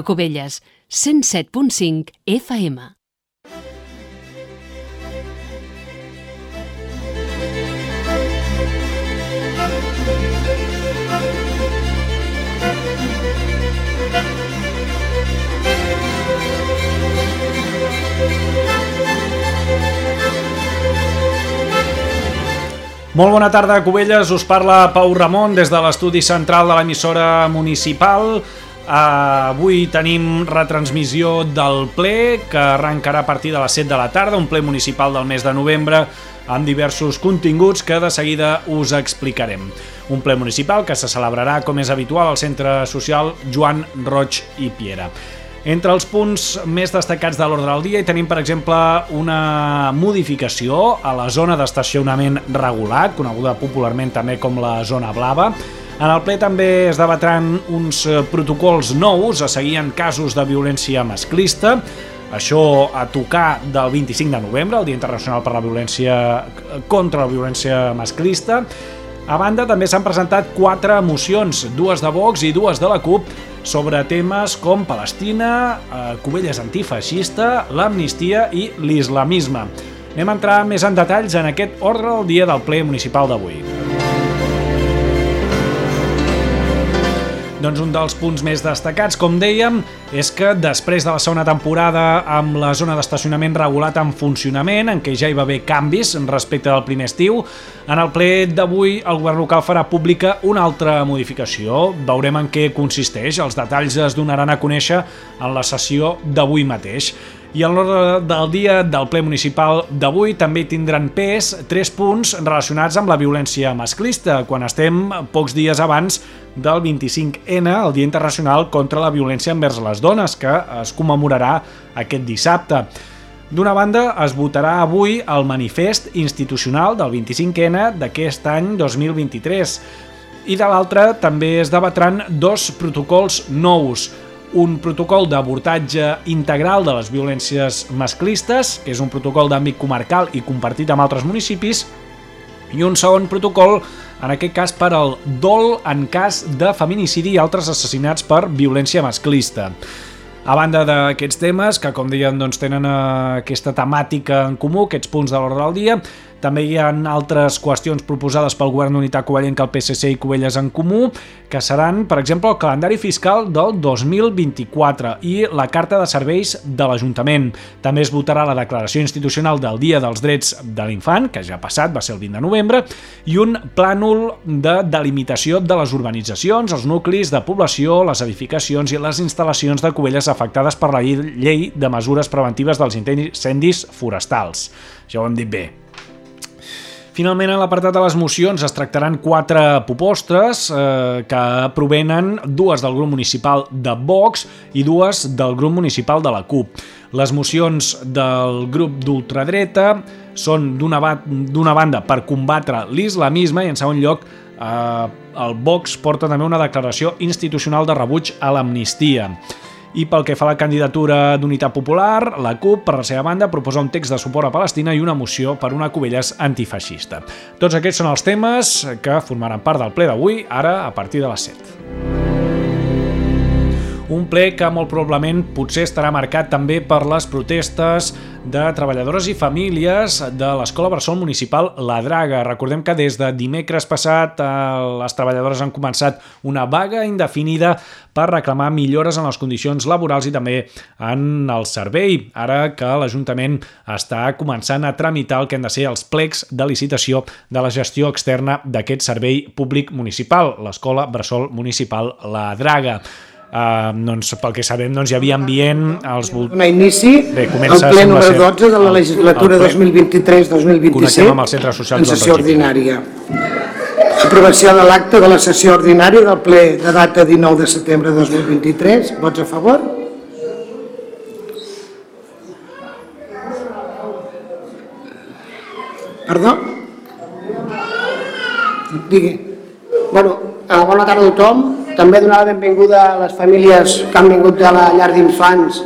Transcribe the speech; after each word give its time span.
Ràdio 0.00 0.04
Cubelles, 0.04 0.62
107.5 0.88 2.10
FM. 2.26 3.00
Molt 23.20 23.34
bona 23.34 23.50
tarda, 23.52 23.82
Cubelles. 23.84 24.30
Us 24.32 24.46
parla 24.48 24.92
Pau 24.94 25.10
Ramon 25.12 25.52
des 25.52 25.68
de 25.68 25.76
l'estudi 25.82 26.22
central 26.22 26.70
de 26.70 26.76
l'emissora 26.78 27.48
municipal. 27.52 28.38
Uh, 28.90 29.54
avui 29.54 29.84
tenim 29.86 30.40
retransmissió 30.48 31.44
del 31.46 31.84
ple 31.94 32.40
que 32.50 32.58
arrencarà 32.58 33.20
a 33.22 33.26
partir 33.28 33.52
de 33.54 33.60
les 33.62 33.76
7 33.78 33.86
de 33.86 33.94
la 33.94 34.08
tarda, 34.10 34.34
un 34.34 34.48
ple 34.50 34.64
municipal 34.66 35.14
del 35.14 35.28
mes 35.30 35.44
de 35.46 35.52
novembre 35.54 36.00
amb 36.50 36.66
diversos 36.66 37.20
continguts 37.22 37.84
que 37.86 38.00
de 38.02 38.10
seguida 38.10 38.48
us 38.66 38.90
explicarem. 38.98 39.68
Un 40.10 40.24
ple 40.26 40.34
municipal 40.34 40.82
que 40.82 40.96
se 40.98 41.06
celebrarà, 41.06 41.60
com 41.62 41.78
és 41.78 41.92
habitual, 41.94 42.32
al 42.32 42.40
Centre 42.40 42.80
Social 42.90 43.30
Joan 43.54 43.84
Roig 44.08 44.40
i 44.58 44.72
Piera. 44.74 45.06
Entre 45.62 45.92
els 45.94 46.08
punts 46.10 46.56
més 46.66 46.90
destacats 46.90 47.38
de 47.38 47.46
l'ordre 47.46 47.68
del 47.68 47.84
dia 47.84 48.00
hi 48.02 48.08
tenim, 48.08 48.26
per 48.26 48.40
exemple, 48.42 48.74
una 49.14 49.92
modificació 49.94 50.96
a 50.98 51.14
la 51.14 51.28
zona 51.30 51.54
d'estacionament 51.60 52.40
regulat, 52.48 53.14
coneguda 53.14 53.54
popularment 53.60 54.10
també 54.18 54.40
com 54.42 54.58
la 54.58 54.80
zona 54.82 55.14
blava. 55.14 55.52
En 56.00 56.08
el 56.08 56.22
ple 56.24 56.38
també 56.40 56.66
es 56.88 56.96
debatran 56.96 57.58
uns 57.68 58.06
protocols 58.30 58.94
nous 58.96 59.42
a 59.44 59.48
seguir 59.52 59.74
en 59.76 59.90
casos 59.92 60.32
de 60.32 60.46
violència 60.48 61.02
masclista, 61.04 61.74
això 62.32 62.88
a 62.94 63.04
tocar 63.10 63.60
del 63.74 63.90
25 63.92 64.32
de 64.32 64.40
novembre, 64.46 64.78
el 64.78 64.86
Dia 64.88 64.96
Internacional 64.96 65.42
per 65.44 65.52
la 65.52 65.60
Violència 65.60 66.14
contra 66.88 67.26
la 67.26 67.30
Violència 67.32 67.90
Masclista. 67.98 68.62
A 69.28 69.36
banda, 69.38 69.66
també 69.66 69.86
s'han 69.90 70.06
presentat 70.06 70.54
quatre 70.54 70.96
mocions, 71.04 71.66
dues 71.76 72.00
de 72.02 72.10
Vox 72.14 72.46
i 72.46 72.52
dues 72.54 72.80
de 72.80 72.88
la 72.88 73.00
CUP, 73.02 73.28
sobre 73.62 74.00
temes 74.08 74.56
com 74.56 74.86
Palestina, 74.88 75.50
eh, 75.92 76.14
Cubelles 76.24 76.62
antifeixista, 76.62 77.66
l'amnistia 77.70 78.48
i 78.52 78.70
l'islamisme. 78.78 79.66
Anem 80.14 80.32
a 80.32 80.38
entrar 80.38 80.62
més 80.64 80.82
en 80.82 80.96
detalls 80.96 81.36
en 81.36 81.52
aquest 81.52 81.76
ordre 81.80 82.08
del 82.08 82.26
dia 82.26 82.46
del 82.46 82.64
ple 82.64 82.82
municipal 82.88 83.28
d'avui. 83.28 83.60
Doncs 87.60 87.76
un 87.84 87.90
dels 87.92 88.14
punts 88.16 88.40
més 88.40 88.62
destacats, 88.64 89.18
com 89.20 89.34
dèiem, 89.36 89.82
és 90.16 90.30
que 90.32 90.54
després 90.56 91.04
de 91.04 91.12
la 91.12 91.20
segona 91.20 91.42
temporada 91.44 92.22
amb 92.38 92.56
la 92.56 92.70
zona 92.72 92.94
d'estacionament 92.96 93.52
regulat 93.60 93.98
en 94.00 94.14
funcionament, 94.16 94.88
en 94.88 95.02
què 95.04 95.12
ja 95.12 95.28
hi 95.28 95.36
va 95.36 95.44
haver 95.44 95.58
canvis 95.68 96.14
respecte 96.24 96.70
del 96.70 96.86
primer 96.86 97.10
estiu, 97.10 97.42
en 97.84 98.00
el 98.00 98.12
ple 98.14 98.46
d'avui 98.48 99.02
el 99.04 99.20
govern 99.20 99.42
local 99.42 99.60
farà 99.66 99.82
pública 99.90 100.38
una 100.48 100.64
altra 100.64 101.02
modificació. 101.04 101.90
Veurem 102.08 102.40
en 102.40 102.48
què 102.48 102.70
consisteix. 102.72 103.42
Els 103.44 103.58
detalls 103.58 103.98
es 104.06 104.16
donaran 104.16 104.48
a 104.48 104.56
conèixer 104.62 105.02
en 105.36 105.52
la 105.52 105.66
sessió 105.66 106.14
d'avui 106.24 106.64
mateix. 106.64 107.12
I 107.50 107.64
en 107.66 107.72
l'ordre 107.74 108.20
del 108.30 108.50
dia 108.52 108.76
del 108.86 109.08
ple 109.10 109.24
municipal 109.26 109.80
d'avui 109.90 110.36
també 110.38 110.62
tindran 110.70 111.08
pes 111.10 111.48
tres 111.68 111.90
punts 111.90 112.36
relacionats 112.38 112.94
amb 113.00 113.10
la 113.10 113.16
violència 113.18 113.72
masclista, 113.74 114.44
quan 114.46 114.62
estem 114.62 115.08
pocs 115.34 115.56
dies 115.58 115.82
abans 115.82 116.20
del 116.56 116.82
25N, 116.82 117.70
el 117.86 117.92
Dia 117.92 118.04
Internacional 118.04 118.68
contra 118.70 119.00
la 119.00 119.12
Violència 119.14 119.54
envers 119.54 119.78
les 119.82 120.00
Dones, 120.02 120.36
que 120.36 120.52
es 120.80 120.92
commemorarà 120.96 121.54
aquest 121.94 122.26
dissabte. 122.26 122.84
D'una 123.50 123.72
banda, 123.74 124.04
es 124.24 124.34
votarà 124.36 124.76
avui 124.82 125.18
el 125.26 125.46
manifest 125.46 126.12
institucional 126.14 126.96
del 126.98 127.10
25N 127.16 127.96
d'aquest 127.98 128.46
any 128.46 128.76
2023 128.78 129.78
i 130.46 130.56
de 130.56 130.66
l'altra 130.66 131.10
també 131.20 131.56
es 131.60 131.70
debatran 131.70 132.22
dos 132.42 132.70
protocols 132.78 133.44
nous, 133.50 134.08
un 134.54 134.78
protocol 134.82 135.28
d'abordatge 135.30 136.06
integral 136.32 136.86
de 136.86 136.94
les 136.96 137.10
violències 137.12 137.84
masclistes, 137.94 138.78
que 138.84 138.90
és 138.94 139.02
un 139.02 139.10
protocol 139.12 139.50
d'àmbit 139.50 139.78
comarcal 139.78 140.30
i 140.34 140.42
compartit 140.46 140.90
amb 140.90 141.04
altres 141.04 141.26
municipis, 141.26 141.84
i 142.74 142.82
un 142.86 142.96
segon 142.98 143.26
protocol, 143.30 143.80
en 144.20 144.34
aquest 144.34 144.54
cas 144.56 144.72
per 144.76 144.92
al 144.96 145.16
dol 145.40 145.78
en 145.88 146.06
cas 146.12 146.42
de 146.60 146.72
feminicidi 146.76 147.34
i 147.36 147.40
altres 147.40 147.70
assassinats 147.72 148.24
per 148.26 148.46
violència 148.48 149.02
masclista. 149.04 149.70
A 150.40 150.56
banda 150.56 150.86
d'aquests 150.88 151.36
temes, 151.36 151.78
que 151.78 151.92
com 151.92 152.08
deien 152.08 152.38
doncs, 152.40 152.58
tenen 152.60 152.86
aquesta 152.88 153.74
temàtica 153.76 154.46
en 154.48 154.56
comú, 154.60 154.86
aquests 154.86 155.10
punts 155.12 155.32
de 155.32 155.36
l'ordre 155.36 155.66
del 155.66 155.76
dia, 155.76 155.96
també 156.40 156.64
hi 156.64 156.76
ha 156.80 156.88
altres 157.12 157.58
qüestions 157.62 158.04
proposades 158.06 158.56
pel 158.56 158.72
Govern 158.72 158.96
d'Unitat 158.96 159.26
Covellenca, 159.28 159.66
el 159.66 159.72
PSC 159.74 160.14
i 160.14 160.18
Covelles 160.20 160.56
en 160.56 160.70
Comú, 160.74 161.10
que 161.50 161.60
seran, 161.60 162.04
per 162.08 162.20
exemple, 162.22 162.50
el 162.50 162.58
calendari 162.62 162.96
fiscal 163.00 163.50
del 163.52 163.76
2024 163.82 165.16
i 165.26 165.34
la 165.52 165.66
Carta 165.72 165.98
de 166.00 166.08
Serveis 166.08 166.54
de 166.64 166.86
l'Ajuntament. 166.88 167.50
També 167.82 168.04
es 168.04 168.12
votarà 168.14 168.46
la 168.48 168.56
declaració 168.58 169.02
institucional 169.04 169.60
del 169.60 169.80
Dia 169.82 170.00
dels 170.00 170.22
Drets 170.24 170.54
de 170.64 170.86
l'Infant, 170.88 171.28
que 171.34 171.42
ja 171.46 171.58
ha 171.58 171.62
passat, 171.62 171.92
va 171.94 172.02
ser 172.04 172.14
el 172.16 172.22
20 172.22 172.38
de 172.38 172.44
novembre, 172.46 172.82
i 173.26 173.36
un 173.42 173.58
plànol 173.76 174.24
de 174.44 174.78
delimitació 174.88 175.60
de 175.60 175.80
les 175.82 175.92
urbanitzacions, 175.96 176.72
els 176.72 176.86
nuclis 176.88 177.34
de 177.34 177.42
població, 177.44 178.00
les 178.08 178.24
edificacions 178.24 178.94
i 178.94 179.02
les 179.02 179.20
instal·lacions 179.20 179.84
de 179.84 179.92
Covelles 179.96 180.30
afectades 180.32 180.78
per 180.80 180.94
la 180.94 181.04
llei 181.04 181.70
de 181.74 181.92
mesures 181.92 182.30
preventives 182.32 182.80
dels 182.80 182.96
incendis 182.96 183.84
forestals. 183.92 184.70
Ja 185.10 185.20
ho 185.20 185.26
hem 185.26 185.36
dit 185.36 185.50
bé, 185.50 185.64
Finalment, 187.10 187.50
a 187.50 187.58
l'apartat 187.58 187.94
de 187.96 188.02
les 188.04 188.14
mocions 188.14 188.62
es 188.62 188.74
tractaran 188.74 189.16
quatre 189.18 189.60
propostes 189.88 190.68
eh, 190.70 191.24
que 191.26 191.42
provenen 191.74 192.36
dues 192.46 192.84
del 192.84 192.94
grup 192.94 193.10
municipal 193.10 193.64
de 193.70 193.96
Vox 194.06 194.46
i 194.78 194.84
dues 194.86 195.24
del 195.36 195.56
grup 195.58 195.74
municipal 195.80 196.22
de 196.22 196.30
la 196.30 196.44
CUP. 196.46 196.78
Les 197.18 197.32
mocions 197.34 197.96
del 198.06 198.68
grup 198.70 199.00
d'ultradreta 199.02 199.96
són 200.38 200.76
d'una 200.78 201.74
banda 201.74 202.04
per 202.06 202.22
combatre 202.28 202.84
l'islamisme 202.94 203.66
i 203.66 203.72
en 203.72 203.80
segon 203.80 203.98
lloc 203.98 204.22
eh, 204.22 205.08
el 205.40 205.58
Vox 205.66 205.96
porta 205.98 206.30
també 206.30 206.46
una 206.46 206.62
declaració 206.62 207.16
institucional 207.18 207.90
de 207.90 207.98
rebuig 207.98 208.36
a 208.38 208.54
l'amnistia. 208.54 209.32
I 209.90 210.04
pel 210.06 210.22
que 210.22 210.36
fa 210.38 210.44
a 210.46 210.52
la 210.52 210.58
candidatura 210.58 211.34
d'Unitat 211.42 211.72
Popular, 211.74 212.38
la 212.38 212.52
CUP, 212.62 212.84
per 212.86 213.00
la 213.00 213.06
seva 213.06 213.24
banda, 213.26 213.48
proposa 213.50 213.82
un 213.82 213.88
text 213.90 214.14
de 214.14 214.18
suport 214.22 214.46
a 214.46 214.52
Palestina 214.54 214.94
i 214.94 215.02
una 215.02 215.16
moció 215.18 215.56
per 215.58 215.72
una 215.74 215.88
Cubelles 215.90 216.36
antifeixista. 216.38 217.18
Tots 217.58 217.74
aquests 217.74 217.98
són 217.98 218.10
els 218.12 218.22
temes 218.22 218.70
que 219.02 219.18
formaran 219.26 219.64
part 219.66 219.82
del 219.82 219.90
ple 219.96 220.06
d'avui, 220.06 220.44
ara 220.46 220.84
a 220.84 220.94
partir 220.94 221.24
de 221.24 221.32
les 221.32 221.48
7. 221.50 221.74
Un 224.14 224.24
ple 224.30 224.52
que 224.58 224.70
molt 224.70 224.90
probablement 224.90 225.42
potser 225.54 225.84
estarà 225.86 226.14
marcat 226.14 226.48
també 226.50 226.80
per 226.82 227.02
les 227.06 227.26
protestes 227.30 228.12
de 228.44 228.62
treballadores 228.72 229.26
i 229.28 229.34
famílies 229.36 230.16
de 230.32 230.48
l'Escola 230.56 230.88
Bressol 230.88 231.18
Municipal 231.20 231.74
La 231.84 231.98
Draga. 232.00 232.40
Recordem 232.46 232.80
que 232.82 232.94
des 232.96 233.18
de 233.20 233.28
dimecres 233.36 233.84
passat 233.86 234.40
eh, 234.40 234.48
les 235.02 235.16
treballadores 235.16 235.60
han 235.60 235.72
començat 235.74 236.22
una 236.48 236.64
vaga 236.64 237.04
indefinida 237.04 237.74
per 238.16 238.30
reclamar 238.32 238.70
millores 238.72 239.20
en 239.20 239.28
les 239.28 239.38
condicions 239.38 239.86
laborals 239.86 240.26
i 240.26 240.32
també 240.32 240.56
en 240.98 241.50
el 241.52 241.68
servei, 241.68 242.30
ara 242.34 242.74
que 242.76 242.88
l'Ajuntament 243.02 243.60
està 243.86 244.24
començant 244.40 244.88
a 244.88 244.96
tramitar 244.96 245.42
el 245.44 245.48
que 245.50 245.60
han 245.60 245.68
de 245.68 245.72
ser 245.72 245.90
els 245.92 246.04
plecs 246.08 246.46
de 246.50 246.66
licitació 246.66 247.26
de 247.50 247.60
la 247.60 247.70
gestió 247.70 248.08
externa 248.08 248.60
d'aquest 248.64 249.04
servei 249.04 249.44
públic 249.54 249.92
municipal, 249.92 250.56
l'Escola 250.64 251.06
Bressol 251.12 251.50
Municipal 251.52 252.16
La 252.32 252.54
Draga. 252.56 253.02
Uh, 253.50 253.90
doncs, 254.06 254.28
pel 254.38 254.52
que 254.54 254.62
sabem 254.62 254.92
doncs, 254.94 255.10
hi 255.10 255.16
havia 255.16 255.34
ambient 255.34 255.80
als 256.06 256.28
voltants... 256.30 256.52
Donar 256.54 256.68
inici 256.70 257.16
Bé, 257.34 257.48
al 257.50 257.80
ple 257.82 258.04
número 258.06 258.28
ser... 258.28 258.36
12 258.38 258.68
de 258.70 258.78
la 258.78 258.92
legislatura 258.94 259.56
2023-2027 259.64 261.32
amb 261.32 261.42
el 261.42 261.50
centre 261.50 261.72
social 261.74 261.98
en 261.98 262.06
sessió 262.12 262.36
ordinària. 262.36 263.00
Aprovació 264.20 264.76
de 264.76 264.84
l'acte 264.86 265.18
de 265.18 265.32
la 265.32 265.40
sessió 265.42 265.74
ordinària 265.74 266.22
del 266.28 266.38
ple 266.44 266.62
de 266.78 266.94
data 266.94 267.24
19 267.26 267.64
de 267.64 267.66
setembre 267.74 268.12
de 268.14 268.22
2023. 268.22 269.16
Vots 269.18 269.42
a 269.42 269.48
favor? 269.50 269.82
Perdó? 276.30 276.54
Digui. 279.10 279.34
Bueno, 280.12 280.38
eh, 280.70 280.84
bona 280.86 281.04
tarda 281.04 281.26
a 281.26 281.34
tothom. 281.34 281.79
També 282.00 282.20
donar 282.24 282.38
la 282.40 282.52
benvinguda 282.54 283.00
a 283.04 283.16
les 283.20 283.32
famílies 283.36 283.94
que 284.08 284.16
han 284.16 284.30
vingut 284.32 284.56
de 284.56 284.70
la 284.72 284.86
llar 284.96 285.10
d'infants 285.12 285.82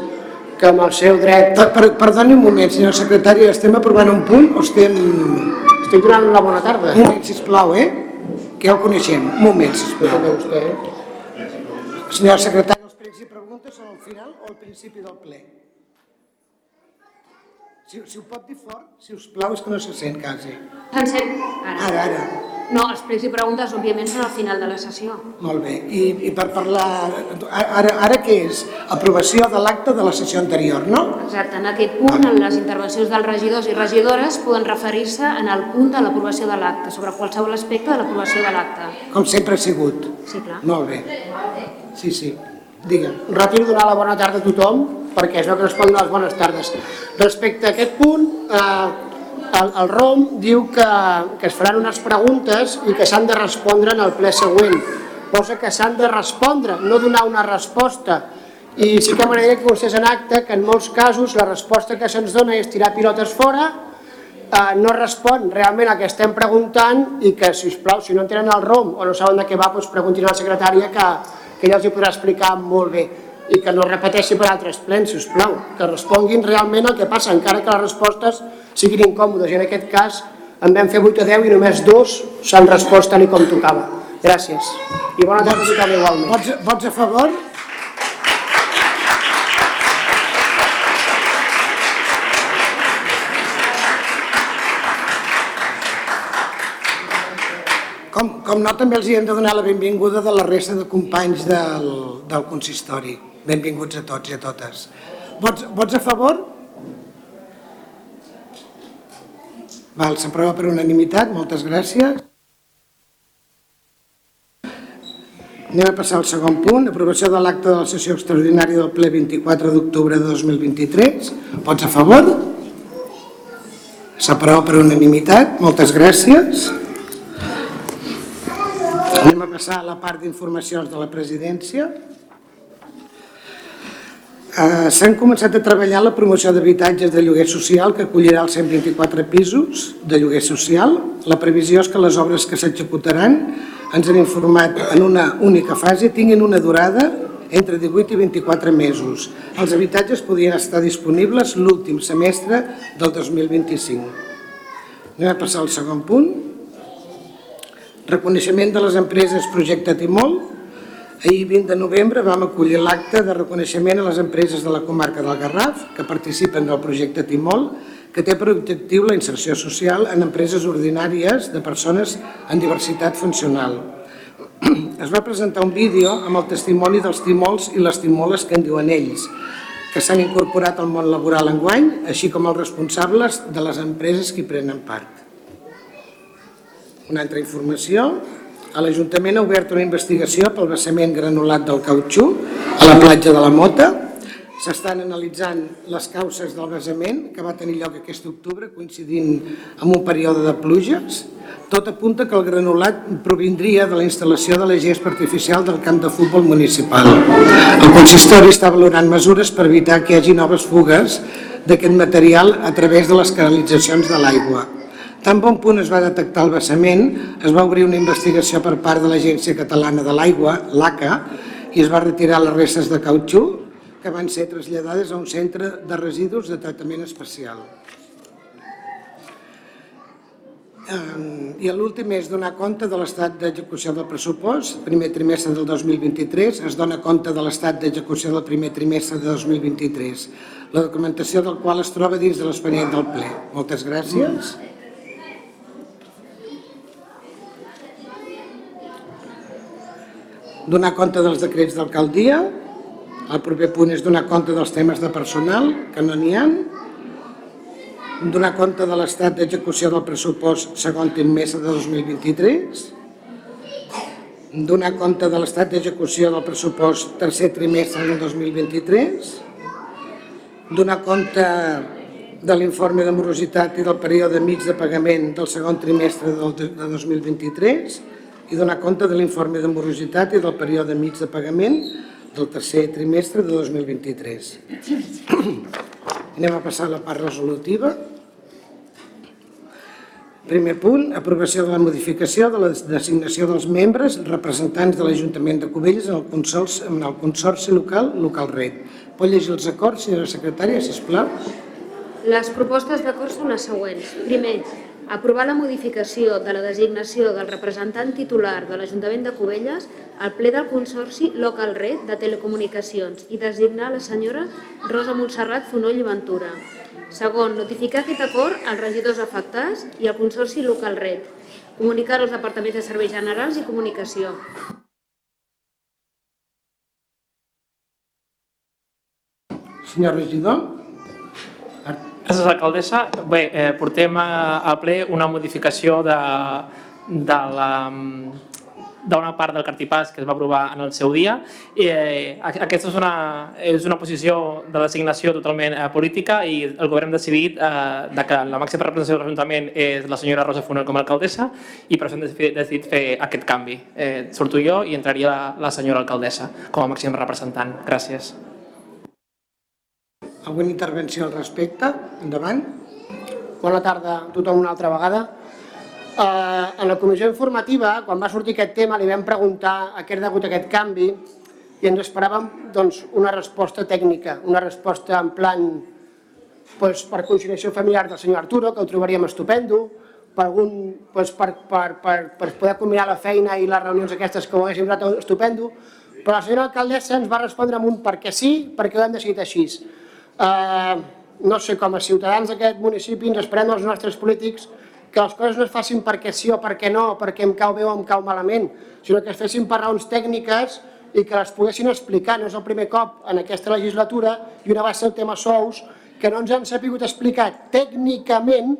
que 0.60 0.68
amb 0.68 0.84
el 0.84 0.92
seu 0.94 1.16
dret... 1.18 1.56
Per, 1.58 1.66
per, 1.74 1.88
perdoni 1.98 2.36
un 2.36 2.44
moment, 2.44 2.70
senyor 2.70 2.94
secretari, 2.94 3.48
estem 3.50 3.74
aprovant 3.74 4.12
un 4.12 4.20
punt 4.28 4.52
o 4.54 4.62
estem... 4.62 4.94
Estic 5.80 6.04
donant 6.06 6.28
una 6.30 6.42
bona 6.44 6.60
tarda. 6.62 6.92
Un 6.94 7.02
moment, 7.02 7.24
sisplau, 7.26 7.74
eh? 7.74 7.88
Que 8.60 8.70
ja 8.70 8.76
el 8.76 8.80
coneixem. 8.84 9.26
Un 9.32 9.42
moment, 9.48 9.74
sisplau. 9.80 10.22
Vostè, 10.28 10.62
eh? 10.62 11.48
Senyora 12.14 12.38
secretària, 12.46 12.86
els 12.86 12.94
pregs 12.94 13.26
i 13.26 13.26
preguntes 13.26 13.74
són 13.74 13.90
al 13.90 13.98
final 14.06 14.30
o 14.30 14.52
al 14.52 14.56
principi 14.62 15.02
del 15.02 15.18
ple? 15.18 15.42
Si, 17.84 18.00
si 18.08 18.16
ho 18.16 18.22
pot 18.24 18.46
dir 18.48 18.56
fort, 18.56 18.86
si 18.96 19.12
us 19.12 19.26
plau, 19.28 19.52
és 19.52 19.60
que 19.60 19.68
no 19.68 19.76
se 19.76 19.92
sent 19.92 20.14
quasi. 20.16 20.54
En 20.96 21.04
sent? 21.04 21.34
Ara. 21.68 21.74
Ara, 21.90 22.04
ara. 22.08 22.22
No, 22.72 22.86
els 22.88 23.02
plecs 23.04 23.26
i 23.28 23.28
preguntes, 23.28 23.74
òbviament, 23.76 24.08
són 24.08 24.22
al 24.24 24.30
final 24.32 24.62
de 24.62 24.70
la 24.70 24.78
sessió. 24.80 25.18
Molt 25.44 25.60
bé. 25.66 25.74
I, 25.92 26.04
i 26.24 26.30
per 26.32 26.46
parlar... 26.54 26.86
Ara, 27.52 27.92
ara 28.06 28.16
què 28.24 28.38
és? 28.46 28.62
Aprovació 28.96 29.50
de 29.52 29.60
l'acte 29.60 29.92
de 29.98 30.06
la 30.06 30.14
sessió 30.16 30.40
anterior, 30.40 30.88
no? 30.88 31.02
Exacte, 31.26 31.60
en 31.60 31.68
aquest 31.74 32.00
punt, 32.00 32.24
en 32.24 32.40
les 32.40 32.56
intervencions 32.62 33.12
dels 33.12 33.28
regidors 33.28 33.68
i 33.68 33.76
regidores 33.76 34.40
poden 34.46 34.64
referir-se 34.70 35.28
en 35.44 35.52
el 35.52 35.68
punt 35.76 35.92
de 35.92 36.02
l'aprovació 36.08 36.48
de 36.48 36.56
l'acte, 36.64 36.96
sobre 36.96 37.12
qualsevol 37.20 37.52
aspecte 37.52 37.92
de 37.92 38.00
l'aprovació 38.00 38.48
de 38.48 38.56
l'acte. 38.56 38.90
Com 39.12 39.28
sempre 39.28 39.60
ha 39.60 39.64
sigut. 39.68 40.08
Sí, 40.24 40.40
clar. 40.40 40.64
Molt 40.64 40.88
bé. 40.88 41.04
Sí, 42.00 42.16
sí. 42.16 42.32
Digue'm. 42.88 43.26
Ràpid 43.36 43.68
donar 43.68 43.90
la 43.92 44.00
bona 44.00 44.16
tarda 44.16 44.40
a 44.40 44.48
tothom, 44.48 44.86
perquè 45.14 45.42
és 45.42 45.48
el 45.48 45.58
que 45.58 45.68
es 45.70 45.76
pot 45.78 45.88
donar 45.88 46.04
les 46.04 46.12
bones 46.12 46.36
tardes. 46.38 46.72
Respecte 47.18 47.68
a 47.68 47.72
aquest 47.74 47.96
punt, 48.00 48.26
eh, 48.50 49.14
el, 49.60 49.72
el 49.82 49.88
ROM 49.88 50.26
diu 50.42 50.66
que, 50.74 50.90
que 51.40 51.48
es 51.50 51.56
faran 51.56 51.78
unes 51.82 52.00
preguntes 52.02 52.78
i 52.90 52.94
que 52.98 53.06
s'han 53.06 53.28
de 53.30 53.38
respondre 53.38 53.94
en 53.94 54.02
el 54.04 54.14
ple 54.18 54.32
següent. 54.34 54.76
Cosa 55.34 55.58
que 55.58 55.70
s'han 55.74 55.96
de 55.98 56.10
respondre, 56.10 56.78
no 56.82 56.98
donar 57.02 57.24
una 57.28 57.42
resposta. 57.46 58.20
I 58.74 58.98
sí 59.02 59.14
que 59.14 59.22
m'agradaria 59.22 59.60
que 59.60 59.68
vostès 59.68 59.94
en 59.94 60.06
acte 60.06 60.42
que 60.46 60.56
en 60.56 60.64
molts 60.66 60.90
casos 60.94 61.36
la 61.38 61.46
resposta 61.46 61.98
que 61.98 62.10
se'ns 62.10 62.34
dona 62.34 62.56
és 62.58 62.70
tirar 62.70 62.90
pilotes 62.94 63.34
fora, 63.34 63.68
eh, 64.50 64.74
no 64.80 64.94
respon 64.96 65.46
realment 65.54 65.92
a 65.92 65.98
què 65.98 66.08
estem 66.10 66.34
preguntant 66.34 67.22
i 67.22 67.34
que, 67.38 67.52
si 67.54 67.70
us 67.70 67.78
plau, 67.82 68.02
si 68.02 68.14
no 68.14 68.24
entenen 68.26 68.50
el 68.50 68.66
ROM 68.66 68.96
o 68.98 69.06
no 69.06 69.14
saben 69.14 69.38
de 69.38 69.46
què 69.46 69.58
va, 69.60 69.70
doncs 69.74 69.90
preguntin 69.94 70.26
a 70.26 70.32
la 70.32 70.40
secretària 70.40 70.90
que, 70.90 71.06
que 71.60 71.68
ella 71.68 71.78
els 71.78 71.86
hi 71.86 71.94
podrà 71.94 72.10
explicar 72.10 72.56
molt 72.58 72.92
bé 72.92 73.06
i 73.52 73.60
que 73.60 73.72
no 73.76 73.84
repeteixi 73.84 74.38
per 74.40 74.48
altres 74.48 74.78
plens, 74.86 75.10
si 75.10 75.18
us 75.20 75.26
plau, 75.32 75.56
que 75.78 75.88
responguin 75.90 76.44
realment 76.46 76.88
el 76.88 76.96
que 76.96 77.08
passa, 77.10 77.34
encara 77.34 77.60
que 77.60 77.72
les 77.72 77.82
respostes 77.82 78.40
siguin 78.74 79.04
incòmodes. 79.10 79.50
I 79.50 79.58
en 79.58 79.66
aquest 79.66 79.90
cas 79.92 80.22
en 80.64 80.72
vam 80.72 80.88
fer 80.88 81.02
8 81.04 81.24
a 81.24 81.28
10 81.28 81.48
i 81.48 81.52
només 81.52 81.82
dos 81.84 82.20
s'han 82.48 82.68
respost 82.70 83.12
tal 83.12 83.26
com 83.28 83.44
tocava. 83.50 83.88
Gràcies. 84.24 84.70
I 85.20 85.26
bona 85.28 85.44
tarda 85.44 85.60
a 85.60 85.66
tothom 85.68 85.90
igualment. 85.98 86.30
Vots, 86.32 86.54
vots 86.64 86.88
a 86.88 86.92
favor? 86.94 87.34
Com, 98.14 98.28
com 98.46 98.60
no, 98.62 98.72
també 98.78 98.96
els 98.96 99.10
hi 99.10 99.18
hem 99.18 99.28
de 99.28 99.34
donar 99.36 99.52
la 99.58 99.66
benvinguda 99.66 100.24
de 100.24 100.32
la 100.32 100.48
resta 100.48 100.78
de 100.78 100.88
companys 100.88 101.44
del, 101.50 101.88
del 102.30 102.44
consistori. 102.48 103.18
Benvinguts 103.44 104.00
a 104.00 104.04
tots 104.08 104.30
i 104.30 104.36
a 104.36 104.40
totes. 104.40 104.88
Vots, 105.40 105.66
vots 105.76 105.96
a 105.96 106.00
favor? 106.00 106.38
Val, 109.94 110.16
s'aprova 110.18 110.54
per 110.56 110.70
unanimitat, 110.70 111.30
moltes 111.30 111.62
gràcies. 111.66 112.22
Anem 115.74 115.90
a 115.90 115.94
passar 115.98 116.20
al 116.20 116.26
segon 116.30 116.60
punt, 116.62 116.88
aprovació 116.88 117.28
de 117.30 117.42
l'acte 117.42 117.66
de 117.66 117.76
la 117.80 117.86
sessió 117.90 118.14
extraordinària 118.14 118.78
del 118.78 118.92
ple 118.94 119.10
24 119.10 119.72
d'octubre 119.74 120.18
de 120.22 120.28
2023. 120.30 121.30
Vots 121.66 121.86
a 121.86 121.90
favor? 121.90 122.30
S'aprova 124.24 124.62
per 124.64 124.78
unanimitat, 124.80 125.58
moltes 125.60 125.92
gràcies. 125.92 126.68
Anem 129.24 129.42
a 129.42 129.50
passar 129.50 129.80
a 129.82 129.88
la 129.90 129.98
part 130.00 130.22
d'informacions 130.22 130.88
de 130.90 131.00
la 131.00 131.10
presidència. 131.10 131.90
Eh, 134.54 134.86
S'han 134.94 135.16
començat 135.18 135.56
a 135.58 135.60
treballar 135.66 135.98
la 136.04 136.12
promoció 136.14 136.52
d'habitatges 136.54 137.10
de 137.10 137.22
lloguer 137.26 137.48
social 137.50 137.90
que 137.90 138.04
acollirà 138.04 138.44
els 138.44 138.54
124 138.54 139.24
pisos 139.26 139.88
de 140.06 140.20
lloguer 140.22 140.42
social. 140.46 140.94
La 141.26 141.40
previsió 141.42 141.82
és 141.82 141.90
que 141.90 141.98
les 141.98 142.14
obres 142.22 142.46
que 142.46 142.54
s'executaran, 142.54 143.34
ens 143.90 144.10
han 144.12 144.20
informat 144.20 144.78
en 144.92 145.02
una 145.02 145.24
única 145.42 145.74
fase, 145.74 146.12
tinguin 146.14 146.46
una 146.46 146.62
durada 146.62 147.08
entre 147.50 147.80
18 147.82 148.14
i 148.14 148.20
24 148.22 148.70
mesos. 148.70 149.26
Els 149.58 149.74
habitatges 149.74 150.22
podrien 150.22 150.54
estar 150.54 150.78
disponibles 150.84 151.56
l'últim 151.58 151.98
semestre 151.98 152.62
del 153.00 153.10
2025. 153.10 154.06
Anem 155.18 155.34
a 155.34 155.38
passar 155.40 155.64
al 155.64 155.70
segon 155.74 156.06
punt. 156.06 156.30
Reconeixement 158.06 158.70
de 158.70 158.86
les 158.86 159.02
empreses 159.02 159.50
Projecte 159.50 159.98
Timol. 159.98 160.53
Ahir, 161.24 161.48
20 161.48 161.72
de 161.72 161.76
novembre, 161.80 162.20
vam 162.20 162.42
acollir 162.44 162.76
l'acte 162.84 163.22
de 163.24 163.32
reconeixement 163.32 164.02
a 164.02 164.02
les 164.04 164.18
empreses 164.20 164.60
de 164.60 164.68
la 164.68 164.82
comarca 164.84 165.22
del 165.24 165.38
Garraf 165.40 165.86
que 165.96 166.04
participen 166.04 166.66
del 166.68 166.82
projecte 166.84 167.24
Timol, 167.24 167.70
que 168.12 168.20
té 168.20 168.34
per 168.36 168.50
objectiu 168.52 169.06
la 169.08 169.16
inserció 169.16 169.56
social 169.56 170.04
en 170.12 170.26
empreses 170.26 170.66
ordinàries 170.68 171.48
de 171.54 171.64
persones 171.64 172.18
amb 172.44 172.60
diversitat 172.60 173.16
funcional. 173.16 173.80
Es 175.04 175.08
va 175.16 175.24
presentar 175.24 175.64
un 175.64 175.72
vídeo 175.72 176.12
amb 176.12 176.42
el 176.42 176.46
testimoni 176.52 177.00
dels 177.00 177.24
timols 177.24 177.72
i 177.72 177.80
les 177.80 178.04
timoles 178.04 178.44
que 178.44 178.60
en 178.60 178.68
diuen 178.68 178.92
ells, 178.92 179.24
que 179.96 180.04
s'han 180.04 180.20
incorporat 180.20 180.76
al 180.76 180.92
món 180.92 181.08
laboral 181.08 181.48
enguany, 181.48 181.88
així 182.04 182.28
com 182.28 182.52
els 182.52 182.60
responsables 182.66 183.46
de 183.48 183.64
les 183.64 183.80
empreses 183.80 184.28
que 184.28 184.44
hi 184.44 184.50
prenen 184.52 184.84
part. 184.84 185.24
Una 187.08 187.24
altra 187.24 187.40
informació, 187.40 188.10
l'Ajuntament 188.82 189.36
ha 189.38 189.42
obert 189.44 189.70
una 189.70 189.84
investigació 189.84 190.48
pel 190.54 190.66
vessament 190.72 191.12
granulat 191.14 191.62
del 191.68 191.78
cautxú 191.84 192.24
a 192.74 192.88
la 192.88 192.96
platja 192.98 193.30
de 193.30 193.42
la 193.44 193.50
Mota. 193.54 193.86
S'estan 194.64 195.02
analitzant 195.04 195.60
les 195.92 196.08
causes 196.10 196.56
del 196.56 196.72
vessament 196.72 197.20
que 197.34 197.44
va 197.44 197.54
tenir 197.54 197.76
lloc 197.78 198.00
aquest 198.00 198.26
octubre 198.26 198.72
coincidint 198.74 199.30
amb 199.78 199.90
un 199.92 200.02
període 200.06 200.42
de 200.42 200.56
pluges. 200.58 201.22
Tot 201.70 201.86
apunta 201.90 202.26
que 202.26 202.34
el 202.34 202.46
granulat 202.48 203.02
provindria 203.22 203.86
de 203.86 203.98
la 204.00 204.06
instal·lació 204.06 204.58
de 204.58 204.66
la 204.72 204.78
gespa 204.82 205.12
artificial 205.12 205.62
del 205.66 205.82
camp 205.84 206.02
de 206.02 206.10
futbol 206.10 206.42
municipal. 206.42 207.06
El 207.78 207.90
consistori 207.94 208.50
està 208.50 208.74
valorant 208.74 209.10
mesures 209.10 209.54
per 209.54 209.68
evitar 209.70 210.02
que 210.02 210.16
hi 210.16 210.22
hagi 210.22 210.34
noves 210.34 210.66
fugues 210.66 211.20
d'aquest 211.66 211.94
material 211.94 212.56
a 212.62 212.74
través 212.74 213.06
de 213.06 213.22
les 213.22 213.30
canalitzacions 213.36 214.10
de 214.10 214.18
l'aigua. 214.18 214.66
Tan 215.24 215.38
bon 215.40 215.56
punt 215.56 215.80
es 215.80 215.88
va 215.88 216.02
detectar 216.04 216.42
el 216.44 216.50
vessament, 216.52 217.06
es 217.40 217.52
va 217.56 217.62
obrir 217.64 217.86
una 217.86 217.96
investigació 217.96 218.58
per 218.60 218.74
part 218.84 219.00
de 219.00 219.08
l'Agència 219.08 219.54
Catalana 219.56 220.02
de 220.04 220.12
l'Aigua, 220.12 220.58
l'ACA, 220.76 221.14
i 221.72 221.80
es 221.80 221.88
va 221.88 222.02
retirar 222.04 222.42
les 222.44 222.52
restes 222.52 222.90
de 222.92 222.98
cautxú 223.00 223.40
que 224.02 224.12
van 224.12 224.28
ser 224.28 224.50
traslladades 224.50 225.14
a 225.14 225.16
un 225.16 225.24
centre 225.24 225.70
de 225.88 225.96
residus 225.96 226.50
de 226.52 226.58
tractament 226.60 227.06
especial. 227.06 227.62
I 231.64 231.72
l'últim 231.72 232.12
és 232.12 232.28
donar 232.28 232.52
compte 232.58 232.84
de 232.84 233.00
l'estat 233.00 233.40
d'execució 233.40 233.94
del 233.96 234.04
pressupost. 234.04 234.82
Primer 234.84 235.08
trimestre 235.14 235.54
del 235.56 235.64
2023 235.64 236.60
es 236.68 236.76
dona 236.76 237.00
compte 237.00 237.32
de 237.32 237.46
l'estat 237.48 237.80
d'execució 237.80 238.34
del 238.36 238.44
primer 238.44 238.74
trimestre 238.76 239.22
de 239.24 239.30
2023, 239.32 240.28
la 240.76 240.84
documentació 240.84 241.40
del 241.40 241.56
qual 241.64 241.80
es 241.80 241.96
troba 241.96 242.20
dins 242.20 242.36
de 242.36 242.44
l'expedient 242.44 242.92
del 242.92 243.08
ple. 243.16 243.32
Moltes 243.56 243.88
gràcies. 243.88 244.52
Donar 250.64 250.94
compte 250.96 251.20
dels 251.20 251.42
decrets 251.42 251.74
d'alcaldia. 251.76 252.38
El 253.34 253.40
proper 253.44 253.68
punt 253.72 253.90
és 253.92 254.02
donar 254.04 254.24
compte 254.30 254.54
dels 254.56 254.72
temes 254.72 255.00
de 255.00 255.10
personal, 255.12 255.68
que 255.92 256.04
no 256.04 256.16
n'hi 256.16 256.32
ha. 256.36 256.44
Donar 258.32 258.54
compte 258.56 258.86
de 258.88 258.96
l'estat 258.96 259.36
d'execució 259.36 259.90
del 259.92 260.04
pressupost 260.06 260.78
segon 260.80 261.12
trimestre 261.12 261.60
de 261.60 261.68
2023. 261.68 262.84
Donar 264.70 264.94
compte 264.96 265.28
de 265.28 265.42
l'estat 265.42 265.74
d'execució 265.74 266.32
del 266.32 266.46
pressupost 266.46 267.18
tercer 267.20 267.52
trimestre 267.52 268.06
del 268.08 268.16
2023. 268.22 269.34
Donar 270.72 271.02
compte 271.04 271.44
de 272.44 272.56
l'informe 272.56 273.04
de 273.04 273.12
morositat 273.12 273.76
i 273.80 273.84
del 273.84 274.00
període 274.00 274.40
mig 274.40 274.64
de 274.64 274.72
pagament 274.76 275.34
del 275.36 275.48
segon 275.48 275.76
trimestre 275.80 276.32
de 276.32 276.88
2023 276.88 278.00
i 278.54 278.58
donar 278.58 278.78
compte 278.78 279.08
de 279.10 279.16
l'informe 279.18 279.58
de 279.58 279.68
morositat 279.70 280.36
i 280.36 280.40
del 280.42 280.54
període 280.54 280.94
mig 280.94 281.18
de 281.18 281.26
pagament 281.26 281.80
del 282.34 282.46
tercer 282.54 282.86
trimestre 282.94 283.42
de 283.42 283.50
2023. 283.50 284.50
Anem 286.38 286.54
a 286.54 286.60
passar 286.62 286.86
a 286.86 286.94
la 286.96 287.00
part 287.02 287.22
resolutiva. 287.22 287.92
Primer 290.44 290.74
punt, 290.78 291.08
aprovació 291.16 291.64
de 291.64 291.72
la 291.72 291.80
modificació 291.80 292.50
de 292.52 292.60
la 292.60 292.70
designació 292.74 293.48
dels 293.48 293.66
membres 293.66 294.18
representants 294.28 294.98
de 294.98 295.06
l'Ajuntament 295.06 295.62
de 295.62 295.70
Cubelles 295.72 296.10
en 296.10 296.18
el 296.18 296.26
consorci, 296.30 296.82
en 296.90 297.00
el 297.02 297.14
consorci 297.22 297.72
local 297.72 298.12
Local 298.20 298.50
Red. 298.52 298.82
Pot 299.18 299.32
llegir 299.32 299.54
els 299.56 299.70
acords, 299.70 300.04
senyora 300.04 300.28
secretària, 300.30 300.82
sisplau? 300.84 301.30
Les 302.28 302.50
propostes 302.56 303.02
d'acord 303.06 303.32
són 303.32 303.50
les 303.54 303.64
següents. 303.70 304.12
Primer, 304.28 304.58
Aprovar 305.12 305.44
la 305.46 305.54
modificació 305.54 306.38
de 306.40 306.52
la 306.56 306.62
designació 306.64 307.34
del 307.36 307.50
representant 307.50 308.14
titular 308.16 308.64
de 308.68 308.78
l'Ajuntament 308.80 309.26
de 309.26 309.32
Cubelles 309.36 309.84
al 310.18 310.32
ple 310.38 310.52
del 310.54 310.68
Consorci 310.70 311.28
Local 311.36 311.74
Red 311.76 312.06
de 312.08 312.16
Telecomunicacions 312.22 313.26
i 313.28 313.36
designar 313.42 313.90
la 313.92 314.00
senyora 314.00 314.46
Rosa 314.88 315.12
Montserrat 315.18 315.68
Fonoll 315.68 316.00
i 316.00 316.06
Ventura. 316.06 316.48
Segon, 317.12 317.52
notificar 317.60 318.00
aquest 318.00 318.22
acord 318.24 318.64
als 318.64 318.80
regidors 318.80 319.20
afectats 319.20 319.84
i 320.00 320.08
al 320.08 320.16
Consorci 320.16 320.64
Local 320.64 320.96
Red. 320.96 321.28
Comunicar 321.76 322.22
als 322.22 322.32
departaments 322.32 322.80
de 322.80 322.86
Serveis 322.86 323.12
Generals 323.12 323.60
i 323.60 323.66
Comunicació. 323.68 324.32
Senyor 329.92 330.16
regidor? 330.16 330.83
Gràcies, 332.24 332.46
alcaldessa. 332.48 333.04
Bé, 333.28 333.50
eh, 333.52 333.70
portem 333.76 334.16
a, 334.16 334.62
a 334.64 334.74
ple 334.80 335.02
una 335.12 335.28
modificació 335.28 336.00
de, 336.06 336.18
de 337.08 337.40
la 337.52 337.70
d'una 339.04 339.34
part 339.36 339.52
del 339.52 339.64
cartipàs 339.64 340.12
que 340.14 340.22
es 340.22 340.26
va 340.28 340.32
aprovar 340.32 340.62
en 340.74 340.80
el 340.86 340.92
seu 340.96 341.12
dia. 341.12 341.36
Eh, 341.76 342.38
aquesta 342.40 342.88
és 342.88 342.96
una, 342.96 343.12
és 343.60 343.84
una 343.84 343.98
posició 344.00 344.64
de 344.64 344.80
designació 344.80 345.34
totalment 345.36 345.76
eh, 345.76 345.84
política 345.92 346.40
i 346.48 346.62
el 346.70 346.88
govern 346.88 347.12
ha 347.12 347.18
decidit 347.18 347.60
eh, 347.60 347.74
de 348.14 348.24
que 348.24 348.40
la 348.48 348.62
màxima 348.62 348.88
representació 348.88 349.18
de 349.18 349.24
l'Ajuntament 349.24 349.68
és 349.74 350.08
la 350.08 350.20
senyora 350.20 350.48
Rosa 350.48 350.64
Fonel 350.64 350.88
com 350.88 350.96
a 350.96 351.04
alcaldessa 351.04 351.50
i 351.88 352.00
per 352.00 352.08
això 352.08 352.16
hem 352.16 352.24
decidit 352.24 352.88
fer 352.88 353.04
aquest 353.20 353.44
canvi. 353.48 353.78
Eh, 353.94 354.32
surto 354.32 354.62
jo 354.64 354.80
i 354.88 354.96
entraria 354.96 355.28
la, 355.28 355.54
la 355.68 355.74
senyora 355.74 356.00
alcaldessa 356.00 356.50
com 356.70 356.86
a 356.86 356.90
màxim 356.94 357.12
representant. 357.20 357.82
Gràcies. 357.84 358.32
Alguna 360.44 360.68
intervenció 360.68 361.24
al 361.24 361.32
respecte? 361.32 361.88
Endavant. 362.20 362.58
Bona 363.62 363.78
tarda 363.80 364.16
a 364.18 364.32
tothom 364.32 364.58
una 364.60 364.74
altra 364.74 364.90
vegada. 364.92 365.20
Eh, 365.24 366.82
en 366.82 366.88
la 366.88 366.98
comissió 367.00 367.30
informativa, 367.30 368.02
quan 368.04 368.20
va 368.20 368.28
sortir 368.28 368.52
aquest 368.52 368.74
tema, 368.76 368.98
li 369.00 369.08
vam 369.08 369.24
preguntar 369.24 369.94
a 369.96 370.04
què 370.04 370.18
era 370.18 370.26
degut 370.26 370.44
aquest 370.44 370.68
canvi 370.68 371.08
i 371.80 371.88
ens 371.88 372.02
esperàvem 372.04 372.50
doncs, 372.76 373.00
una 373.16 373.32
resposta 373.32 373.86
tècnica, 373.88 374.36
una 374.44 374.60
resposta 374.60 375.16
en 375.18 375.32
plan 375.32 375.64
doncs, 376.78 377.06
per 377.08 377.24
conciliació 377.24 377.72
familiar 377.72 378.04
del 378.12 378.20
senyor 378.20 378.44
Arturo, 378.44 378.74
que 378.74 378.84
ho 378.84 378.92
trobaríem 378.92 379.24
estupendo, 379.24 379.80
per, 380.36 380.44
algun, 380.50 380.70
doncs, 381.14 381.32
per, 381.40 381.50
per, 381.72 381.88
per, 382.04 382.18
per 382.36 382.52
poder 382.60 382.76
combinar 382.76 383.08
la 383.08 383.16
feina 383.16 383.56
i 383.56 383.64
les 383.66 383.84
reunions 383.88 384.12
aquestes 384.12 384.46
que 384.46 384.60
ho 384.60 384.66
haguéssim 384.66 384.92
trobat 384.92 385.24
estupendo, 385.24 385.72
però 386.20 386.36
la 386.36 386.44
senyora 386.44 386.68
alcaldessa 386.68 387.16
ens 387.16 387.32
va 387.32 387.40
respondre 387.40 387.80
amb 387.80 387.88
un 387.88 388.02
perquè 388.04 388.32
sí, 388.32 388.56
perquè 388.76 389.00
ho 389.00 389.08
hem 389.08 389.16
decidit 389.16 389.40
així. 389.40 389.68
Eh, 390.38 390.96
no 391.44 391.58
sé, 391.60 391.76
com 391.76 391.94
a 391.94 392.00
ciutadans 392.00 392.50
d'aquest 392.50 392.80
municipi 392.80 393.28
ens 393.30 393.42
esperem 393.44 393.68
dels 393.70 393.84
nostres 393.86 394.16
polítics 394.16 394.68
que 395.14 395.22
les 395.22 395.34
coses 395.38 395.58
no 395.58 395.66
es 395.66 395.70
facin 395.70 396.00
perquè 396.02 396.32
sí 396.34 396.50
o 396.50 396.58
perquè 396.62 396.90
no, 396.90 397.14
perquè 397.18 397.44
em 397.46 397.52
cau 397.54 397.74
bé 397.76 397.84
o 397.86 397.92
em 397.94 398.02
cau 398.06 398.22
malament, 398.26 398.66
sinó 399.02 399.20
que 399.22 399.30
es 399.30 399.38
fessin 399.38 399.68
per 399.70 399.78
raons 399.82 400.08
tècniques 400.10 400.80
i 401.14 401.22
que 401.22 401.36
les 401.36 401.52
poguessin 401.54 401.86
explicar. 401.90 402.40
No 402.40 402.48
és 402.50 402.56
el 402.58 402.64
primer 402.66 402.88
cop 402.90 403.22
en 403.30 403.38
aquesta 403.38 403.70
legislatura 403.76 404.34
i 404.64 404.74
una 404.74 404.82
va 404.82 404.94
ser 404.94 405.12
el 405.12 405.14
tema 405.14 405.36
sous 405.38 405.84
que 406.18 406.30
no 406.30 406.42
ens 406.42 406.50
han 406.56 406.66
sapigut 406.66 407.04
explicar 407.06 407.50
tècnicament 407.70 408.74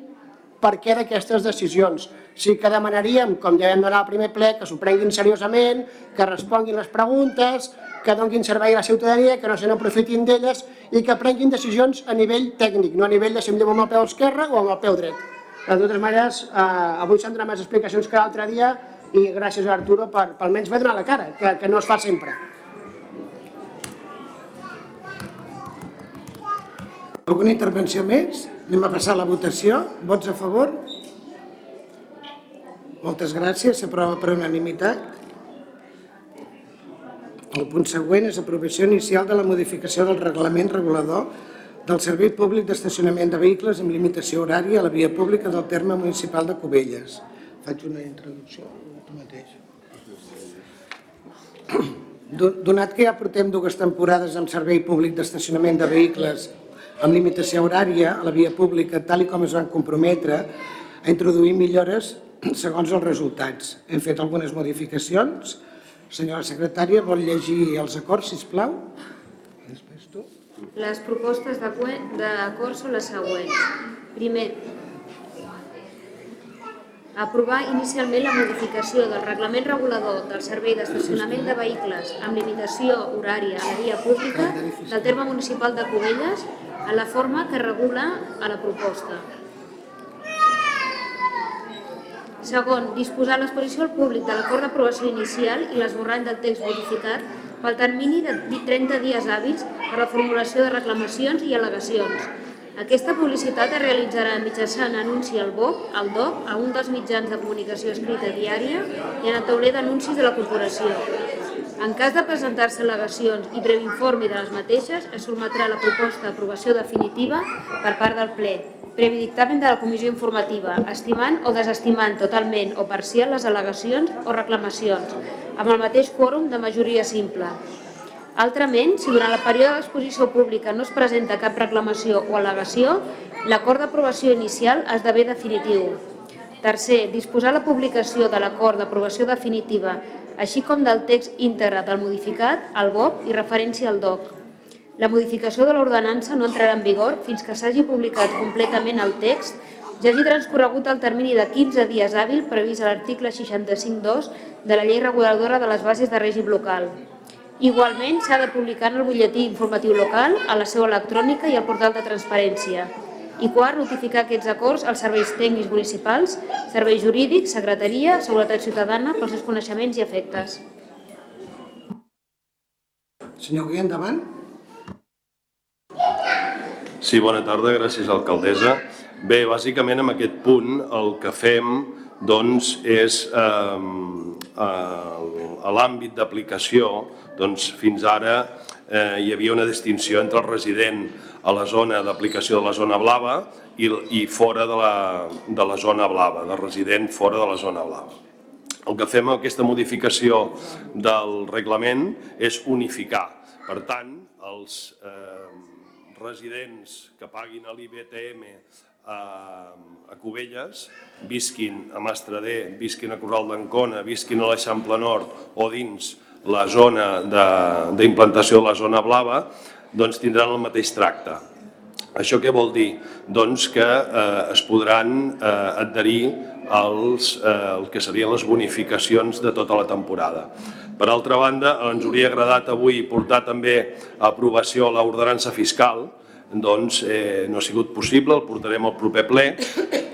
per 0.58 0.78
què 0.82 0.96
d'aquestes 0.98 1.44
decisions. 1.46 2.08
Sí 2.34 2.56
que 2.58 2.70
demanaríem, 2.72 3.36
com 3.38 3.58
ja 3.60 3.70
vam 3.70 3.84
donar 3.84 4.00
al 4.00 4.08
primer 4.08 4.32
ple, 4.34 4.54
que 4.58 4.66
s'ho 4.66 4.80
prenguin 4.80 5.12
seriosament, 5.14 5.84
que 6.16 6.26
responguin 6.26 6.80
les 6.80 6.90
preguntes, 6.90 7.70
que 8.04 8.14
donguin 8.14 8.44
servei 8.44 8.74
a 8.74 8.78
la 8.78 8.86
ciutadania, 8.86 9.40
que 9.40 9.48
no 9.48 9.56
se 9.56 9.66
n'aprofitin 9.66 10.26
d'elles 10.28 10.64
i 10.92 11.02
que 11.02 11.16
prenguin 11.16 11.50
decisions 11.50 12.04
a 12.06 12.14
nivell 12.14 12.52
tècnic, 12.60 12.94
no 12.94 13.06
a 13.06 13.12
nivell 13.12 13.34
de 13.34 13.42
si 13.42 13.50
em 13.50 13.60
amb 13.62 13.86
el 13.86 13.88
peu 13.88 14.04
esquerre 14.04 14.48
o 14.50 14.58
amb 14.60 14.74
el 14.76 14.80
peu 14.82 14.96
dret. 14.96 15.14
De 15.64 15.78
totes 15.80 16.00
maneres, 16.00 16.42
eh, 16.52 17.04
avui 17.04 17.18
s'han 17.18 17.32
donat 17.32 17.48
més 17.48 17.60
explicacions 17.64 18.08
que 18.08 18.16
l'altre 18.20 18.46
dia 18.46 18.74
i 19.14 19.30
gràcies 19.32 19.66
a 19.66 19.72
Arturo 19.78 20.10
per, 20.12 20.34
per 20.36 20.46
almenys 20.46 20.68
haver 20.68 20.82
donat 20.82 21.00
la 21.00 21.06
cara, 21.08 21.30
que, 21.38 21.56
que 21.58 21.68
no 21.68 21.78
es 21.78 21.88
fa 21.88 21.98
sempre. 21.98 22.34
Alguna 27.24 27.54
intervenció 27.54 28.02
més? 28.04 28.44
Anem 28.68 28.82
a 28.84 28.90
passar 28.92 29.14
la 29.16 29.24
votació. 29.24 29.78
Vots 30.04 30.28
a 30.28 30.34
favor? 30.36 30.74
Moltes 33.00 33.32
gràcies. 33.32 33.80
S'aprova 33.80 34.18
per 34.20 34.34
unanimitat. 34.34 35.23
El 37.54 37.68
punt 37.70 37.86
següent 37.86 38.26
és 38.26 38.38
aprovació 38.40 38.88
inicial 38.88 39.28
de 39.28 39.36
la 39.38 39.44
modificació 39.46 40.06
del 40.08 40.18
reglament 40.22 40.72
regulador 40.72 41.28
del 41.86 42.00
Servei 42.00 42.32
Públic 42.34 42.66
d'Estacionament 42.66 43.30
de 43.30 43.38
Vehicles 43.38 43.82
amb 43.82 43.94
limitació 43.94 44.42
horària 44.42 44.80
a 44.80 44.86
la 44.86 44.90
via 44.94 45.10
pública 45.12 45.52
del 45.52 45.68
terme 45.70 45.94
municipal 46.00 46.48
de 46.48 46.56
Cubelles. 46.58 47.20
Faig 47.64 47.84
una 47.86 48.02
introducció 48.02 48.66
tu 49.06 49.14
mateix. 49.18 49.46
Donat 52.34 52.94
que 52.96 53.06
ja 53.06 53.14
portem 53.18 53.50
dues 53.52 53.76
temporades 53.78 54.34
amb 54.40 54.50
servei 54.50 54.80
públic 54.84 55.14
d'estacionament 55.14 55.78
de 55.80 55.88
vehicles 55.90 56.48
amb 57.02 57.14
limitació 57.14 57.64
horària 57.66 58.16
a 58.16 58.24
la 58.26 58.32
via 58.34 58.50
pública, 58.54 59.02
tal 59.04 59.22
i 59.24 59.28
com 59.30 59.44
es 59.44 59.54
van 59.54 59.68
comprometre 59.70 60.40
a 61.04 61.10
introduir 61.12 61.52
millores 61.54 62.14
segons 62.54 62.92
els 62.92 63.04
resultats. 63.04 63.76
Hem 63.88 64.02
fet 64.04 64.20
algunes 64.20 64.54
modificacions. 64.56 65.58
Senyora 66.14 66.46
secretària, 66.46 67.02
vol 67.02 67.24
llegir 67.26 67.74
els 67.82 67.96
acords, 67.98 68.28
si 68.30 68.46
plau? 68.46 68.76
Després 69.66 70.06
tu. 70.12 70.22
Les 70.78 71.00
propostes 71.02 71.58
d'acord 71.58 72.78
són 72.78 72.94
les 72.94 73.08
següents. 73.10 73.64
Primer, 74.14 74.44
aprovar 77.24 77.60
inicialment 77.72 78.28
la 78.28 78.34
modificació 78.36 79.08
del 79.10 79.26
reglament 79.26 79.66
regulador 79.66 80.22
del 80.30 80.42
servei 80.46 80.78
d'estacionament 80.78 81.50
de 81.50 81.58
vehicles 81.58 82.14
amb 82.20 82.38
limitació 82.38 83.00
horària 83.18 83.58
a 83.58 83.72
la 83.72 83.78
via 83.82 83.98
pública 84.06 84.50
del 84.54 85.02
terme 85.02 85.26
municipal 85.32 85.74
de 85.74 85.86
Cubelles 85.90 86.46
a 86.86 86.94
la 86.94 87.06
forma 87.10 87.48
que 87.50 87.62
regula 87.62 88.06
a 88.40 88.54
la 88.54 88.60
proposta. 88.62 89.18
Segon, 92.44 92.90
disposar 92.92 93.38
l'exposició 93.40 93.86
al 93.86 93.94
públic 93.96 94.26
de 94.28 94.34
l'acord 94.36 94.66
d'aprovació 94.66 95.08
inicial 95.08 95.62
i 95.72 95.78
l'esborrany 95.80 96.26
del 96.26 96.42
text 96.42 96.60
modificat 96.66 97.22
pel 97.62 97.78
termini 97.78 98.20
de 98.26 98.34
30 98.68 98.98
dies 99.00 99.28
hàbils 99.32 99.64
per 99.78 100.00
la 100.02 100.08
formulació 100.12 100.66
de 100.66 100.74
reclamacions 100.74 101.44
i 101.46 101.54
al·legacions. 101.56 102.26
Aquesta 102.84 103.14
publicitat 103.16 103.72
es 103.78 103.82
realitzarà 103.84 104.36
mitjançant 104.42 104.98
anunci 105.00 105.40
al 105.40 105.54
BOC, 105.56 105.80
al 106.02 106.12
DOC, 106.18 106.44
a 106.52 106.58
un 106.60 106.76
dels 106.76 106.92
mitjans 106.92 107.32
de 107.32 107.40
comunicació 107.40 107.94
escrita 107.94 108.34
diària 108.36 108.84
i 109.22 109.32
en 109.32 109.38
el 109.38 109.48
tauler 109.48 109.72
d'anuncis 109.78 110.20
de 110.20 110.28
la 110.28 110.34
corporació. 110.36 110.92
En 111.84 111.96
cas 111.96 112.12
de 112.18 112.28
presentar-se 112.28 112.84
al·legacions 112.84 113.56
i 113.56 113.64
previ 113.64 113.88
informe 113.88 114.28
de 114.28 114.36
les 114.36 114.52
mateixes, 114.52 115.08
es 115.16 115.24
sotmetrà 115.24 115.72
la 115.72 115.80
proposta 115.80 116.28
d'aprovació 116.28 116.76
definitiva 116.76 117.40
per 117.80 117.96
part 118.02 118.20
del 118.20 118.36
ple, 118.36 118.56
previ 118.94 119.18
dictamen 119.18 119.58
de 119.60 119.66
la 119.66 119.80
comissió 119.80 120.08
informativa, 120.08 120.76
estimant 120.90 121.40
o 121.44 121.52
desestimant 121.54 122.14
totalment 122.20 122.76
o 122.78 122.84
parcial 122.86 123.32
les 123.34 123.46
al·legacions 123.48 124.12
o 124.22 124.34
reclamacions, 124.36 125.16
amb 125.58 125.70
el 125.70 125.80
mateix 125.82 126.12
quòrum 126.14 126.46
de 126.52 126.60
majoria 126.62 127.02
simple. 127.08 127.48
Altrament, 128.44 128.96
si 128.98 129.10
durant 129.14 129.34
el 129.34 129.42
període 129.42 129.76
d'exposició 129.76 130.28
pública 130.34 130.72
no 130.74 130.86
es 130.86 130.94
presenta 130.94 131.40
cap 131.42 131.58
reclamació 131.58 132.22
o 132.22 132.38
al·legació, 132.38 133.00
l'acord 133.50 133.82
d'aprovació 133.82 134.34
inicial 134.34 134.82
esdevé 134.94 135.26
definitiu. 135.26 135.94
Tercer, 136.62 137.04
disposar 137.12 137.52
la 137.54 137.64
publicació 137.66 138.30
de 138.30 138.40
l'acord 138.42 138.78
d'aprovació 138.78 139.26
definitiva, 139.26 139.98
així 140.38 140.62
com 140.66 140.82
del 140.86 141.04
text 141.10 141.34
íntegre 141.38 141.82
del 141.86 142.02
modificat, 142.02 142.70
al 142.74 142.94
BOP 142.94 143.26
i 143.28 143.36
referència 143.36 143.90
al 143.90 144.00
DOC. 144.02 144.33
La 144.98 145.08
modificació 145.10 145.64
de 145.66 145.72
l'ordenança 145.74 146.36
no 146.38 146.46
entrarà 146.46 146.74
en 146.76 146.84
vigor 146.84 147.16
fins 147.26 147.42
que 147.42 147.56
s'hagi 147.58 147.82
publicat 147.86 148.30
completament 148.38 149.00
el 149.02 149.16
text 149.22 149.56
ja 150.02 150.12
hagi 150.12 150.24
transcorregut 150.26 150.86
el 150.92 151.00
termini 151.02 151.32
de 151.34 151.46
15 151.50 151.86
dies 151.90 152.14
hàbil 152.14 152.44
previst 152.50 152.82
a 152.82 152.90
l'article 152.90 153.32
65.2 153.34 154.28
de 154.64 154.76
la 154.76 154.84
llei 154.84 155.00
reguladora 155.00 155.58
de 155.58 155.70
les 155.70 155.82
bases 155.82 156.12
de 156.12 156.20
règim 156.22 156.46
local. 156.52 156.90
Igualment, 157.60 158.20
s'ha 158.22 158.38
de 158.42 158.50
publicar 158.52 158.92
en 158.92 159.00
el 159.00 159.06
butlletí 159.08 159.46
informatiu 159.46 159.94
local, 159.94 160.36
a 160.48 160.58
la 160.58 160.66
seu 160.66 160.84
electrònica 160.84 161.48
i 161.48 161.56
al 161.56 161.66
portal 161.66 161.94
de 161.94 162.02
transparència. 162.06 162.86
I 163.40 163.50
quart, 163.56 163.78
notificar 163.78 164.24
aquests 164.24 164.50
acords 164.52 164.84
als 164.84 165.02
serveis 165.06 165.32
tècnics 165.38 165.70
municipals, 165.70 166.36
serveis 166.74 167.02
jurídics, 167.02 167.56
secretaria, 167.56 168.20
seguretat 168.22 168.62
ciutadana, 168.62 169.16
pels 169.18 169.34
seus 169.34 169.46
coneixements 169.46 169.98
i 169.98 170.06
efectes. 170.06 170.60
Senyor 173.38 173.70
Guia, 173.70 173.82
endavant. 173.88 174.43
Sí, 177.04 177.18
bona 177.20 177.42
tarda, 177.44 177.74
gràcies 177.74 178.08
alcaldessa. 178.08 178.78
Bé, 179.28 179.42
bàsicament 179.44 180.00
amb 180.00 180.14
aquest 180.14 180.38
punt 180.40 180.78
el 180.88 181.10
que 181.20 181.34
fem 181.36 181.82
doncs, 182.24 182.78
és 182.80 183.18
eh, 183.28 183.82
a 184.56 185.72
l'àmbit 185.76 186.14
d'aplicació 186.16 186.88
doncs, 187.36 187.66
fins 187.76 188.06
ara 188.08 188.38
eh, 188.88 189.20
hi 189.20 189.34
havia 189.34 189.52
una 189.52 189.66
distinció 189.68 190.22
entre 190.22 190.40
el 190.40 190.48
resident 190.48 191.02
a 191.44 191.52
la 191.52 191.66
zona 191.68 192.00
d'aplicació 192.06 192.62
de 192.62 192.70
la 192.70 192.72
zona 192.72 192.96
blava 193.02 193.36
i, 193.76 193.92
i 194.22 194.24
fora 194.24 194.64
de 194.64 194.80
la, 194.80 194.94
de 195.44 195.68
la 195.74 195.76
zona 195.76 196.08
blava, 196.08 196.46
de 196.48 196.56
resident 196.56 197.10
fora 197.12 197.36
de 197.42 197.50
la 197.52 197.60
zona 197.60 197.84
blava. 197.84 198.16
El 198.88 198.96
que 198.96 199.10
fem 199.12 199.28
amb 199.28 199.42
aquesta 199.42 199.68
modificació 199.68 200.54
del 200.96 201.44
reglament 201.52 202.14
és 202.40 202.62
unificar. 202.64 203.26
Per 203.68 203.82
tant, 203.84 204.22
els 204.56 204.94
eh, 205.04 205.73
residents 206.20 207.10
que 207.18 207.28
paguin 207.30 207.66
a 207.66 207.74
l'IBTM 207.76 208.44
a, 209.06 209.18
a 210.10 210.16
Cubelles, 210.20 210.88
visquin 211.28 211.90
a 211.94 212.02
Mastradé, 212.02 212.74
visquin 212.80 213.12
a 213.12 213.18
Corral 213.20 213.48
d'Ancona, 213.50 214.04
visquin 214.06 214.40
a 214.40 214.52
l'Eixample 214.52 214.98
Nord 215.00 215.56
o 215.56 215.68
dins 215.72 216.14
la 216.44 216.66
zona 216.68 217.08
d'implantació 217.96 218.58
de, 218.58 218.62
de 218.62 218.68
la 218.68 218.78
zona 218.78 219.02
blava, 219.04 219.42
doncs 219.92 220.20
tindran 220.20 220.52
el 220.52 220.62
mateix 220.64 220.92
tracte. 220.96 221.38
Això 222.14 222.38
què 222.38 222.52
vol 222.54 222.70
dir? 222.74 223.00
Doncs 223.26 223.66
que 223.74 223.84
eh, 223.84 224.52
es 224.54 224.62
podran 224.68 225.34
eh, 225.34 225.50
adherir 225.82 226.30
als, 226.70 227.34
eh, 227.42 227.54
el 227.74 227.88
que 227.90 228.02
serien 228.02 228.30
les 228.32 228.44
bonificacions 228.46 229.40
de 229.42 229.52
tota 229.56 229.80
la 229.80 229.86
temporada. 229.88 230.46
Per 230.98 231.08
altra 231.10 231.38
banda, 231.40 231.78
ens 231.90 232.04
hauria 232.06 232.28
agradat 232.30 232.68
avui 232.70 233.02
portar 233.10 233.42
també 233.46 233.78
a 234.18 234.28
aprovació 234.30 234.92
l'ordenança 234.94 235.50
fiscal, 235.54 236.06
doncs 236.54 237.00
eh, 237.02 237.46
no 237.50 237.58
ha 237.58 237.64
sigut 237.64 237.90
possible, 237.94 238.36
el 238.36 238.44
portarem 238.46 238.86
al 238.86 238.94
proper 238.98 239.24
ple 239.26 239.46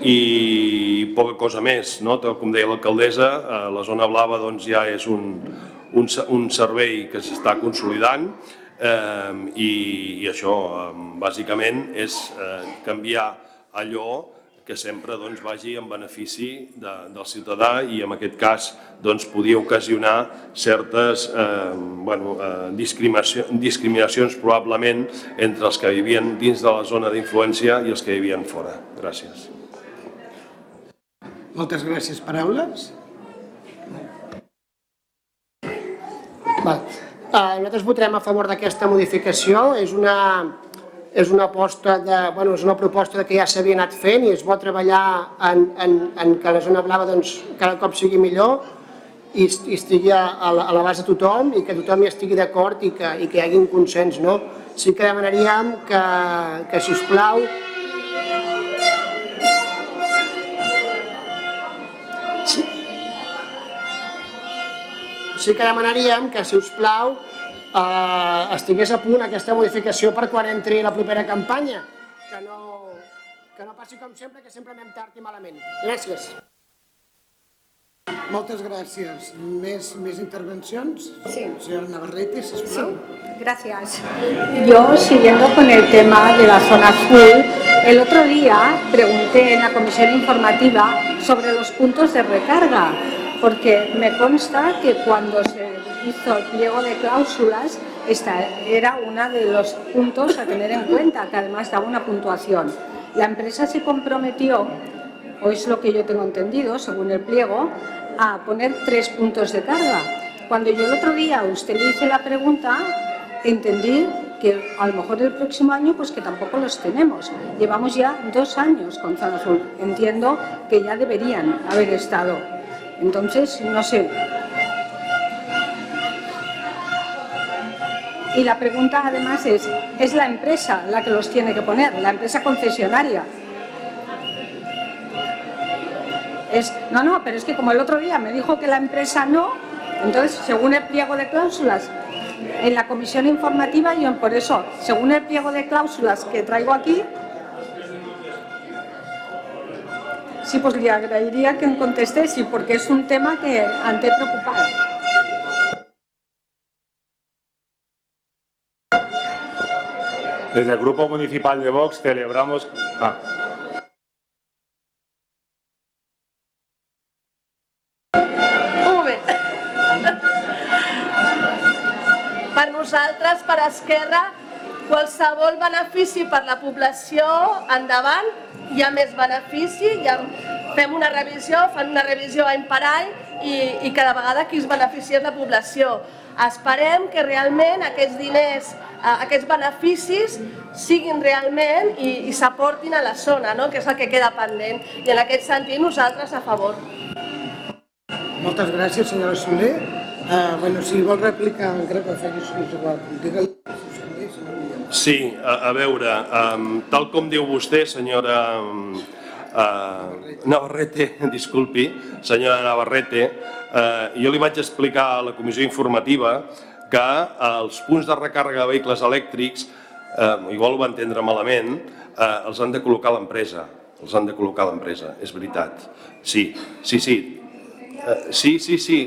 i 0.01 1.13
poca 1.15 1.35
cosa 1.37 1.61
més. 1.61 1.99
No? 2.01 2.17
Com 2.39 2.53
deia 2.53 2.69
l'alcaldessa, 2.69 3.29
eh, 3.41 3.61
la 3.75 3.85
zona 3.85 4.09
blava 4.09 4.41
doncs, 4.41 4.65
ja 4.65 4.87
és 4.89 5.05
un, 5.07 5.35
un, 5.93 6.09
un 6.33 6.49
servei 6.49 7.05
que 7.11 7.21
s'està 7.21 7.57
consolidant 7.61 8.31
eh, 8.81 9.33
i, 9.55 9.71
i 10.23 10.29
això 10.31 10.57
eh, 10.81 10.91
bàsicament 11.21 11.91
és 11.93 12.17
eh, 12.33 12.61
canviar 12.87 13.29
allò 13.77 14.40
que 14.65 14.77
sempre 14.77 15.17
doncs, 15.17 15.41
vagi 15.43 15.75
en 15.79 15.87
benefici 15.89 16.51
de, 16.79 16.93
del 17.15 17.25
ciutadà 17.25 17.81
i 17.81 18.01
en 18.05 18.13
aquest 18.15 18.37
cas 18.39 18.69
doncs, 19.01 19.25
podia 19.31 19.57
ocasionar 19.57 20.51
certes 20.53 21.27
eh, 21.33 21.73
bueno, 22.05 22.37
eh, 22.37 22.69
discriminació, 22.77 23.47
discriminacions 23.63 24.37
probablement 24.41 25.07
entre 25.37 25.67
els 25.71 25.81
que 25.81 25.93
vivien 25.97 26.35
dins 26.41 26.61
de 26.61 26.69
la 26.69 26.85
zona 26.85 27.09
d'influència 27.13 27.81
i 27.85 27.95
els 27.95 28.05
que 28.05 28.17
vivien 28.19 28.45
fora. 28.45 28.77
Gràcies. 29.01 29.49
Moltes 31.57 31.83
gràcies. 31.83 32.21
Paraules? 32.23 32.91
Val. 36.63 36.83
Uh, 37.31 37.61
nosaltres 37.63 37.83
votarem 37.87 38.15
a 38.15 38.21
favor 38.23 38.47
d'aquesta 38.49 38.87
modificació. 38.91 39.71
És 39.79 39.93
una, 39.95 40.15
és 41.13 41.31
una, 41.31 41.45
aposta 41.49 41.97
de, 41.99 42.17
bueno, 42.35 42.53
és 42.55 42.63
una 42.63 42.77
proposta 42.79 43.25
que 43.27 43.35
ja 43.35 43.47
s'havia 43.47 43.75
anat 43.75 43.95
fent 43.99 44.23
i 44.23 44.31
es 44.31 44.45
vol 44.47 44.59
treballar 44.59 45.03
en, 45.49 45.65
en, 45.83 45.97
en 46.23 46.37
que 46.39 46.53
la 46.55 46.61
zona 46.63 46.83
blava 46.85 47.07
doncs, 47.09 47.33
cada 47.59 47.75
cop 47.81 47.97
sigui 47.99 48.19
millor 48.21 48.61
i, 49.33 49.43
i 49.43 49.75
estigui 49.75 50.13
a, 50.15 50.23
la, 50.55 50.69
a 50.69 50.75
la 50.77 50.83
base 50.85 51.03
de 51.03 51.09
tothom 51.11 51.51
i 51.59 51.65
que 51.67 51.75
tothom 51.81 52.05
hi 52.05 52.11
estigui 52.11 52.37
d'acord 52.39 52.83
i, 52.87 52.93
que, 52.95 53.11
i 53.23 53.27
que 53.27 53.41
hi 53.41 53.43
hagi 53.43 53.59
un 53.59 53.67
consens. 53.71 54.21
No? 54.23 54.39
Sí 54.79 54.95
que 54.95 55.03
demanaríem 55.03 55.75
que, 55.89 56.01
que 56.71 56.79
si 56.79 56.95
us 56.95 57.03
plau, 57.09 57.43
sí 65.41 65.55
que 65.57 65.65
demanaríem 65.65 66.31
que, 66.31 66.45
si 66.45 66.55
us 66.55 66.71
plau, 66.77 67.17
eh, 67.73 68.55
estigués 68.57 68.91
a 68.91 69.01
punt 69.03 69.25
aquesta 69.25 69.55
modificació 69.57 70.13
per 70.15 70.29
quan 70.29 70.51
entri 70.51 70.81
la 70.83 70.93
propera 70.93 71.25
campanya, 71.27 71.83
que 72.29 72.41
no, 72.45 72.61
que 73.57 73.67
no 73.67 73.75
passi 73.75 73.97
com 73.97 74.15
sempre, 74.15 74.41
que 74.41 74.53
sempre 74.53 74.73
anem 74.77 74.93
tard 74.95 75.17
i 75.17 75.21
malament. 75.25 75.59
Gràcies. 75.85 76.31
Moltes 78.31 78.61
gràcies. 78.63 79.33
Més, 79.37 79.91
més 79.99 80.19
intervencions? 80.23 81.09
Sí. 81.33 81.43
Señora 81.59 81.89
Navarrete, 81.91 82.41
sisplau. 82.41 82.93
Sí, 82.95 83.33
gracias. 83.41 83.99
Yo, 84.65 84.95
siguiendo 84.97 85.53
con 85.53 85.69
el 85.69 85.89
tema 85.91 86.37
de 86.37 86.47
la 86.47 86.59
zona 86.61 86.89
azul, 86.89 87.43
el 87.83 87.99
otro 87.99 88.23
día 88.23 88.81
pregunté 88.91 89.53
en 89.53 89.59
la 89.59 89.73
comisión 89.73 90.13
informativa 90.13 90.95
sobre 91.21 91.51
los 91.51 91.71
puntos 91.71 92.13
de 92.13 92.23
recarga 92.23 92.93
porque 93.41 93.91
me 93.97 94.17
consta 94.17 94.79
que 94.81 94.93
cuando 95.03 95.43
se 95.43 95.67
hizo 96.05 96.37
el 96.37 96.43
pliego 96.45 96.81
de 96.81 96.95
cláusulas, 96.97 97.79
esta 98.07 98.45
era 98.65 98.99
uno 99.05 99.29
de 99.29 99.45
los 99.45 99.73
puntos 99.93 100.37
a 100.37 100.45
tener 100.45 100.71
en 100.71 100.83
cuenta, 100.83 101.27
que 101.27 101.37
además 101.37 101.71
daba 101.71 101.87
una 101.87 102.03
puntuación. 102.05 102.73
La 103.15 103.25
empresa 103.25 103.67
se 103.67 103.83
comprometió, 103.83 104.67
o 105.41 105.51
es 105.51 105.67
lo 105.67 105.79
que 105.79 105.93
yo 105.93 106.05
tengo 106.05 106.23
entendido, 106.23 106.79
según 106.79 107.11
el 107.11 107.21
pliego, 107.21 107.69
a 108.17 108.39
poner 108.45 108.75
tres 108.85 109.09
puntos 109.09 109.51
de 109.51 109.61
carga. 109.61 110.01
Cuando 110.47 110.69
yo 110.71 110.85
el 110.85 110.93
otro 110.93 111.13
día 111.13 111.43
usted 111.43 111.77
le 111.77 111.89
hice 111.89 112.07
la 112.07 112.19
pregunta, 112.19 112.77
entendí 113.43 114.07
que 114.41 114.75
a 114.79 114.87
lo 114.87 114.93
mejor 114.93 115.21
el 115.21 115.33
próximo 115.33 115.71
año 115.71 115.93
pues 115.93 116.11
que 116.11 116.21
tampoco 116.21 116.57
los 116.57 116.79
tenemos. 116.79 117.31
Llevamos 117.59 117.95
ya 117.95 118.17
dos 118.33 118.57
años 118.57 118.97
con 118.97 119.15
Zona 119.15 119.37
Azul. 119.37 119.61
Entiendo 119.79 120.37
que 120.69 120.81
ya 120.83 120.97
deberían 120.97 121.59
haber 121.69 121.93
estado. 121.93 122.37
Entonces, 122.99 123.61
no 123.61 123.81
sé. 123.83 124.09
Y 128.35 128.43
la 128.43 128.57
pregunta 128.57 129.01
además 129.05 129.45
es, 129.45 129.69
¿es 129.99 130.13
la 130.13 130.25
empresa 130.25 130.83
la 130.89 131.03
que 131.03 131.09
los 131.09 131.29
tiene 131.29 131.53
que 131.53 131.61
poner? 131.61 131.93
¿La 131.99 132.11
empresa 132.11 132.41
concesionaria? 132.43 133.23
Es, 136.53 136.73
no, 136.91 137.03
no, 137.03 137.23
pero 137.23 137.37
es 137.37 137.45
que 137.45 137.55
como 137.55 137.71
el 137.71 137.79
otro 137.79 137.99
día 137.99 138.17
me 138.19 138.31
dijo 138.31 138.59
que 138.59 138.67
la 138.67 138.77
empresa 138.77 139.25
no, 139.25 139.53
entonces 140.03 140.39
según 140.45 140.73
el 140.73 140.83
pliego 140.83 141.15
de 141.15 141.29
cláusulas, 141.29 141.89
en 142.61 142.73
la 142.73 142.87
comisión 142.87 143.27
informativa, 143.27 143.93
yo 143.95 144.15
por 144.17 144.33
eso, 144.33 144.65
según 144.81 145.11
el 145.11 145.23
pliego 145.23 145.51
de 145.51 145.67
cláusulas 145.67 146.25
que 146.25 146.43
traigo 146.43 146.73
aquí, 146.73 147.03
Sí, 150.43 150.59
pues 150.59 150.75
le 150.75 150.91
agradecería 150.91 151.57
que 151.57 151.65
me 151.65 151.77
contestese 151.77 152.43
porque 152.43 152.73
es 152.73 152.89
un 152.89 153.07
tema 153.07 153.39
que 153.39 153.61
ante 153.61 154.09
preocupado. 154.11 154.90
Desde 160.53 160.73
el 160.73 160.79
Grupo 160.79 161.07
Municipal 161.07 161.63
de 161.63 161.69
Vox 161.69 162.01
celebramos... 162.01 162.67
Ah. 162.99 163.15
Per 172.53 172.71
nosaltres, 172.73 173.43
per 173.47 173.59
Esquerra, 173.65 174.33
qualsevol 174.89 175.55
benefici 175.55 176.25
per 176.27 176.43
la 176.43 176.57
població, 176.59 177.23
endavant, 177.71 178.27
hi 178.75 178.83
ha 178.83 178.91
més 178.91 179.15
benefici, 179.15 179.93
ha, 180.11 180.17
fem 180.75 180.91
una 180.99 181.13
revisió, 181.15 181.63
fan 181.71 181.95
una 181.95 182.03
revisió 182.03 182.43
any 182.51 182.67
per 182.67 182.81
any 182.83 183.07
i, 183.47 183.55
i 183.87 183.93
cada 183.95 184.11
vegada 184.19 184.43
qui 184.51 184.59
es 184.59 184.67
beneficia 184.67 185.21
és 185.21 185.23
la 185.23 185.31
població. 185.31 186.01
Esperem 186.41 187.05
que 187.13 187.21
realment 187.21 187.83
aquests 187.85 188.17
diners, 188.17 188.71
eh, 188.73 189.15
aquests 189.27 189.45
beneficis 189.49 190.39
siguin 190.73 191.21
realment 191.21 191.91
i, 192.01 192.13
i 192.31 192.33
s'aportin 192.33 192.95
a 192.97 193.03
la 193.05 193.13
zona, 193.13 193.53
no? 193.53 193.69
que 193.69 193.77
és 193.77 193.87
el 193.87 193.97
que 193.99 194.09
queda 194.09 194.31
pendent. 194.37 194.81
I 195.05 195.13
en 195.13 195.21
aquest 195.21 195.45
sentit 195.45 195.81
nosaltres 195.83 196.33
a 196.33 196.41
favor. 196.41 196.79
Moltes 198.41 198.73
gràcies, 198.73 199.11
senyora 199.13 199.37
Soler. 199.37 199.75
Uh, 200.31 200.57
bueno, 200.61 200.81
si 200.81 201.01
vol 201.05 201.19
replicar, 201.21 201.75
encara 201.77 202.01
que 202.05 202.17
faci 202.17 202.65
igual, 202.77 202.97
digue-li. 203.21 203.49
Sí, 204.91 205.33
a, 205.43 205.69
a 205.69 205.71
veure, 205.77 206.13
um, 206.39 206.81
tal 206.91 207.09
com 207.13 207.29
diu 207.29 207.45
vostè, 207.47 207.85
senyora 207.87 208.37
uh, 209.53 210.47
Navarrete, 210.49 211.15
disculpi, 211.35 211.87
senyora 212.25 212.61
Navarrete, 212.65 213.27
uh, 213.27 214.11
jo 214.17 214.31
li 214.31 214.41
vaig 214.41 214.59
explicar 214.61 215.07
a 215.17 215.25
la 215.29 215.35
comissió 215.37 215.63
informativa 215.65 216.39
que 216.91 217.07
els 217.47 217.79
punts 217.87 218.07
de 218.07 218.17
recàrrega 218.19 218.65
de 218.65 218.73
vehicles 218.73 219.03
elèctrics, 219.07 219.67
uh, 220.17 220.49
igual 220.51 220.75
ho 220.75 220.81
va 220.81 220.89
entendre 220.91 221.23
malament, 221.23 221.77
uh, 222.17 222.47
els 222.49 222.59
han 222.59 222.73
de 222.73 222.81
col·locar 222.83 223.13
l'empresa, 223.15 223.67
els 224.01 224.15
han 224.15 224.27
de 224.27 224.35
col·locar 224.35 224.67
l'empresa, 224.69 225.15
és 225.23 225.31
veritat. 225.35 225.87
Sí, 226.21 226.51
sí, 226.83 226.99
sí, 226.99 227.17
uh, 228.01 228.27
sí, 228.31 228.57
sí, 228.59 228.77
sí, 228.81 229.01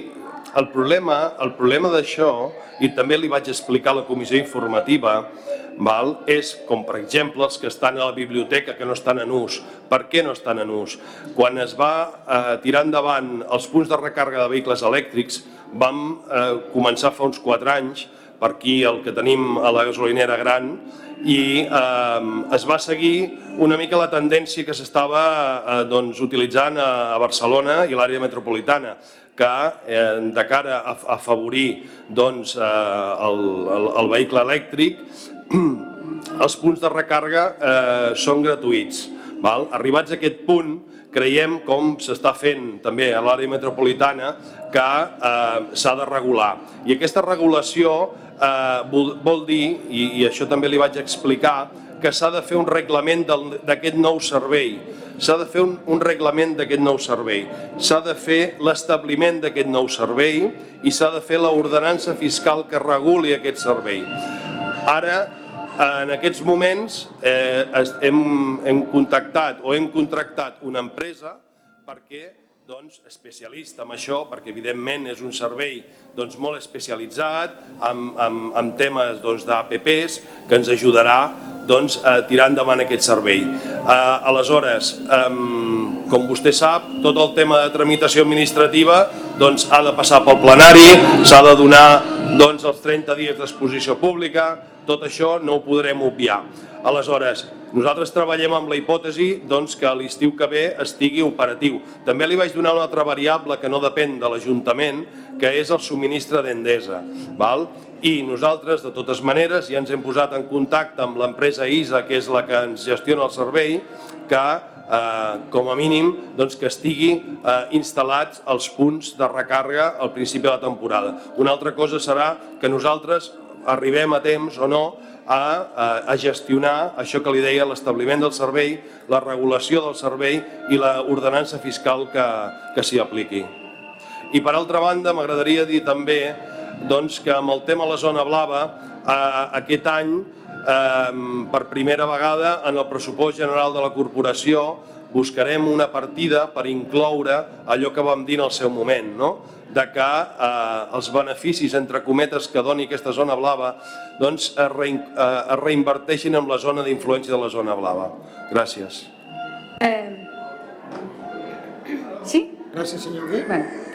el 0.56 0.68
problema, 0.70 1.34
el 1.42 1.54
problema 1.58 1.90
d'això, 1.92 2.30
i 2.82 2.90
també 2.94 3.18
li 3.18 3.30
vaig 3.30 3.48
explicar 3.50 3.92
a 3.92 4.00
la 4.00 4.06
comissió 4.08 4.38
informativa, 4.38 5.16
val? 5.78 6.16
és 6.30 6.54
com 6.68 6.84
per 6.86 6.98
exemple 7.00 7.44
els 7.46 7.58
que 7.58 7.70
estan 7.70 7.98
a 7.98 8.08
la 8.08 8.16
biblioteca 8.16 8.76
que 8.78 8.86
no 8.86 8.94
estan 8.94 9.20
en 9.22 9.30
ús. 9.34 9.60
Per 9.90 10.04
què 10.10 10.22
no 10.24 10.34
estan 10.34 10.62
en 10.62 10.70
ús? 10.70 10.98
Quan 11.34 11.58
es 11.62 11.74
va 11.78 11.94
eh, 12.06 12.56
tirar 12.62 12.84
endavant 12.86 13.40
els 13.44 13.66
punts 13.70 13.90
de 13.90 13.98
recàrrega 13.98 14.44
de 14.44 14.52
vehicles 14.54 14.82
elèctrics, 14.86 15.42
vam 15.74 16.04
eh, 16.30 16.50
començar 16.74 17.14
fa 17.14 17.26
uns 17.26 17.42
4 17.42 17.74
anys 17.74 18.06
per 18.38 18.54
aquí 18.54 18.82
el 18.84 19.00
que 19.04 19.14
tenim 19.14 19.56
a 19.58 19.70
la 19.72 19.86
gasolinera 19.88 20.36
gran, 20.36 20.74
i 21.24 21.64
eh, 21.64 22.22
es 22.54 22.66
va 22.68 22.78
seguir 22.82 23.16
una 23.64 23.78
mica 23.80 23.98
la 23.98 24.10
tendència 24.12 24.66
que 24.66 24.74
s'estava 24.76 25.24
eh, 25.24 25.82
doncs, 25.88 26.20
utilitzant 26.20 26.78
a, 26.78 26.88
a 27.14 27.18
Barcelona 27.22 27.84
i 27.88 27.96
l'àrea 27.96 28.22
metropolitana, 28.22 28.96
que 29.36 29.72
eh, 29.86 30.30
de 30.34 30.44
cara 30.46 30.80
a, 30.80 30.96
afavorir 31.16 31.84
doncs, 32.08 32.56
eh, 32.56 33.26
el, 33.28 33.42
el, 33.76 33.90
el 34.02 34.10
vehicle 34.12 34.44
elèctric, 34.46 34.98
els 36.44 36.56
punts 36.60 36.82
de 36.82 36.90
recàrrega 36.92 37.44
eh, 37.52 38.10
són 38.18 38.42
gratuïts. 38.46 39.08
Val? 39.44 39.68
Arribats 39.76 40.14
a 40.14 40.18
aquest 40.18 40.44
punt, 40.46 40.76
creiem, 41.14 41.60
com 41.66 41.94
s'està 42.02 42.32
fent 42.34 42.78
també 42.82 43.12
a 43.14 43.22
l'àrea 43.22 43.50
metropolitana, 43.50 44.34
que 44.74 44.90
eh, 45.04 45.60
s'ha 45.76 45.94
de 45.98 46.08
regular. 46.10 46.54
I 46.86 46.96
aquesta 46.96 47.22
regulació 47.26 47.94
eh, 48.34 48.80
vol, 48.90 49.16
vol 49.22 49.44
dir, 49.48 49.64
i, 49.90 50.08
i 50.20 50.28
això 50.28 50.48
també 50.50 50.70
li 50.70 50.80
vaig 50.80 50.98
explicar, 51.02 51.58
que 52.02 52.12
s'ha 52.12 52.30
de 52.34 52.42
fer 52.44 52.58
un 52.60 52.66
reglament 52.68 53.24
d'aquest 53.64 53.96
nou 53.96 54.18
servei, 54.20 54.74
s'ha 55.18 55.36
de 55.40 55.46
fer 55.50 55.62
un, 55.62 55.76
un 55.86 56.02
reglament 56.02 56.56
d'aquest 56.58 56.82
nou 56.82 56.98
servei, 57.02 57.44
s'ha 57.78 58.00
de 58.04 58.14
fer 58.18 58.56
l'establiment 58.64 59.40
d'aquest 59.44 59.70
nou 59.70 59.88
servei 59.88 60.48
i 60.82 60.92
s'ha 60.92 61.10
de 61.14 61.22
fer 61.24 61.40
l'ordenança 61.42 62.16
fiscal 62.18 62.66
que 62.70 62.82
reguli 62.82 63.34
aquest 63.34 63.62
servei. 63.62 64.02
Ara, 64.90 65.18
en 66.04 66.12
aquests 66.14 66.42
moments 66.46 67.04
eh, 67.22 67.64
hem, 68.06 68.20
hem 68.66 68.84
contactat 68.92 69.62
o 69.64 69.74
hem 69.74 69.88
contractat 69.90 70.62
una 70.62 70.82
empresa 70.84 71.34
perquè 71.84 72.28
doncs, 72.64 73.02
especialista 73.04 73.82
en 73.84 73.90
això, 73.92 74.22
perquè 74.24 74.48
evidentment 74.48 75.02
és 75.12 75.18
un 75.20 75.34
servei 75.36 75.82
doncs, 76.16 76.38
molt 76.40 76.56
especialitzat 76.56 77.58
amb, 77.84 78.14
amb, 78.16 78.54
amb 78.56 78.78
temes 78.80 79.18
doncs, 79.20 79.44
d'APPs 79.44 80.16
que 80.48 80.56
ens 80.56 80.70
ajudarà 80.72 81.18
doncs, 81.68 81.98
a 82.00 82.22
tirar 82.24 82.46
endavant 82.48 82.80
aquest 82.80 83.04
servei. 83.04 83.44
Eh, 83.44 83.98
aleshores, 84.30 84.94
eh, 85.04 85.28
com 86.08 86.24
vostè 86.30 86.54
sap, 86.56 86.88
tot 87.04 87.20
el 87.20 87.34
tema 87.36 87.60
de 87.66 87.74
tramitació 87.76 88.24
administrativa 88.24 89.02
doncs, 89.36 89.68
ha 89.68 89.82
de 89.84 89.92
passar 89.92 90.22
pel 90.24 90.40
plenari, 90.40 90.88
s'ha 91.28 91.42
de 91.44 91.52
donar 91.60 91.86
doncs, 92.40 92.64
els 92.64 92.80
30 92.80 93.20
dies 93.20 93.36
d'exposició 93.36 94.00
pública, 94.00 94.54
tot 94.86 95.04
això 95.06 95.36
no 95.42 95.58
ho 95.58 95.64
podrem 95.64 96.02
obviar. 96.04 96.42
Aleshores, 96.84 97.46
nosaltres 97.74 98.12
treballem 98.14 98.52
amb 98.54 98.68
la 98.70 98.76
hipòtesi 98.78 99.28
doncs, 99.50 99.74
que 99.80 99.90
l'estiu 99.98 100.34
que 100.38 100.46
ve 100.50 100.64
estigui 100.84 101.24
operatiu. 101.26 101.80
També 102.06 102.28
li 102.28 102.36
vaig 102.38 102.52
donar 102.54 102.74
una 102.76 102.84
altra 102.86 103.02
variable 103.08 103.56
que 103.58 103.70
no 103.72 103.80
depèn 103.82 104.18
de 104.20 104.30
l'Ajuntament, 104.30 105.00
que 105.40 105.50
és 105.58 105.72
el 105.74 105.80
subministre 105.82 106.44
d'Endesa. 106.44 107.02
I 108.04 108.18
nosaltres, 108.22 108.82
de 108.84 108.92
totes 108.92 109.22
maneres, 109.24 109.70
ja 109.72 109.80
ens 109.80 109.90
hem 109.90 110.02
posat 110.04 110.36
en 110.36 110.44
contacte 110.46 111.00
amb 111.02 111.16
l'empresa 111.16 111.64
ISA, 111.66 112.04
que 112.04 112.18
és 112.20 112.28
la 112.28 112.44
que 112.44 112.58
ens 112.68 112.84
gestiona 112.84 113.24
el 113.24 113.32
servei, 113.32 113.78
que 114.28 114.44
eh, 114.84 115.38
com 115.50 115.70
a 115.72 115.76
mínim 115.76 116.12
doncs, 116.36 116.56
que 116.60 116.68
estigui 116.68 117.12
eh, 117.16 117.54
instal·lats 117.78 118.42
els 118.50 118.68
punts 118.76 119.14
de 119.18 119.28
recàrrega 119.30 119.94
al 119.98 120.12
principi 120.16 120.46
de 120.46 120.52
la 120.52 120.60
temporada. 120.62 121.16
Una 121.40 121.54
altra 121.56 121.74
cosa 121.74 122.00
serà 122.02 122.34
que 122.60 122.68
nosaltres 122.68 123.32
arribem 123.66 124.14
a 124.14 124.20
temps 124.24 124.58
o 124.58 124.68
no 124.68 124.84
a, 125.26 125.36
a, 125.36 125.86
a 126.12 126.16
gestionar 126.20 126.94
això 127.00 127.22
que 127.24 127.32
li 127.32 127.42
deia 127.44 127.66
l'establiment 127.68 128.20
del 128.24 128.32
servei, 128.36 128.78
la 129.08 129.20
regulació 129.24 129.82
del 129.84 129.96
servei 129.98 130.40
i 130.70 130.80
l'ordenança 130.80 131.60
fiscal 131.62 132.08
que, 132.12 132.26
que 132.76 132.84
s'hi 132.84 133.00
apliqui. 133.00 133.44
I 134.34 134.40
per 134.42 134.54
altra 134.56 134.82
banda, 134.82 135.14
m'agradaria 135.14 135.64
dir 135.68 135.84
també 135.86 136.34
doncs, 136.90 137.20
que 137.22 137.32
amb 137.32 137.52
el 137.54 137.62
tema 137.68 137.86
de 137.86 137.94
la 137.94 138.00
zona 138.00 138.24
blava, 138.26 138.64
eh, 139.04 139.44
aquest 139.60 139.86
any, 139.86 140.16
eh, 140.64 141.12
per 141.52 141.68
primera 141.70 142.06
vegada, 142.10 142.60
en 142.66 142.76
el 142.76 142.88
pressupost 142.90 143.38
general 143.38 143.72
de 143.72 143.84
la 143.84 143.92
corporació, 143.94 144.64
buscarem 145.14 145.68
una 145.70 145.86
partida 145.92 146.48
per 146.52 146.66
incloure 146.66 147.36
allò 147.70 147.92
que 147.94 148.02
vam 148.02 148.24
dir 148.26 148.40
en 148.40 148.48
el 148.48 148.54
seu 148.54 148.70
moment, 148.70 149.14
no? 149.16 149.30
de 149.74 149.84
que 149.90 150.08
eh, 150.46 150.94
els 150.94 151.08
beneficis, 151.10 151.74
entre 151.74 152.02
cometes, 152.06 152.46
que 152.50 152.62
doni 152.62 152.86
aquesta 152.86 153.14
zona 153.16 153.34
blava 153.38 153.74
doncs 154.20 154.52
es, 154.52 154.68
re, 154.70 154.90
eh, 154.94 155.24
es 155.26 155.58
reinverteixin 155.62 156.38
en 156.38 156.46
la 156.50 156.60
zona 156.62 156.84
d'influència 156.86 157.34
de 157.34 157.40
la 157.42 157.50
zona 157.50 157.74
blava. 157.78 158.12
Gràcies. 158.52 159.04
Eh... 159.80 160.28
¿Sí? 162.22 162.46
Gracias, 162.72 163.02
señor 163.02 163.30
Gué. 163.30 163.44
Bueno. 163.46 163.93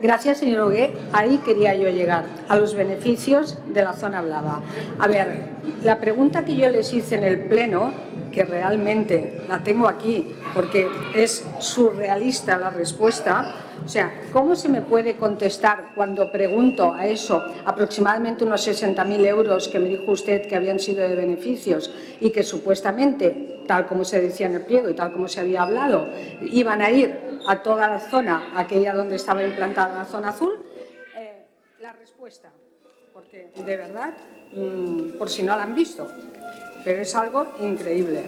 Gracias, 0.00 0.38
señor 0.38 0.60
Ogué. 0.60 0.92
Ahí 1.12 1.38
quería 1.38 1.74
yo 1.74 1.88
llegar, 1.88 2.24
a 2.48 2.56
los 2.56 2.74
beneficios 2.74 3.58
de 3.66 3.82
la 3.82 3.94
zona 3.94 4.22
blava. 4.22 4.62
A 4.98 5.08
ver, 5.08 5.40
la 5.82 5.98
pregunta 5.98 6.44
que 6.44 6.54
yo 6.54 6.68
les 6.68 6.92
hice 6.92 7.16
en 7.16 7.24
el 7.24 7.40
Pleno, 7.48 7.92
que 8.30 8.44
realmente 8.44 9.40
la 9.48 9.58
tengo 9.64 9.88
aquí, 9.88 10.34
porque 10.54 10.86
es 11.16 11.44
surrealista 11.58 12.56
la 12.58 12.70
respuesta, 12.70 13.54
o 13.84 13.88
sea, 13.88 14.12
¿cómo 14.32 14.54
se 14.54 14.68
me 14.68 14.82
puede 14.82 15.16
contestar 15.16 15.92
cuando 15.96 16.30
pregunto 16.30 16.92
a 16.92 17.06
eso 17.06 17.42
aproximadamente 17.64 18.44
unos 18.44 18.68
60.000 18.68 19.26
euros 19.26 19.66
que 19.66 19.80
me 19.80 19.88
dijo 19.88 20.12
usted 20.12 20.46
que 20.46 20.54
habían 20.54 20.78
sido 20.78 21.08
de 21.08 21.16
beneficios 21.16 21.92
y 22.20 22.30
que 22.30 22.42
supuestamente, 22.42 23.62
tal 23.66 23.86
como 23.86 24.04
se 24.04 24.20
decía 24.20 24.46
en 24.46 24.54
el 24.54 24.62
pliego 24.62 24.88
y 24.90 24.94
tal 24.94 25.12
como 25.12 25.26
se 25.26 25.40
había 25.40 25.62
hablado, 25.62 26.08
iban 26.52 26.82
a 26.82 26.90
ir 26.90 27.27
a 27.48 27.62
toda 27.62 27.88
la 27.88 27.98
zona, 27.98 28.52
aquella 28.54 28.92
donde 28.92 29.16
estaba 29.16 29.42
implantada 29.42 29.96
la 29.96 30.04
zona 30.04 30.28
azul? 30.28 30.52
Eh, 31.16 31.46
la 31.80 31.92
respuesta, 31.94 32.50
porque 33.14 33.50
de 33.56 33.76
verdad, 33.76 34.12
mmm, 34.52 35.16
por 35.16 35.30
si 35.30 35.42
no 35.42 35.56
la 35.56 35.62
han 35.62 35.74
visto, 35.74 36.06
pero 36.84 37.00
es 37.00 37.14
algo 37.14 37.46
increíble. 37.60 38.22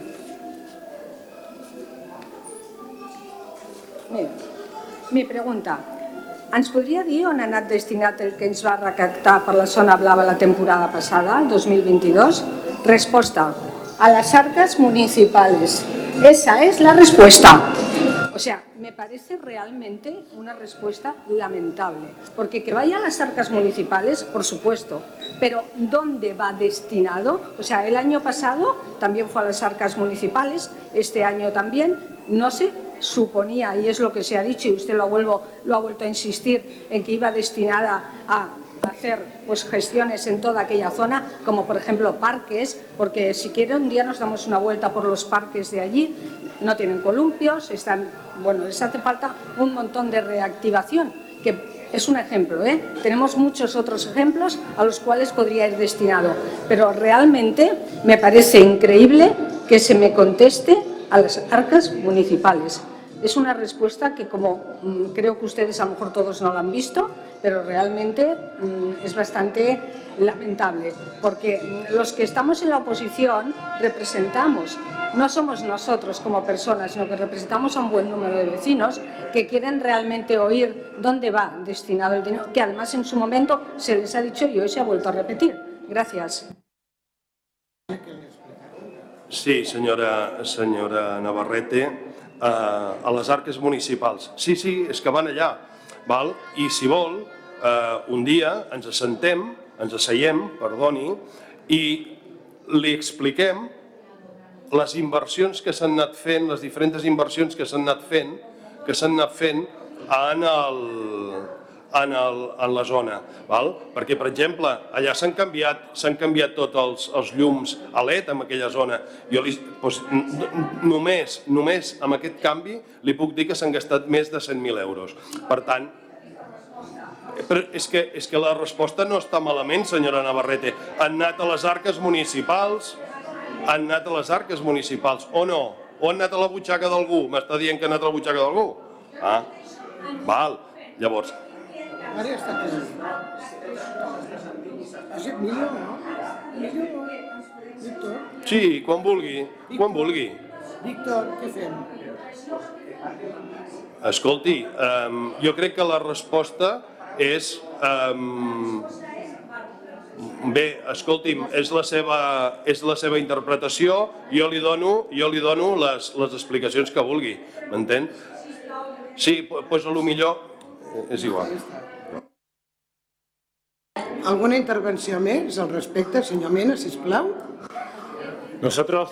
Mira. 4.11 4.31
Mi 5.11 5.25
pregunta, 5.25 5.77
ens 6.55 6.71
podria 6.71 7.03
dir 7.03 7.27
on 7.27 7.41
ha 7.41 7.47
el 7.59 8.37
que 8.39 8.47
ens 8.47 8.65
va 8.65 8.77
recaptar 8.77 9.45
per 9.45 9.55
la 9.55 9.67
zona 9.67 9.97
blava 9.97 10.25
la 10.25 10.39
temporada 10.39 10.91
passada, 10.91 11.41
el 11.43 11.49
2022? 11.49 12.45
Resposta, 12.85 13.53
a 13.99 14.11
las 14.11 14.35
arcas 14.35 14.79
municipales. 14.79 15.85
Esa 16.25 16.65
es 16.65 16.81
la 16.81 16.95
respuesta. 16.95 17.61
Sea, 18.41 18.65
me 18.79 18.91
parece 18.91 19.37
realmente 19.37 20.25
una 20.35 20.55
respuesta 20.55 21.15
lamentable, 21.29 22.09
porque 22.35 22.65
que 22.65 22.73
vaya 22.73 22.97
a 22.97 23.01
las 23.01 23.21
arcas 23.21 23.51
municipales, 23.51 24.25
por 24.25 24.45
supuesto, 24.45 25.03
pero 25.39 25.65
¿dónde 25.77 26.33
va 26.33 26.55
destinado? 26.55 27.43
O 27.59 27.63
sea, 27.63 27.87
el 27.87 27.99
año 27.99 28.23
pasado 28.23 28.79
también 28.99 29.29
fue 29.29 29.43
a 29.43 29.45
las 29.45 29.63
arcas 29.63 29.99
municipales, 29.99 30.71
este 30.95 31.23
año 31.23 31.53
también, 31.53 31.99
no 32.29 32.51
sé 32.51 32.73
suponía, 32.99 33.77
y 33.77 33.89
es 33.89 34.01
lo 34.01 34.11
que 34.11 34.23
se 34.23 34.39
ha 34.39 34.43
dicho, 34.43 34.69
y 34.69 34.73
usted 34.73 34.95
lo, 34.95 35.09
vuelvo, 35.09 35.43
lo 35.65 35.77
ha 35.77 35.81
vuelto 35.81 36.05
a 36.05 36.09
insistir, 36.09 36.87
en 36.89 37.03
que 37.03 37.13
iba 37.13 37.31
destinada 37.33 38.25
a 38.27 38.49
hacer 38.83 39.19
pues, 39.47 39.65
gestiones 39.65 40.27
en 40.27 40.41
toda 40.41 40.63
aquella 40.63 40.91
zona, 40.91 41.27
como 41.45 41.67
por 41.67 41.77
ejemplo 41.77 42.17
parques, 42.17 42.81
porque 42.97 43.35
si 43.35 43.51
quiere 43.51 43.77
un 43.77 43.89
día 43.89 44.05
nos 44.05 44.19
damos 44.19 44.47
una 44.47 44.59
vuelta 44.59 44.93
por 44.93 45.05
los 45.05 45.25
parques 45.25 45.71
de 45.71 45.81
allí, 45.81 46.17
no 46.61 46.77
tienen 46.77 47.01
columpios, 47.01 47.71
están, 47.71 48.09
bueno, 48.43 48.65
les 48.65 48.81
hace 48.83 48.99
falta 48.99 49.35
un 49.59 49.75
montón 49.75 50.11
de 50.11 50.21
reactivación, 50.21 51.13
que 51.43 51.89
es 51.93 52.09
un 52.09 52.17
ejemplo, 52.17 52.65
¿eh? 52.65 52.81
tenemos 53.03 53.37
muchos 53.37 53.75
otros 53.75 54.07
ejemplos 54.07 54.59
a 54.77 54.85
los 54.85 55.01
cuales 55.01 55.33
podría 55.33 55.67
ir 55.67 55.77
destinado, 55.77 56.35
pero 56.69 56.93
realmente 56.93 57.73
me 58.05 58.17
parece 58.17 58.61
increíble 58.61 59.33
que 59.69 59.79
se 59.79 59.95
me 59.95 60.13
conteste 60.13 60.77
a 61.11 61.21
las 61.21 61.43
arcas 61.51 61.93
municipales. 61.93 62.81
Es 63.23 63.37
una 63.37 63.53
respuesta 63.55 64.15
que, 64.15 64.29
como 64.29 64.79
mm, 64.83 65.13
creo 65.13 65.39
que 65.39 65.45
ustedes 65.45 65.79
a 65.81 65.85
lo 65.85 65.93
mejor 65.93 66.13
todos 66.13 66.41
no 66.41 66.53
la 66.53 66.61
han 66.61 66.73
visto, 66.73 67.11
pero 67.43 67.63
realmente 67.63 68.35
mm, 68.35 69.05
es 69.05 69.15
bastante 69.15 69.81
lamentable, 70.19 70.93
porque 71.21 71.61
mm, 71.61 71.95
los 71.95 72.13
que 72.13 72.23
estamos 72.23 72.63
en 72.63 72.71
la 72.71 72.79
oposición 72.79 73.55
representamos, 73.81 74.79
no 75.15 75.29
somos 75.29 75.63
nosotros 75.63 76.21
como 76.21 76.45
personas, 76.45 76.93
sino 76.93 77.09
que 77.09 77.17
representamos 77.17 77.77
a 77.77 77.81
un 77.81 77.91
buen 77.91 78.11
número 78.11 78.37
de 78.37 78.45
vecinos 78.45 79.01
que 79.33 79.47
quieren 79.47 79.81
realmente 79.81 80.39
oír 80.39 80.93
dónde 80.99 81.31
va 81.31 81.59
destinado 81.65 82.15
el 82.15 82.23
dinero, 82.23 82.53
que 82.53 82.63
además 82.63 82.95
en 82.95 83.05
su 83.05 83.17
momento 83.17 83.61
se 83.77 83.97
les 83.97 84.15
ha 84.15 84.23
dicho 84.23 84.47
y 84.47 84.61
hoy 84.61 84.69
se 84.69 84.81
ha 84.81 84.85
vuelto 84.85 85.09
a 85.09 85.13
repetir. 85.13 85.57
Gracias. 85.89 86.49
Sí, 89.29 89.65
senyora, 89.65 90.45
senyora 90.45 91.21
Navarrete, 91.21 92.11
eh, 92.41 93.09
a 93.09 93.13
les 93.17 93.31
arques 93.31 93.59
municipals. 93.61 94.31
Sí, 94.37 94.57
sí, 94.57 94.81
és 94.91 95.01
que 95.01 95.13
van 95.13 95.31
allà. 95.31 95.53
Val? 96.09 96.33
I 96.57 96.69
si 96.73 96.89
vol, 96.91 97.21
eh, 97.63 97.97
un 98.09 98.25
dia 98.25 98.67
ens 98.75 98.89
assentem, 98.91 99.45
ens 99.81 99.95
asseiem, 99.97 100.47
perdoni, 100.61 101.13
i 101.69 101.83
li 102.71 102.95
expliquem 102.95 103.69
les 104.71 104.95
inversions 104.99 105.63
que 105.65 105.75
s'han 105.75 105.97
anat 105.99 106.15
fent, 106.19 106.49
les 106.51 106.63
diferents 106.63 107.05
inversions 107.05 107.57
que 107.59 107.67
s'han 107.67 107.87
anat 107.89 108.05
fent, 108.11 108.37
que 108.87 108.95
s'han 108.95 109.17
anat 109.19 109.35
fent 109.35 109.65
en 110.11 110.45
el, 110.47 110.79
en, 111.95 112.13
el, 112.13 112.43
en 112.59 112.75
la 112.75 112.85
zona. 112.85 113.21
Val? 113.49 113.73
Perquè, 113.95 114.17
per 114.19 114.29
exemple, 114.31 114.71
allà 114.97 115.15
s'han 115.17 115.35
canviat, 115.39 115.91
s'han 115.99 116.17
canviat 116.21 116.55
tots 116.59 116.79
els, 116.83 117.09
els 117.19 117.33
llums 117.39 117.77
a 117.93 118.05
LED 118.07 118.31
en 118.35 118.45
aquella 118.45 118.71
zona. 118.73 119.01
Jo 119.33 119.43
li, 119.45 119.57
doncs, 119.83 120.03
només, 120.87 121.41
només 121.51 121.97
amb 122.01 122.19
aquest 122.19 122.39
canvi 122.43 122.79
li 123.07 123.17
puc 123.19 123.35
dir 123.37 123.49
que 123.51 123.59
s'han 123.59 123.75
gastat 123.75 124.07
més 124.11 124.31
de 124.31 124.39
100.000 124.43 124.85
euros. 124.85 125.17
Per 125.49 125.61
tant, 125.67 125.91
però 127.49 127.63
és 127.77 127.87
que, 127.89 128.03
és 128.17 128.27
que 128.29 128.41
la 128.41 128.55
resposta 128.59 129.07
no 129.09 129.21
està 129.21 129.41
malament, 129.43 129.87
senyora 129.89 130.23
Navarrete. 130.27 130.75
Han 130.99 131.19
anat 131.19 131.41
a 131.41 131.49
les 131.53 131.65
arques 131.69 132.01
municipals, 132.03 132.95
han 133.67 133.87
anat 133.89 134.09
a 134.09 134.17
les 134.19 134.33
arques 134.35 134.63
municipals, 134.65 135.29
o 135.33 135.45
no? 135.49 135.63
O 136.01 136.11
han 136.11 136.21
anat 136.21 136.35
a 136.35 136.41
la 136.41 136.49
butxaca 136.53 136.89
d'algú? 136.89 137.27
M'està 137.33 137.59
dient 137.61 137.79
que 137.79 137.87
han 137.87 137.95
anat 137.95 138.05
a 138.07 138.11
la 138.11 138.17
butxaca 138.17 138.41
d'algú? 138.41 138.67
Ah, 139.21 139.43
val. 140.29 140.59
Llavors, 141.01 141.33
Ara 142.17 142.27
ja 142.29 142.37
està 142.37 142.51
aquí. 142.59 142.69
És 145.17 145.25
millor, 145.41 145.71
no? 145.77 145.99
Millor. 146.59 147.11
Víctor, 147.81 148.17
sí, 148.45 148.83
quan 148.85 149.01
vulgui, 149.01 149.47
quan 149.73 149.95
vulgui. 149.95 150.27
Víctor, 150.85 151.31
què 151.41 151.49
fem? 151.55 151.79
Escolti, 154.11 154.57
um, 154.69 155.31
jo 155.41 155.55
crec 155.57 155.79
que 155.79 155.87
la 155.89 156.01
resposta 156.03 156.75
és... 157.21 157.55
Um, 157.81 158.83
bé, 160.53 160.67
escolti'm, 160.93 161.47
és 161.57 161.71
la, 161.73 161.85
seva, 161.89 162.19
és 162.69 162.83
la 162.85 162.97
seva 163.01 163.21
interpretació, 163.21 164.01
jo 164.33 164.49
li 164.53 164.61
dono, 164.61 164.93
jo 165.17 165.31
li 165.33 165.41
dono 165.41 165.73
les, 165.81 166.13
les 166.21 166.37
explicacions 166.37 166.93
que 166.93 167.05
vulgui, 167.05 167.39
m'entén? 167.71 168.11
Sí, 169.17 169.41
doncs 169.49 169.87
a 169.87 169.95
lo 169.97 170.05
millor 170.05 170.37
és 171.09 171.25
igual. 171.25 171.57
Alguna 174.31 174.59
intervenció 174.61 175.19
més 175.19 175.57
al 175.59 175.71
respecte, 175.73 176.21
senyor 176.23 176.53
Mena, 176.55 176.77
sisplau? 176.77 177.33
Nosotros, 178.61 179.11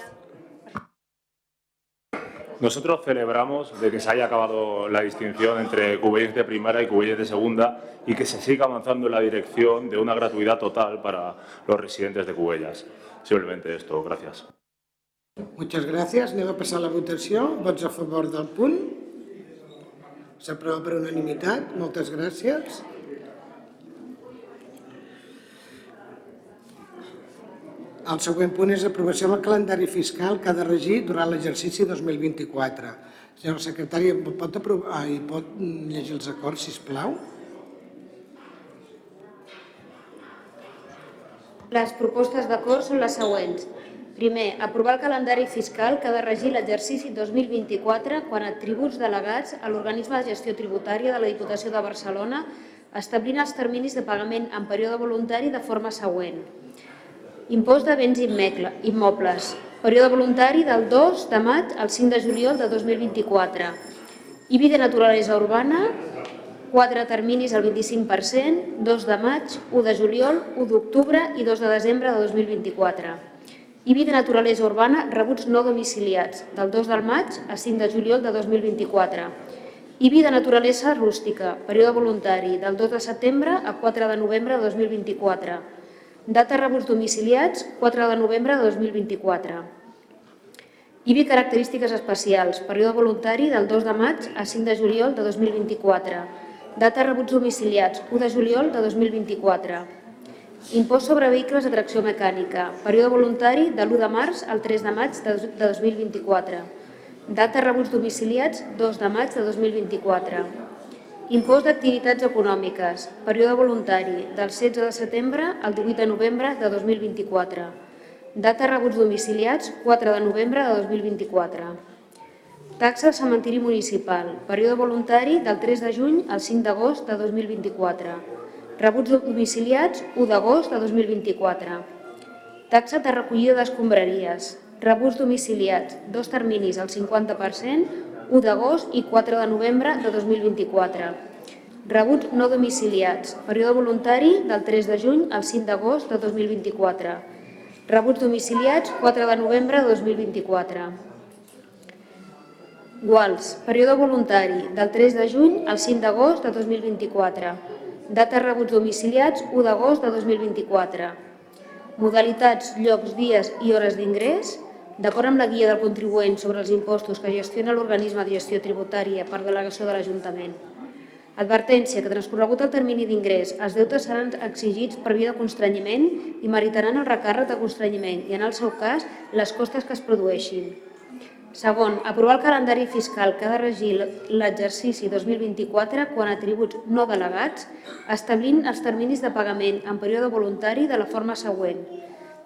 nosotros 2.60 3.00
celebramos 3.04 3.72
de 3.80 3.90
que 3.90 4.00
se 4.00 4.10
haya 4.10 4.26
acabado 4.26 4.88
la 4.88 5.00
distinción 5.00 5.58
entre 5.60 5.98
cubelles 5.98 6.34
de 6.34 6.44
primera 6.44 6.82
y 6.82 6.86
cubelles 6.86 7.18
de 7.18 7.24
segunda 7.24 7.80
y 8.06 8.14
que 8.14 8.26
se 8.26 8.40
siga 8.40 8.66
avanzando 8.66 9.06
en 9.06 9.12
la 9.12 9.20
dirección 9.20 9.88
de 9.88 9.96
una 9.96 10.14
gratuidad 10.14 10.58
total 10.58 11.00
para 11.02 11.34
los 11.66 11.80
residentes 11.80 12.26
de 12.26 12.34
Cubellas. 12.34 12.86
Simplemente 13.22 13.74
esto, 13.74 14.02
gracias. 14.02 14.46
Muchas 15.56 15.84
gràcies. 15.86 16.32
Anem 16.34 16.48
a 16.50 16.56
passar 16.58 16.78
a 16.78 16.86
la 16.86 16.88
votació. 16.90 17.44
Vots 17.62 17.84
a 17.84 17.90
favor 17.90 18.26
del 18.30 18.48
punt. 18.56 18.78
S'aprova 20.42 20.82
per 20.82 20.96
unanimitat. 20.98 21.76
Moltes 21.78 22.10
gràcies. 22.10 22.82
El 28.08 28.20
següent 28.24 28.54
punt 28.56 28.70
és 28.72 28.86
aprovació 28.88 29.28
del 29.28 29.42
calendari 29.44 29.86
fiscal 29.92 30.38
que 30.40 30.48
ha 30.48 30.56
de 30.56 30.64
regir 30.64 31.02
durant 31.04 31.28
l'exercici 31.28 31.84
2024. 31.84 32.92
Senyor 33.36 33.58
secretari, 33.60 34.14
pot, 34.24 34.54
aprovar, 34.56 35.02
ai, 35.02 35.18
pot 35.28 35.50
llegir 35.60 36.14
els 36.16 36.28
acords, 36.30 36.64
si 36.64 36.72
plau? 36.86 37.18
Les 41.76 41.92
propostes 41.98 42.48
d'acord 42.48 42.86
són 42.86 43.02
les 43.02 43.18
següents. 43.20 43.66
Primer, 44.16 44.46
aprovar 44.64 44.94
el 44.96 45.02
calendari 45.02 45.44
fiscal 45.46 45.98
que 46.00 46.08
ha 46.08 46.14
de 46.16 46.22
regir 46.24 46.54
l'exercici 46.54 47.12
2024 47.14 48.22
quan 48.30 48.46
a 48.46 48.54
tributs 48.62 48.96
delegats 48.98 49.52
a 49.60 49.68
l'organisme 49.68 50.16
de 50.16 50.32
gestió 50.32 50.56
tributària 50.56 51.12
de 51.12 51.20
la 51.20 51.28
Diputació 51.28 51.74
de 51.76 51.84
Barcelona 51.84 52.40
establint 52.96 53.44
els 53.44 53.52
terminis 53.52 54.00
de 54.00 54.06
pagament 54.08 54.48
en 54.56 54.64
període 54.72 54.96
voluntari 55.04 55.52
de 55.52 55.60
forma 55.60 55.92
següent. 55.92 56.40
Impost 57.48 57.86
de 57.88 57.94
béns 57.96 58.18
immobles, 58.20 59.54
període 59.80 60.10
voluntari 60.12 60.66
del 60.68 60.82
2 60.90 61.30
de 61.30 61.38
maig 61.40 61.70
al 61.80 61.88
5 61.88 62.10
de 62.12 62.20
juliol 62.20 62.58
de 62.58 62.68
2024. 62.68 63.70
IBI 64.50 64.68
de 64.68 64.76
naturalesa 64.76 65.38
urbana, 65.38 65.88
4 66.72 67.06
terminis 67.06 67.54
al 67.54 67.64
25%, 67.64 68.84
2 68.84 69.06
de 69.06 69.16
maig, 69.16 69.56
1 69.72 69.82
de 69.82 69.94
juliol, 69.96 70.42
1 70.58 70.66
d'octubre 70.68 71.22
i 71.40 71.48
2 71.48 71.64
de 71.64 71.72
desembre 71.72 72.12
de 72.12 72.20
2024. 72.20 73.16
IBI 73.86 74.04
de 74.04 74.12
naturalesa 74.12 74.66
urbana, 74.68 75.08
rebuts 75.08 75.48
no 75.48 75.64
domiciliats, 75.64 76.44
del 76.52 76.70
2 76.70 76.92
del 76.92 77.02
maig 77.02 77.32
a 77.48 77.56
5 77.56 77.80
de 77.80 77.88
juliol 77.88 78.22
de 78.22 78.34
2024. 78.36 79.24
IBI 80.00 80.20
de 80.20 80.36
naturalesa 80.36 80.92
rústica, 80.92 81.56
període 81.64 81.96
voluntari, 81.96 82.58
del 82.58 82.76
2 82.76 82.90
de 82.90 83.00
setembre 83.00 83.56
a 83.64 83.78
4 83.80 84.06
de 84.06 84.16
novembre 84.18 84.58
de 84.58 84.64
2024. 84.68 85.77
Data 86.28 86.58
rebuts 86.58 86.84
domiciliats, 86.84 87.64
4 87.80 88.06
de 88.10 88.16
novembre 88.20 88.54
de 88.54 88.62
2024. 88.62 89.62
IBI 91.08 91.24
característiques 91.24 91.94
especials, 91.96 92.60
període 92.68 92.92
voluntari 92.98 93.48
del 93.48 93.64
2 93.70 93.86
de 93.86 93.94
maig 93.96 94.28
a 94.36 94.44
5 94.44 94.68
de 94.68 94.76
juliol 94.76 95.14
de 95.16 95.24
2024. 95.24 96.20
Data 96.76 97.08
rebuts 97.08 97.32
domiciliats, 97.32 98.04
1 98.12 98.20
de 98.20 98.30
juliol 98.36 98.70
de 98.76 98.84
2024. 98.84 99.80
Impost 100.76 101.08
sobre 101.08 101.32
vehicles 101.32 101.64
de 101.64 101.72
tracció 101.72 102.04
mecànica, 102.04 102.74
període 102.84 103.14
voluntari 103.16 103.70
de 103.72 103.88
l'1 103.88 104.04
de 104.04 104.14
març 104.20 104.44
al 104.44 104.60
3 104.60 104.84
de 104.84 104.96
maig 105.00 105.24
de 105.24 105.38
de 105.48 105.66
2024. 105.72 106.64
Data 107.28 107.64
rebuts 107.64 107.88
domiciliats, 107.88 108.66
2 108.76 109.00
de 109.00 109.14
maig 109.16 109.32
de 109.32 109.48
2024. 109.48 110.67
Impost 111.28 111.66
d'activitats 111.66 112.24
econòmiques, 112.24 113.02
període 113.26 113.52
voluntari, 113.58 114.22
del 114.36 114.48
16 114.48 114.78
de 114.78 114.92
setembre 114.96 115.48
al 115.60 115.74
18 115.76 116.00
de 116.00 116.06
novembre 116.08 116.54
de 116.56 116.70
2024. 116.72 117.66
Data 118.32 118.68
rebuts 118.70 118.96
domiciliats, 118.96 119.68
4 119.84 120.14
de 120.14 120.22
novembre 120.24 120.64
de 120.64 120.78
2024. 120.86 121.68
Taxa 122.80 123.10
al 123.10 123.16
cementiri 123.20 123.60
municipal, 123.60 124.32
període 124.48 124.80
voluntari 124.80 125.36
del 125.44 125.60
3 125.60 125.84
de 125.84 125.92
juny 125.98 126.18
al 126.32 126.40
5 126.40 126.64
d'agost 126.64 127.04
de 127.04 127.20
2024. 127.20 128.16
Rebuts 128.80 129.20
domiciliats, 129.28 130.00
1 130.16 130.32
d'agost 130.32 130.72
de 130.72 130.80
2024. 130.80 131.82
Taxa 132.72 133.04
de 133.04 133.12
recollida 133.12 133.60
d'escombraries, 133.60 134.54
rebuts 134.80 135.20
domiciliats, 135.20 136.00
dos 136.08 136.32
terminis 136.32 136.80
al 136.80 136.88
50%, 136.88 138.07
1 138.28 138.42
d'agost 138.44 138.92
i 138.92 139.00
4 139.08 139.38
de 139.40 139.46
novembre 139.48 139.94
de 140.04 140.10
2024. 140.12 141.06
Rebuts 141.88 142.32
no 142.36 142.48
domiciliats, 142.52 143.32
període 143.46 143.72
voluntari 143.78 144.34
del 144.50 144.64
3 144.66 144.90
de 144.90 144.98
juny 145.00 145.22
al 145.32 145.46
5 145.48 145.64
d'agost 145.64 146.12
de 146.12 146.18
2024. 146.20 147.14
Rebuts 147.88 148.20
domiciliats, 148.20 148.92
4 149.00 149.30
de 149.30 149.36
novembre 149.40 149.80
de 149.80 149.94
2024. 149.94 150.90
Guals, 153.08 153.54
període 153.64 153.96
voluntari 153.96 154.60
del 154.76 154.92
3 154.92 155.16
de 155.16 155.28
juny 155.32 155.56
al 155.64 155.80
5 155.80 156.04
d'agost 156.04 156.44
de 156.44 156.52
2024. 156.52 157.56
Data 158.12 158.44
rebuts 158.44 158.76
domiciliats, 158.76 159.40
1 159.54 159.64
d'agost 159.64 160.04
de 160.04 160.12
2024. 160.20 161.12
Modalitats, 161.96 162.74
llocs, 162.76 163.16
dies 163.16 163.54
i 163.64 163.72
hores 163.72 163.96
d'ingrés, 163.96 164.58
d'acord 164.98 165.30
amb 165.30 165.38
la 165.38 165.46
guia 165.46 165.68
del 165.70 165.78
contribuent 165.82 166.34
sobre 166.42 166.58
els 166.62 166.72
impostos 166.74 167.20
que 167.22 167.30
gestiona 167.30 167.74
l'organisme 167.74 168.24
de 168.26 168.34
gestió 168.34 168.58
tributària 168.62 169.26
per 169.28 169.44
delegació 169.44 169.86
de 169.86 169.94
l'Ajuntament. 169.94 170.56
Advertència 171.38 172.02
que 172.02 172.10
transcorregut 172.10 172.64
el 172.64 172.72
termini 172.72 173.04
d'ingrés, 173.06 173.52
els 173.62 173.76
deutes 173.78 174.08
seran 174.08 174.32
exigits 174.42 174.98
per 175.04 175.14
via 175.14 175.30
de 175.30 175.38
constrenyiment 175.38 176.08
i 176.42 176.50
meritaran 176.50 176.98
el 176.98 177.06
recàrrec 177.06 177.46
de 177.52 177.60
constrenyiment 177.60 178.24
i, 178.26 178.34
en 178.34 178.42
el 178.42 178.56
seu 178.58 178.72
cas, 178.80 179.06
les 179.30 179.54
costes 179.54 179.86
que 179.86 179.94
es 179.94 180.02
produeixin. 180.02 180.72
Segon, 181.54 182.00
aprovar 182.04 182.36
el 182.36 182.42
calendari 182.42 182.88
fiscal 182.90 183.36
que 183.38 183.46
ha 183.46 183.54
de 183.54 183.62
regir 183.62 183.94
l'exercici 184.28 185.08
2024 185.14 186.10
quan 186.16 186.34
a 186.34 186.36
tributs 186.42 186.82
no 186.90 187.06
delegats, 187.06 187.70
establint 188.10 188.64
els 188.66 188.82
terminis 188.82 189.22
de 189.22 189.30
pagament 189.30 189.80
en 189.86 190.02
període 190.02 190.34
voluntari 190.34 190.90
de 190.90 190.98
la 190.98 191.06
forma 191.06 191.38
següent. 191.38 191.80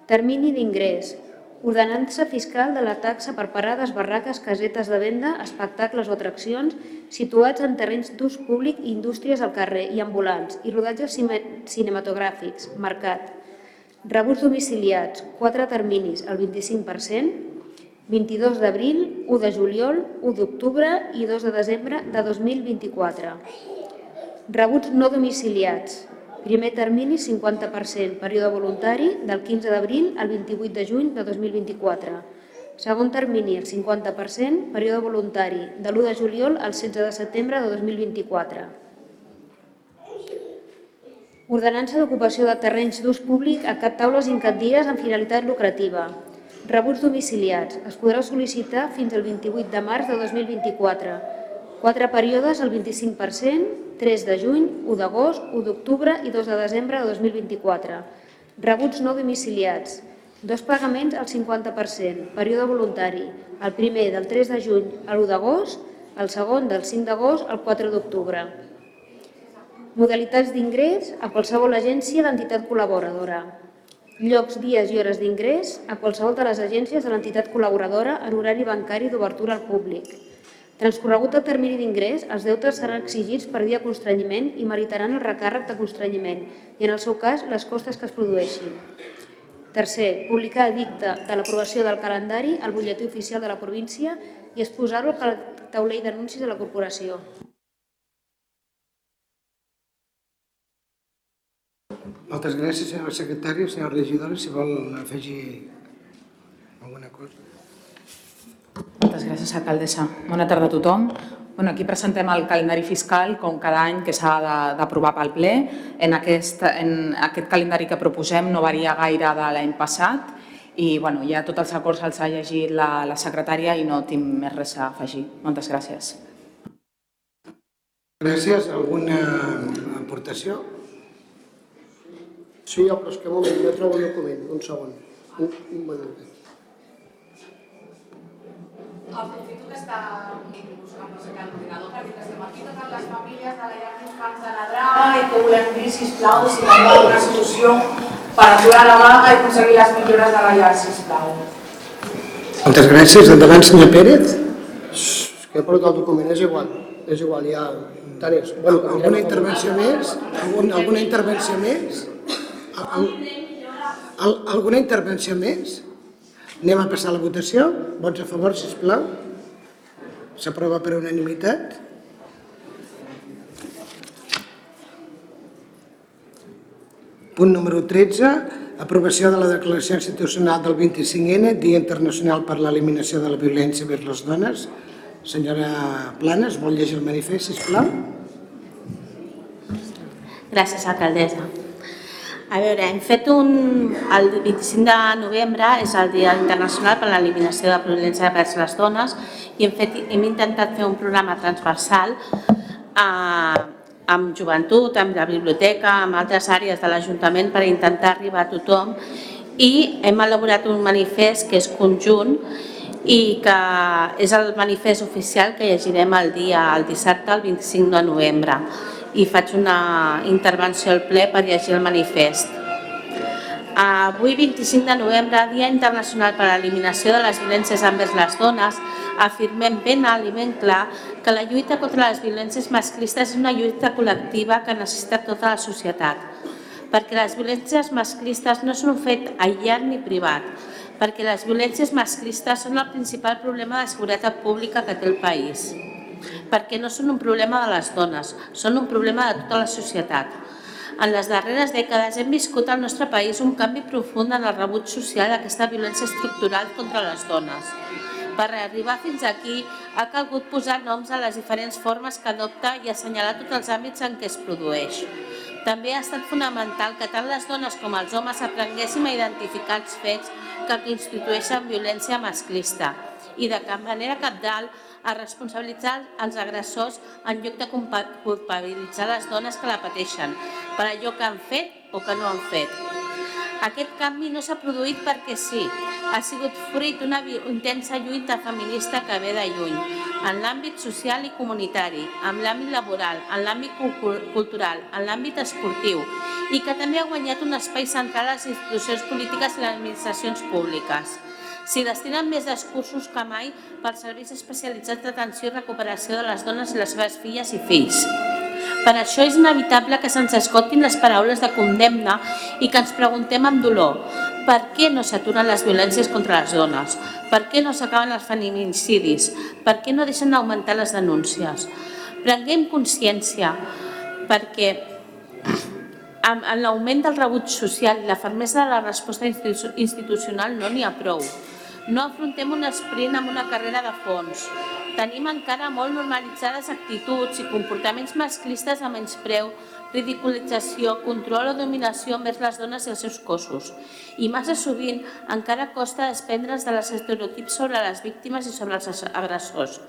Termini 0.07 0.53
d'ingrés, 0.53 1.17
ordenança 1.63 2.27
fiscal 2.27 2.75
de 2.75 2.83
la 2.83 2.97
taxa 3.01 3.37
per 3.37 3.53
parades, 3.55 3.93
barraques, 3.95 4.41
casetes 4.43 4.89
de 4.91 4.99
venda, 4.99 5.37
espectacles 5.45 6.09
o 6.11 6.17
atraccions 6.17 6.75
situats 7.15 7.63
en 7.63 7.77
terrenys 7.79 8.11
d'ús 8.19 8.37
públic 8.49 8.81
i 8.83 8.91
indústries 8.91 9.41
al 9.41 9.53
carrer 9.55 9.87
i 9.95 10.03
ambulants 10.03 10.59
i 10.67 10.75
rodatges 10.75 11.15
cine- 11.15 11.63
cinematogràfics, 11.71 12.73
mercat. 12.83 13.31
Rebuts 14.05 14.43
domiciliats, 14.43 15.23
4 15.39 15.69
terminis 15.71 16.25
al 16.27 16.41
25%, 16.41 17.51
22 18.11 18.59
d'abril, 18.59 19.05
1 19.29 19.39
de 19.39 19.53
juliol, 19.55 20.03
1 20.21 20.35
d'octubre 20.35 20.89
i 21.15 21.27
2 21.31 21.47
de 21.47 21.53
desembre 21.55 22.03
de 22.11 22.23
2024. 22.27 23.37
Rebuts 24.51 24.91
no 24.91 25.09
domiciliats. 25.09 26.09
Primer 26.43 26.73
termini 26.75 27.21
50%, 27.23 28.19
període 28.19 28.49
voluntari 28.51 29.13
del 29.23 29.45
15 29.47 29.71
d'abril 29.71 30.17
al 30.19 30.27
28 30.27 30.75
de 30.75 30.85
juny 30.89 31.13
de 31.15 31.23
2024. 31.23 32.17
Segon 32.83 33.13
termini 33.15 33.55
el 33.61 33.67
50%, 33.69 34.73
període 34.75 34.99
voluntari 35.05 35.69
de 35.79 35.93
l'1 35.93 36.09
de 36.09 36.15
juliol 36.19 36.57
al 36.59 36.75
16 36.75 36.99
de 36.99 37.13
setembre 37.15 37.61
de 37.63 37.69
2024. 37.77 38.65
Ordenança 41.47 42.01
d'ocupació 42.01 42.49
de 42.51 42.59
terrenys 42.59 42.99
d'ús 43.05 43.23
públic 43.23 43.63
a 43.63 43.77
cap 43.79 43.95
taules 44.01 44.27
i 44.27 44.35
en 44.35 44.43
cadires 44.43 44.91
amb 44.91 44.99
finalitat 44.99 45.47
lucrativa. 45.47 46.09
Rebuts 46.67 47.07
domiciliats. 47.07 47.79
Es 47.87 48.01
podrà 48.03 48.19
sol·licitar 48.27 48.89
fins 48.99 49.15
al 49.15 49.23
28 49.23 49.71
de 49.71 49.85
març 49.87 50.11
de 50.11 50.19
2024. 50.19 51.15
Quatre 51.83 52.11
períodes 52.11 52.59
al 52.65 52.75
25%, 52.75 53.92
3 54.03 54.25
de 54.27 54.35
juny, 54.43 54.65
1 54.83 54.97
d'agost, 54.99 55.45
1 55.55 55.63
d'octubre 55.63 56.17
i 56.27 56.33
2 56.35 56.49
de 56.51 56.57
desembre 56.59 56.99
de 56.99 57.13
2024. 57.15 58.01
Rebuts 58.65 58.99
no 59.05 59.15
domiciliats. 59.15 60.01
Dos 60.43 60.65
pagaments 60.67 61.15
al 61.15 61.29
50%, 61.31 62.33
període 62.35 62.67
voluntari. 62.67 63.29
El 63.63 63.77
primer 63.77 64.09
del 64.11 64.27
3 64.27 64.51
de 64.51 64.59
juny 64.65 64.89
a 65.07 65.15
l'1 65.15 65.29
d'agost, 65.31 65.85
el 66.19 66.33
segon 66.35 66.67
del 66.73 66.83
5 66.83 67.07
d'agost 67.07 67.47
al 67.47 67.63
4 67.63 67.93
d'octubre. 67.95 68.43
Modalitats 69.95 70.51
d'ingrés 70.51 71.15
a 71.23 71.31
qualsevol 71.31 71.79
agència 71.79 72.27
d'entitat 72.27 72.67
col·laboradora. 72.67 73.45
Llocs, 74.19 74.59
dies 74.67 74.91
i 74.91 74.99
hores 74.99 75.23
d'ingrés 75.23 75.79
a 75.87 76.01
qualsevol 76.03 76.35
de 76.35 76.51
les 76.51 76.59
agències 76.59 77.07
de 77.07 77.15
l'entitat 77.15 77.55
col·laboradora 77.55 78.19
en 78.27 78.35
horari 78.35 78.67
bancari 78.67 79.15
d'obertura 79.15 79.61
al 79.61 79.67
públic. 79.71 80.11
Transcorregut 80.83 81.37
el 81.39 81.45
termini 81.47 81.77
d'ingrés, 81.79 82.25
els 82.35 82.43
deutes 82.43 82.81
seran 82.81 83.05
exigits 83.05 83.45
per 83.53 83.61
dia 83.63 83.79
constrenyiment 83.85 84.49
i 84.59 84.65
meritaran 84.67 85.13
el 85.15 85.21
recàrrec 85.23 85.69
de 85.69 85.77
constrenyiment 85.79 86.41
i, 86.43 86.89
en 86.89 86.91
el 86.91 86.99
seu 86.99 87.15
cas, 87.21 87.45
les 87.53 87.67
costes 87.71 88.01
que 88.01 88.09
es 88.09 88.15
produeixin. 88.17 88.73
Tercer, 89.77 90.09
publicar 90.27 90.67
edicte 90.73 91.13
de 91.29 91.37
l'aprovació 91.39 91.85
del 91.87 92.01
calendari 92.03 92.57
al 92.59 92.75
butlletí 92.75 93.07
oficial 93.07 93.41
de 93.45 93.53
la 93.53 93.61
província 93.61 94.17
i 94.59 94.65
exposar-ho 94.67 95.15
al 95.15 95.39
taulell 95.71 96.03
d'anuncis 96.03 96.43
de 96.43 96.51
la 96.51 96.59
corporació. 96.59 97.21
Moltes 102.27 102.59
gràcies, 102.59 102.91
senyora 102.91 103.15
secretària. 103.23 103.71
Senyora 103.71 103.95
regidora, 103.95 104.35
si 104.35 104.51
vol 104.51 104.99
afegir 104.99 105.41
alguna 106.83 107.15
cosa. 107.15 107.42
Moltes 108.75 109.27
gràcies, 109.29 109.53
alcaldessa. 109.59 110.07
Bona 110.29 110.47
tarda 110.49 110.69
a 110.71 110.73
tothom. 110.73 111.09
Bueno, 111.57 111.73
aquí 111.73 111.85
presentem 111.85 112.29
el 112.33 112.47
calendari 112.49 112.83
fiscal, 112.83 113.37
com 113.39 113.59
cada 113.61 113.83
any, 113.85 114.01
que 114.07 114.15
s'ha 114.17 114.39
d'aprovar 114.79 115.13
pel 115.19 115.33
ple. 115.35 115.53
En 116.01 116.17
aquest, 116.17 116.65
en 116.65 117.13
aquest 117.29 117.51
calendari 117.53 117.87
que 117.91 118.01
proposem 118.01 118.49
no 118.53 118.65
varia 118.65 118.97
gaire 118.97 119.35
de 119.37 119.53
l'any 119.59 119.77
passat 119.77 120.33
i 120.81 120.97
bueno, 120.99 121.21
ja 121.29 121.45
tots 121.45 121.61
els 121.61 121.75
acords 121.77 122.01
els 122.07 122.21
ha 122.21 122.31
llegit 122.33 122.73
la, 122.73 123.05
la 123.05 123.17
secretària 123.21 123.77
i 123.77 123.85
no 123.85 124.01
tinc 124.09 124.25
més 124.25 124.57
res 124.57 124.77
a 124.79 124.89
afegir. 124.89 125.27
Moltes 125.45 125.69
gràcies. 125.69 126.15
Gràcies. 128.25 128.71
Alguna 128.73 129.21
aportació? 130.01 130.63
Sí, 132.65 132.87
però 132.89 133.11
és 133.11 133.19
que 133.21 133.29
un 133.29 133.43
moment, 133.43 133.65
jo 133.67 133.77
trobo 133.77 133.99
el 133.99 134.07
document, 134.09 134.47
un 134.55 134.63
segon. 134.65 134.95
Un, 135.37 135.51
un 135.77 135.89
moment. 135.91 136.32
Aprofito 139.13 139.69
que 139.69 139.77
està 139.77 139.99
buscant 140.83 141.11
no 141.13 141.21
sé 141.21 141.33
què 141.37 141.45
l'ordinador 141.45 141.91
perquè 141.93 142.23
estem 142.25 142.41
aquí 142.47 142.65
totes 142.65 142.93
les 142.95 143.09
famílies 143.13 143.59
de 143.61 143.67
la 143.69 143.77
llar 143.81 143.93
d'infants 144.01 144.41
de 144.45 144.53
Nadrà 144.59 144.87
i 145.19 145.25
que 145.29 145.43
volem 145.47 145.69
dir, 145.77 145.91
sisplau, 145.97 146.47
si 146.49 146.63
tenim 146.65 146.89
alguna 146.93 147.21
solució 147.27 147.75
per 148.39 148.47
aturar 148.47 148.85
la 148.89 148.97
vaga 149.03 149.35
i 149.35 149.37
aconseguir 149.37 149.77
les 149.77 149.93
millores 149.99 150.33
de 150.37 150.45
la 150.47 150.55
llar, 150.59 150.73
sisplau. 150.85 151.35
Moltes 152.63 152.89
gràcies. 152.95 153.31
Endavant, 153.37 153.65
senyor 153.69 153.93
Pérez. 153.93 154.37
Que 155.53 155.61
he 155.61 155.67
portat 155.67 155.91
el 155.93 156.01
document, 156.01 156.33
és 156.33 156.45
igual. 156.47 156.73
És 157.07 157.21
igual, 157.21 157.49
ja... 157.53 157.69
Tant 158.23 158.37
és. 158.39 158.53
Bueno, 158.63 158.81
alguna 158.97 159.19
intervenció 159.19 159.73
més? 159.75 160.13
Algun, 160.45 160.69
alguna 160.79 161.01
intervenció 161.03 161.57
més? 161.59 162.05
Al, 162.79 163.09
al, 164.23 164.37
alguna 164.55 164.79
intervenció 164.79 165.35
més? 165.37 165.81
Anem 166.63 166.79
a 166.79 166.87
passar 166.87 167.11
a 167.11 167.17
la 167.17 167.23
votació. 167.23 167.65
Vots 167.99 168.23
a 168.23 168.25
favor, 168.27 168.55
si 168.55 168.69
plau. 168.79 169.03
S'aprova 170.39 170.79
per 170.83 170.95
unanimitat. 170.95 171.75
Punt 177.35 177.51
número 177.51 177.83
13. 177.91 178.31
Aprovació 178.83 179.33
de 179.35 179.41
la 179.43 179.49
declaració 179.51 179.99
institucional 179.99 180.63
del 180.63 180.77
25N, 180.79 181.57
Dia 181.59 181.81
Internacional 181.83 182.47
per 182.47 182.61
l'Eliminació 182.61 183.19
de 183.23 183.33
la 183.35 183.41
Violència 183.43 183.89
vers 183.91 184.07
les 184.07 184.23
Dones. 184.27 184.69
Senyora 185.27 186.15
Planes, 186.23 186.61
vol 186.63 186.79
llegir 186.79 187.01
el 187.01 187.07
manifest, 187.07 187.51
sisplau? 187.51 187.91
Gràcies, 190.55 190.87
alcaldessa. 190.87 191.62
A 192.53 192.59
veure, 192.61 192.85
hem 192.85 192.99
fet 193.01 193.29
un... 193.33 193.47
El 194.13 194.27
25 194.45 194.85
de 194.85 194.97
novembre 195.23 195.71
és 195.81 195.95
el 195.97 196.11
Dia 196.13 196.35
Internacional 196.37 196.99
per 197.01 197.09
l'Eliminació 197.09 197.65
de 197.65 197.73
la 197.73 197.79
Violència 197.87 198.29
vers 198.35 198.53
les 198.61 198.75
Dones 198.77 199.15
i 199.57 199.65
hem, 199.65 199.73
fet, 199.79 199.97
hem 200.13 200.27
intentat 200.29 200.75
fer 200.77 200.85
un 200.85 200.99
programa 201.01 201.39
transversal 201.41 202.13
eh, 202.13 203.63
amb 204.13 204.37
joventut, 204.37 205.01
amb 205.01 205.17
la 205.17 205.25
biblioteca, 205.31 206.03
amb 206.03 206.21
altres 206.21 206.51
àrees 206.53 206.85
de 206.85 206.93
l'Ajuntament 206.93 207.49
per 207.57 207.65
intentar 207.65 208.19
arribar 208.19 208.45
a 208.45 208.51
tothom 208.53 208.93
i 209.57 209.73
hem 210.05 210.21
elaborat 210.29 210.69
un 210.69 210.85
manifest 210.85 211.49
que 211.49 211.57
és 211.57 211.73
conjunt 211.81 212.37
i 213.09 213.23
que 213.43 213.61
és 214.21 214.37
el 214.37 214.53
manifest 214.61 215.09
oficial 215.09 215.57
que 215.57 215.73
llegirem 215.73 216.21
el 216.21 216.35
dia, 216.37 216.69
el 216.77 216.85
dissabte, 216.85 217.33
el 217.33 217.49
25 217.49 217.97
de 217.97 218.11
novembre 218.13 218.61
i 219.15 219.27
faig 219.29 219.53
una 219.59 220.23
intervenció 220.29 220.93
al 220.93 221.03
ple 221.09 221.27
per 221.33 221.45
llegir 221.45 221.77
el 221.77 221.85
manifest. 221.85 222.49
Avui, 223.77 224.35
25 224.37 224.85
de 224.85 224.97
novembre, 225.01 225.47
Dia 225.53 225.69
Internacional 225.73 226.35
per 226.37 226.45
a 226.45 226.57
l'Eliminació 226.57 227.15
de 227.15 227.23
les 227.25 227.39
Violències 227.41 227.85
envers 227.89 228.13
les 228.17 228.37
Dones, 228.41 228.81
afirmem 229.19 229.79
ben 229.85 230.05
alt 230.09 230.29
i 230.29 230.33
ben 230.33 230.53
clar 230.61 230.87
que 231.25 231.33
la 231.33 231.45
lluita 231.49 231.79
contra 231.81 232.11
les 232.11 232.21
violències 232.21 232.69
masclistes 232.73 233.33
és 233.33 233.39
una 233.39 233.53
lluita 233.53 233.93
col·lectiva 233.97 234.61
que 234.67 234.77
necessita 234.77 235.23
tota 235.25 235.55
la 235.55 235.61
societat, 235.61 236.21
perquè 236.93 237.17
les 237.17 237.37
violències 237.39 237.93
masclistes 237.97 238.61
no 238.65 238.77
són 238.77 238.97
un 238.97 239.01
fet 239.01 239.33
aïllat 239.39 239.89
ni 239.89 240.01
privat, 240.05 240.45
perquè 241.01 241.25
les 241.25 241.47
violències 241.49 241.93
masclistes 241.97 242.67
són 242.67 242.77
el 242.77 242.93
principal 242.93 243.41
problema 243.41 243.81
de 243.81 243.93
seguretat 243.95 244.45
pública 244.45 244.85
que 244.85 244.97
té 245.01 245.09
el 245.09 245.19
país 245.21 245.73
perquè 246.51 246.81
no 246.81 246.91
són 246.91 247.11
un 247.15 247.21
problema 247.23 247.65
de 247.65 247.75
les 247.75 247.93
dones, 247.97 248.35
són 248.53 248.79
un 248.81 248.89
problema 248.91 249.29
de 249.31 249.43
tota 249.43 249.63
la 249.65 249.71
societat. 249.71 250.33
En 251.01 251.11
les 251.13 251.29
darreres 251.31 251.73
dècades 251.73 252.19
hem 252.21 252.31
viscut 252.31 252.69
al 252.69 252.83
nostre 252.83 253.09
país 253.11 253.41
un 253.41 253.55
canvi 253.59 253.83
profund 253.89 254.35
en 254.37 254.45
el 254.45 254.57
rebut 254.57 254.91
social 254.93 255.33
d'aquesta 255.33 255.71
violència 255.73 256.09
estructural 256.09 256.69
contra 256.77 257.05
les 257.09 257.25
dones. 257.29 257.71
Per 258.37 258.49
arribar 258.57 258.99
fins 259.03 259.25
aquí 259.29 259.59
ha 259.97 260.07
calgut 260.13 260.47
posar 260.53 260.79
noms 260.85 261.11
a 261.11 261.21
les 261.21 261.37
diferents 261.37 261.77
formes 261.79 262.17
que 262.19 262.31
adopta 262.33 262.77
i 262.81 262.93
assenyalar 262.93 263.39
tots 263.41 263.59
els 263.59 263.73
àmbits 263.77 264.05
en 264.07 264.17
què 264.21 264.29
es 264.31 264.39
produeix. 264.47 265.03
També 265.67 265.93
ha 265.95 266.01
estat 266.03 266.25
fonamental 266.31 266.97
que 266.99 267.11
tant 267.13 267.29
les 267.31 267.45
dones 267.49 267.77
com 267.79 267.95
els 267.95 268.15
homes 268.19 268.41
aprenguéssim 268.43 269.05
a 269.07 269.13
identificar 269.15 269.83
els 269.83 269.99
fets 270.05 270.33
que 270.69 270.81
constitueixen 270.87 271.69
violència 271.69 272.19
masclista 272.23 272.95
i 273.37 273.49
de 273.53 273.61
cap 273.67 273.85
manera 273.85 274.19
capdalt 274.21 274.73
a 275.05 275.15
responsabilitzar 275.19 275.99
els 276.25 276.39
agressors 276.39 277.01
en 277.27 277.43
lloc 277.45 277.59
de 277.61 277.69
culpabilitzar 277.73 279.09
les 279.11 279.29
dones 279.31 279.59
que 279.59 279.71
la 279.71 279.81
pateixen 279.83 280.35
per 280.77 280.89
allò 280.89 281.17
que 281.19 281.29
han 281.29 281.41
fet 281.51 281.93
o 281.93 282.01
que 282.01 282.17
no 282.17 282.29
han 282.29 282.43
fet. 282.51 282.71
Aquest 283.63 283.93
canvi 283.99 284.31
no 284.35 284.41
s'ha 284.43 284.57
produït 284.59 285.05
perquè 285.07 285.37
sí, 285.39 285.63
ha 286.13 286.19
sigut 286.27 286.57
fruit 286.73 286.99
d'una 286.99 287.21
intensa 287.51 288.01
lluita 288.03 288.41
feminista 288.43 289.05
que 289.07 289.19
ve 289.23 289.31
de 289.37 289.47
lluny, 289.55 289.77
en 290.29 290.41
l'àmbit 290.43 290.83
social 290.83 291.25
i 291.29 291.31
comunitari, 291.37 292.03
en 292.29 292.43
l'àmbit 292.43 292.75
laboral, 292.75 293.23
en 293.31 293.45
l'àmbit 293.47 293.79
cultural, 294.35 294.83
en 294.93 295.07
l'àmbit 295.07 295.39
esportiu, 295.45 296.03
i 296.51 296.61
que 296.61 296.75
també 296.75 296.99
ha 296.99 297.07
guanyat 297.11 297.47
un 297.47 297.55
espai 297.55 297.87
central 297.87 298.29
a 298.29 298.35
les 298.35 298.49
institucions 298.51 299.07
polítiques 299.11 299.55
i 299.57 299.63
les 299.63 299.77
administracions 299.77 300.43
públiques 300.51 301.21
s'hi 301.67 301.85
destinen 301.87 302.29
més 302.31 302.47
discursos 302.49 303.09
que 303.13 303.25
mai 303.29 303.53
pels 303.83 304.03
serveis 304.05 304.33
especialitzats 304.35 305.03
d'atenció 305.05 305.51
i 305.51 305.55
recuperació 305.55 306.19
de 306.19 306.27
les 306.27 306.45
dones 306.47 306.75
i 306.75 306.81
les 306.81 306.95
seves 306.95 307.19
filles 307.23 307.53
i 307.55 307.61
fills. 307.69 308.03
Per 308.83 308.95
això 308.99 309.23
és 309.23 309.37
inevitable 309.39 310.01
que 310.03 310.11
se'ns 310.11 310.35
escoltin 310.35 310.83
les 310.83 310.97
paraules 310.99 311.41
de 311.43 311.51
condemna 311.55 312.17
i 312.61 312.69
que 312.69 312.83
ens 312.83 312.95
preguntem 312.97 313.47
amb 313.47 313.63
dolor 313.63 314.01
per 314.47 314.59
què 314.77 314.89
no 314.91 315.05
s'aturen 315.07 315.47
les 315.47 315.63
violències 315.63 316.11
contra 316.11 316.41
les 316.41 316.55
dones, 316.59 316.97
per 317.31 317.45
què 317.53 317.63
no 317.63 317.71
s'acaben 317.71 318.11
els 318.17 318.27
feminicidis, 318.27 319.31
per 319.63 319.79
què 319.85 319.95
no 319.95 320.07
deixen 320.09 320.35
d'augmentar 320.35 320.75
les 320.79 320.95
denúncies. 320.97 321.69
Prenguem 322.27 322.67
consciència 322.73 323.55
perquè 324.27 324.75
amb 326.27 326.45
l'augment 326.59 327.07
del 327.07 327.17
rebut 327.19 327.51
social 327.51 328.03
i 328.03 328.11
la 328.11 328.19
fermesa 328.19 328.65
de 328.65 328.71
la 328.71 328.83
resposta 328.83 329.31
institucional 329.31 330.59
no 330.59 330.71
n'hi 330.71 330.83
ha 330.87 330.95
prou 330.99 331.23
No 331.89 332.05
afrontem 332.05 332.53
un 332.55 332.63
sprint 332.71 333.17
amb 333.19 333.31
una 333.33 333.43
carrera 333.51 333.81
de 333.83 333.91
fons. 334.05 334.45
Tenim 334.95 335.25
encara 335.27 335.71
molt 335.75 335.91
normalitzades 335.97 336.69
actituds 336.71 337.41
i 337.43 337.47
comportaments 337.51 338.13
masclistes 338.21 338.85
a 338.85 338.91
menyspreu, 338.93 339.51
ridiculització, 339.91 341.01
control 341.03 341.51
o 341.51 341.57
dominació 341.59 342.21
envers 342.21 342.39
les 342.45 342.61
dones 342.61 342.87
i 342.87 342.93
els 342.93 343.03
seus 343.03 343.19
cossos. 343.27 343.73
I 344.15 344.31
massa 344.31 344.55
sovint 344.55 345.03
encara 345.35 345.73
costa 345.75 346.07
desprendre's 346.13 346.69
de 346.69 346.77
les 346.77 346.93
estereotips 347.01 347.59
sobre 347.59 347.83
les 347.83 348.05
víctimes 348.07 348.47
i 348.47 348.55
sobre 348.55 348.79
els 348.79 349.05
agressors 349.11 349.81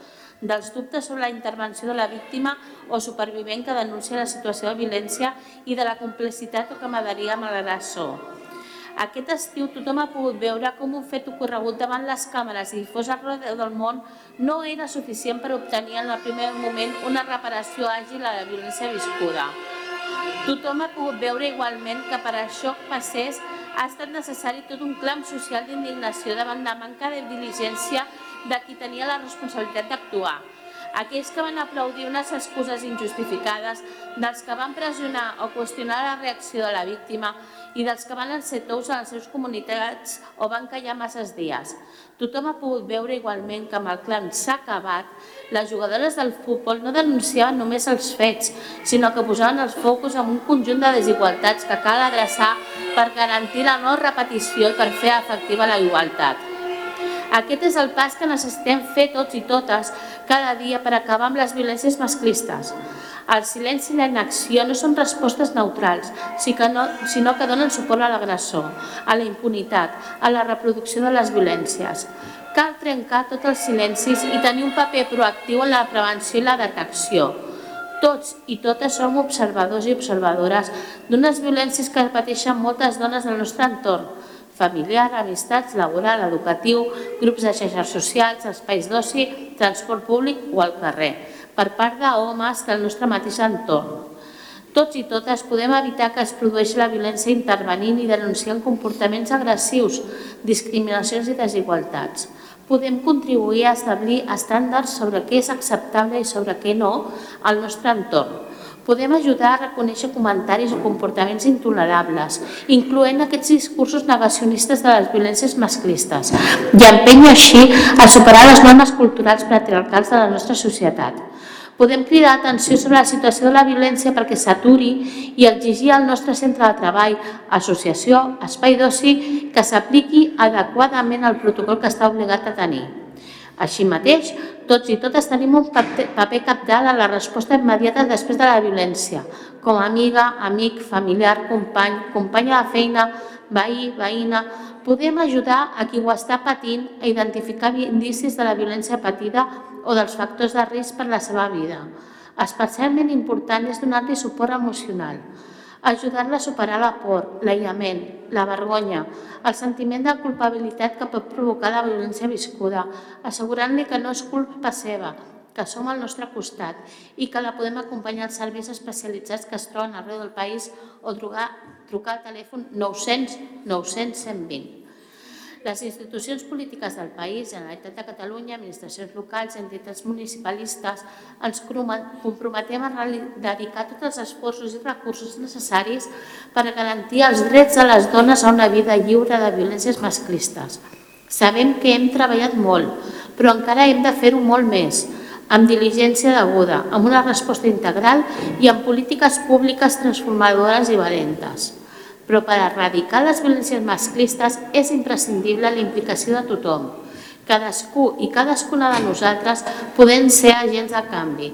dels 0.44 0.74
dubtes 0.76 1.06
sobre 1.06 1.22
la 1.22 1.30
intervenció 1.30 1.88
de 1.88 1.94
la 1.96 2.08
víctima 2.12 2.58
o 2.90 3.00
supervivent 3.00 3.64
que 3.64 3.78
denuncia 3.78 4.18
la 4.20 4.28
situació 4.28 4.70
de 4.70 4.82
violència 4.82 5.36
i 5.64 5.78
de 5.80 5.86
la 5.88 5.96
complicitat 6.02 6.74
o 6.74 6.82
camaraderia 6.82 7.38
amb 7.38 7.48
l'agressor. 7.48 8.43
Aquest 9.02 9.30
estiu 9.34 9.68
tothom 9.74 9.98
ha 9.98 10.10
pogut 10.14 10.36
veure 10.42 10.70
com 10.78 10.92
un 10.94 11.06
fet 11.10 11.26
ocorregut 11.32 11.80
davant 11.82 12.06
les 12.06 12.28
càmeres 12.30 12.74
i 12.74 12.84
difós 12.84 13.10
arreu 13.10 13.40
del 13.42 13.74
món 13.74 14.04
no 14.38 14.60
era 14.64 14.88
suficient 14.88 15.42
per 15.42 15.56
obtenir 15.56 15.98
en 16.04 16.12
el 16.14 16.22
primer 16.22 16.52
moment 16.54 16.94
una 17.10 17.24
reparació 17.26 17.90
àgil 17.90 18.22
a 18.22 18.36
la 18.38 18.46
violència 18.50 18.92
viscuda. 18.94 19.48
Tothom 20.46 20.84
ha 20.84 20.92
pogut 20.94 21.18
veure 21.20 21.50
igualment 21.50 22.06
que 22.10 22.22
per 22.22 22.36
això 22.38 22.76
passés 22.90 23.42
ha 23.76 23.88
estat 23.90 24.12
necessari 24.14 24.62
tot 24.70 24.82
un 24.86 24.94
clam 25.02 25.24
social 25.26 25.66
d'indignació 25.66 26.36
davant 26.38 26.62
la 26.64 26.76
manca 26.78 27.10
de 27.10 27.24
diligència 27.32 28.06
de 28.52 28.60
qui 28.68 28.78
tenia 28.78 29.10
la 29.10 29.22
responsabilitat 29.24 29.90
d'actuar. 29.90 30.38
Aquells 31.02 31.32
que 31.34 31.42
van 31.42 31.58
aplaudir 31.58 32.06
unes 32.06 32.30
excuses 32.38 32.84
injustificades, 32.86 33.82
dels 34.22 34.44
que 34.46 34.58
van 34.60 34.76
pressionar 34.78 35.40
o 35.42 35.50
qüestionar 35.56 36.04
la 36.06 36.18
reacció 36.22 36.68
de 36.68 36.74
la 36.76 36.86
víctima 36.86 37.34
i 37.76 37.84
dels 37.86 38.06
que 38.06 38.16
van 38.18 38.34
ser 38.46 38.62
tous 38.68 38.90
a 38.90 39.00
les 39.02 39.10
seves 39.10 39.28
comunitats 39.32 40.20
o 40.38 40.50
van 40.50 40.68
callar 40.72 40.96
masses 40.98 41.34
dies. 41.38 41.74
Tothom 42.22 42.52
ha 42.52 42.56
pogut 42.60 42.86
veure 42.90 43.16
igualment 43.16 43.66
que 43.70 43.80
amb 43.80 43.90
el 43.90 44.00
clan 44.06 44.30
s'ha 44.32 44.60
acabat, 44.60 45.10
les 45.52 45.70
jugadores 45.72 46.16
del 46.20 46.34
futbol 46.46 46.84
no 46.84 46.94
denunciaven 46.94 47.58
només 47.58 47.88
els 47.90 48.14
fets, 48.16 48.54
sinó 48.86 49.14
que 49.14 49.26
posaven 49.26 49.64
els 49.66 49.76
focus 49.76 50.16
en 50.16 50.30
un 50.36 50.40
conjunt 50.48 50.82
de 50.84 50.94
desigualtats 51.00 51.66
que 51.66 51.82
cal 51.82 52.08
adreçar 52.08 52.54
per 52.96 53.10
garantir 53.18 53.66
la 53.66 53.80
no 53.82 53.98
repetició 53.98 54.70
i 54.70 54.78
per 54.78 54.92
fer 55.02 55.18
efectiva 55.18 55.70
la 55.70 55.80
igualtat. 55.82 56.50
Aquest 57.34 57.64
és 57.66 57.78
el 57.82 57.90
pas 57.98 58.14
que 58.14 58.30
necessitem 58.30 58.84
fer 58.94 59.08
tots 59.16 59.34
i 59.34 59.42
totes 59.50 59.90
cada 60.30 60.54
dia 60.60 60.84
per 60.84 60.94
acabar 60.94 61.32
amb 61.32 61.40
les 61.42 61.56
violències 61.58 61.98
masclistes. 61.98 62.70
El 63.32 63.46
silenci 63.48 63.94
i 63.94 63.98
la 63.98 64.10
inacció 64.12 64.66
no 64.68 64.76
són 64.76 64.98
respostes 65.00 65.54
neutrals, 65.56 66.10
sinó 66.44 67.36
que 67.38 67.48
donen 67.48 67.72
suport 67.72 68.04
a 68.04 68.10
l'agressor, 68.12 68.68
a 69.06 69.16
la 69.16 69.24
impunitat, 69.24 69.96
a 70.20 70.30
la 70.30 70.44
reproducció 70.44 71.04
de 71.06 71.14
les 71.16 71.32
violències. 71.32 72.04
Cal 72.54 72.76
trencar 72.82 73.24
tots 73.30 73.48
els 73.50 73.64
silencis 73.66 74.26
i 74.28 74.42
tenir 74.44 74.68
un 74.68 74.76
paper 74.76 75.08
proactiu 75.10 75.64
en 75.64 75.72
la 75.72 75.86
prevenció 75.90 76.42
i 76.42 76.44
la 76.46 76.58
detecció. 76.60 77.32
Tots 78.04 78.36
i 78.52 78.60
totes 78.62 79.00
som 79.00 79.16
observadors 79.18 79.88
i 79.88 79.96
observadores 79.96 80.70
d'unes 81.08 81.40
violències 81.42 81.88
que 81.90 82.04
pateixen 82.12 82.60
moltes 82.60 83.00
dones 83.00 83.24
del 83.24 83.40
nostre 83.40 83.70
entorn, 83.72 84.10
familiar, 84.54 85.10
amistats, 85.18 85.74
laboral, 85.80 86.28
educatiu, 86.28 86.84
grups 87.22 87.48
de 87.48 87.54
xarxes 87.56 87.96
socials, 87.96 88.46
espais 88.52 88.92
d'oci, 88.92 89.26
transport 89.58 90.04
públic 90.06 90.44
o 90.54 90.62
al 90.62 90.76
carrer, 90.82 91.14
per 91.58 91.74
part 91.78 92.00
d'homes 92.02 92.66
del 92.68 92.84
nostre 92.84 93.10
mateix 93.10 93.40
entorn. 93.46 94.02
Tots 94.74 94.98
i 94.98 95.04
totes 95.06 95.44
podem 95.46 95.74
evitar 95.78 96.10
que 96.14 96.24
es 96.26 96.34
produeixi 96.34 96.80
la 96.80 96.90
violència 96.90 97.34
intervenint 97.34 98.00
i 98.02 98.08
denunciant 98.10 98.64
comportaments 98.66 99.34
agressius, 99.36 100.00
discriminacions 100.42 101.30
i 101.30 101.38
desigualtats. 101.38 102.26
Podem 102.66 103.02
contribuir 103.06 103.68
a 103.68 103.76
establir 103.78 104.24
estàndards 104.34 104.96
sobre 104.98 105.22
què 105.28 105.44
és 105.44 105.52
acceptable 105.54 106.24
i 106.24 106.26
sobre 106.26 106.58
què 106.64 106.74
no 106.74 106.94
al 107.44 107.62
nostre 107.62 107.94
entorn, 107.94 108.40
Podem 108.84 109.14
ajudar 109.16 109.54
a 109.54 109.60
reconèixer 109.62 110.10
comentaris 110.12 110.74
o 110.76 110.78
comportaments 110.84 111.46
intolerables, 111.48 112.42
incloent 112.68 113.24
aquests 113.24 113.54
discursos 113.54 114.04
negacionistes 114.10 114.84
de 114.84 114.92
les 114.92 115.08
violències 115.14 115.56
masclistes, 115.56 116.34
i 116.36 116.84
empènyer 116.90 117.32
així 117.32 117.64
a 117.96 118.10
superar 118.12 118.44
les 118.50 118.60
normes 118.66 118.92
culturals 118.98 119.48
patriarcals 119.48 120.12
de 120.12 120.20
la 120.20 120.28
nostra 120.34 120.58
societat. 120.60 121.22
Podem 121.78 122.04
cridar 122.06 122.36
atenció 122.38 122.78
sobre 122.78 123.00
la 123.00 123.06
situació 123.10 123.48
de 123.48 123.54
la 123.56 123.64
violència 123.66 124.14
perquè 124.14 124.38
s'aturi 124.38 124.92
i 125.42 125.48
exigir 125.50 125.90
al 125.92 126.06
nostre 126.06 126.36
centre 126.38 126.68
de 126.68 126.78
treball, 126.78 127.16
associació, 127.50 128.20
espai 128.46 128.78
d'oci, 128.78 129.14
que 129.54 129.64
s'apliqui 129.66 130.28
adequadament 130.38 131.26
el 131.26 131.40
protocol 131.42 131.80
que 131.82 131.90
està 131.90 132.12
obligat 132.14 132.46
a 132.48 132.54
tenir. 132.60 132.84
Així 133.58 133.86
mateix, 133.86 134.32
tots 134.70 134.90
i 134.90 135.00
totes 135.02 135.28
tenim 135.30 135.54
un 135.58 135.68
paper 135.74 136.42
capdalt 136.46 136.90
a 136.90 136.96
la 136.98 137.10
resposta 137.10 137.58
immediata 137.58 138.06
després 138.10 138.38
de 138.38 138.46
la 138.46 138.62
violència, 138.62 139.26
com 139.66 139.78
a 139.78 139.86
amiga, 139.90 140.34
amic, 140.46 140.80
familiar, 140.82 141.48
company, 141.50 142.00
companya 142.14 142.62
de 142.62 142.74
feina, 142.74 143.10
veí, 143.54 143.92
veïna, 143.98 144.46
podem 144.86 145.18
ajudar 145.26 145.74
a 145.78 145.86
qui 145.90 146.02
ho 146.02 146.10
està 146.14 146.42
patint 146.46 146.88
a 147.02 147.08
identificar 147.08 147.74
indicis 147.78 148.38
de 148.38 148.46
la 148.46 148.58
violència 148.58 149.00
patida 149.02 149.46
o 149.84 149.96
dels 149.98 150.16
factors 150.20 150.56
de 150.56 150.66
risc 150.70 150.98
per 150.98 151.08
la 151.10 151.20
seva 151.24 151.50
vida. 151.54 151.82
Especialment 152.44 153.12
important 153.14 153.68
és 153.70 153.82
donar-li 153.82 154.16
suport 154.18 154.56
emocional, 154.56 155.20
ajudar-la 155.84 156.40
a 156.40 156.44
superar 156.44 156.80
la 156.82 156.94
por, 157.02 157.44
l'aïllament, 157.46 158.02
la 158.34 158.46
vergonya, 158.50 159.04
el 159.46 159.56
sentiment 159.60 160.08
de 160.08 160.16
culpabilitat 160.24 160.98
que 160.98 161.10
pot 161.12 161.28
provocar 161.30 161.74
la 161.74 161.84
violència 161.86 162.32
viscuda, 162.32 162.88
assegurant-li 163.24 163.86
que 163.90 164.00
no 164.00 164.16
és 164.16 164.24
culpa 164.32 164.72
seva, 164.74 165.14
que 165.54 165.66
som 165.70 165.88
al 165.88 166.00
nostre 166.02 166.28
costat 166.34 166.80
i 167.16 167.30
que 167.30 167.42
la 167.44 167.54
podem 167.58 167.78
acompanyar 167.78 168.28
als 168.28 168.40
serveis 168.42 168.72
especialitzats 168.74 169.46
que 169.46 169.60
es 169.60 169.68
troben 169.70 169.94
arreu 169.94 170.24
del 170.24 170.34
país 170.34 170.72
o 171.04 171.14
trucar, 171.14 171.52
trucar 171.92 172.18
al 172.18 172.24
telèfon 172.26 172.66
900 172.72 173.38
900 173.70 174.24
120. 174.26 174.83
Les 175.64 175.80
institucions 175.82 176.42
polítiques 176.44 176.98
del 177.00 177.08
país, 177.16 177.54
Generalitat 177.54 177.96
de 177.96 178.04
Catalunya, 178.04 178.58
administracions 178.58 179.14
locals, 179.16 179.56
entitats 179.56 180.02
municipalistes, 180.04 181.04
ens 181.40 181.62
comprometem 181.64 182.84
a 182.84 182.90
dedicar 183.46 183.86
tots 183.88 184.10
els 184.10 184.18
esforços 184.26 184.74
i 184.76 184.82
recursos 184.84 185.38
necessaris 185.40 186.10
per 186.52 186.66
garantir 186.76 187.24
els 187.24 187.46
drets 187.48 187.80
de 187.80 187.86
les 187.88 188.10
dones 188.12 188.44
a 188.44 188.52
una 188.52 188.68
vida 188.68 188.98
lliure 189.00 189.40
de 189.40 189.52
violències 189.56 190.02
masclistes. 190.04 190.82
Sabem 191.32 191.78
que 191.80 191.94
hem 191.96 192.10
treballat 192.12 192.58
molt, 192.60 192.92
però 193.38 193.54
encara 193.56 193.88
hem 193.88 194.04
de 194.04 194.12
fer-ho 194.20 194.42
molt 194.44 194.68
més, 194.68 195.06
amb 195.48 195.72
diligència 195.72 196.34
deguda, 196.42 196.82
amb 196.92 197.08
una 197.08 197.24
resposta 197.24 197.72
integral 197.72 198.26
i 198.60 198.68
amb 198.68 198.84
polítiques 198.84 199.40
públiques 199.48 199.96
transformadores 200.04 200.92
i 200.92 201.00
valentes. 201.00 201.72
Però 202.28 202.40
per 202.48 202.58
erradicar 202.70 203.24
les 203.26 203.42
violències 203.44 203.84
masclistes 203.84 204.60
és 204.74 204.92
imprescindible 204.96 205.72
la 205.72 205.82
implicació 205.82 206.38
de 206.38 206.44
tothom. 206.54 206.92
Cadascú 207.44 208.14
i 208.24 208.30
cadascuna 208.32 208.94
de 208.94 209.02
nosaltres 209.04 209.66
podem 209.98 210.30
ser 210.32 210.54
agents 210.56 210.94
de 210.96 211.02
canvi. 211.12 211.50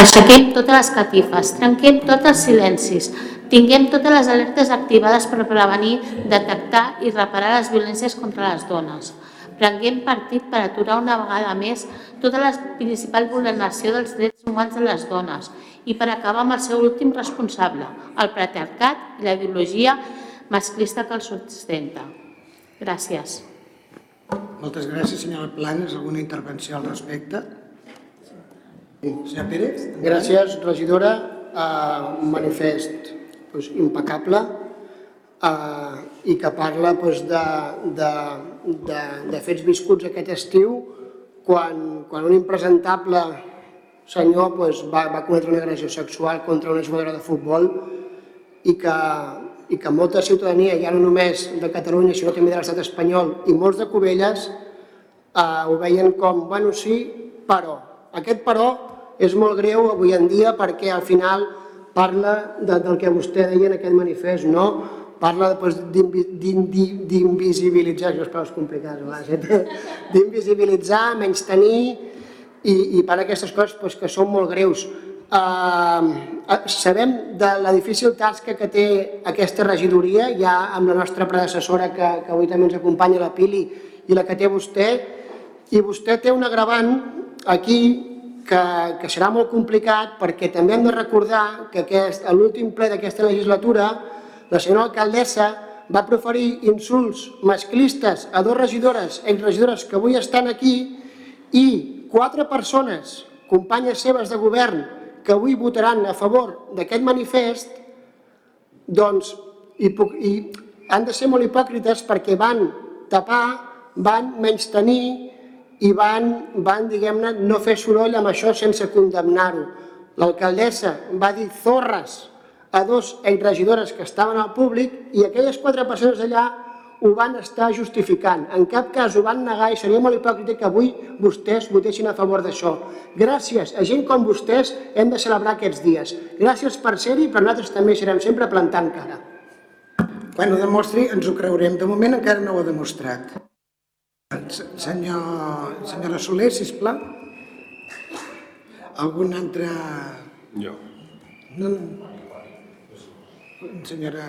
Aixequem 0.00 0.54
totes 0.56 0.78
les 0.78 0.90
catifes, 0.94 1.50
trenquem 1.58 2.00
tots 2.08 2.30
els 2.30 2.44
silencis, 2.46 3.10
tinguem 3.52 3.90
totes 3.92 4.14
les 4.14 4.30
alertes 4.32 4.72
activades 4.72 5.28
per 5.28 5.44
prevenir, 5.50 5.98
detectar 6.32 6.86
i 7.04 7.12
reparar 7.12 7.58
les 7.58 7.68
violències 7.74 8.16
contra 8.16 8.54
les 8.54 8.64
dones. 8.70 9.12
Prenguem 9.60 10.00
partit 10.06 10.48
per 10.50 10.64
aturar 10.64 10.96
una 11.02 11.18
vegada 11.20 11.52
més 11.54 11.84
tota 12.22 12.40
la 12.40 12.50
principal 12.80 13.28
vulneració 13.30 13.92
dels 13.94 14.16
drets 14.16 14.48
humans 14.48 14.74
de 14.74 14.82
les 14.88 15.04
dones 15.12 15.52
i 15.84 15.96
per 15.98 16.08
acabar 16.10 16.44
amb 16.44 16.56
el 16.56 16.62
seu 16.64 16.80
últim 16.80 17.12
responsable, 17.16 17.86
el 18.20 18.30
patriarcat 18.36 19.20
i 19.20 19.26
la 19.26 19.34
ideologia 19.36 19.96
masclista 20.50 21.04
que 21.08 21.16
el 21.18 21.24
sustenta. 21.24 22.04
Gràcies. 22.80 23.42
Moltes 24.60 24.88
gràcies, 24.88 25.20
senyora 25.26 25.50
Planes. 25.54 25.94
Alguna 25.94 26.20
intervenció 26.22 26.78
al 26.78 26.88
respecte? 26.88 27.42
Sí, 29.00 29.12
senyor 29.30 29.48
Pérez? 29.50 29.88
Gràcies, 30.02 30.58
regidora. 30.64 31.14
Uh, 31.54 32.16
un 32.24 32.32
manifest 32.32 33.12
pues, 33.52 33.68
impecable 33.78 34.40
uh, 35.46 36.00
i 36.26 36.34
que 36.34 36.50
parla 36.50 36.96
pues, 36.98 37.20
de, 37.30 37.42
de, 37.94 38.08
de, 38.88 39.02
de 39.30 39.42
fets 39.44 39.62
viscuts 39.62 40.08
aquest 40.08 40.32
estiu 40.34 40.80
quan, 41.46 42.02
quan 42.10 42.26
un 42.26 42.34
impresentable 42.34 43.22
senyor 44.06 44.56
pues, 44.56 44.82
va, 44.92 45.06
va 45.12 45.24
cometre 45.26 45.50
una 45.50 45.62
agressió 45.62 45.88
sexual 45.88 46.44
contra 46.44 46.72
una 46.72 46.84
jugadora 46.84 47.12
de 47.12 47.24
futbol 47.24 47.68
i 48.64 48.76
que, 48.80 48.96
i 49.72 49.78
que 49.80 49.90
molta 49.90 50.22
ciutadania, 50.22 50.76
ja 50.80 50.90
no 50.92 51.00
només 51.02 51.48
de 51.60 51.70
Catalunya, 51.72 52.14
sinó 52.16 52.32
també 52.32 52.50
de 52.52 52.60
l'estat 52.60 52.78
espanyol 52.84 53.34
i 53.48 53.52
molts 53.56 53.78
de 53.80 53.88
Cubelles, 53.88 54.48
eh, 54.48 55.62
ho 55.68 55.76
veien 55.80 56.12
com, 56.20 56.48
bueno, 56.48 56.72
sí, 56.72 56.96
però. 57.48 57.78
Aquest 58.14 58.44
però 58.44 58.68
és 59.18 59.34
molt 59.38 59.56
greu 59.58 59.90
avui 59.92 60.14
en 60.16 60.28
dia 60.28 60.54
perquè 60.58 60.90
al 60.92 61.02
final 61.06 61.46
parla 61.94 62.56
de, 62.60 62.78
del 62.82 62.98
que 62.98 63.10
vostè 63.14 63.48
deia 63.50 63.66
en 63.70 63.74
aquest 63.78 63.94
manifest, 63.94 64.44
no? 64.50 64.66
parla 65.24 65.54
pues, 65.56 65.76
d'invisibilitzar, 65.92 68.10
això 68.10 68.22
és 68.26 68.32
prou 68.32 68.44
complicat, 68.52 68.98
d'invisibilitzar, 70.12 71.04
menys 71.20 71.40
tenir 71.48 71.84
i, 72.64 72.74
i 72.98 73.02
per 73.06 73.20
aquestes 73.20 73.52
coses 73.52 73.76
pues, 73.80 73.96
que 74.00 74.10
són 74.10 74.30
molt 74.32 74.50
greus. 74.50 74.86
Uh, 75.34 76.64
sabem 76.70 77.36
de 77.40 77.50
la 77.64 77.72
difícil 77.74 78.12
tasca 78.16 78.54
que 78.56 78.68
té 78.70 78.86
aquesta 79.26 79.66
regidoria, 79.66 80.28
ja 80.38 80.54
amb 80.76 80.92
la 80.92 80.98
nostra 81.00 81.26
predecessora 81.28 81.90
que, 81.94 82.10
que 82.26 82.32
avui 82.32 82.48
també 82.50 82.68
ens 82.68 82.78
acompanya, 82.78 83.22
la 83.22 83.32
Pili, 83.34 83.64
i 84.06 84.16
la 84.16 84.24
que 84.28 84.36
té 84.38 84.50
vostè, 84.52 84.88
i 85.72 85.80
vostè 85.80 86.18
té 86.22 86.32
un 86.32 86.44
agravant 86.44 86.92
aquí 87.50 87.80
que, 88.46 88.62
que 89.00 89.10
serà 89.10 89.30
molt 89.32 89.50
complicat 89.52 90.18
perquè 90.20 90.50
també 90.52 90.76
hem 90.76 90.84
de 90.86 90.92
recordar 90.94 91.70
que 91.72 91.84
aquest, 91.84 92.26
a 92.28 92.34
l'últim 92.36 92.70
ple 92.76 92.90
d'aquesta 92.92 93.26
legislatura 93.26 93.88
la 94.50 94.60
senyora 94.60 94.90
alcaldessa 94.90 95.48
va 95.92 96.04
proferir 96.06 96.60
insults 96.68 97.26
masclistes 97.42 98.28
a 98.32 98.42
dos 98.44 98.56
regidores, 98.56 99.22
exregidores 99.24 99.84
que 99.88 99.96
avui 99.96 100.16
estan 100.20 100.48
aquí 100.48 100.76
i 101.52 101.66
quatre 102.14 102.46
persones, 102.46 103.24
companyes 103.50 103.98
seves 103.98 104.30
de 104.30 104.38
govern, 104.38 104.84
que 105.26 105.32
avui 105.34 105.56
votaran 105.58 106.04
a 106.06 106.14
favor 106.14 106.70
d'aquest 106.78 107.02
manifest, 107.02 107.72
doncs 108.86 109.32
i, 109.82 109.90
i 109.90 110.32
han 110.94 111.06
de 111.08 111.14
ser 111.16 111.26
molt 111.32 111.42
hipòcrites 111.42 112.04
perquè 112.06 112.36
van 112.38 112.68
tapar, 113.10 113.46
van 113.96 114.34
menys 114.44 114.68
tenir 114.70 115.32
i 115.82 115.90
van, 115.96 116.30
van 116.62 116.86
diguem-ne, 116.92 117.32
no 117.42 117.58
fer 117.64 117.74
soroll 117.80 118.14
amb 118.14 118.30
això 118.30 118.54
sense 118.54 118.86
condemnar-ho. 118.94 119.64
L'alcaldessa 120.20 120.94
va 121.18 121.32
dir 121.34 121.48
zorres 121.64 122.28
a 122.70 122.84
dos 122.86 123.16
exregidores 123.26 123.90
que 123.92 124.06
estaven 124.06 124.38
al 124.38 124.52
públic 124.54 125.10
i 125.18 125.26
aquelles 125.26 125.58
quatre 125.58 125.82
persones 125.88 126.22
allà 126.22 126.46
ho 127.04 127.12
van 127.12 127.36
estar 127.36 127.68
justificant. 127.76 128.46
En 128.56 128.64
cap 128.70 128.88
cas 128.94 129.16
ho 129.16 129.22
van 129.26 129.42
negar 129.44 129.70
i 129.74 129.76
seria 129.76 130.00
molt 130.00 130.16
hipòcrita 130.16 130.56
que 130.56 130.64
avui 130.68 130.88
vostès 131.20 131.68
votessin 131.72 132.08
a 132.08 132.14
favor 132.16 132.40
d'això. 132.44 132.72
Gràcies 133.20 133.74
a 133.76 133.84
gent 133.84 134.06
com 134.08 134.24
vostès 134.24 134.72
hem 134.96 135.12
de 135.12 135.20
celebrar 135.20 135.58
aquests 135.58 135.82
dies. 135.84 136.14
Gràcies 136.40 136.80
per 136.80 136.96
ser-hi, 136.96 137.28
però 137.28 137.44
nosaltres 137.44 137.74
també 137.76 137.96
serem 138.00 138.22
sempre 138.24 138.48
plantant 138.48 138.88
cara. 138.96 139.20
Quan 140.34 140.50
ho 140.50 140.58
demostri 140.58 141.06
ens 141.12 141.28
ho 141.28 141.36
creurem. 141.36 141.76
De 141.78 141.86
moment 141.86 142.16
encara 142.16 142.40
no 142.40 142.56
ho 142.56 142.64
ha 142.64 142.70
demostrat. 142.70 143.36
Senyor, 144.80 145.76
senyora 145.86 146.18
Soler, 146.18 146.50
sisplau. 146.56 146.98
Algun 149.04 149.36
altre... 149.44 149.68
Jo. 150.56 150.72
No, 151.60 151.76
senyora... 153.84 154.26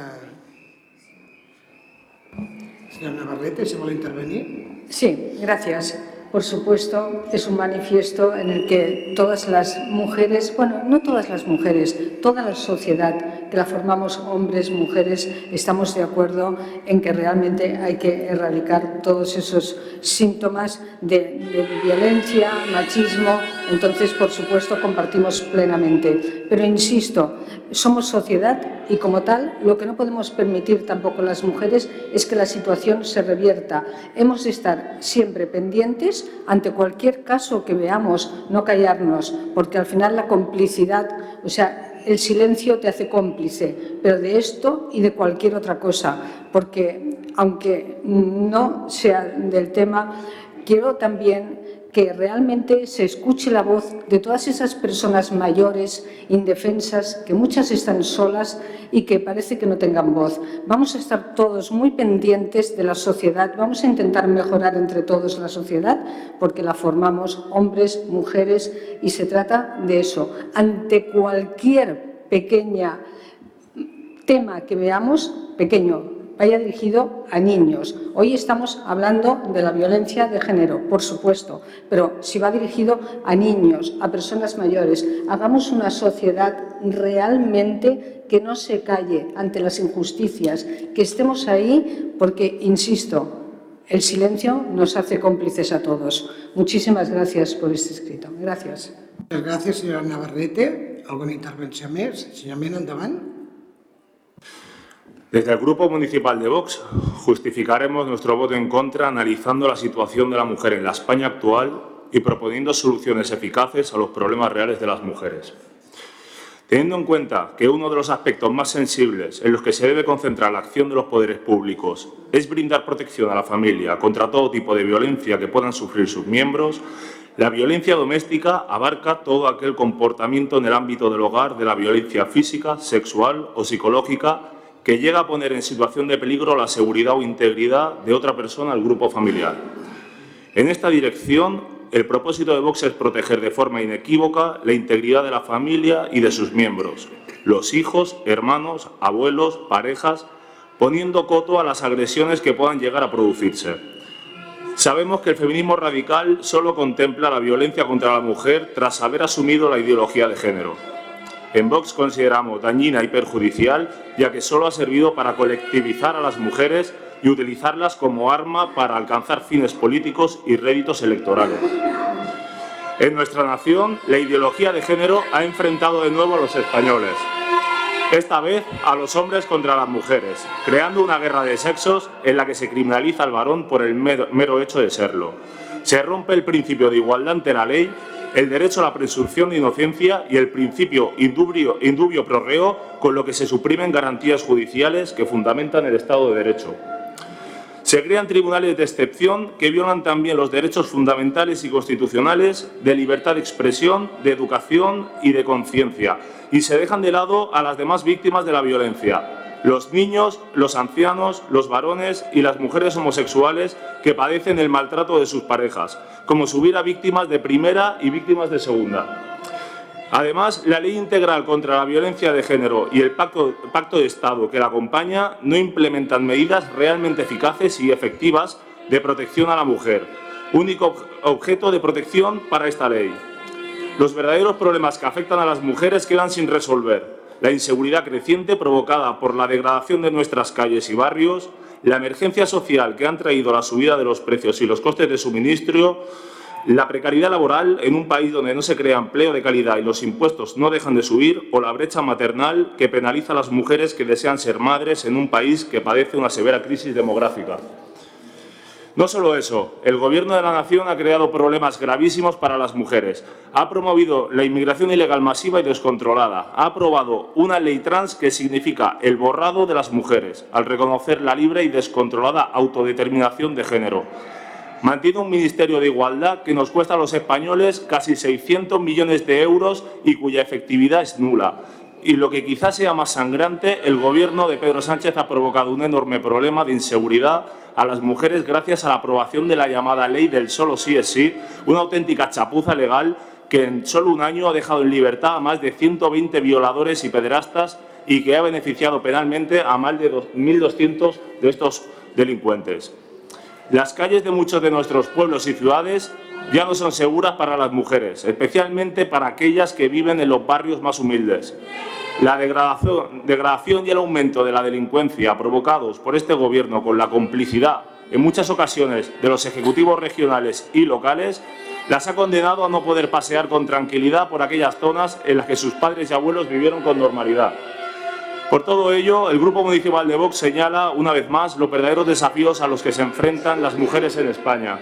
Señora 2.97 3.25
Navarrete, 3.25 3.65
¿se 3.65 3.75
vuelve 3.75 3.93
a 3.93 3.95
intervenir? 3.97 4.83
Sí, 4.87 5.33
gracias. 5.41 5.99
Por 6.31 6.43
supuesto, 6.43 7.25
es 7.33 7.45
un 7.45 7.57
manifiesto 7.57 8.33
en 8.33 8.49
el 8.49 8.67
que 8.67 9.13
todas 9.17 9.49
las 9.49 9.77
mujeres, 9.89 10.53
bueno, 10.55 10.81
no 10.87 11.01
todas 11.01 11.29
las 11.29 11.45
mujeres, 11.45 12.21
toda 12.21 12.43
la 12.43 12.55
sociedad 12.55 13.44
la 13.55 13.65
formamos 13.65 14.19
hombres, 14.19 14.69
mujeres, 14.69 15.29
estamos 15.51 15.95
de 15.95 16.03
acuerdo 16.03 16.57
en 16.85 17.01
que 17.01 17.13
realmente 17.13 17.77
hay 17.77 17.95
que 17.95 18.27
erradicar 18.27 19.01
todos 19.01 19.37
esos 19.37 19.77
síntomas 20.01 20.81
de 21.01 21.69
violencia, 21.83 22.51
machismo. 22.71 23.39
Entonces, 23.71 24.13
por 24.13 24.29
supuesto, 24.29 24.79
compartimos 24.81 25.41
plenamente. 25.41 26.45
Pero 26.49 26.65
insisto, 26.65 27.37
somos 27.71 28.07
sociedad 28.07 28.61
y 28.89 28.97
como 28.97 29.23
tal 29.23 29.57
lo 29.63 29.77
que 29.77 29.85
no 29.85 29.95
podemos 29.95 30.29
permitir 30.29 30.85
tampoco 30.85 31.21
las 31.21 31.43
mujeres 31.43 31.89
es 32.13 32.25
que 32.25 32.35
la 32.35 32.45
situación 32.45 33.03
se 33.03 33.21
revierta. 33.21 33.83
Hemos 34.15 34.43
de 34.43 34.51
estar 34.51 34.97
siempre 34.99 35.47
pendientes 35.47 36.29
ante 36.45 36.71
cualquier 36.71 37.23
caso 37.23 37.65
que 37.65 37.73
veamos, 37.73 38.45
no 38.49 38.63
callarnos, 38.63 39.33
porque 39.55 39.77
al 39.77 39.85
final 39.85 40.15
la 40.15 40.27
complicidad, 40.27 41.09
o 41.43 41.49
sea, 41.49 41.94
el 42.05 42.19
silencio 42.19 42.79
te 42.79 42.87
hace 42.87 43.09
cómplice, 43.09 43.75
pero 44.01 44.19
de 44.19 44.37
esto 44.37 44.89
y 44.91 45.01
de 45.01 45.13
cualquier 45.13 45.55
otra 45.55 45.79
cosa, 45.79 46.21
porque 46.51 47.17
aunque 47.35 47.99
no 48.03 48.89
sea 48.89 49.23
del 49.23 49.71
tema, 49.71 50.21
quiero 50.65 50.95
también 50.95 51.59
que 51.95 52.11
realmente 52.11 52.87
se 52.87 53.05
escuche 53.05 53.49
la 53.49 53.63
voz 53.63 53.95
de 54.09 54.19
todas 54.19 54.49
esas 54.49 54.75
personas 54.75 55.31
mayores, 55.31 56.05
indefensas, 56.27 57.23
que 57.25 57.33
muchas 57.33 57.71
están 57.71 58.03
solas 58.03 58.59
y 58.91 59.03
que 59.03 59.21
parece 59.21 59.57
que 59.57 59.65
no 59.65 59.77
tengan 59.77 60.13
voz. 60.13 60.41
Vamos 60.67 60.93
a 60.95 60.97
estar 60.97 61.35
todos 61.35 61.71
muy 61.71 61.91
pendientes 61.91 62.75
de 62.75 62.83
la 62.83 62.95
sociedad, 62.95 63.53
vamos 63.57 63.81
a 63.81 63.87
intentar 63.87 64.27
mejorar 64.27 64.75
entre 64.75 65.03
todos 65.03 65.39
la 65.39 65.47
sociedad 65.47 66.03
porque 66.37 66.63
la 66.63 66.73
formamos 66.73 67.47
hombres, 67.51 68.03
mujeres 68.09 68.73
y 69.01 69.11
se 69.11 69.25
trata 69.25 69.79
de 69.87 70.01
eso. 70.01 70.35
Ante 70.53 71.09
cualquier 71.09 72.25
pequeña 72.29 72.99
tema 74.25 74.65
que 74.65 74.75
veamos, 74.75 75.33
pequeño, 75.57 76.14
vaya 76.37 76.59
dirigido 76.59 77.25
a 77.31 77.39
niños. 77.39 77.95
Hoy 78.13 78.33
estamos 78.33 78.81
hablando 78.85 79.41
de 79.53 79.61
la 79.61 79.71
violencia 79.71 80.27
de 80.27 80.41
género, 80.41 80.87
por 80.89 81.01
supuesto, 81.01 81.61
pero 81.89 82.17
si 82.21 82.39
va 82.39 82.51
dirigido 82.51 82.99
a 83.25 83.35
niños, 83.35 83.95
a 84.01 84.11
personas 84.11 84.57
mayores, 84.57 85.05
hagamos 85.27 85.71
una 85.71 85.89
sociedad 85.89 86.57
realmente 86.83 88.25
que 88.27 88.41
no 88.41 88.55
se 88.55 88.81
calle 88.81 89.27
ante 89.35 89.59
las 89.59 89.79
injusticias, 89.79 90.63
que 90.63 91.01
estemos 91.01 91.47
ahí 91.47 92.15
porque, 92.17 92.57
insisto, 92.61 93.41
el 93.87 94.01
silencio 94.01 94.65
nos 94.73 94.97
hace 94.97 95.19
cómplices 95.19 95.71
a 95.71 95.81
todos. 95.81 96.29
Muchísimas 96.55 97.09
gracias 97.09 97.53
por 97.53 97.71
este 97.71 97.93
escrito. 97.93 98.29
Gracias. 98.39 98.93
Gracias, 99.29 99.77
señora 99.77 100.01
Navarrete. 100.01 101.03
¿Alguna 101.07 101.33
intervención 101.33 101.93
más? 101.93 102.27
Señor 102.33 102.57
Mena. 102.57 102.79
Desde 105.31 105.51
el 105.51 105.57
Grupo 105.57 105.89
Municipal 105.89 106.39
de 106.39 106.47
Vox 106.47 106.77
justificaremos 107.17 108.07
nuestro 108.07 108.37
voto 108.37 108.53
en 108.53 108.69
contra 108.69 109.07
analizando 109.07 109.67
la 109.67 109.75
situación 109.75 110.29
de 110.29 110.37
la 110.37 110.45
mujer 110.45 110.73
en 110.73 110.83
la 110.83 110.91
España 110.91 111.27
actual 111.27 111.81
y 112.11 112.19
proponiendo 112.19 112.73
soluciones 112.73 113.31
eficaces 113.31 113.93
a 113.93 113.97
los 113.97 114.11
problemas 114.11 114.53
reales 114.53 114.79
de 114.79 114.87
las 114.87 115.01
mujeres. 115.01 115.53
Teniendo 116.67 116.95
en 116.95 117.03
cuenta 117.03 117.53
que 117.57 117.67
uno 117.67 117.89
de 117.89 117.95
los 117.95 118.09
aspectos 118.09 118.51
más 118.53 118.69
sensibles 118.69 119.41
en 119.43 119.51
los 119.51 119.61
que 119.61 119.73
se 119.73 119.87
debe 119.87 120.05
concentrar 120.05 120.51
la 120.51 120.59
acción 120.59 120.89
de 120.89 120.95
los 120.95 121.05
poderes 121.05 121.39
públicos 121.39 122.07
es 122.31 122.47
brindar 122.47 122.85
protección 122.85 123.29
a 123.31 123.35
la 123.35 123.43
familia 123.43 123.97
contra 123.97 124.29
todo 124.29 124.51
tipo 124.51 124.75
de 124.75 124.83
violencia 124.83 125.39
que 125.39 125.47
puedan 125.47 125.73
sufrir 125.73 126.07
sus 126.07 126.25
miembros, 126.27 126.81
la 127.37 127.49
violencia 127.49 127.95
doméstica 127.95 128.65
abarca 128.69 129.21
todo 129.21 129.47
aquel 129.47 129.75
comportamiento 129.75 130.57
en 130.57 130.65
el 130.67 130.73
ámbito 130.73 131.09
del 131.09 131.21
hogar 131.21 131.57
de 131.57 131.65
la 131.65 131.75
violencia 131.75 132.25
física, 132.25 132.77
sexual 132.77 133.49
o 133.55 133.65
psicológica 133.65 134.54
que 134.85 134.99
llega 134.99 135.21
a 135.21 135.27
poner 135.27 135.51
en 135.51 135.63
situación 135.63 136.07
de 136.07 136.19
peligro 136.19 136.55
la 136.55 136.67
seguridad 136.67 137.15
o 137.15 137.23
integridad 137.23 137.93
de 138.05 138.13
otra 138.13 138.35
persona 138.35 138.71
al 138.71 138.83
grupo 138.83 139.09
familiar. 139.09 139.55
En 140.53 140.67
esta 140.67 140.89
dirección, 140.89 141.63
el 141.91 142.05
propósito 142.05 142.53
de 142.53 142.59
Vox 142.59 142.83
es 142.83 142.93
proteger 142.93 143.41
de 143.41 143.49
forma 143.49 143.81
inequívoca 143.81 144.59
la 144.63 144.73
integridad 144.73 145.23
de 145.23 145.31
la 145.31 145.41
familia 145.41 146.07
y 146.11 146.19
de 146.19 146.31
sus 146.31 146.51
miembros, 146.51 147.09
los 147.45 147.73
hijos, 147.73 148.15
hermanos, 148.27 148.89
abuelos, 148.99 149.57
parejas, 149.69 150.27
poniendo 150.77 151.25
coto 151.25 151.59
a 151.59 151.63
las 151.63 151.81
agresiones 151.81 152.39
que 152.39 152.53
puedan 152.53 152.79
llegar 152.79 153.01
a 153.01 153.09
producirse. 153.09 153.77
Sabemos 154.75 155.21
que 155.21 155.31
el 155.31 155.35
feminismo 155.35 155.77
radical 155.77 156.39
solo 156.41 156.75
contempla 156.75 157.31
la 157.31 157.39
violencia 157.39 157.87
contra 157.87 158.13
la 158.13 158.19
mujer 158.19 158.73
tras 158.75 159.01
haber 159.01 159.23
asumido 159.23 159.67
la 159.67 159.79
ideología 159.79 160.27
de 160.27 160.35
género. 160.35 160.94
En 161.55 161.69
Vox 161.69 161.93
consideramos 161.93 162.61
dañina 162.61 163.01
y 163.01 163.07
perjudicial, 163.07 163.89
ya 164.17 164.29
que 164.29 164.41
solo 164.41 164.67
ha 164.67 164.71
servido 164.71 165.15
para 165.15 165.37
colectivizar 165.37 166.13
a 166.17 166.19
las 166.19 166.37
mujeres 166.37 166.93
y 167.23 167.29
utilizarlas 167.29 167.95
como 167.95 168.29
arma 168.29 168.75
para 168.75 168.97
alcanzar 168.97 169.39
fines 169.39 169.73
políticos 169.73 170.41
y 170.45 170.57
réditos 170.57 171.01
electorales. 171.01 171.57
En 172.99 173.15
nuestra 173.15 173.45
nación, 173.45 173.99
la 174.07 174.17
ideología 174.17 174.73
de 174.73 174.81
género 174.81 175.23
ha 175.31 175.45
enfrentado 175.45 176.03
de 176.03 176.11
nuevo 176.11 176.35
a 176.35 176.41
los 176.41 176.53
españoles, 176.57 177.15
esta 178.11 178.41
vez 178.41 178.65
a 178.83 178.93
los 178.95 179.15
hombres 179.15 179.45
contra 179.45 179.77
las 179.77 179.87
mujeres, 179.87 180.45
creando 180.65 181.01
una 181.01 181.19
guerra 181.19 181.43
de 181.43 181.55
sexos 181.55 182.09
en 182.25 182.35
la 182.35 182.45
que 182.45 182.53
se 182.53 182.69
criminaliza 182.69 183.23
al 183.23 183.31
varón 183.31 183.69
por 183.69 183.81
el 183.81 183.95
mero, 183.95 184.61
hecho 184.61 184.81
de 184.81 184.89
serlo. 184.89 185.35
Se 185.83 186.01
rompe 186.01 186.33
el 186.33 186.43
principio 186.43 186.89
de 186.89 186.97
igualdad 186.97 187.35
ante 187.35 187.53
la 187.53 187.65
ley 187.65 187.89
el 188.35 188.49
derecho 188.49 188.81
a 188.81 188.83
la 188.83 188.93
presunción 188.93 189.49
de 189.49 189.57
inocencia 189.57 190.25
y 190.29 190.35
el 190.35 190.49
principio 190.49 191.13
indubio, 191.17 191.77
indubio 191.81 192.25
pro 192.25 192.41
reo, 192.41 192.77
con 192.99 193.15
lo 193.15 193.23
que 193.23 193.31
se 193.31 193.47
suprimen 193.47 193.93
garantías 193.93 194.43
judiciales 194.43 195.13
que 195.13 195.25
fundamentan 195.25 195.85
el 195.85 195.95
Estado 195.95 196.29
de 196.29 196.43
Derecho. 196.43 196.75
Se 197.83 198.03
crean 198.03 198.27
tribunales 198.27 198.75
de 198.75 198.83
excepción 198.83 199.51
que 199.57 199.71
violan 199.71 200.03
también 200.03 200.35
los 200.35 200.51
derechos 200.51 200.87
fundamentales 200.87 201.63
y 201.63 201.69
constitucionales 201.69 202.69
de 202.83 202.95
libertad 202.95 203.35
de 203.35 203.41
expresión, 203.41 204.11
de 204.23 204.31
educación 204.31 205.07
y 205.23 205.31
de 205.31 205.45
conciencia, 205.45 206.17
y 206.51 206.61
se 206.61 206.77
dejan 206.77 207.01
de 207.01 207.13
lado 207.13 207.55
a 207.55 207.61
las 207.61 207.77
demás 207.77 208.03
víctimas 208.03 208.45
de 208.45 208.51
la 208.51 208.61
violencia. 208.61 209.44
Los 209.65 209.91
niños, 209.91 210.39
los 210.53 210.75
ancianos, 210.75 211.41
los 211.49 211.67
varones 211.67 212.23
y 212.31 212.43
las 212.43 212.59
mujeres 212.59 212.95
homosexuales 212.97 213.75
que 214.03 214.13
padecen 214.13 214.59
el 214.59 214.69
maltrato 214.69 215.19
de 215.19 215.25
sus 215.25 215.41
parejas, 215.41 215.99
como 216.27 216.45
si 216.45 216.55
hubiera 216.55 216.83
víctimas 216.83 217.29
de 217.29 217.39
primera 217.39 217.97
y 217.99 218.11
víctimas 218.11 218.51
de 218.51 218.59
segunda. 218.59 219.39
Además, 220.11 220.61
la 220.67 220.79
Ley 220.79 220.95
Integral 220.95 221.45
contra 221.45 221.77
la 221.77 221.85
Violencia 221.85 222.31
de 222.31 222.43
Género 222.43 222.89
y 222.91 223.01
el 223.01 223.11
Pacto, 223.11 223.55
Pacto 223.73 223.97
de 223.97 224.05
Estado 224.05 224.51
que 224.51 224.59
la 224.59 224.67
acompaña 224.67 225.37
no 225.41 225.57
implementan 225.57 226.27
medidas 226.27 226.71
realmente 226.73 227.23
eficaces 227.23 227.79
y 227.79 227.91
efectivas 227.91 228.59
de 228.87 229.01
protección 229.01 229.49
a 229.49 229.55
la 229.55 229.63
mujer, 229.63 230.05
único 230.53 230.95
objeto 231.23 231.71
de 231.71 231.79
protección 231.79 232.39
para 232.51 232.67
esta 232.67 232.87
ley. 232.87 233.11
Los 233.97 234.13
verdaderos 234.13 234.57
problemas 234.57 234.99
que 234.99 235.07
afectan 235.07 235.39
a 235.39 235.45
las 235.45 235.63
mujeres 235.63 236.05
quedan 236.05 236.29
sin 236.29 236.47
resolver. 236.47 237.14
La 237.41 237.51
inseguridad 237.51 238.05
creciente 238.05 238.55
provocada 238.55 239.19
por 239.19 239.35
la 239.35 239.47
degradación 239.47 240.01
de 240.01 240.11
nuestras 240.11 240.51
calles 240.51 240.89
y 240.89 240.95
barrios, 240.95 241.49
la 241.83 241.97
emergencia 241.97 242.45
social 242.45 242.95
que 242.95 243.05
han 243.05 243.17
traído 243.17 243.51
la 243.51 243.61
subida 243.61 243.97
de 243.97 244.03
los 244.03 244.21
precios 244.21 244.61
y 244.61 244.65
los 244.65 244.81
costes 244.81 245.09
de 245.09 245.17
suministro, 245.17 246.05
la 246.65 246.87
precariedad 246.87 247.29
laboral 247.29 247.79
en 247.83 247.93
un 247.93 248.07
país 248.07 248.31
donde 248.31 248.55
no 248.55 248.63
se 248.63 248.75
crea 248.75 248.97
empleo 248.97 249.33
de 249.33 249.43
calidad 249.43 249.77
y 249.77 249.83
los 249.83 250.01
impuestos 250.01 250.57
no 250.57 250.71
dejan 250.71 250.95
de 250.95 251.03
subir, 251.03 251.49
o 251.51 251.61
la 251.61 251.71
brecha 251.71 252.01
maternal 252.01 252.73
que 252.77 252.89
penaliza 252.89 253.33
a 253.33 253.35
las 253.35 253.51
mujeres 253.51 253.93
que 253.93 254.05
desean 254.05 254.39
ser 254.39 254.57
madres 254.57 255.05
en 255.05 255.15
un 255.15 255.29
país 255.29 255.63
que 255.63 255.81
padece 255.81 256.17
una 256.17 256.31
severa 256.31 256.63
crisis 256.63 256.95
demográfica. 256.95 257.59
No 258.95 259.09
solo 259.09 259.35
eso, 259.35 259.75
el 259.83 259.97
Gobierno 259.97 260.35
de 260.35 260.41
la 260.41 260.53
Nación 260.53 260.87
ha 260.87 260.95
creado 260.95 261.29
problemas 261.29 261.81
gravísimos 261.81 262.37
para 262.37 262.57
las 262.57 262.75
mujeres. 262.75 263.25
Ha 263.51 263.69
promovido 263.69 264.29
la 264.31 264.45
inmigración 264.45 264.89
ilegal 264.89 265.19
masiva 265.19 265.59
y 265.59 265.63
descontrolada. 265.63 266.53
Ha 266.55 266.67
aprobado 266.67 267.33
una 267.35 267.59
ley 267.59 267.79
trans 267.79 268.15
que 268.15 268.31
significa 268.31 268.97
el 269.01 269.17
borrado 269.17 269.65
de 269.65 269.73
las 269.73 269.91
mujeres, 269.91 270.45
al 270.53 270.63
reconocer 270.63 271.19
la 271.19 271.35
libre 271.35 271.65
y 271.65 271.67
descontrolada 271.67 272.43
autodeterminación 272.43 273.53
de 273.53 273.65
género. 273.65 274.05
Mantiene 274.81 275.19
un 275.19 275.29
Ministerio 275.29 275.81
de 275.81 275.87
Igualdad 275.87 276.43
que 276.43 276.53
nos 276.53 276.71
cuesta 276.71 276.93
a 276.93 276.97
los 276.97 277.13
españoles 277.13 277.81
casi 277.81 278.15
600 278.15 278.79
millones 278.79 279.27
de 279.27 279.41
euros 279.41 279.83
y 280.05 280.15
cuya 280.15 280.41
efectividad 280.41 281.01
es 281.01 281.19
nula 281.19 281.63
y 282.05 282.17
lo 282.17 282.29
que 282.29 282.45
quizás 282.45 282.75
sea 282.75 282.93
más 282.93 283.13
sangrante, 283.13 283.79
el 283.83 283.97
gobierno 283.97 284.47
de 284.47 284.57
Pedro 284.57 284.79
Sánchez 284.79 285.17
ha 285.17 285.27
provocado 285.27 285.71
un 285.71 285.81
enorme 285.81 286.19
problema 286.19 286.63
de 286.63 286.71
inseguridad 286.71 287.47
a 287.75 287.85
las 287.85 288.01
mujeres 288.01 288.45
gracias 288.45 288.85
a 288.85 288.89
la 288.89 288.95
aprobación 288.95 289.47
de 289.47 289.55
la 289.55 289.67
llamada 289.67 290.07
ley 290.07 290.27
del 290.27 290.49
solo 290.49 290.77
sí 290.77 290.95
es 290.95 291.07
sí, 291.07 291.35
una 291.65 291.79
auténtica 291.79 292.29
chapuza 292.29 292.73
legal 292.73 293.17
que 293.49 293.63
en 293.63 293.85
solo 293.85 294.11
un 294.11 294.21
año 294.21 294.49
ha 294.49 294.53
dejado 294.53 294.81
en 294.81 294.89
libertad 294.89 295.35
a 295.35 295.39
más 295.39 295.61
de 295.61 295.71
120 295.71 296.39
violadores 296.41 297.03
y 297.03 297.09
pederastas 297.09 297.77
y 298.07 298.23
que 298.23 298.35
ha 298.35 298.41
beneficiado 298.41 299.01
penalmente 299.01 299.61
a 299.61 299.77
más 299.77 299.99
de 299.99 300.11
1.200 300.11 301.15
de 301.41 301.49
estos 301.49 301.85
delincuentes. 302.15 302.93
Las 303.71 303.93
calles 303.93 304.23
de 304.23 304.31
muchos 304.31 304.61
de 304.61 304.71
nuestros 304.71 305.07
pueblos 305.07 305.47
y 305.47 305.53
ciudades 305.53 306.13
ya 306.53 306.65
no 306.65 306.75
son 306.75 306.91
seguras 306.91 307.33
para 307.33 307.57
las 307.57 307.71
mujeres, 307.71 308.23
especialmente 308.23 309.05
para 309.05 309.27
aquellas 309.27 309.73
que 309.73 309.89
viven 309.89 310.19
en 310.19 310.29
los 310.29 310.45
barrios 310.45 310.81
más 310.81 310.99
humildes. 310.99 311.57
La 312.21 312.37
degradación, 312.37 313.85
y 313.85 313.89
el 313.89 313.97
aumento 313.97 314.45
de 314.45 314.51
la 314.51 314.63
delincuencia 314.63 315.37
provocados 315.37 315.99
por 315.99 316.15
este 316.15 316.33
Gobierno 316.33 316.83
con 316.83 316.97
la 316.97 317.09
complicidad, 317.09 317.81
en 318.11 318.21
muchas 318.21 318.49
ocasiones, 318.49 319.11
de 319.21 319.29
los 319.29 319.45
ejecutivos 319.45 319.99
regionales 319.99 320.69
y 320.73 320.85
locales, 320.85 321.41
las 321.89 322.07
ha 322.07 322.15
condenado 322.15 322.63
a 322.63 322.69
no 322.69 322.83
poder 322.83 323.09
pasear 323.09 323.49
con 323.49 323.65
tranquilidad 323.65 324.29
por 324.29 324.41
aquellas 324.41 324.77
zonas 324.77 325.19
en 325.25 325.37
las 325.37 325.47
que 325.47 325.55
sus 325.55 325.73
padres 325.73 326.09
y 326.09 326.13
abuelos 326.13 326.47
vivieron 326.47 326.83
con 326.83 326.99
normalidad. 326.99 327.53
Por 328.49 328.63
todo 328.63 328.93
ello, 328.93 329.31
el 329.31 329.39
Grupo 329.39 329.63
Municipal 329.63 330.07
de 330.07 330.15
Vox 330.15 330.37
señala 330.37 330.91
una 330.91 331.11
vez 331.11 331.29
más 331.29 331.57
los 331.57 331.69
verdaderos 331.69 332.07
desafíos 332.07 332.61
a 332.61 332.67
los 332.67 332.83
que 332.83 332.91
se 332.91 333.01
enfrentan 333.01 333.61
las 333.61 333.75
mujeres 333.75 334.15
en 334.17 334.27
España 334.27 334.79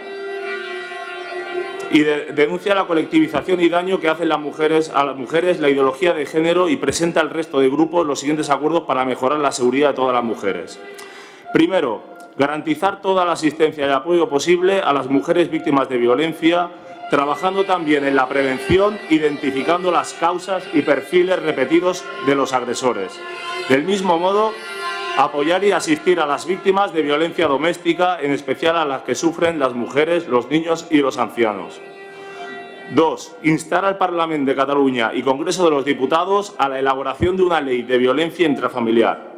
y 1.93 1.99
denuncia 1.99 2.73
la 2.73 2.85
colectivización 2.85 3.61
y 3.61 3.69
daño 3.69 3.99
que 3.99 4.09
hacen 4.09 4.27
las 4.27 4.39
mujeres, 4.39 4.91
a 4.93 5.03
las 5.03 5.15
mujeres 5.15 5.59
la 5.59 5.69
ideología 5.69 6.13
de 6.13 6.25
género 6.25 6.67
y 6.67 6.75
presenta 6.75 7.21
al 7.21 7.29
resto 7.29 7.59
de 7.59 7.69
grupos 7.69 8.07
los 8.07 8.19
siguientes 8.19 8.49
acuerdos 8.49 8.81
para 8.83 9.05
mejorar 9.05 9.39
la 9.39 9.51
seguridad 9.51 9.89
de 9.89 9.93
todas 9.93 10.13
las 10.15 10.23
mujeres. 10.23 10.79
Primero, 11.53 12.01
garantizar 12.35 12.99
toda 12.99 13.25
la 13.25 13.33
asistencia 13.33 13.85
y 13.85 13.91
apoyo 13.91 14.27
posible 14.27 14.81
a 14.81 14.91
las 14.91 15.07
mujeres 15.07 15.51
víctimas 15.51 15.87
de 15.87 15.97
violencia, 15.97 16.71
trabajando 17.11 17.63
también 17.63 18.05
en 18.05 18.15
la 18.15 18.27
prevención, 18.27 18.97
identificando 19.11 19.91
las 19.91 20.13
causas 20.13 20.63
y 20.73 20.81
perfiles 20.81 21.39
repetidos 21.43 22.03
de 22.25 22.33
los 22.33 22.53
agresores. 22.53 23.19
Del 23.69 23.83
mismo 23.83 24.17
modo, 24.17 24.51
apoyar 25.17 25.63
y 25.63 25.71
asistir 25.71 26.19
a 26.19 26.25
las 26.25 26.45
víctimas 26.45 26.93
de 26.93 27.01
violencia 27.01 27.47
doméstica, 27.47 28.19
en 28.19 28.31
especial 28.31 28.77
a 28.77 28.85
las 28.85 29.03
que 29.03 29.15
sufren 29.15 29.59
las 29.59 29.73
mujeres, 29.73 30.27
los 30.27 30.49
niños 30.49 30.87
y 30.89 30.97
los 30.97 31.17
ancianos. 31.17 31.79
Dos, 32.95 33.35
instar 33.43 33.85
al 33.85 33.97
Parlamento 33.97 34.51
de 34.51 34.55
Cataluña 34.55 35.11
y 35.13 35.21
Congreso 35.21 35.65
de 35.65 35.71
los 35.71 35.85
Diputados 35.85 36.53
a 36.57 36.67
la 36.69 36.79
elaboración 36.79 37.37
de 37.37 37.43
una 37.43 37.61
ley 37.61 37.83
de 37.83 37.97
violencia 37.97 38.47
intrafamiliar. 38.47 39.33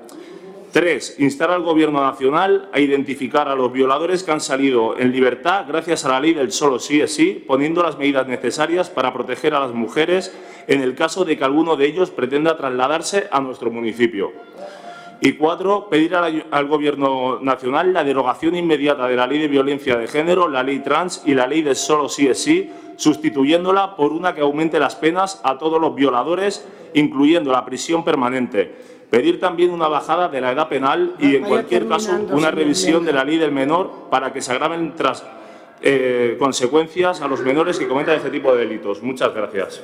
Tres, 0.72 1.16
instar 1.20 1.52
al 1.52 1.62
Gobierno 1.62 2.02
Nacional 2.02 2.70
a 2.74 2.82
identificar 2.82 3.48
a 3.48 3.56
los 3.56 3.72
violadores 3.72 4.24
que 4.24 4.32
han 4.32 4.42
salido 4.42 4.98
en 5.00 5.14
libertad 5.14 5.66
gracias 5.68 6.04
a 6.04 6.10
la 6.10 6.20
ley 6.20 6.34
del 6.34 6.52
solo 6.52 6.80
sí 6.80 7.00
es 7.00 7.16
sí, 7.16 7.44
poniendo 7.48 7.82
las 7.82 7.98
medidas 7.98 8.28
necesarias 8.28 8.90
para 8.90 9.14
proteger 9.14 9.54
a 9.54 9.62
las 9.62 9.72
mujeres 9.72 10.36
en 10.68 10.82
el 10.82 10.96
caso 10.96 11.24
de 11.24 11.38
que 11.38 11.46
alguno 11.46 11.78
de 11.78 11.86
ellos 11.86 12.12
pretenda 12.12 12.58
trasladarse 12.58 13.30
a 13.32 13.40
nuestro 13.40 13.72
municipio. 13.72 14.34
Y 15.22 15.34
cuatro, 15.34 15.88
pedir 15.90 16.16
al, 16.16 16.68
Gobierno 16.68 17.40
Nacional 17.40 17.94
la 17.94 18.04
derogación 18.04 18.56
inmediata 18.56 19.08
de 19.08 19.16
la 19.16 19.28
Ley 19.28 19.40
de 19.40 19.48
Violencia 19.48 19.96
de 19.98 20.08
Género, 20.08 20.48
la 20.48 20.62
Ley 20.62 20.80
Trans 20.80 21.24
y 21.26 21.34
la 21.34 21.48
Ley 21.48 21.62
de 21.62 21.74
Solo 21.76 22.10
Sí 22.10 22.28
es 22.28 22.42
Sí, 22.42 22.72
sustituyéndola 22.98 23.96
por 23.96 24.12
una 24.12 24.36
que 24.36 24.42
aumente 24.42 24.80
las 24.80 24.96
penas 24.96 25.42
a 25.44 25.58
todos 25.58 25.80
los 25.80 25.96
violadores, 25.96 26.68
incluyendo 26.94 27.52
la 27.52 27.66
prisión 27.66 28.04
permanente. 28.04 28.76
Pedir 29.10 29.40
también 29.40 29.72
una 29.72 29.88
bajada 29.88 30.28
de 30.28 30.42
la 30.42 30.52
edad 30.52 30.68
penal 30.68 31.16
y, 31.20 31.36
en 31.36 31.44
cualquier 31.44 31.88
caso, 31.88 32.12
una 32.32 32.52
revisión 32.52 33.06
de 33.06 33.14
la 33.14 33.24
ley 33.24 33.38
del 33.38 33.52
menor 33.52 34.10
para 34.10 34.34
que 34.34 34.42
se 34.42 34.52
agraven 34.52 34.94
tras 34.96 35.24
eh, 35.82 36.36
consecuencias 36.40 37.22
a 37.22 37.28
los 37.28 37.42
menores 37.42 37.78
que 37.78 37.88
cometan 37.88 38.16
este 38.16 38.30
tipo 38.30 38.54
de 38.54 38.66
delitos. 38.66 39.02
Muchas 39.04 39.34
gracias. 39.34 39.82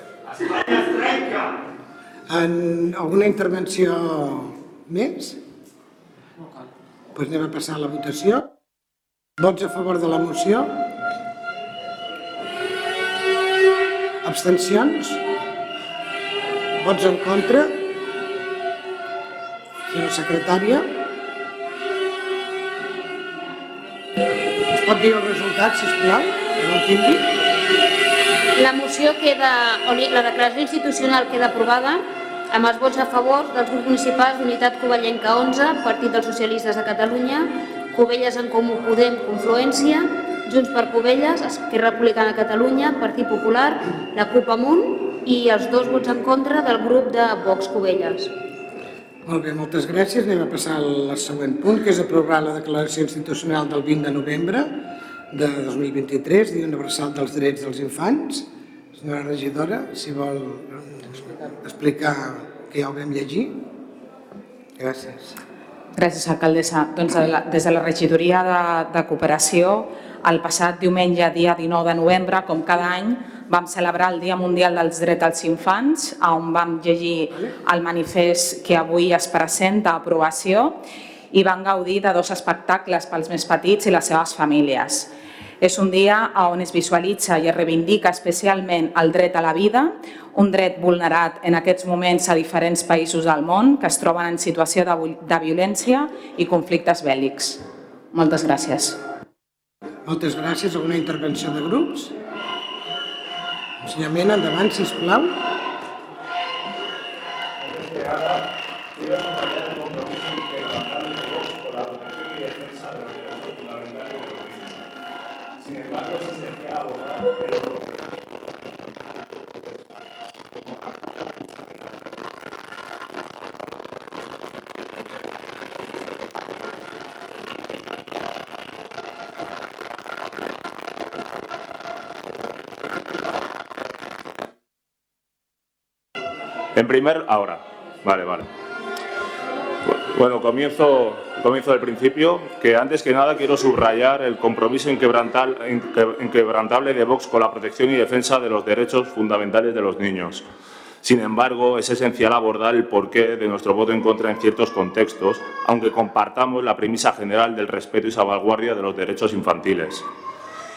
¿Alguna 2.29 3.27
intervención 3.27 4.50
més? 4.91 5.33
Doncs 6.37 7.15
pues 7.15 7.29
anem 7.29 7.45
a 7.47 7.51
passar 7.53 7.77
a 7.77 7.81
la 7.81 7.89
votació. 7.91 8.41
Vots 9.41 9.63
a 9.63 9.69
favor 9.71 9.99
de 10.01 10.07
la 10.11 10.19
moció? 10.21 10.61
Abstencions? 14.31 15.11
Vots 16.85 17.07
en 17.09 17.17
contra? 17.25 17.65
Senyora 19.91 20.13
secretària? 20.15 20.79
Es 24.15 24.87
pot 24.87 25.03
dir 25.03 25.11
el 25.17 25.27
resultat, 25.27 25.75
sisplau, 25.81 26.31
que 26.55 26.63
no 26.67 26.79
el 26.79 26.87
tingui? 26.87 27.15
La 28.61 28.73
moció 28.77 29.11
queda, 29.19 29.51
la 29.87 30.25
declaració 30.29 30.67
institucional 30.67 31.29
queda 31.31 31.51
aprovada 31.51 31.99
amb 32.51 32.67
els 32.67 32.79
vots 32.81 32.99
a 32.99 33.05
favor 33.11 33.47
dels 33.55 33.69
grups 33.71 33.87
municipals 33.87 34.39
d'Unitat 34.39 34.81
Covellenca 34.81 35.37
11, 35.39 35.69
Partit 35.85 36.11
dels 36.11 36.27
Socialistes 36.27 36.75
de 36.75 36.83
Catalunya, 36.83 37.39
Covelles 37.95 38.37
en 38.39 38.49
Comú 38.51 38.75
Podem, 38.85 39.17
Confluència, 39.27 40.01
Junts 40.51 40.71
per 40.75 40.89
Covelles, 40.91 41.45
Esquerra 41.47 41.93
Republicana 41.93 42.33
de 42.33 42.39
Catalunya, 42.41 42.91
Partit 42.99 43.29
Popular, 43.31 43.69
la 44.17 44.27
CUP 44.33 44.51
Amunt 44.51 44.83
i 45.31 45.45
els 45.53 45.69
dos 45.71 45.87
vots 45.91 46.11
en 46.11 46.23
contra 46.27 46.63
del 46.67 46.81
grup 46.83 47.11
de 47.15 47.27
Vox 47.45 47.71
Covelles. 47.71 48.27
Molt 49.27 49.45
bé, 49.45 49.53
moltes 49.55 49.85
gràcies. 49.87 50.25
Anem 50.25 50.43
a 50.43 50.51
passar 50.51 50.79
al 50.81 51.13
següent 51.21 51.59
punt, 51.63 51.79
que 51.85 51.93
és 51.93 52.01
aprovar 52.03 52.41
la 52.43 52.57
declaració 52.57 53.05
institucional 53.05 53.69
del 53.69 53.85
20 53.85 54.09
de 54.09 54.15
novembre 54.17 54.63
de 55.31 55.47
2023, 55.69 56.57
Dia 56.57 56.67
Universal 56.67 57.13
dels 57.15 57.37
Drets 57.37 57.63
dels 57.63 57.79
Infants. 57.79 58.43
Senyora 59.01 59.23
regidora, 59.25 59.77
si 59.97 60.11
vol 60.13 60.35
explicar 61.65 62.13
que 62.69 62.83
ja 62.83 62.89
ho 62.91 62.93
vam 62.93 63.09
llegir. 63.09 63.47
Gràcies. 64.77 65.31
Gràcies, 65.95 66.27
alcaldessa. 66.29 66.83
Doncs 66.93 67.15
des 67.49 67.65
de 67.65 67.73
la 67.73 67.81
regidoria 67.81 68.43
de, 68.45 68.59
de 68.93 69.01
cooperació, 69.09 69.71
el 70.29 70.37
passat 70.43 70.77
diumenge, 70.83 71.31
dia 71.33 71.55
19 71.57 71.89
de 71.89 71.95
novembre, 71.97 72.43
com 72.45 72.61
cada 72.67 72.91
any, 72.99 73.15
vam 73.49 73.65
celebrar 73.65 74.11
el 74.13 74.21
Dia 74.21 74.37
Mundial 74.37 74.77
dels 74.77 75.01
Drets 75.01 75.23
dels 75.25 75.41
Infants, 75.49 76.05
on 76.21 76.53
vam 76.53 76.77
llegir 76.85 77.31
el 77.73 77.81
manifest 77.81 78.61
que 78.67 78.77
avui 78.77 79.09
es 79.17 79.25
presenta 79.33 79.95
a 79.95 80.03
aprovació 80.03 80.75
i 81.33 81.41
van 81.41 81.65
gaudir 81.65 82.03
de 82.05 82.13
dos 82.13 82.29
espectacles 82.37 83.09
pels 83.09 83.33
més 83.33 83.49
petits 83.49 83.89
i 83.89 83.97
les 83.97 84.13
seves 84.13 84.37
famílies. 84.37 85.07
És 85.61 85.77
un 85.77 85.91
dia 85.93 86.31
on 86.41 86.63
es 86.63 86.71
visualitza 86.73 87.37
i 87.37 87.45
es 87.51 87.53
reivindica 87.53 88.09
especialment 88.09 88.87
el 88.97 89.11
dret 89.13 89.35
a 89.37 89.43
la 89.45 89.53
vida, 89.53 89.83
un 90.41 90.49
dret 90.49 90.79
vulnerat 90.81 91.37
en 91.45 91.53
aquests 91.59 91.85
moments 91.85 92.29
a 92.29 92.35
diferents 92.39 92.81
països 92.87 93.27
del 93.29 93.45
món 93.45 93.75
que 93.77 93.85
es 93.85 93.99
troben 94.01 94.25
en 94.31 94.39
situació 94.41 94.87
de, 94.87 94.95
de 95.21 95.39
violència 95.43 96.07
i 96.41 96.49
conflictes 96.49 97.05
bèl·lics. 97.05 97.51
Moltes 98.17 98.47
gràcies. 98.47 98.95
Moltes 100.07 100.33
gràcies. 100.39 100.73
Alguna 100.73 100.97
intervenció 100.97 101.53
de 101.53 101.61
grups? 101.67 102.09
Ensenyament, 103.85 104.33
endavant, 104.33 104.73
sisplau. 104.73 105.29
En 109.01 109.40
primer, 136.91 137.23
ahora. 137.29 137.57
Vale, 138.03 138.25
vale. 138.25 138.43
Bueno, 140.17 140.41
comienzo, 140.41 141.15
comienzo 141.41 141.71
del 141.71 141.79
principio, 141.79 142.41
que 142.61 142.75
antes 142.75 143.01
que 143.01 143.13
nada 143.13 143.37
quiero 143.37 143.55
subrayar 143.55 144.23
el 144.23 144.37
compromiso 144.37 144.91
inquebrantable, 144.91 146.93
de 146.93 147.03
Vox 147.05 147.27
con 147.27 147.39
la 147.39 147.49
protección 147.49 147.91
y 147.91 147.93
defensa 147.93 148.41
de 148.41 148.49
los 148.49 148.65
derechos 148.65 149.07
fundamentales 149.07 149.73
de 149.73 149.81
los 149.81 149.99
niños. 149.99 150.43
Sin 150.99 151.21
embargo, 151.21 151.79
es 151.79 151.89
esencial 151.89 152.33
abordar 152.33 152.75
el 152.75 152.83
porqué 152.83 153.37
de 153.37 153.47
nuestro 153.47 153.73
voto 153.73 153.93
en 153.93 154.01
contra 154.01 154.29
en 154.29 154.41
ciertos 154.41 154.71
contextos, 154.71 155.39
aunque 155.67 155.91
compartamos 155.91 156.61
la 156.61 156.75
premisa 156.75 157.13
general 157.13 157.55
del 157.55 157.69
respeto 157.69 158.07
y 158.07 158.11
salvaguardia 158.11 158.75
de 158.75 158.81
los 158.81 158.97
derechos 158.97 159.31
infantiles. 159.31 160.03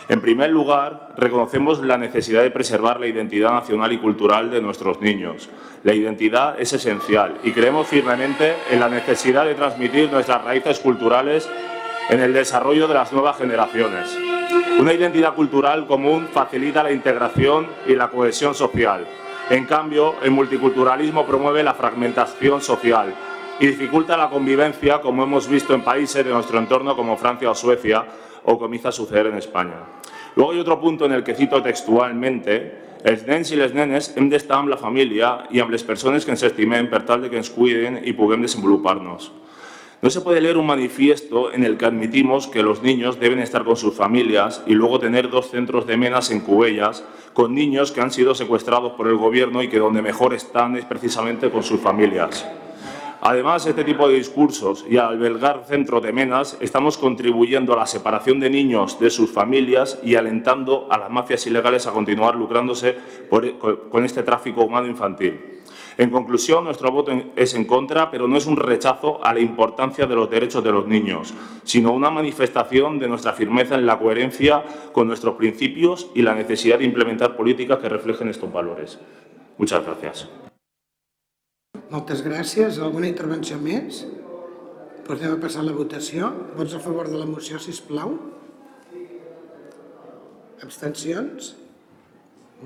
En 0.09 0.21
primer 0.21 0.51
lugar, 0.51 1.15
reconocemos 1.17 1.81
la 1.81 1.97
necesidad 1.97 2.43
de 2.43 2.51
preservar 2.51 3.01
la 3.01 3.07
identidad 3.07 3.53
nacional 3.53 3.93
y 3.93 3.99
cultural 3.99 4.51
de 4.51 4.61
nuestros 4.61 5.01
niños. 5.01 5.49
La 5.83 5.95
identidad 5.95 6.61
es 6.61 6.75
esencial 6.75 7.39
y 7.43 7.53
creemos 7.53 7.87
firmemente 7.87 8.55
en 8.71 8.81
la 8.81 8.91
necesidad 8.91 9.47
de 9.47 9.55
transmitir 9.55 10.13
nuestras 10.13 10.45
raíces 10.45 10.79
culturales 10.81 11.49
en 12.11 12.21
el 12.21 12.35
desarrollo 12.35 12.87
de 12.87 12.95
las 12.95 13.15
nuevas 13.15 13.39
generaciones. 13.39 14.15
Una 14.79 14.93
identidad 14.93 15.35
cultural 15.35 15.87
común 15.87 16.29
facilita 16.31 16.83
la 16.83 16.93
integración 16.93 17.67
y 17.87 17.95
la 17.95 18.09
cohesión 18.09 18.55
social. 18.55 19.07
En 19.49 19.65
cambio, 19.65 20.17
el 20.23 20.33
multiculturalismo 20.33 21.25
promueve 21.25 21.63
la 21.63 21.75
fragmentación 21.75 22.61
social 22.61 23.15
y 23.59 23.69
dificulta 23.69 24.19
la 24.19 24.29
convivencia, 24.29 25.01
como 25.01 25.23
hemos 25.23 25.49
visto 25.49 25.75
en 25.75 25.83
países 25.83 26.25
de 26.25 26.31
nuestro 26.31 26.59
entorno 26.59 26.95
como 26.95 27.17
Francia 27.17 27.51
o 27.51 27.55
Suecia, 27.55 28.05
o 28.45 28.59
comienza 28.59 28.89
a 28.89 28.93
suceder 28.93 29.27
en 29.27 29.37
Espanya. 29.37 29.81
Luego 30.37 30.53
hay 30.53 30.59
otro 30.59 30.81
punto 30.81 31.07
en 31.07 31.13
el 31.13 31.25
que 31.25 31.35
cito 31.35 31.63
textualmente 31.63 32.85
els 33.05 33.27
nens 33.29 33.51
i 33.53 33.59
les 33.61 33.75
nenes 33.77 34.15
hem 34.17 34.31
d'estar 34.33 34.63
amb 34.63 34.73
la 34.73 34.81
família 34.81 35.45
i 35.53 35.61
amb 35.61 35.71
les 35.75 35.83
persones 35.85 36.25
que 36.25 36.33
ens 36.33 36.45
estimem 36.49 36.89
per 36.89 37.03
tal 37.05 37.21
de 37.21 37.29
que 37.29 37.37
ens 37.37 37.53
cuiden 37.53 38.01
i 38.01 38.15
puguem 38.17 38.41
desenvolupar-nos. 38.41 39.31
No 40.01 40.11
se 40.11 40.21
puede 40.21 40.41
leer 40.41 40.57
un 40.57 40.67
manifiesto 40.67 41.53
en 41.53 41.65
el 41.65 41.77
que 41.77 41.87
admitimos 41.87 42.47
que 42.47 42.63
los 42.63 42.83
niños 42.83 43.21
deben 43.21 43.41
estar 43.41 43.65
con 43.65 43.77
sus 43.77 43.95
familias 43.95 44.63
y 44.67 44.75
luego 44.75 44.99
tener 44.99 45.31
dos 45.31 45.51
centros 45.51 45.87
de 45.87 45.97
menas 45.97 46.31
en 46.31 46.41
Cubellas 46.41 47.05
con 47.33 47.55
niños 47.55 47.93
que 47.93 48.01
han 48.01 48.11
sido 48.11 48.35
secuestrados 48.35 48.93
por 48.93 49.09
el 49.09 49.17
gobierno 49.17 49.63
y 49.63 49.69
que 49.69 49.79
donde 49.79 50.03
mejor 50.03 50.35
están 50.35 50.77
es 50.77 50.85
precisamente 50.85 51.51
con 51.51 51.63
sus 51.63 51.81
familias. 51.81 52.47
Además, 53.27 53.65
este 53.65 53.85
tipo 53.85 54.07
de 54.07 54.17
discursos 54.17 54.85
y 54.87 54.99
al 54.99 55.07
albergar 55.07 55.65
centros 55.67 56.03
de 56.03 56.13
menas 56.13 56.59
estamos 56.61 56.99
contribuyendo 56.99 57.73
a 57.73 57.77
la 57.77 57.87
separación 57.87 58.39
de 58.39 58.51
niños 58.51 59.01
de 59.01 59.09
sus 59.09 59.31
familias 59.31 59.99
y 60.03 60.15
alentando 60.15 60.89
a 60.91 60.99
las 60.99 61.11
mafias 61.11 61.47
ilegales 61.47 61.87
a 61.87 61.93
continuar 61.93 62.37
lucrándose 62.37 62.95
por, 63.31 63.59
con 63.89 64.05
este 64.05 64.25
tráfico 64.25 64.63
humano 64.63 64.89
infantil. 64.89 65.41
En 65.97 66.11
conclusión, 66.11 66.65
nuestro 66.65 66.91
voto 66.91 67.13
es 67.35 67.55
en 67.55 67.65
contra, 67.65 68.11
pero 68.11 68.29
no 68.29 68.37
es 68.37 68.45
un 68.45 68.59
rechazo 68.59 69.25
a 69.25 69.33
la 69.33 69.41
importancia 69.41 70.05
de 70.05 70.17
los 70.17 70.29
derechos 70.29 70.63
de 70.63 70.73
los 70.73 70.87
niños, 70.87 71.33
sino 71.63 71.93
una 71.93 72.11
manifestación 72.11 72.99
de 72.99 73.09
nuestra 73.09 73.33
firmeza 73.33 73.77
en 73.77 73.87
la 73.87 73.99
coherencia 73.99 74.63
con 74.93 75.07
nuestros 75.07 75.37
principios 75.37 76.11
y 76.15 76.21
la 76.21 76.35
necesidad 76.35 76.79
de 76.79 76.85
implementar 76.85 77.39
políticas 77.39 77.79
que 77.79 77.89
reflejen 77.89 78.29
estos 78.29 78.53
valores. 78.53 78.99
Muchas 79.57 79.83
gracias. 79.83 80.29
Moltes 81.95 82.25
gràcies. 82.27 82.81
Alguna 82.83 83.07
intervenció 83.07 83.55
més? 83.63 84.01
Passar 85.07 85.61
a 85.61 85.67
la 85.69 85.75
votació. 85.77 86.31
Vots 86.59 86.75
a 86.75 86.81
favor 86.83 87.07
de 87.07 87.21
la 87.21 87.27
moció, 87.29 87.61
si 87.63 87.71
plau. 87.87 88.17
Abstencions? 90.65 91.53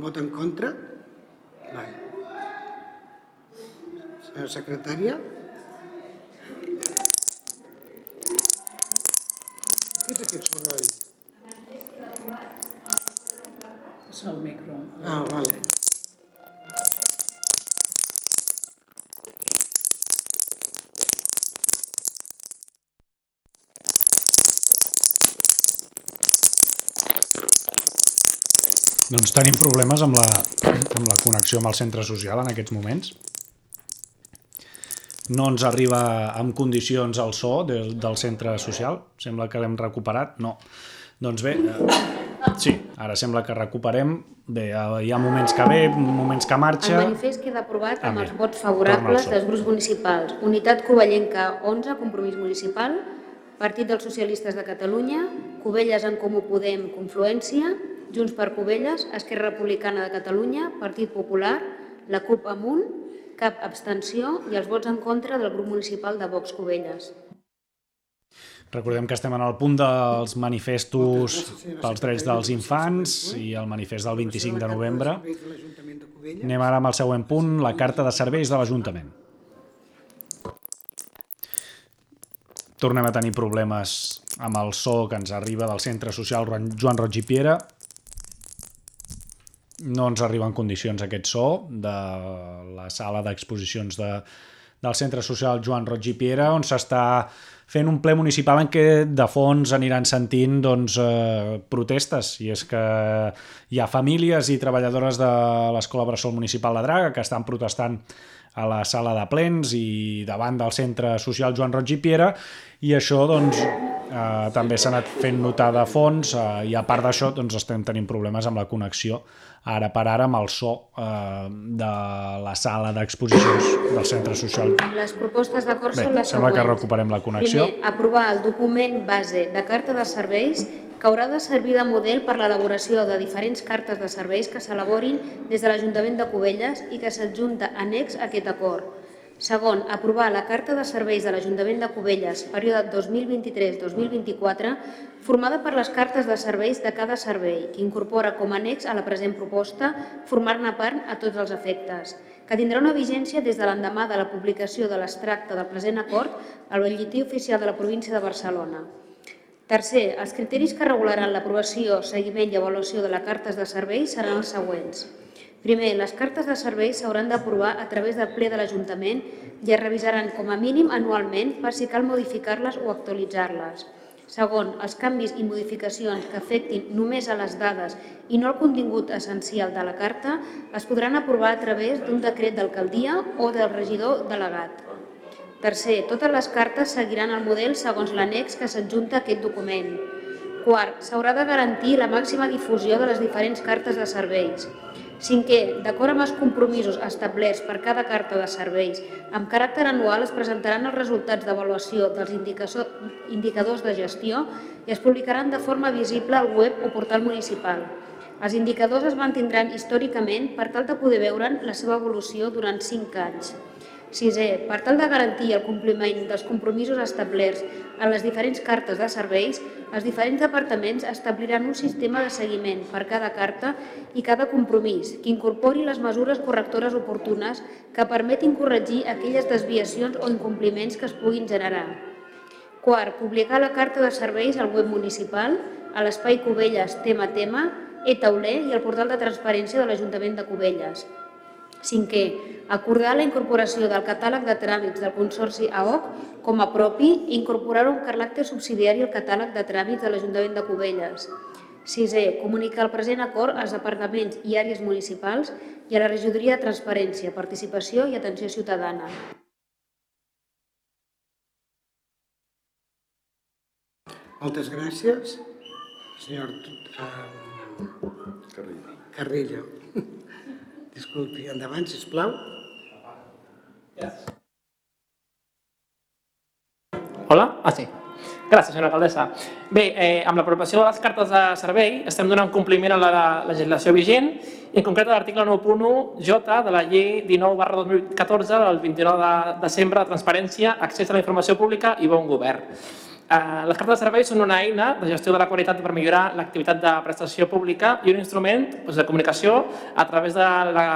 Vot 0.00 0.16
en 0.16 0.30
contra? 0.32 0.70
Vale. 1.74 1.96
Senyora 4.24 4.48
secretària. 4.54 5.18
Què 10.04 10.14
és 10.14 10.22
aquest 10.24 10.48
soroll? 10.54 10.86
És 14.08 14.22
el 14.32 14.40
micro. 14.46 14.78
Ah, 15.04 15.20
vale. 15.34 15.77
Doncs 29.08 29.32
tenim 29.32 29.54
problemes 29.56 30.02
amb 30.04 30.18
la, 30.18 30.26
amb 30.68 31.06
la 31.08 31.16
connexió 31.22 31.62
amb 31.62 31.70
el 31.70 31.76
centre 31.78 32.02
social 32.04 32.42
en 32.42 32.50
aquests 32.50 32.74
moments. 32.76 33.14
No 35.32 35.46
ens 35.48 35.64
arriba 35.64 36.00
en 36.40 36.52
condicions 36.56 37.20
el 37.24 37.32
so 37.36 37.62
del, 37.68 37.94
del 38.00 38.18
centre 38.20 38.52
social. 38.60 39.00
Sembla 39.20 39.48
que 39.48 39.62
l'hem 39.64 39.78
recuperat. 39.80 40.36
No. 40.44 40.58
Doncs 41.24 41.42
bé, 41.44 41.56
eh, 41.56 42.52
sí, 42.60 42.76
ara 43.00 43.16
sembla 43.16 43.42
que 43.48 43.56
recuperem. 43.56 44.18
Bé, 44.44 44.68
eh, 44.76 44.86
hi 45.04 45.12
ha 45.12 45.18
moments 45.20 45.56
que 45.56 45.64
ve, 45.68 45.82
moments 45.96 46.48
que 46.48 46.60
marxa... 46.60 46.94
El 47.00 47.10
manifest 47.10 47.42
queda 47.44 47.64
aprovat 47.64 48.04
amb 48.04 48.20
Ah, 48.20 48.28
els 48.28 48.36
vots 48.36 48.60
favorables 48.60 49.28
dels 49.32 49.48
grups 49.48 49.64
municipals. 49.66 50.36
Unitat 50.44 50.84
Covellenca, 50.84 51.50
11, 51.64 51.96
Compromís 52.00 52.36
Municipal, 52.36 53.00
Partit 53.58 53.88
dels 53.88 54.04
Socialistes 54.04 54.56
de 54.56 54.64
Catalunya, 54.68 55.24
Covelles 55.64 56.04
en 56.04 56.20
Comú 56.20 56.44
Podem, 56.46 56.90
Confluència, 56.94 57.72
Junts 58.14 58.32
per 58.32 58.54
Covelles, 58.56 59.06
Esquerra 59.14 59.50
Republicana 59.50 60.06
de 60.06 60.12
Catalunya, 60.14 60.72
Partit 60.80 61.12
Popular, 61.12 61.58
la 62.08 62.22
CUP 62.24 62.46
Amunt, 62.48 62.84
cap 63.38 63.60
abstenció 63.62 64.38
i 64.50 64.58
els 64.58 64.68
vots 64.68 64.88
en 64.90 64.98
contra 65.02 65.38
del 65.38 65.52
grup 65.54 65.68
municipal 65.70 66.18
de 66.18 66.28
Vox 66.30 66.54
Covelles. 66.56 67.12
Recordem 68.72 69.06
que 69.08 69.16
estem 69.16 69.32
en 69.32 69.40
el 69.40 69.54
punt 69.56 69.78
dels 69.80 70.34
manifestos 70.36 71.38
pels 71.80 72.02
drets 72.04 72.24
dels 72.26 72.50
infants 72.52 73.14
i 73.38 73.54
el 73.56 73.68
manifest 73.70 74.04
del 74.08 74.18
25 74.20 74.60
de 74.60 74.68
novembre. 74.68 75.14
Anem 76.34 76.64
ara 76.66 76.76
amb 76.76 76.90
el 76.90 76.98
següent 76.98 77.24
punt, 77.30 77.56
la 77.64 77.72
carta 77.78 78.04
de 78.04 78.12
serveis 78.12 78.52
de 78.52 78.60
l'Ajuntament. 78.60 79.08
Tornem 82.78 83.08
a 83.08 83.14
tenir 83.14 83.32
problemes 83.34 83.96
amb 84.38 84.60
el 84.60 84.74
so 84.76 85.08
que 85.10 85.16
ens 85.18 85.32
arriba 85.34 85.66
del 85.66 85.80
centre 85.82 86.12
social 86.14 86.46
Joan 86.78 87.00
Roig 87.00 87.16
i 87.18 87.24
Piera. 87.26 87.56
No 89.86 90.08
ens 90.10 90.22
arriba 90.26 90.46
en 90.48 90.56
condicions 90.56 91.02
aquest 91.04 91.28
so 91.30 91.44
de 91.70 91.96
la 92.74 92.88
sala 92.90 93.22
d'exposicions 93.22 93.98
de, 94.00 94.10
del 94.82 94.94
centre 94.98 95.22
social 95.22 95.62
Joan 95.64 95.86
Roig 95.86 96.08
i 96.10 96.16
Piera, 96.18 96.50
on 96.54 96.66
s'està 96.66 97.02
fent 97.68 97.88
un 97.90 97.98
ple 98.00 98.14
municipal 98.16 98.62
en 98.62 98.70
què 98.72 98.84
de 99.06 99.26
fons 99.28 99.74
aniran 99.76 100.06
sentint 100.08 100.58
doncs, 100.64 100.96
eh, 101.02 101.58
protestes, 101.70 102.38
i 102.40 102.50
és 102.54 102.64
que 102.70 102.80
hi 103.70 103.78
ha 103.78 103.90
famílies 103.90 104.48
i 104.48 104.58
treballadores 104.62 105.20
de 105.20 105.30
l'Escola 105.76 106.08
Bressol 106.08 106.34
Municipal 106.34 106.80
de 106.80 106.86
Draga 106.86 107.12
que 107.12 107.24
estan 107.26 107.44
protestant 107.44 108.00
a 108.58 108.66
la 108.66 108.80
sala 108.88 109.12
de 109.14 109.26
plens 109.30 109.74
i 109.76 110.24
davant 110.26 110.56
del 110.58 110.72
centre 110.74 111.18
social 111.22 111.54
Joan 111.54 111.74
Roig 111.76 111.92
i 111.94 112.00
Piera. 112.02 112.32
I 112.82 112.96
això 112.96 113.26
doncs, 113.28 113.60
eh, 114.08 114.48
també 114.54 114.78
s'ha 114.78 114.92
anat 114.92 115.10
fent 115.22 115.38
notar 115.42 115.70
de 115.76 115.84
fons 115.88 116.34
eh, 116.34 116.70
i 116.70 116.74
a 116.78 116.82
part 116.88 117.06
d'això 117.06 117.32
doncs, 117.36 117.58
estem 117.60 117.84
tenint 117.86 118.08
problemes 118.08 118.48
amb 118.48 118.60
la 118.60 118.66
connexió 118.70 119.22
ara 119.68 119.90
per 119.92 120.06
ara 120.08 120.26
amb 120.28 120.38
el 120.38 120.48
so 120.52 120.72
eh, 120.96 121.46
de 121.80 121.92
la 122.44 122.54
sala 122.56 122.92
d'exposicions 122.96 123.70
del 123.94 124.04
centre 124.08 124.34
social. 124.38 124.74
Les 124.96 125.14
propostes 125.18 125.68
d'acord 125.68 125.96
són 125.98 126.14
les 126.16 126.34
sembla 126.34 126.52
que 126.56 126.66
recuperem 126.66 127.10
la 127.12 127.22
connexió. 127.24 127.66
Primer, 127.68 127.88
aprovar 127.92 128.28
el 128.34 128.44
document 128.46 129.02
base 129.06 129.48
de 129.54 129.64
carta 129.68 129.96
de 129.96 130.06
serveis 130.08 130.66
que 130.98 131.06
haurà 131.06 131.28
de 131.30 131.38
servir 131.40 131.76
de 131.78 131.84
model 131.86 132.24
per 132.26 132.36
l'elaboració 132.38 133.04
de 133.06 133.18
diferents 133.20 133.62
cartes 133.62 134.00
de 134.00 134.08
serveis 134.10 134.48
que 134.50 134.62
s'elaborin 134.62 135.20
des 135.50 135.62
de 135.62 135.70
l'Ajuntament 135.70 136.18
de 136.18 136.26
Cubelles 136.32 136.82
i 136.90 136.98
que 137.02 137.12
s'adjunta 137.14 137.70
annex 137.76 138.18
a 138.18 138.26
aquest 138.26 138.50
acord. 138.50 138.97
Segon, 139.38 139.84
aprovar 139.88 140.32
la 140.34 140.46
Carta 140.48 140.74
de 140.74 140.82
Serveis 140.82 141.22
de 141.22 141.30
l'Ajuntament 141.30 141.78
de 141.78 141.88
Cubelles, 141.94 142.40
període 142.50 142.90
2023-2024, 142.90 144.72
formada 145.22 145.60
per 145.62 145.76
les 145.76 145.90
cartes 145.94 146.26
de 146.26 146.34
serveis 146.42 146.80
de 146.82 146.90
cada 146.96 147.14
servei, 147.14 147.68
que 147.70 147.78
incorpora 147.84 148.32
com 148.34 148.50
a 148.50 148.58
annex 148.58 148.88
a 148.90 148.96
la 148.98 149.04
present 149.06 149.36
proposta 149.38 149.92
formar-ne 150.26 150.72
part 150.80 151.06
a 151.06 151.20
tots 151.22 151.38
els 151.38 151.52
efectes, 151.54 152.16
que 152.48 152.58
tindrà 152.58 152.82
una 152.82 152.96
vigència 152.96 153.44
des 153.46 153.60
de 153.60 153.68
l'endemà 153.70 154.08
de 154.10 154.18
la 154.18 154.26
publicació 154.32 154.90
de 154.90 154.98
l'extracte 154.98 155.54
del 155.54 155.70
present 155.70 156.02
acord 156.02 156.34
al 156.74 156.82
Butlletí 156.82 157.22
Oficial 157.22 157.62
de 157.62 157.70
la 157.70 157.76
Província 157.78 158.16
de 158.16 158.24
Barcelona. 158.26 158.82
Tercer, 159.70 160.16
els 160.18 160.34
criteris 160.34 160.74
que 160.74 160.90
regularan 160.90 161.30
l'aprovació, 161.30 162.02
seguiment 162.02 162.50
i 162.50 162.58
avaluació 162.58 163.06
de 163.06 163.14
les 163.14 163.22
cartes 163.22 163.54
de 163.54 163.70
serveis 163.70 164.18
seran 164.18 164.42
els 164.42 164.50
següents. 164.58 165.06
Primer, 165.62 165.92
les 165.98 166.12
cartes 166.14 166.46
de 166.46 166.54
serveis 166.54 167.00
s'hauran 167.02 167.28
d'aprovar 167.30 167.74
a 167.82 167.88
través 167.90 168.18
del 168.18 168.30
ple 168.36 168.48
de 168.50 168.58
l'Ajuntament 168.60 169.22
i 169.66 169.72
es 169.74 169.80
revisaran 169.80 170.30
com 170.36 170.52
a 170.54 170.58
mínim 170.60 170.92
anualment 170.94 171.56
per 171.62 171.72
si 171.74 171.88
cal 171.90 172.06
modificar-les 172.06 172.78
o 172.78 172.92
actualitzar-les. 172.92 173.86
Segon, 174.28 174.74
els 174.84 174.94
canvis 175.00 175.32
i 175.40 175.44
modificacions 175.48 176.26
que 176.30 176.36
afectin 176.38 176.90
només 176.94 177.30
a 177.32 177.36
les 177.40 177.56
dades 177.58 177.96
i 178.28 178.38
no 178.38 178.50
al 178.50 178.58
contingut 178.60 179.10
essencial 179.18 179.72
de 179.74 179.86
la 179.88 179.96
carta 179.96 180.36
es 180.78 180.86
podran 180.90 181.16
aprovar 181.16 181.54
a 181.54 181.60
través 181.62 182.04
d'un 182.04 182.20
decret 182.20 182.54
d'alcaldia 182.54 183.16
o 183.38 183.50
del 183.56 183.72
regidor 183.72 184.26
delegat. 184.28 184.84
Tercer, 185.62 186.02
totes 186.12 186.30
les 186.30 186.48
cartes 186.54 186.92
seguiran 186.94 187.32
el 187.34 187.42
model 187.48 187.74
segons 187.74 188.12
l'annex 188.14 188.60
que 188.60 188.68
s'adjunta 188.70 189.18
a 189.18 189.24
aquest 189.24 189.42
document. 189.42 189.96
Quart, 190.66 191.00
s'haurà 191.08 191.32
de 191.34 191.48
garantir 191.48 191.96
la 191.98 192.06
màxima 192.12 192.46
difusió 192.52 193.00
de 193.00 193.08
les 193.10 193.24
diferents 193.24 193.64
cartes 193.64 193.96
de 193.96 194.06
serveis. 194.06 194.68
Cinquè, 195.18 195.82
d'acord 195.82 196.12
amb 196.12 196.22
els 196.22 196.32
compromisos 196.38 196.98
establerts 197.02 197.64
per 197.66 197.80
cada 197.82 198.04
carta 198.06 198.36
de 198.38 198.46
serveis, 198.46 199.00
amb 199.34 199.48
caràcter 199.50 199.88
anual 199.90 200.22
es 200.22 200.30
presentaran 200.30 200.86
els 200.86 200.94
resultats 200.94 201.46
d'avaluació 201.46 202.12
dels 202.14 202.30
indicadors 203.34 203.82
de 203.82 203.94
gestió 203.98 204.44
i 204.86 204.94
es 204.94 205.02
publicaran 205.02 205.50
de 205.50 205.58
forma 205.58 205.90
visible 205.90 206.38
al 206.38 206.52
web 206.54 206.78
o 206.86 206.92
portal 206.94 207.26
municipal. 207.26 207.82
Els 208.38 208.54
indicadors 208.54 209.08
es 209.10 209.18
mantindran 209.18 209.74
històricament 209.74 210.52
per 210.54 210.68
tal 210.70 210.86
de 210.86 210.94
poder 211.02 211.18
veure'n 211.24 211.64
la 211.66 211.74
seva 211.74 211.98
evolució 211.98 212.52
durant 212.54 212.78
5 212.78 213.18
anys. 213.24 213.56
Sisè, 214.14 214.46
per 214.70 214.78
tal 214.86 215.02
de 215.02 215.10
garantir 215.10 215.50
el 215.56 215.66
compliment 215.66 216.28
dels 216.30 216.46
compromisos 216.46 217.02
establerts 217.02 217.66
en 218.00 218.10
les 218.12 218.22
diferents 218.22 218.60
cartes 218.64 218.98
de 218.98 219.08
serveis, 219.12 219.60
els 219.92 220.04
diferents 220.04 220.40
departaments 220.40 221.06
establiran 221.08 221.66
un 221.66 221.74
sistema 221.78 222.22
de 222.24 222.30
seguiment 222.30 222.84
per 222.92 223.06
cada 223.10 223.30
carta 223.36 223.74
i 224.14 224.24
cada 224.26 224.48
compromís 224.50 225.14
que 225.22 225.32
incorpori 225.32 225.86
les 225.86 226.00
mesures 226.02 226.42
correctores 226.44 226.96
oportunes 226.98 227.62
que 227.96 228.06
permetin 228.10 228.54
corregir 228.58 229.04
aquelles 229.08 229.48
desviacions 229.48 230.18
o 230.20 230.30
incompliments 230.30 230.96
que 230.96 231.08
es 231.08 231.16
puguin 231.16 231.48
generar. 231.48 231.86
Quart, 232.84 233.18
publicar 233.18 233.60
la 233.60 233.72
carta 233.76 234.00
de 234.00 234.10
serveis 234.14 234.56
al 234.56 234.72
web 234.74 234.86
municipal, 234.86 235.58
a 235.94 236.04
l'espai 236.04 236.42
Cubelles 236.44 236.98
tema 237.04 237.32
tema, 237.34 237.68
e-tauler 238.06 238.60
i 238.68 238.72
al 238.72 238.84
portal 238.84 239.10
de 239.10 239.18
transparència 239.20 239.80
de 239.80 239.88
l'Ajuntament 239.88 240.38
de 240.38 240.46
Cubelles. 240.46 241.08
Cinquè, 241.84 242.24
acordar 242.74 243.14
la 243.16 243.24
incorporació 243.26 243.88
del 243.90 244.04
catàleg 244.06 244.44
de 244.48 244.56
tràmits 244.58 245.00
del 245.00 245.14
Consorci 245.14 245.68
AOC 245.70 246.08
com 246.42 246.60
a 246.60 246.68
propi 246.72 247.08
i 247.14 247.38
incorporar-ho 247.38 247.94
caràcter 248.06 248.44
subsidiari 248.48 249.04
al 249.04 249.12
catàleg 249.14 249.54
de 249.54 249.64
tràmits 249.68 250.02
de 250.02 250.10
l'Ajuntament 250.10 250.58
de 250.58 250.66
Cubelles. 250.66 251.28
Sisè, 251.88 252.24
comunicar 252.42 252.84
el 252.84 252.92
present 252.92 253.22
acord 253.24 253.56
als 253.56 253.72
departaments 253.72 254.40
i 254.44 254.58
àrees 254.60 254.82
municipals 254.84 255.52
i 255.88 255.96
a 255.96 256.02
la 256.02 256.10
regidoria 256.12 256.56
de 256.56 256.64
Transparència, 256.66 257.32
Participació 257.32 258.04
i 258.10 258.18
Atenció 258.18 258.50
Ciutadana. 258.52 259.08
Moltes 264.38 264.68
gràcies. 264.70 265.38
Senyor 266.22 266.52
eh, 266.52 267.08
Carrillo. 268.54 268.96
Carrillo. 269.16 269.64
Disculpi, 270.98 271.44
endavant, 271.46 271.84
sisplau. 271.86 272.32
Hola? 277.30 277.44
Ah, 277.62 277.70
sí. 277.70 277.84
Gràcies, 278.50 278.72
senyora 278.72 278.88
alcaldessa. 278.88 279.28
Bé, 279.70 279.84
eh, 279.94 280.24
amb 280.26 280.40
l'aprovació 280.40 280.80
de 280.80 280.86
les 280.88 280.98
cartes 281.04 281.30
de 281.30 281.42
servei 281.60 282.00
estem 282.10 282.26
donant 282.26 282.50
compliment 282.50 282.96
a 282.96 282.98
la 282.98 283.24
legislació 283.46 283.92
vigent 283.94 284.32
i 284.72 284.80
en 284.80 284.86
concret 284.86 285.06
a 285.06 285.14
l'article 285.14 285.44
9.1 285.46 286.24
J 286.24 286.62
de 286.66 286.72
la 286.74 286.82
llei 286.82 287.22
19 287.28 287.60
barra 287.60 287.76
2014 287.84 288.58
del 288.64 288.80
29 288.82 289.28
de 289.28 289.60
desembre 289.62 290.02
de 290.02 290.10
transparència, 290.10 290.78
accés 290.80 291.10
a 291.10 291.14
la 291.14 291.22
informació 291.22 291.54
pública 291.60 291.94
i 292.00 292.10
bon 292.10 292.26
govern. 292.26 292.74
Eh, 293.30 293.64
les 293.68 293.76
cartes 293.76 293.98
de 293.98 294.00
serveis 294.00 294.28
són 294.30 294.40
una 294.40 294.56
eina 294.64 294.94
de 294.96 295.10
gestió 295.10 295.34
de 295.34 295.40
la 295.42 295.46
qualitat 295.50 295.82
per 295.84 295.90
millorar 295.92 296.30
l'activitat 296.38 296.78
de 296.80 296.92
prestació 297.04 297.44
pública 297.50 297.98
i 298.08 298.14
un 298.14 298.22
instrument 298.22 298.64
doncs, 298.86 298.96
de 298.96 299.04
comunicació 299.04 299.58
a 299.94 300.06
través 300.08 300.32
de 300.32 300.46
la, 300.72 300.86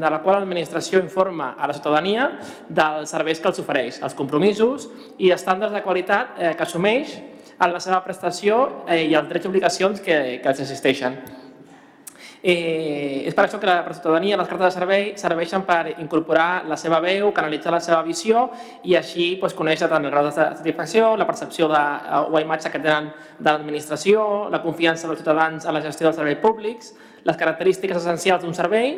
de 0.00 0.12
la 0.14 0.22
qual 0.24 0.38
l'administració 0.38 1.02
informa 1.04 1.50
a 1.52 1.68
la 1.68 1.76
ciutadania 1.76 2.30
dels 2.68 3.12
serveis 3.12 3.44
que 3.44 3.52
els 3.52 3.60
ofereix, 3.60 4.00
els 4.00 4.16
compromisos 4.16 4.88
i 5.18 5.34
estàndards 5.36 5.76
de 5.76 5.84
qualitat 5.84 6.40
eh, 6.40 6.54
que 6.56 6.64
assumeix 6.64 7.18
en 7.60 7.76
la 7.76 7.84
seva 7.84 8.00
prestació 8.06 8.62
eh, 8.88 9.02
i 9.04 9.12
els 9.12 9.28
drets 9.28 9.44
i 9.44 9.52
obligacions 9.52 10.00
que, 10.00 10.20
que 10.40 10.48
els 10.48 10.64
existeixen. 10.64 11.20
Eh, 12.42 13.22
és 13.22 13.36
per 13.38 13.44
això 13.44 13.60
que 13.62 13.68
la 13.68 13.84
ciutadania 13.94 14.36
les 14.36 14.48
cartes 14.50 14.72
de 14.72 14.74
servei 14.74 15.04
serveixen 15.14 15.62
per 15.62 15.92
incorporar 16.02 16.64
la 16.66 16.74
seva 16.76 16.98
veu, 16.98 17.28
canalitzar 17.30 17.70
la 17.70 17.78
seva 17.78 18.00
visió 18.02 18.48
i 18.82 18.96
així 18.98 19.36
doncs, 19.38 19.54
conèixer 19.54 19.86
tant 19.88 20.02
el 20.02 20.10
grau 20.10 20.26
de 20.26 20.32
satisfacció, 20.34 21.12
la 21.16 21.28
percepció 21.28 21.70
de, 21.70 21.82
o 22.26 22.42
imatge 22.42 22.72
que 22.74 22.82
tenen 22.82 23.12
de 23.38 23.48
l'administració, 23.48 24.26
la 24.50 24.62
confiança 24.64 25.06
dels 25.06 25.22
ciutadans 25.22 25.68
en 25.70 25.78
la 25.78 25.84
gestió 25.86 26.08
dels 26.08 26.18
serveis 26.18 26.42
públics, 26.42 26.90
les 27.22 27.38
característiques 27.38 28.02
essencials 28.02 28.42
d'un 28.42 28.58
servei, 28.58 28.96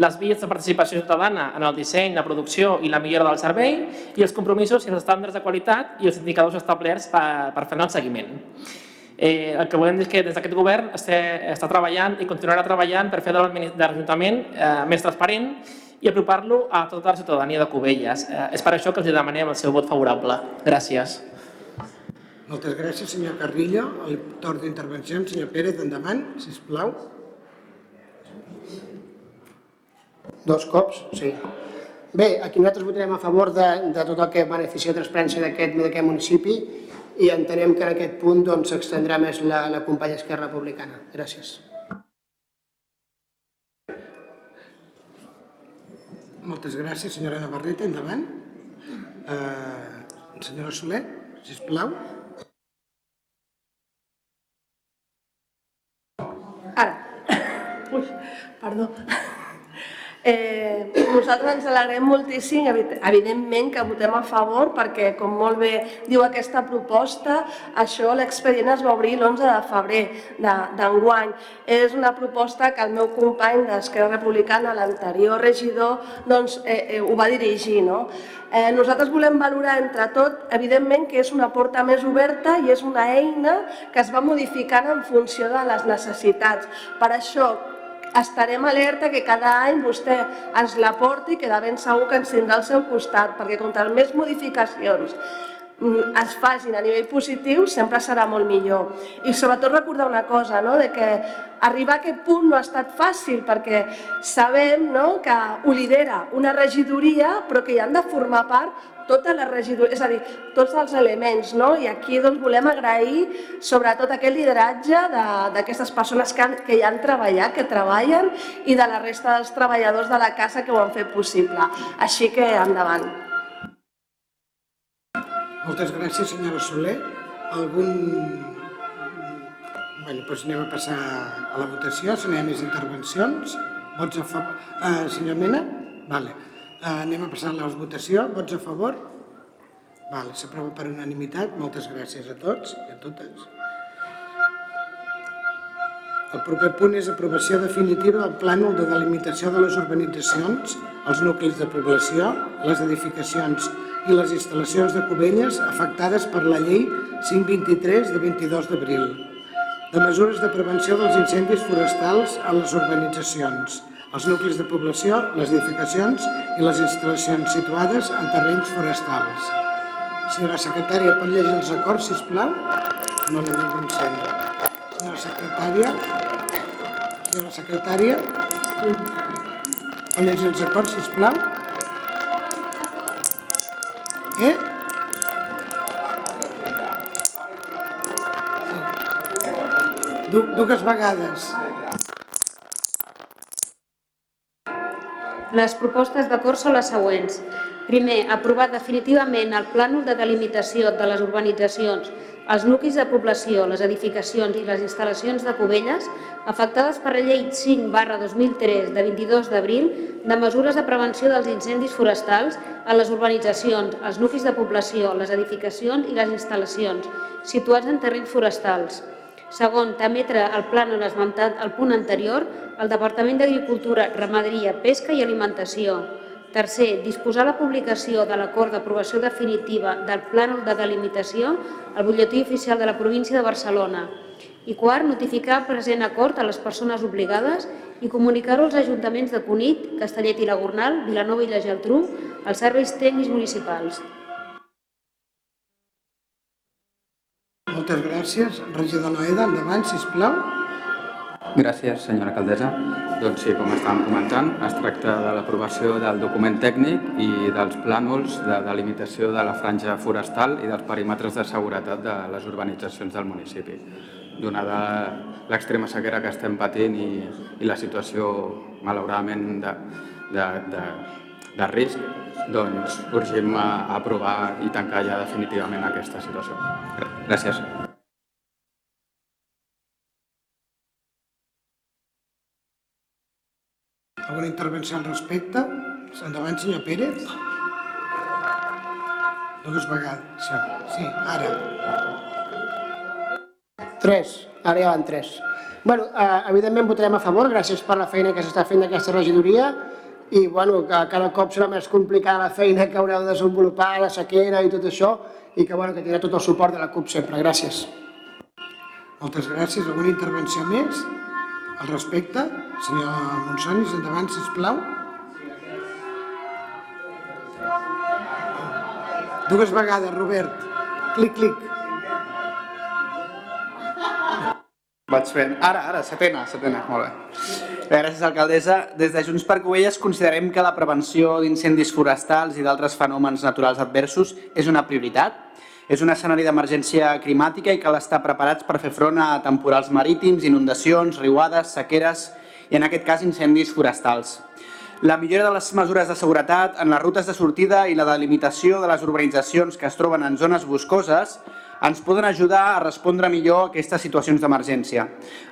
les 0.00 0.16
vies 0.16 0.40
de 0.40 0.48
participació 0.48 1.02
ciutadana 1.02 1.50
en 1.58 1.66
el 1.66 1.76
disseny, 1.76 2.14
la 2.16 2.24
producció 2.24 2.78
i 2.80 2.88
la 2.88 3.02
millora 3.04 3.28
del 3.28 3.42
servei 3.42 3.82
i 4.16 4.24
els 4.24 4.32
compromisos 4.32 4.86
i 4.86 4.94
els 4.94 5.02
estàndards 5.02 5.36
de 5.36 5.44
qualitat 5.44 6.00
i 6.00 6.08
els 6.08 6.22
indicadors 6.22 6.56
establerts 6.56 7.10
per, 7.12 7.50
per 7.52 7.66
fer 7.68 7.76
el 7.76 7.90
seguiment. 7.92 8.38
Eh, 9.20 9.52
el 9.52 9.68
que 9.68 9.76
volem 9.76 9.98
dir 10.00 10.06
és 10.06 10.08
que 10.08 10.22
des 10.24 10.32
d'aquest 10.32 10.54
govern 10.56 10.94
està, 10.96 11.16
està 11.52 11.68
treballant 11.68 12.14
i 12.24 12.26
continuarà 12.28 12.62
treballant 12.64 13.10
per 13.12 13.20
fer 13.20 13.34
de 13.36 13.42
l'Ajuntament 13.42 14.38
eh, 14.56 14.70
més 14.88 15.04
transparent 15.04 15.50
i 16.00 16.08
apropar-lo 16.08 16.62
a 16.72 16.86
tota 16.88 17.12
la 17.12 17.18
ciutadania 17.18 17.60
de 17.60 17.66
Cubelles. 17.68 18.24
Eh, 18.30 18.46
és 18.56 18.64
per 18.64 18.72
això 18.78 18.94
que 18.96 19.04
els 19.04 19.12
demanem 19.12 19.52
el 19.52 19.58
seu 19.60 19.76
vot 19.76 19.84
favorable. 19.90 20.38
Gràcies. 20.64 21.18
Moltes 22.48 22.78
gràcies, 22.80 23.12
senyor 23.12 23.36
Carrillo. 23.38 23.84
El 24.08 24.16
torn 24.40 24.64
d'intervenció, 24.64 25.20
senyor 25.28 25.52
Pérez, 25.52 25.76
endavant, 25.84 26.24
si 26.40 26.56
plau. 26.64 26.94
Dos 30.48 30.64
cops? 30.72 31.04
Sí. 31.20 31.34
Bé, 32.16 32.38
aquí 32.42 32.58
nosaltres 32.58 32.88
votarem 32.88 33.12
a 33.12 33.20
favor 33.20 33.52
de, 33.52 33.68
de 33.92 34.04
tot 34.08 34.18
el 34.18 34.32
que 34.32 34.48
beneficia 34.48 34.94
de 34.94 35.02
transparència 35.02 35.44
d'aquest 35.44 36.00
municipi 36.08 36.56
i 37.18 37.30
entenem 37.34 37.74
que 37.74 37.84
en 37.86 37.94
aquest 37.94 38.20
punt 38.20 38.44
doncs, 38.46 38.70
s'extendrà 38.70 39.18
doncs, 39.18 39.40
més 39.42 39.50
la, 39.50 39.64
la 39.72 39.82
companya 39.86 40.18
Esquerra 40.20 40.46
Republicana. 40.46 41.02
Gràcies. 41.14 41.58
Moltes 46.50 46.76
gràcies, 46.78 47.12
senyora 47.14 47.40
Navarrete. 47.42 47.84
Endavant. 47.88 48.24
Uh, 49.30 50.00
senyora 50.42 50.72
Soler, 50.74 51.02
sisplau. 51.46 51.92
Ara. 56.76 56.94
Ui, 57.96 58.06
perdó. 58.62 58.88
Eh, 60.22 60.92
nosaltres 61.14 61.54
ens 61.54 61.66
alegrem 61.70 62.04
moltíssim, 62.04 62.66
evidentment 62.68 63.70
que 63.72 63.84
votem 63.88 64.12
a 64.12 64.20
favor 64.20 64.74
perquè, 64.76 65.14
com 65.16 65.32
molt 65.32 65.56
bé 65.62 65.70
diu 66.10 66.20
aquesta 66.26 66.60
proposta, 66.68 67.38
això 67.80 68.12
l'expedient 68.18 68.68
es 68.74 68.82
va 68.84 68.92
obrir 68.92 69.14
l'11 69.16 69.40
de 69.40 69.54
febrer 69.70 70.02
d'enguany. 70.76 71.32
És 71.64 71.96
una 71.96 72.12
proposta 72.18 72.74
que 72.76 72.84
el 72.84 72.92
meu 72.98 73.08
company 73.16 73.64
d'Esquerra 73.70 74.18
Republicana, 74.18 74.76
l'anterior 74.76 75.40
regidor, 75.40 76.04
doncs, 76.28 76.60
eh, 76.66 76.98
eh, 76.98 77.00
ho 77.00 77.16
va 77.16 77.30
dirigir. 77.32 77.80
No? 77.88 78.06
Eh, 78.52 78.72
nosaltres 78.76 79.08
volem 79.08 79.38
valorar 79.38 79.78
entre 79.80 80.10
tot, 80.12 80.44
evidentment, 80.52 81.08
que 81.08 81.20
és 81.24 81.32
una 81.32 81.48
porta 81.54 81.84
més 81.86 82.04
oberta 82.04 82.58
i 82.60 82.74
és 82.74 82.82
una 82.82 83.08
eina 83.16 83.60
que 83.94 84.04
es 84.04 84.12
va 84.12 84.20
modificant 84.20 84.90
en 84.90 85.04
funció 85.08 85.48
de 85.48 85.64
les 85.64 85.86
necessitats. 85.88 86.68
Per 87.00 87.12
això, 87.14 87.54
estarem 88.18 88.64
alerta 88.66 89.10
que 89.10 89.22
cada 89.26 89.52
any 89.66 89.82
vostè 89.84 90.16
ens 90.58 90.76
la 90.82 90.94
porti, 90.98 91.36
que 91.36 91.50
de 91.50 91.60
ben 91.62 91.78
segur 91.78 92.08
que 92.10 92.18
ens 92.20 92.32
tindrà 92.34 92.58
al 92.58 92.66
seu 92.66 92.82
costat, 92.90 93.36
perquè 93.38 93.58
contra 93.60 93.86
més 93.94 94.14
modificacions 94.14 95.14
es 95.80 96.34
facin 96.36 96.74
a 96.76 96.82
nivell 96.84 97.06
positiu 97.08 97.64
sempre 97.70 98.00
serà 98.04 98.26
molt 98.28 98.48
millor. 98.48 98.92
I 99.24 99.32
sobretot 99.32 99.72
recordar 99.72 100.08
una 100.10 100.26
cosa, 100.28 100.60
no? 100.60 100.76
de 100.76 100.90
que 100.92 101.08
arribar 101.60 101.98
a 101.98 102.00
aquest 102.02 102.20
punt 102.26 102.48
no 102.50 102.56
ha 102.56 102.64
estat 102.64 102.92
fàcil 102.96 103.40
perquè 103.48 103.86
sabem 104.24 104.90
no? 104.92 105.20
que 105.24 105.36
ho 105.64 105.72
lidera 105.76 106.26
una 106.36 106.52
regidoria 106.56 107.40
però 107.48 107.64
que 107.64 107.76
hi 107.76 107.80
han 107.80 107.96
de 107.96 108.04
formar 108.12 108.46
part 108.48 108.88
tota 109.10 109.32
la 109.34 109.48
regidoria, 109.48 109.96
és 109.96 110.02
a 110.04 110.08
dir, 110.10 110.20
tots 110.54 110.76
els 110.78 110.92
elements, 110.94 111.54
no? 111.58 111.72
I 111.74 111.88
aquí 111.90 112.20
doncs, 112.22 112.38
volem 112.38 112.68
agrair 112.70 113.24
sobretot 113.58 114.12
aquest 114.14 114.36
lideratge 114.36 115.00
d'aquestes 115.56 115.90
persones 115.96 116.30
que, 116.30 116.44
han, 116.44 116.54
que 116.66 116.76
hi 116.78 116.84
han 116.86 117.00
treballat, 117.02 117.56
que 117.56 117.66
treballen, 117.66 118.30
i 118.70 118.76
de 118.78 118.86
la 118.86 119.00
resta 119.02 119.34
dels 119.34 119.50
treballadors 119.56 120.12
de 120.12 120.20
la 120.22 120.30
casa 120.38 120.62
que 120.62 120.70
ho 120.70 120.78
han 120.84 120.94
fet 120.94 121.10
possible. 121.16 121.66
Així 121.98 122.30
que 122.30 122.52
endavant. 122.60 123.29
Moltes 125.70 125.92
gràcies, 125.94 126.32
senyora 126.32 126.58
Soler. 126.66 126.96
Algun... 127.54 127.90
Bé, 130.02 130.16
doncs 130.16 130.40
anem 130.42 130.64
a 130.64 130.70
passar 130.72 130.96
a 130.98 131.60
la 131.60 131.68
votació, 131.70 132.16
si 132.18 132.26
no 132.26 132.34
hi 132.34 132.40
ha 132.40 132.46
més 132.48 132.62
intervencions. 132.64 133.52
Vots 133.94 134.18
a 134.18 134.24
favor... 134.32 134.56
Uh, 134.80 135.04
senyor 135.14 135.36
Mena? 135.38 135.60
Vale. 136.08 136.32
Uh, 136.80 137.04
anem 137.04 137.22
a 137.22 137.28
passar 137.30 137.52
a 137.52 137.54
la 137.60 137.68
votació. 137.70 138.24
Vots 138.34 138.56
a 138.56 138.58
favor? 138.64 138.98
Vale, 140.08 140.34
s'aprova 140.40 140.72
per 140.74 140.88
unanimitat. 140.90 141.54
Moltes 141.60 141.86
gràcies 141.92 142.26
a 142.26 142.34
tots 142.40 142.74
i 142.74 142.88
a 142.90 142.98
totes. 143.04 143.46
El 146.34 146.42
proper 146.48 146.72
punt 146.82 146.98
és 146.98 147.12
aprovació 147.14 147.60
definitiva 147.62 148.24
del 148.24 148.34
plànol 148.42 148.74
de 148.74 148.88
delimitació 148.90 149.54
de 149.54 149.62
les 149.68 149.78
urbanitzacions, 149.78 150.74
els 151.06 151.22
nuclis 151.22 151.62
de 151.62 151.70
població, 151.70 152.34
les 152.66 152.82
edificacions 152.88 153.70
i 154.08 154.16
les 154.16 154.32
instal·lacions 154.32 154.94
de 154.96 155.02
Cubelles 155.10 155.58
afectades 155.64 156.24
per 156.32 156.42
la 156.46 156.60
llei 156.62 156.86
523 157.28 158.14
de 158.14 158.22
22 158.22 158.70
d'abril, 158.70 159.04
de 159.92 160.00
mesures 160.00 160.40
de 160.40 160.48
prevenció 160.54 160.96
dels 160.96 161.18
incendis 161.18 161.62
forestals 161.68 162.38
a 162.46 162.54
les 162.56 162.72
urbanitzacions, 162.78 163.80
els 164.16 164.26
nuclis 164.30 164.56
de 164.58 164.64
població, 164.70 165.18
les 165.36 165.52
edificacions 165.52 166.24
i 166.56 166.64
les 166.64 166.80
instal·lacions 166.82 167.52
situades 167.52 168.08
en 168.14 168.30
terrenys 168.32 168.72
forestals. 168.74 169.50
Senyora 170.34 170.58
secretària, 170.62 171.18
pot 171.20 171.30
llegir 171.34 171.54
els 171.58 171.70
acords, 171.76 172.08
si 172.08 172.18
plau? 172.30 172.54
No 173.34 173.44
n'hi 173.44 173.54
ningú 173.54 173.84
incendi. 173.84 174.32
Senyora 174.96 175.22
secretària, 175.26 175.94
senyora 177.28 177.54
secretària, 177.58 178.18
pot 178.80 180.22
llegir 180.24 180.52
els 180.54 180.64
acords, 180.70 180.96
si 180.96 181.10
Eh? 184.38 184.54
Du 190.30 190.44
dues 190.54 190.84
vegades. 190.86 191.48
Les 195.58 195.72
propostes 195.74 196.28
d'acord 196.30 196.60
són 196.60 196.76
les 196.76 196.92
següents. 196.92 197.40
Primer, 197.88 198.20
aprovar 198.30 198.68
definitivament 198.70 199.56
el 199.58 199.66
plànol 199.72 200.04
de 200.06 200.14
delimitació 200.14 200.92
de 200.94 201.08
les 201.10 201.24
urbanitzacions, 201.24 202.12
els 202.50 202.64
nuclis 202.66 202.96
de 202.98 203.04
població, 203.06 203.62
les 203.70 203.82
edificacions 203.86 204.56
i 204.58 204.64
les 204.66 204.80
instal·lacions 204.82 205.44
de 205.46 205.52
Cubelles 205.54 206.08
afectades 206.50 206.98
per 206.98 207.12
la 207.14 207.22
llei 207.22 207.44
5 207.54 207.92
barra 207.94 208.16
2003 208.18 208.88
de 208.96 209.04
22 209.06 209.50
d'abril 209.52 209.86
de 210.24 210.38
mesures 210.40 210.74
de 210.74 210.82
prevenció 210.88 211.30
dels 211.30 211.46
incendis 211.52 211.94
forestals 211.94 212.58
a 212.86 212.96
les 212.98 213.12
urbanitzacions, 213.14 213.94
els 214.02 214.18
nuclis 214.18 214.42
de 214.42 214.54
població, 214.56 215.14
les 215.14 215.30
edificacions 215.30 216.10
i 216.10 216.16
les 216.16 216.34
instal·lacions 216.34 217.06
situats 217.46 217.86
en 217.86 218.02
terrenys 218.02 218.34
forestals. 218.34 219.04
Segon, 219.54 219.94
t'emetre 219.98 220.48
el 220.56 220.66
plànol 220.74 221.06
esmentat 221.06 221.62
al 221.62 221.76
punt 221.78 221.94
anterior 221.94 222.46
al 222.78 222.90
Departament 222.90 223.38
d'Agricultura, 223.38 224.08
Ramaderia, 224.16 224.74
Pesca 224.82 225.14
i 225.14 225.22
Alimentació. 225.22 226.00
Tercer, 226.50 227.04
disposar 227.04 227.44
la 227.46 227.54
publicació 227.54 228.24
de 228.26 228.34
l'acord 228.34 228.74
d'aprovació 228.74 229.20
definitiva 229.22 229.92
del 230.08 230.24
plànol 230.32 230.64
de 230.66 230.74
delimitació 230.74 231.52
al 231.94 232.06
butlletí 232.08 232.42
oficial 232.42 232.80
de 232.80 232.88
la 232.90 232.96
província 232.98 233.36
de 233.36 233.44
Barcelona. 233.46 234.08
I 234.66 234.74
quart, 234.74 235.06
notificar 235.06 235.62
present 235.68 236.02
acord 236.02 236.38
a 236.38 236.46
les 236.46 236.58
persones 236.58 237.04
obligades 237.06 237.68
i 238.02 238.10
comunicar-ho 238.10 238.66
als 238.66 238.74
ajuntaments 238.82 239.30
de 239.30 239.44
Cunit, 239.46 239.86
Castellet 240.02 240.42
i 240.42 240.48
la 240.48 240.58
Gornal, 240.58 241.04
Vilanova 241.06 241.46
i 241.46 241.50
la 241.52 241.62
Geltrú, 241.62 242.02
als 242.44 242.64
serveis 242.66 242.96
tècnics 242.98 243.30
municipals. 243.30 244.02
Moltes 247.70 248.02
gràcies. 248.08 248.64
Regidor 248.74 249.14
Noeda, 249.14 249.46
endavant, 249.46 249.86
sisplau. 249.86 250.59
Gràcies, 251.56 252.04
senyora 252.06 252.30
alcaldessa. 252.30 252.68
Doncs 253.20 253.42
sí, 253.44 253.52
com 253.58 253.72
estàvem 253.74 254.04
comentant, 254.06 254.52
es 254.64 254.76
tracta 254.76 255.16
de 255.24 255.32
l'aprovació 255.36 255.96
del 256.00 256.20
document 256.22 256.60
tècnic 256.62 257.18
i 257.20 257.50
dels 257.56 257.74
plànols 257.84 258.38
de 258.46 258.60
delimitació 258.68 259.32
de 259.34 259.44
la 259.44 259.56
franja 259.58 259.96
forestal 260.00 260.58
i 260.62 260.70
dels 260.70 260.86
perímetres 260.88 261.36
de 261.36 261.44
seguretat 261.48 262.04
de 262.06 262.16
les 262.32 262.46
urbanitzacions 262.48 263.12
del 263.16 263.28
municipi. 263.28 263.76
Donada 264.40 264.78
l'extrema 265.50 265.90
sequera 265.90 266.22
que 266.22 266.30
estem 266.30 266.56
patint 266.56 266.96
i, 266.96 267.10
i 267.60 267.68
la 267.68 267.76
situació, 267.76 268.30
malauradament, 268.86 269.46
de, 269.66 269.76
de, 270.32 270.48
de, 270.72 270.88
de 271.58 271.70
risc, 271.74 272.10
doncs 272.54 273.02
urgim 273.12 273.54
a 273.58 273.68
aprovar 273.98 274.56
i 274.64 274.72
tancar 274.72 275.04
ja 275.04 275.22
definitivament 275.26 275.90
aquesta 275.90 276.22
situació. 276.22 276.56
Gràcies. 277.28 277.89
Alguna 284.30 284.46
intervenció 284.46 284.96
al 284.96 285.04
respecte? 285.04 285.58
Endavant, 286.24 286.54
senyor 286.62 286.84
Pérez. 286.86 287.24
Dues 289.64 289.86
vegades. 289.90 290.50
Sí, 290.94 291.06
ara. 291.32 291.48
Tres. 293.98 294.46
Ara 294.62 294.78
ja 294.78 294.90
van 294.92 295.04
tres. 295.04 295.40
bueno, 295.82 296.04
eh, 296.14 296.42
evidentment 296.50 296.86
votarem 296.86 297.14
a 297.16 297.18
favor, 297.18 297.48
gràcies 297.50 297.82
per 297.82 297.96
la 297.98 298.06
feina 298.06 298.34
que 298.36 298.42
s'està 298.44 298.66
fent 298.68 298.84
d'aquesta 298.84 299.14
regidoria 299.16 299.70
i 300.30 300.46
bueno, 300.46 300.82
que 300.86 301.00
cada 301.10 301.30
cop 301.32 301.50
serà 301.50 301.66
més 301.72 301.88
complicada 301.88 302.44
la 302.44 302.50
feina 302.50 302.86
que 302.86 302.98
haureu 302.98 303.24
de 303.24 303.32
desenvolupar, 303.32 303.98
la 303.98 304.10
sequera 304.10 304.60
i 304.62 304.70
tot 304.70 304.84
això, 304.84 305.16
i 305.56 305.64
que, 305.64 305.74
bueno, 305.74 305.94
que 305.94 306.04
tindrà 306.04 306.20
tot 306.20 306.36
el 306.36 306.44
suport 306.44 306.76
de 306.76 306.78
la 306.84 306.92
CUP 306.92 307.08
sempre. 307.08 307.40
Gràcies. 307.42 307.88
Moltes 309.20 309.48
gràcies. 309.50 309.88
Alguna 309.88 310.12
intervenció 310.12 310.62
més 310.68 311.02
al 311.80 311.88
respecte? 311.88 312.44
Senyor 312.86 313.08
Monsonis, 313.46 313.94
endavant, 313.96 314.28
sisplau. 314.28 314.80
Dues 319.50 319.72
vegades, 319.74 320.14
Robert. 320.14 320.68
Clic, 321.16 321.34
clic. 321.34 321.66
Vaig 325.10 325.32
fent. 325.34 325.56
Ara, 325.66 325.88
ara, 325.90 326.04
setena, 326.06 326.44
setena, 326.46 326.84
molt. 326.86 327.10
Bé, 327.90 327.98
gràcies, 327.98 328.22
alcaldessa. 328.22 328.76
Des 328.94 329.10
de 329.10 329.24
Junts 329.26 329.42
per 329.42 329.56
Covelles 329.64 329.98
considerem 329.98 330.52
que 330.54 330.62
la 330.62 330.70
prevenció 330.76 331.40
d'incendis 331.42 331.90
forestals 331.90 332.60
i 332.60 332.62
d'altres 332.62 332.94
fenòmens 332.94 333.42
naturals 333.42 333.80
adversos 333.82 334.36
és 334.54 334.70
una 334.70 334.84
prioritat. 334.86 335.34
És 335.90 336.04
un 336.04 336.12
escenari 336.12 336.44
d'emergència 336.46 337.16
climàtica 337.18 337.72
i 337.74 337.80
cal 337.82 337.96
estar 337.98 338.20
preparats 338.22 338.62
per 338.62 338.78
fer 338.78 338.92
front 338.94 339.16
a 339.18 339.40
temporals 339.42 339.88
marítims, 339.90 340.44
inundacions, 340.46 341.18
riuades, 341.18 341.72
sequeres 341.74 342.28
i, 342.68 342.76
en 342.78 342.86
aquest 342.86 343.02
cas, 343.08 343.24
incendis 343.26 343.72
forestals. 343.74 344.36
La 345.02 345.16
millora 345.18 345.48
de 345.48 345.54
les 345.56 345.72
mesures 345.74 346.06
de 346.06 346.14
seguretat 346.14 346.78
en 346.78 346.94
les 346.94 347.02
rutes 347.02 347.26
de 347.26 347.34
sortida 347.34 347.86
i 347.90 347.98
la 347.98 348.06
delimitació 348.06 348.78
de 348.78 348.86
les 348.86 349.02
urbanitzacions 349.02 349.80
que 349.80 349.90
es 349.90 349.98
troben 349.98 350.22
en 350.22 350.38
zones 350.38 350.68
boscoses 350.68 351.40
ens 351.82 352.06
poden 352.06 352.28
ajudar 352.28 352.62
a 352.76 352.82
respondre 352.86 353.30
millor 353.32 353.64
a 353.64 353.68
aquestes 353.72 354.06
situacions 354.06 354.38
d'emergència. 354.44 355.08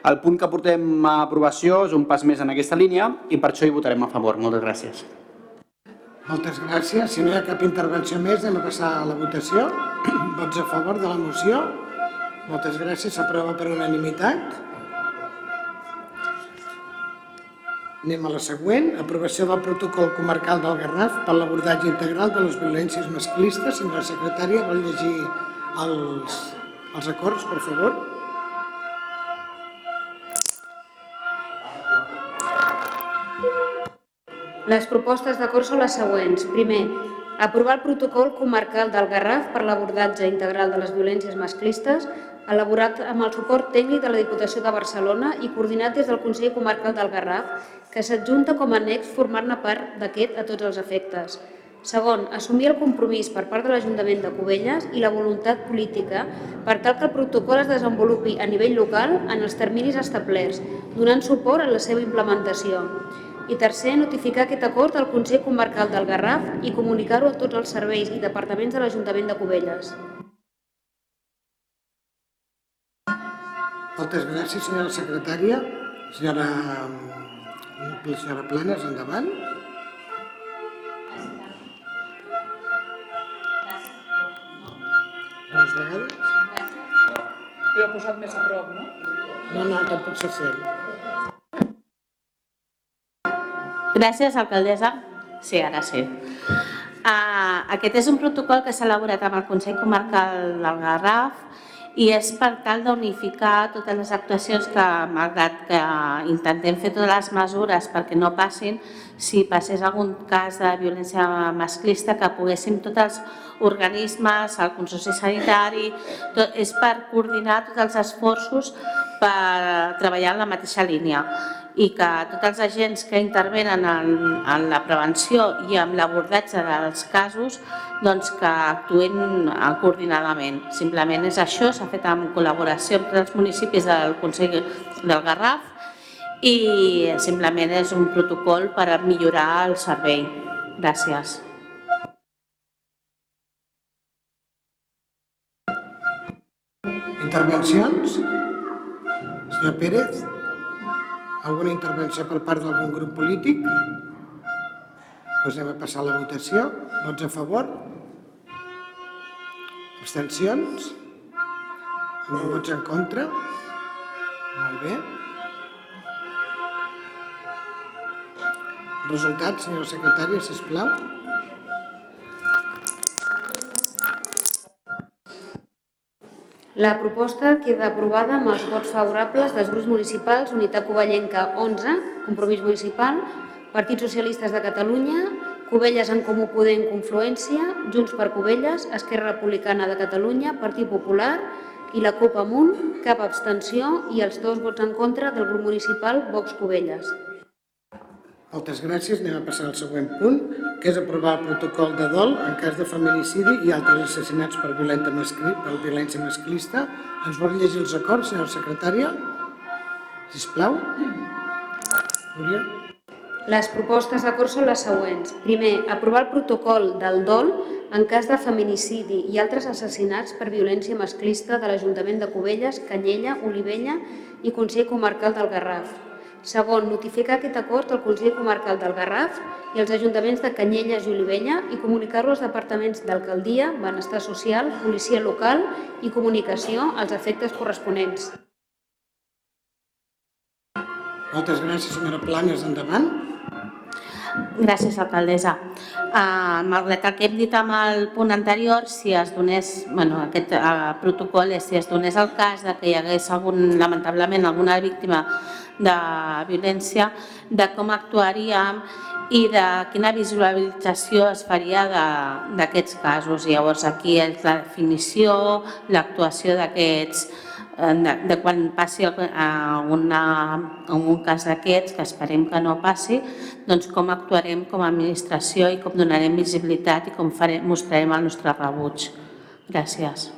El 0.07 0.20
punt 0.22 0.39
que 0.39 0.53
portem 0.53 0.84
a 1.03 1.22
aprovació 1.24 1.86
és 1.89 1.99
un 1.99 2.07
pas 2.07 2.22
més 2.22 2.45
en 2.45 2.55
aquesta 2.55 2.78
línia 2.78 3.11
i 3.26 3.43
per 3.43 3.51
això 3.51 3.66
hi 3.66 3.74
votarem 3.74 4.07
a 4.07 4.14
favor. 4.14 4.39
Moltes 4.39 4.62
gràcies. 4.62 5.09
Moltes 6.29 6.59
gràcies. 6.61 7.14
Si 7.14 7.22
no 7.24 7.33
hi 7.33 7.39
ha 7.39 7.45
cap 7.47 7.62
intervenció 7.64 8.18
més, 8.20 8.43
anem 8.45 8.61
a 8.61 8.64
passar 8.66 8.89
a 8.99 9.05
la 9.09 9.14
votació. 9.16 9.62
Vots 10.39 10.61
a 10.61 10.64
favor 10.68 10.99
de 11.01 11.09
la 11.09 11.16
moció? 11.16 11.61
Moltes 12.51 12.76
gràcies. 12.81 13.14
S'aprova 13.16 13.55
per 13.57 13.70
unanimitat. 13.72 14.59
Anem 18.05 18.29
a 18.29 18.35
la 18.35 18.43
següent. 18.45 18.91
Aprovació 19.01 19.49
del 19.49 19.64
protocol 19.64 20.12
comarcal 20.18 20.61
del 20.66 20.76
Garraf 20.83 21.16
per 21.24 21.39
l'abordatge 21.39 21.89
integral 21.95 22.37
de 22.37 22.45
les 22.45 22.61
violències 22.61 23.09
masclistes. 23.16 23.81
Senyora 23.81 24.05
secretària, 24.12 24.68
vol 24.68 24.85
llegir 24.85 25.16
els, 25.87 26.39
els 26.93 27.12
acords, 27.16 27.49
per 27.49 27.64
favor? 27.70 28.18
Les 34.69 34.85
propostes 34.87 35.39
d'acord 35.41 35.64
són 35.64 35.81
les 35.81 35.95
següents. 35.97 36.45
Primer, 36.53 36.83
Aprovar 37.39 37.77
el 37.77 37.83
protocol 37.83 38.33
comarcal 38.35 38.89
del 38.91 39.07
Garraf 39.07 39.53
per 39.55 39.61
l'abordatge 39.62 40.27
integral 40.27 40.73
de 40.73 40.81
les 40.81 40.91
violències 40.91 41.37
masclistes, 41.39 42.09
elaborat 42.51 42.99
amb 43.12 43.23
el 43.23 43.31
suport 43.37 43.69
tècnic 43.77 44.03
de 44.03 44.11
la 44.11 44.19
Diputació 44.19 44.59
de 44.64 44.73
Barcelona 44.75 45.31
i 45.47 45.53
coordinat 45.55 45.95
des 45.95 46.11
del 46.11 46.19
Consell 46.25 46.51
Comarcal 46.57 46.97
del 46.97 47.12
Garraf, 47.12 47.69
que 47.95 48.03
s'adjunta 48.03 48.57
com 48.59 48.75
a 48.75 48.81
annex 48.83 49.12
formar-ne 49.14 49.61
part 49.62 49.95
d'aquest 50.03 50.35
a 50.35 50.45
tots 50.51 50.66
els 50.66 50.81
efectes. 50.83 51.39
Segon, 51.87 52.27
assumir 52.35 52.73
el 52.73 52.77
compromís 52.83 53.31
per 53.31 53.47
part 53.53 53.62
de 53.62 53.71
l'Ajuntament 53.71 54.27
de 54.27 54.35
Cubelles 54.35 54.91
i 54.91 55.05
la 55.05 55.14
voluntat 55.14 55.62
política 55.71 56.27
per 56.66 56.81
tal 56.83 56.99
que 56.99 57.07
el 57.07 57.14
protocol 57.14 57.62
es 57.62 57.71
desenvolupi 57.71 58.35
a 58.43 58.51
nivell 58.51 58.75
local 58.83 59.14
en 59.21 59.39
els 59.39 59.55
terminis 59.62 60.03
establerts, 60.03 60.59
donant 60.99 61.23
suport 61.23 61.62
a 61.62 61.71
la 61.71 61.79
seva 61.79 62.03
implementació. 62.03 62.83
I 63.49 63.57
tercer, 63.57 63.95
notificar 63.97 64.45
aquest 64.45 64.65
acord 64.67 64.97
al 65.01 65.07
Consell 65.09 65.41
Comarcal 65.41 65.89
del 65.89 66.05
Garraf 66.09 66.43
i 66.69 66.73
comunicar-ho 66.77 67.31
a 67.31 67.37
tots 67.41 67.57
els 67.57 67.71
serveis 67.73 68.11
i 68.13 68.19
departaments 68.21 68.75
de 68.77 68.83
l'Ajuntament 68.83 69.31
de 69.31 69.37
Cubelles. 69.39 69.93
Moltes 73.99 74.27
gràcies, 74.29 74.67
senyora 74.67 74.93
secretària. 74.93 75.63
Senyora, 76.19 76.45
senyora 78.05 78.45
Planes, 78.53 78.85
endavant. 78.91 79.31
Dues 85.55 85.73
vegades? 85.79 86.13
Jo 87.73 87.87
he 87.87 87.91
posat 87.97 88.21
més 88.21 88.37
a 88.37 88.45
prop, 88.45 88.77
no? 88.77 88.87
No, 89.57 89.65
no, 89.73 89.83
tampoc 89.89 90.21
se 90.21 90.29
sent. 90.37 90.88
Gràcies, 93.95 94.36
alcaldessa. 94.36 94.93
Sí, 95.43 95.61
ara 95.62 95.82
sí. 95.82 96.03
Uh, 96.99 97.64
aquest 97.76 97.95
és 98.03 98.09
un 98.11 98.18
protocol 98.20 98.64
que 98.66 98.72
s'ha 98.74 98.84
elaborat 98.89 99.22
amb 99.24 99.39
el 99.39 99.47
Consell 99.49 99.78
Comarcal 99.78 100.59
del 100.59 100.80
Garraf 100.82 101.45
i 101.99 102.11
és 102.14 102.30
per 102.39 102.51
tal 102.66 102.82
d'unificar 102.84 103.70
totes 103.74 103.97
les 103.97 104.11
actuacions 104.14 104.66
que, 104.70 104.86
malgrat 105.14 105.62
que 105.70 105.80
intentem 106.30 106.76
fer 106.78 106.93
totes 106.95 107.11
les 107.11 107.30
mesures 107.39 107.89
perquè 107.95 108.18
no 108.18 108.34
passin, 108.39 108.78
si 109.16 109.43
passés 109.51 109.82
algun 109.82 110.12
cas 110.30 110.61
de 110.62 110.74
violència 110.82 111.26
masclista, 111.57 112.18
que 112.18 112.30
poguéssim 112.36 112.78
tots 112.84 113.05
els 113.07 113.20
organismes, 113.61 114.59
el 114.63 114.75
Consorci 114.77 115.15
Sanitari, 115.17 115.93
tot, 116.37 116.55
és 116.55 116.73
per 116.81 116.95
coordinar 117.13 117.65
tots 117.69 117.85
els 117.87 118.01
esforços 118.05 118.75
per 119.19 119.99
treballar 119.99 120.37
en 120.37 120.45
la 120.45 120.51
mateixa 120.51 120.87
línia 120.87 121.25
i 121.79 121.93
que 121.95 122.09
tots 122.33 122.49
els 122.49 122.61
agents 122.67 123.05
que 123.07 123.21
intervenen 123.23 123.85
en, 123.87 124.09
en 124.51 124.67
la 124.71 124.81
prevenció 124.87 125.47
i 125.71 125.79
en 125.79 125.95
l'abordatge 125.99 126.65
dels 126.67 127.05
casos 127.13 127.61
doncs 128.03 128.33
que 128.39 128.51
actuen 128.51 129.51
coordinadament. 129.83 130.61
Simplement 130.75 131.27
és 131.31 131.39
això, 131.43 131.71
s'ha 131.75 131.89
fet 131.93 132.07
en 132.11 132.29
col·laboració 132.35 132.99
amb 133.01 133.15
els 133.23 133.35
municipis 133.39 133.87
del 133.87 134.17
Consell 134.23 134.59
del 134.59 135.19
Garraf 135.27 135.75
i 136.43 137.11
simplement 137.23 137.75
és 137.81 137.95
un 137.95 138.11
protocol 138.15 138.71
per 138.75 139.03
millorar 139.07 139.69
el 139.69 139.77
servei. 139.79 140.25
Gràcies. 140.79 141.48
Intervencions? 147.29 148.12
Senyor 149.53 149.74
Pérez? 149.76 150.22
Alguna 151.45 151.74
intervenció 151.74 152.24
per 152.24 152.39
part 152.47 152.62
d'algun 152.64 152.95
grup 152.95 153.11
polític? 153.18 153.61
Doncs 155.43 155.59
a 155.61 155.74
passar 155.83 156.07
la 156.07 156.14
votació. 156.22 156.62
Vots 157.05 157.26
a 157.26 157.29
favor? 157.35 157.68
Abstencions? 160.01 160.89
Vots 162.31 162.72
en 162.79 162.81
contra? 162.89 163.29
Molt 163.29 164.81
bé. 164.87 164.97
Resultat, 169.12 169.61
senyora 169.68 169.93
secretària, 169.93 170.41
sisplau. 170.49 171.18
La 176.79 176.93
proposta 177.01 177.57
queda 177.59 177.89
aprovada 177.89 178.37
amb 178.37 178.53
els 178.53 178.62
vots 178.70 178.93
favorables 178.95 179.51
dels 179.57 179.70
grups 179.72 179.89
municipals 179.91 180.53
Unitat 180.55 180.85
Covellenca 180.87 181.41
11, 181.59 181.95
Compromís 182.29 182.62
Municipal, 182.62 183.18
Partit 183.72 184.05
Socialistes 184.07 184.55
de 184.55 184.61
Catalunya, 184.62 185.24
Cubelles 185.72 186.12
en 186.14 186.22
Comú 186.29 186.47
Podem 186.53 186.85
Confluència, 186.87 187.66
Junts 187.91 188.14
per 188.14 188.31
Cubelles, 188.37 188.87
Esquerra 188.95 189.33
Republicana 189.33 189.91
de 189.91 189.99
Catalunya, 189.99 190.55
Partit 190.62 190.87
Popular 190.87 191.33
i 191.99 192.05
la 192.05 192.14
CUP 192.20 192.39
Amunt, 192.45 192.76
cap 193.03 193.26
abstenció 193.26 193.97
i 194.14 194.22
els 194.22 194.39
dos 194.45 194.62
vots 194.62 194.87
en 194.87 194.95
contra 194.95 195.35
del 195.35 195.51
grup 195.51 195.66
municipal 195.66 196.29
Vox 196.31 196.55
Cubelles. 196.62 197.11
Moltes 198.49 198.79
gràcies. 198.81 199.21
Anem 199.21 199.43
a 199.43 199.45
passar 199.45 199.67
al 199.69 199.75
següent 199.77 200.07
punt, 200.21 200.39
que 200.81 200.89
és 200.89 200.97
aprovar 200.97 201.35
el 201.37 201.49
protocol 201.51 201.91
de 201.99 202.07
dol 202.15 202.31
en 202.41 202.55
cas 202.63 202.79
de 202.79 202.87
feminicidi 202.89 203.59
i 203.69 203.75
altres 203.77 204.07
assassinats 204.07 204.57
per, 204.57 204.71
mascli, 205.13 205.53
per 205.67 205.75
violència 205.83 206.23
masclista. 206.23 206.87
Ens 207.29 207.37
vol 207.43 207.59
llegir 207.61 207.83
els 207.83 207.93
acords, 207.99 208.31
senyora 208.31 208.49
secretària? 208.49 209.13
Sisplau. 210.33 210.81
Núria. 212.39 212.65
Les 213.53 213.69
propostes 213.73 214.25
d'acord 214.25 214.49
són 214.49 214.65
les 214.69 214.81
següents. 214.81 215.37
Primer, 215.45 215.75
aprovar 215.93 216.25
el 216.25 216.33
protocol 216.33 216.95
del 217.05 217.25
dol 217.29 217.53
en 217.93 218.09
cas 218.09 218.33
de 218.33 218.41
feminicidi 218.41 219.27
i 219.29 219.41
altres 219.45 219.69
assassinats 219.69 220.33
per 220.41 220.49
violència 220.49 220.97
masclista 220.97 221.61
de 221.61 221.69
l'Ajuntament 221.69 222.21
de 222.25 222.33
Cubelles, 222.33 222.81
Canyella, 222.89 223.41
Olivella 223.45 224.01
i 224.41 224.57
Consell 224.57 224.89
Comarcal 224.89 225.37
del 225.37 225.53
Garraf. 225.53 226.08
Segon, 226.47 226.86
notificar 226.89 227.36
aquest 227.39 227.57
acord 227.59 227.91
al 227.91 228.03
Consell 228.05 228.34
Comarcal 228.36 228.78
del 228.78 228.95
Garraf 228.95 229.39
i 229.74 229.82
als 229.82 229.91
ajuntaments 229.91 230.41
de 230.45 230.53
Canyelles 230.55 231.07
i 231.07 231.12
Olivella 231.12 231.59
i 231.74 231.78
comunicar-lo 231.82 232.30
als 232.34 232.43
departaments 232.45 233.03
d'Alcaldia, 233.07 233.72
Benestar 233.82 234.20
Social, 234.22 234.70
Policia 234.84 235.20
Local 235.20 235.64
i 236.03 236.12
Comunicació 236.14 236.93
als 236.97 237.12
efectes 237.12 237.53
corresponents. 237.59 238.30
Moltes 241.34 241.59
gràcies, 241.61 241.91
senyora 241.93 242.22
Planes. 242.22 242.62
Endavant. 242.64 243.11
Gràcies, 244.59 244.97
alcaldessa. 244.99 245.57
Uh, 246.09 246.62
malgrat 246.64 247.05
el 247.05 247.14
que 247.18 247.26
hem 247.26 247.36
dit 247.36 247.53
amb 247.55 247.74
el 247.74 248.09
punt 248.14 248.30
anterior, 248.32 248.86
si 248.89 249.12
es 249.12 249.34
donés, 249.36 249.84
bueno, 249.91 250.22
aquest 250.22 250.55
uh, 250.57 250.95
protocol, 251.03 251.53
si 251.61 251.76
es 251.76 251.89
donés 251.91 252.16
el 252.16 252.30
cas 252.39 252.64
de 252.64 252.74
que 252.78 252.89
hi 252.89 252.95
hagués 252.97 253.28
algun, 253.34 253.76
lamentablement 253.78 254.47
alguna 254.47 254.78
víctima 254.80 255.24
de 255.79 255.97
violència, 256.49 257.11
de 257.51 257.68
com 257.74 257.91
actuaríem 257.95 258.83
i 259.31 259.45
de 259.53 259.66
quina 259.93 260.12
visualització 260.16 261.29
es 261.33 261.45
faria 261.49 261.85
d'aquests 262.59 262.97
casos. 263.03 263.47
Llavors 263.47 263.85
aquí 263.85 264.18
és 264.22 264.43
la 264.47 264.59
definició, 264.62 265.35
l'actuació 265.93 266.57
d'aquests 266.59 267.29
de, 267.79 268.14
de 268.26 268.37
quan 268.43 268.72
passi 268.74 269.07
una, 269.07 270.22
un 270.91 271.20
cas 271.24 271.47
d'aquests, 271.47 271.95
que 271.95 272.03
esperem 272.03 272.49
que 272.51 272.61
no 272.61 272.79
passi, 272.83 273.20
doncs 273.68 273.87
com 273.93 274.11
actuarem 274.11 274.64
com 274.70 274.82
a 274.82 274.89
administració 274.90 275.70
i 275.70 275.78
com 275.82 275.94
donarem 275.94 276.35
visibilitat 276.36 277.12
i 277.12 277.15
com 277.15 277.31
farem, 277.31 277.62
mostrarem 277.69 278.16
el 278.16 278.27
nostre 278.27 278.55
rebuig. 278.57 279.11
Gràcies. 279.69 280.32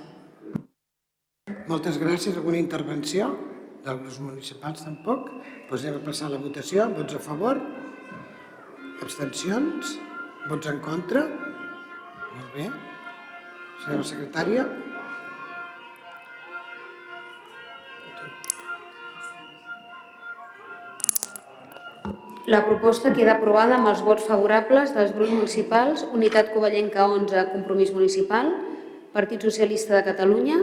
Moltes 1.70 1.96
gràcies. 2.02 2.36
Alguna 2.36 2.58
intervenció? 2.58 3.30
Grups 3.84 4.20
municipals 4.20 4.84
tampoc. 4.84 5.30
Doncs 5.70 5.84
anem 5.84 6.00
a 6.00 6.04
passar 6.04 6.30
la 6.32 6.40
votació. 6.42 6.86
Vots 6.96 7.16
a 7.16 7.22
favor? 7.24 7.60
Abstencions? 9.00 9.96
Vots 10.50 10.68
en 10.68 10.80
contra? 10.84 11.24
Molt 12.34 12.54
bé. 12.56 12.68
Senyora 13.84 14.06
secretària. 14.06 14.68
La 22.50 22.64
proposta 22.66 23.12
queda 23.14 23.36
aprovada 23.36 23.76
amb 23.76 23.86
els 23.92 24.00
vots 24.02 24.24
favorables 24.26 24.90
dels 24.96 25.12
grups 25.14 25.30
municipals 25.30 26.02
Unitat 26.16 26.50
Covellenca 26.50 27.04
11, 27.06 27.44
Compromís 27.52 27.92
Municipal, 27.94 28.50
Partit 29.14 29.44
Socialista 29.46 29.94
de 29.94 30.02
Catalunya, 30.08 30.56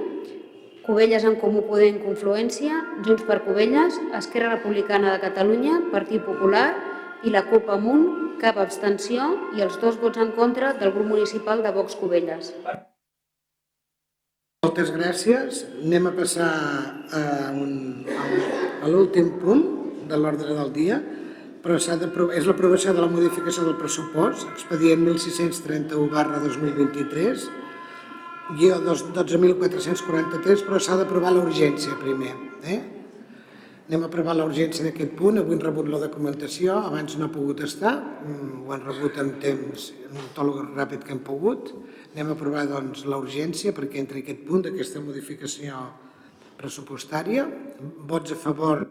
Cubelles 0.87 1.25
en 1.27 1.35
Comú 1.35 1.65
Podem 1.67 1.97
Confluència, 1.99 2.77
Junts 3.03 3.25
per 3.27 3.41
Cubelles, 3.43 3.97
Esquerra 4.15 4.53
Republicana 4.53 5.11
de 5.11 5.19
Catalunya, 5.19 5.81
Partit 5.91 6.23
Popular 6.23 6.69
i 7.27 7.33
la 7.33 7.41
CUP 7.49 7.67
Amunt, 7.73 8.05
cap 8.39 8.55
abstenció 8.61 9.25
i 9.57 9.65
els 9.65 9.75
dos 9.81 9.97
vots 9.99 10.21
en 10.23 10.31
contra 10.37 10.71
del 10.79 10.93
grup 10.95 11.09
municipal 11.09 11.59
de 11.65 11.73
Vox 11.75 11.97
Cubelles. 11.99 12.53
Moltes 14.63 14.93
gràcies. 14.95 15.65
Anem 15.83 16.07
a 16.07 16.15
passar 16.15 16.49
a, 17.11 17.21
un, 17.51 18.07
a 18.07 18.87
l'últim 18.87 19.35
punt 19.43 19.67
de 20.07 20.23
l'ordre 20.23 20.55
del 20.55 20.71
dia. 20.71 21.03
però 21.67 21.75
és 22.31 22.45
l'aprovació 22.47 22.93
de 22.95 23.01
la 23.03 23.11
modificació 23.11 23.65
del 23.65 23.75
pressupost, 23.75 24.47
expedient 24.53 25.01
1631 25.03 26.07
barra 26.13 26.39
2023, 26.39 27.43
guió 28.55 28.77
12.443, 28.83 30.63
però 30.67 30.79
s'ha 30.79 30.95
d'aprovar 30.99 31.33
la 31.35 31.43
urgència 31.43 31.97
primer. 31.99 32.31
Eh? 32.63 32.79
Anem 33.87 34.03
a 34.03 34.07
aprovar 34.09 34.33
la 34.35 34.45
urgència 34.47 34.83
d'aquest 34.83 35.13
punt, 35.15 35.37
avui 35.39 35.55
hem 35.55 35.61
rebut 35.63 35.87
la 35.87 35.99
documentació, 36.01 36.75
abans 36.89 37.15
no 37.15 37.27
ha 37.27 37.31
pogut 37.31 37.61
estar, 37.63 37.93
mm, 37.95 38.65
ho 38.65 38.73
han 38.75 38.83
rebut 38.83 39.17
en 39.23 39.31
temps, 39.39 39.93
en 40.09 40.27
tot 40.35 40.43
el 40.43 40.51
ràpid 40.75 41.05
que 41.05 41.13
hem 41.15 41.23
pogut. 41.23 41.71
Anem 42.13 42.27
a 42.27 42.35
aprovar 42.35 42.65
doncs, 42.67 43.05
la 43.05 43.17
urgència 43.17 43.71
perquè 43.71 43.99
entri 44.03 44.23
aquest 44.23 44.43
punt 44.47 44.63
d'aquesta 44.63 44.99
modificació 44.99 45.79
pressupostària. 46.57 47.47
Vots 48.11 48.31
a 48.31 48.35
favor 48.35 48.87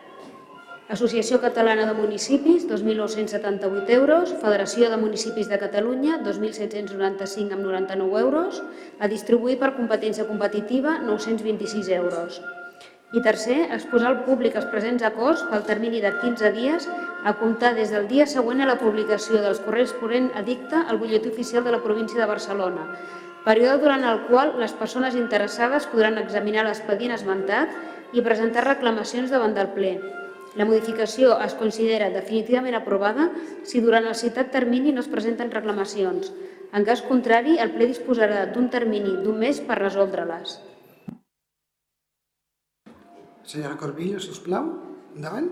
Associació 0.88 1.40
Catalana 1.42 1.88
de 1.90 1.94
Municipis, 1.98 2.68
2.978 2.70 3.90
euros. 3.90 4.30
Federació 4.38 4.92
de 4.92 5.00
Municipis 5.02 5.48
de 5.50 5.58
Catalunya, 5.58 6.20
2.795 6.22 7.56
amb 7.56 7.64
99 7.66 8.20
euros. 8.22 8.60
A 9.02 9.10
distribuir 9.10 9.56
per 9.58 9.72
competència 9.74 10.28
competitiva, 10.30 11.00
926 11.02 11.90
euros. 11.90 12.38
I 13.18 13.24
tercer, 13.26 13.58
exposar 13.74 14.12
al 14.12 14.20
públic 14.28 14.60
els 14.60 14.68
presents 14.70 15.02
acords 15.08 15.42
pel 15.50 15.66
termini 15.66 16.04
de 16.04 16.12
15 16.20 16.52
dies 16.54 16.86
a 17.24 17.34
comptar 17.40 17.74
des 17.74 17.90
del 17.90 18.06
dia 18.12 18.28
següent 18.30 18.62
a 18.62 18.68
la 18.70 18.78
publicació 18.78 19.42
dels 19.42 19.64
corresponent 19.66 20.30
edicte 20.38 20.84
al 20.84 21.00
butlletí 21.02 21.32
oficial 21.34 21.66
de 21.66 21.74
la 21.74 21.82
província 21.82 22.20
de 22.20 22.28
Barcelona, 22.30 22.86
període 23.46 23.80
durant 23.82 24.06
el 24.06 24.22
qual 24.28 24.54
les 24.62 24.76
persones 24.78 25.18
interessades 25.18 25.90
podran 25.90 26.22
examinar 26.22 26.68
l'expedient 26.68 27.16
esmentat 27.18 27.74
i 28.14 28.26
presentar 28.26 28.68
reclamacions 28.68 29.34
davant 29.34 29.58
del 29.58 29.74
ple. 29.78 29.96
La 30.56 30.68
modificació 30.68 31.36
es 31.44 31.56
considera 31.60 32.12
definitivament 32.14 32.78
aprovada 32.78 33.28
si 33.68 33.82
durant 33.84 34.08
el 34.08 34.16
citat 34.16 34.54
termini 34.54 34.94
no 34.96 35.04
es 35.04 35.12
presenten 35.12 35.52
reclamacions. 35.52 36.32
En 36.76 36.88
cas 36.88 37.04
contrari, 37.08 37.58
el 37.60 37.74
ple 37.76 37.90
disposarà 37.92 38.46
d'un 38.52 38.70
termini 38.72 39.18
d'un 39.24 39.38
mes 39.40 39.60
per 39.68 39.80
resoldre-les. 39.82 40.58
Senyora 43.46 43.78
Corbillo, 43.78 44.20
sisplau, 44.24 44.72
endavant. 45.16 45.52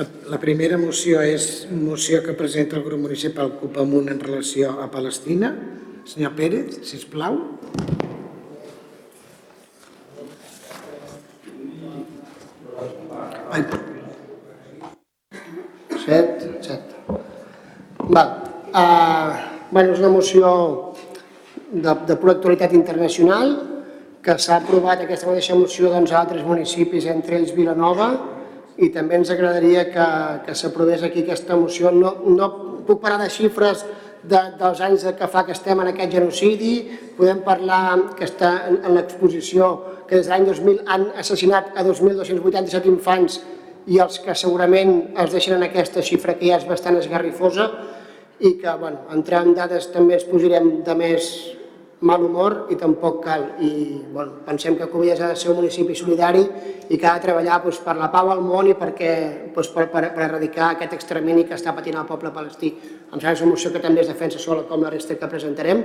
La, 0.00 0.08
la 0.36 0.40
primera 0.40 0.80
moció 0.80 1.20
és 1.20 1.66
moció 1.68 2.22
que 2.24 2.36
presenta 2.36 2.80
el 2.80 2.88
grup 2.88 3.04
municipal 3.04 3.58
Copamunt 3.60 4.08
en 4.12 4.24
relació 4.24 4.78
a 4.80 4.88
Palestina. 4.88 5.52
Senyor 6.08 6.32
Pérez, 6.38 6.80
sisplau. 6.88 7.42
Ai, 13.56 13.64
Set, 16.04 16.42
set. 16.60 16.82
Val. 18.12 18.28
Uh, 18.68 19.32
bueno, 19.70 19.94
és 19.94 20.02
una 20.02 20.10
moció 20.12 20.50
de, 21.72 21.94
de 22.04 22.16
pura 22.20 22.34
actualitat 22.36 22.74
internacional 22.76 23.54
que 24.20 24.36
s'ha 24.36 24.58
aprovat 24.60 25.00
aquesta 25.00 25.30
mateixa 25.30 25.56
moció 25.56 25.88
doncs, 25.88 26.12
a 26.12 26.20
altres 26.20 26.44
municipis, 26.44 27.08
entre 27.08 27.40
ells 27.40 27.56
Vilanova, 27.56 28.10
i 28.76 28.90
també 28.92 29.16
ens 29.16 29.32
agradaria 29.32 29.86
que, 29.88 30.06
que 30.44 30.54
s'aprovés 30.60 31.06
aquí 31.08 31.24
aquesta 31.24 31.56
moció. 31.56 31.94
No, 31.96 32.12
no 32.28 32.52
puc 32.84 33.00
parlar 33.00 33.24
de 33.24 33.32
xifres 33.32 33.86
de, 34.20 34.42
dels 34.60 34.84
anys 34.84 35.08
que 35.16 35.32
fa 35.32 35.46
que 35.48 35.56
estem 35.56 35.80
en 35.80 35.94
aquest 35.94 36.12
genocidi, 36.12 36.74
podem 37.16 37.40
parlar 37.46 38.12
que 38.18 38.28
està 38.28 38.52
en, 38.68 38.82
en 38.84 39.00
l'exposició 39.00 39.72
que 40.08 40.16
des 40.18 40.26
de 40.26 40.32
l'any 40.32 40.46
2000 40.48 40.82
han 40.86 41.10
assassinat 41.18 41.74
a 41.76 41.84
2.287 41.84 42.88
infants 42.90 43.40
i 43.86 44.00
els 44.02 44.18
que 44.22 44.34
segurament 44.34 44.96
els 45.18 45.34
deixen 45.34 45.56
en 45.56 45.66
aquesta 45.66 46.02
xifra 46.02 46.34
que 46.38 46.50
ja 46.50 46.58
és 46.60 46.66
bastant 46.66 46.98
esgarrifosa 46.98 47.68
i 48.40 48.56
que, 48.60 48.72
bueno, 48.80 49.06
entrar 49.14 49.44
en 49.46 49.54
dades 49.56 49.88
també 49.94 50.18
ens 50.18 50.26
posarem 50.28 50.82
de 50.84 50.96
més 50.98 51.30
mal 52.00 52.20
humor 52.20 52.66
i 52.70 52.76
tampoc 52.76 53.22
cal. 53.24 53.46
I 53.60 54.02
bueno, 54.12 54.42
pensem 54.44 54.76
que 54.76 54.88
Cubelles 54.92 55.20
ha 55.20 55.30
de 55.32 55.36
ser 55.36 55.50
un 55.50 55.62
municipi 55.62 55.94
solidari 55.96 56.42
i 56.90 56.98
que 56.98 57.06
ha 57.06 57.14
de 57.16 57.24
treballar 57.24 57.62
doncs, 57.64 57.80
per 57.80 57.96
la 57.96 58.10
pau 58.12 58.30
al 58.30 58.42
món 58.44 58.68
i 58.68 58.76
perquè, 58.76 59.12
doncs, 59.54 59.70
per, 59.72 59.86
per, 59.92 60.04
per 60.12 60.26
erradicar 60.28 60.74
aquest 60.74 60.92
extermini 60.98 61.46
que 61.48 61.56
està 61.56 61.72
patint 61.74 61.96
el 61.96 62.08
poble 62.08 62.34
palestí. 62.34 62.74
Em 62.74 63.16
sembla 63.16 63.32
que 63.32 63.38
és 63.38 63.44
una 63.46 63.54
moció 63.54 63.72
que 63.72 63.82
també 63.82 64.04
es 64.04 64.12
defensa 64.12 64.42
sola 64.42 64.66
com 64.68 64.84
la 64.84 64.92
resta 64.92 65.16
que 65.16 65.30
presentarem 65.30 65.82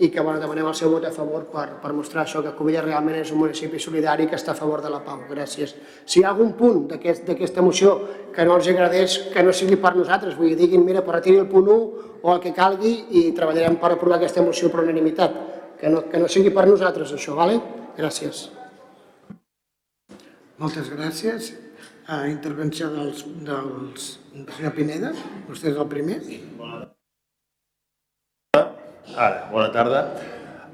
i 0.00 0.08
que 0.08 0.22
bueno, 0.24 0.40
demanem 0.40 0.64
el 0.64 0.74
seu 0.74 0.88
vot 0.88 1.04
a 1.04 1.10
favor 1.12 1.42
per, 1.52 1.66
per 1.82 1.90
mostrar 1.92 2.22
això, 2.24 2.40
que 2.40 2.54
Cubelles 2.56 2.86
realment 2.86 3.18
és 3.20 3.30
un 3.34 3.42
municipi 3.42 3.78
solidari 3.82 4.26
que 4.30 4.38
està 4.38 4.54
a 4.54 4.56
favor 4.56 4.80
de 4.80 4.88
la 4.88 5.02
pau. 5.04 5.26
Gràcies. 5.28 5.74
Si 6.08 6.20
hi 6.20 6.24
ha 6.24 6.30
algun 6.30 6.54
punt 6.56 6.86
d'aquesta 6.88 7.34
aquest, 7.34 7.58
moció 7.60 7.92
que 8.32 8.46
no 8.48 8.56
els 8.56 8.70
agradés, 8.72 9.18
que 9.34 9.44
no 9.44 9.52
sigui 9.52 9.76
per 9.76 9.92
nosaltres, 9.98 10.38
vull 10.38 10.54
dir, 10.54 10.56
diguin, 10.62 10.86
mira, 10.86 11.02
però 11.04 11.18
retiri 11.18 11.42
el 11.42 11.50
punt 11.50 11.68
1 11.68 12.06
o 12.22 12.32
el 12.32 12.40
que 12.40 12.54
calgui 12.56 12.94
i 13.20 13.26
treballarem 13.36 13.76
per 13.82 13.92
aprovar 13.92 14.16
aquesta 14.16 14.44
moció 14.46 14.70
per 14.72 14.86
unanimitat. 14.86 15.36
Que 15.80 15.92
no, 15.92 16.06
que 16.08 16.20
no 16.20 16.28
sigui 16.32 16.52
per 16.54 16.64
nosaltres 16.68 17.12
això, 17.16 17.36
vale? 17.36 17.58
Gràcies. 17.98 18.46
Moltes 20.60 20.88
gràcies. 20.92 21.52
A 22.10 22.24
intervenció 22.26 22.88
dels, 22.94 23.20
dels, 23.46 24.08
del 24.32 24.48
senyor 24.56 24.74
Pineda. 24.76 25.12
Vostè 25.48 25.70
és 25.74 25.76
el 25.76 25.92
primer. 25.92 26.18
Ara, 29.16 29.48
bona 29.50 29.70
tarda. 29.74 30.00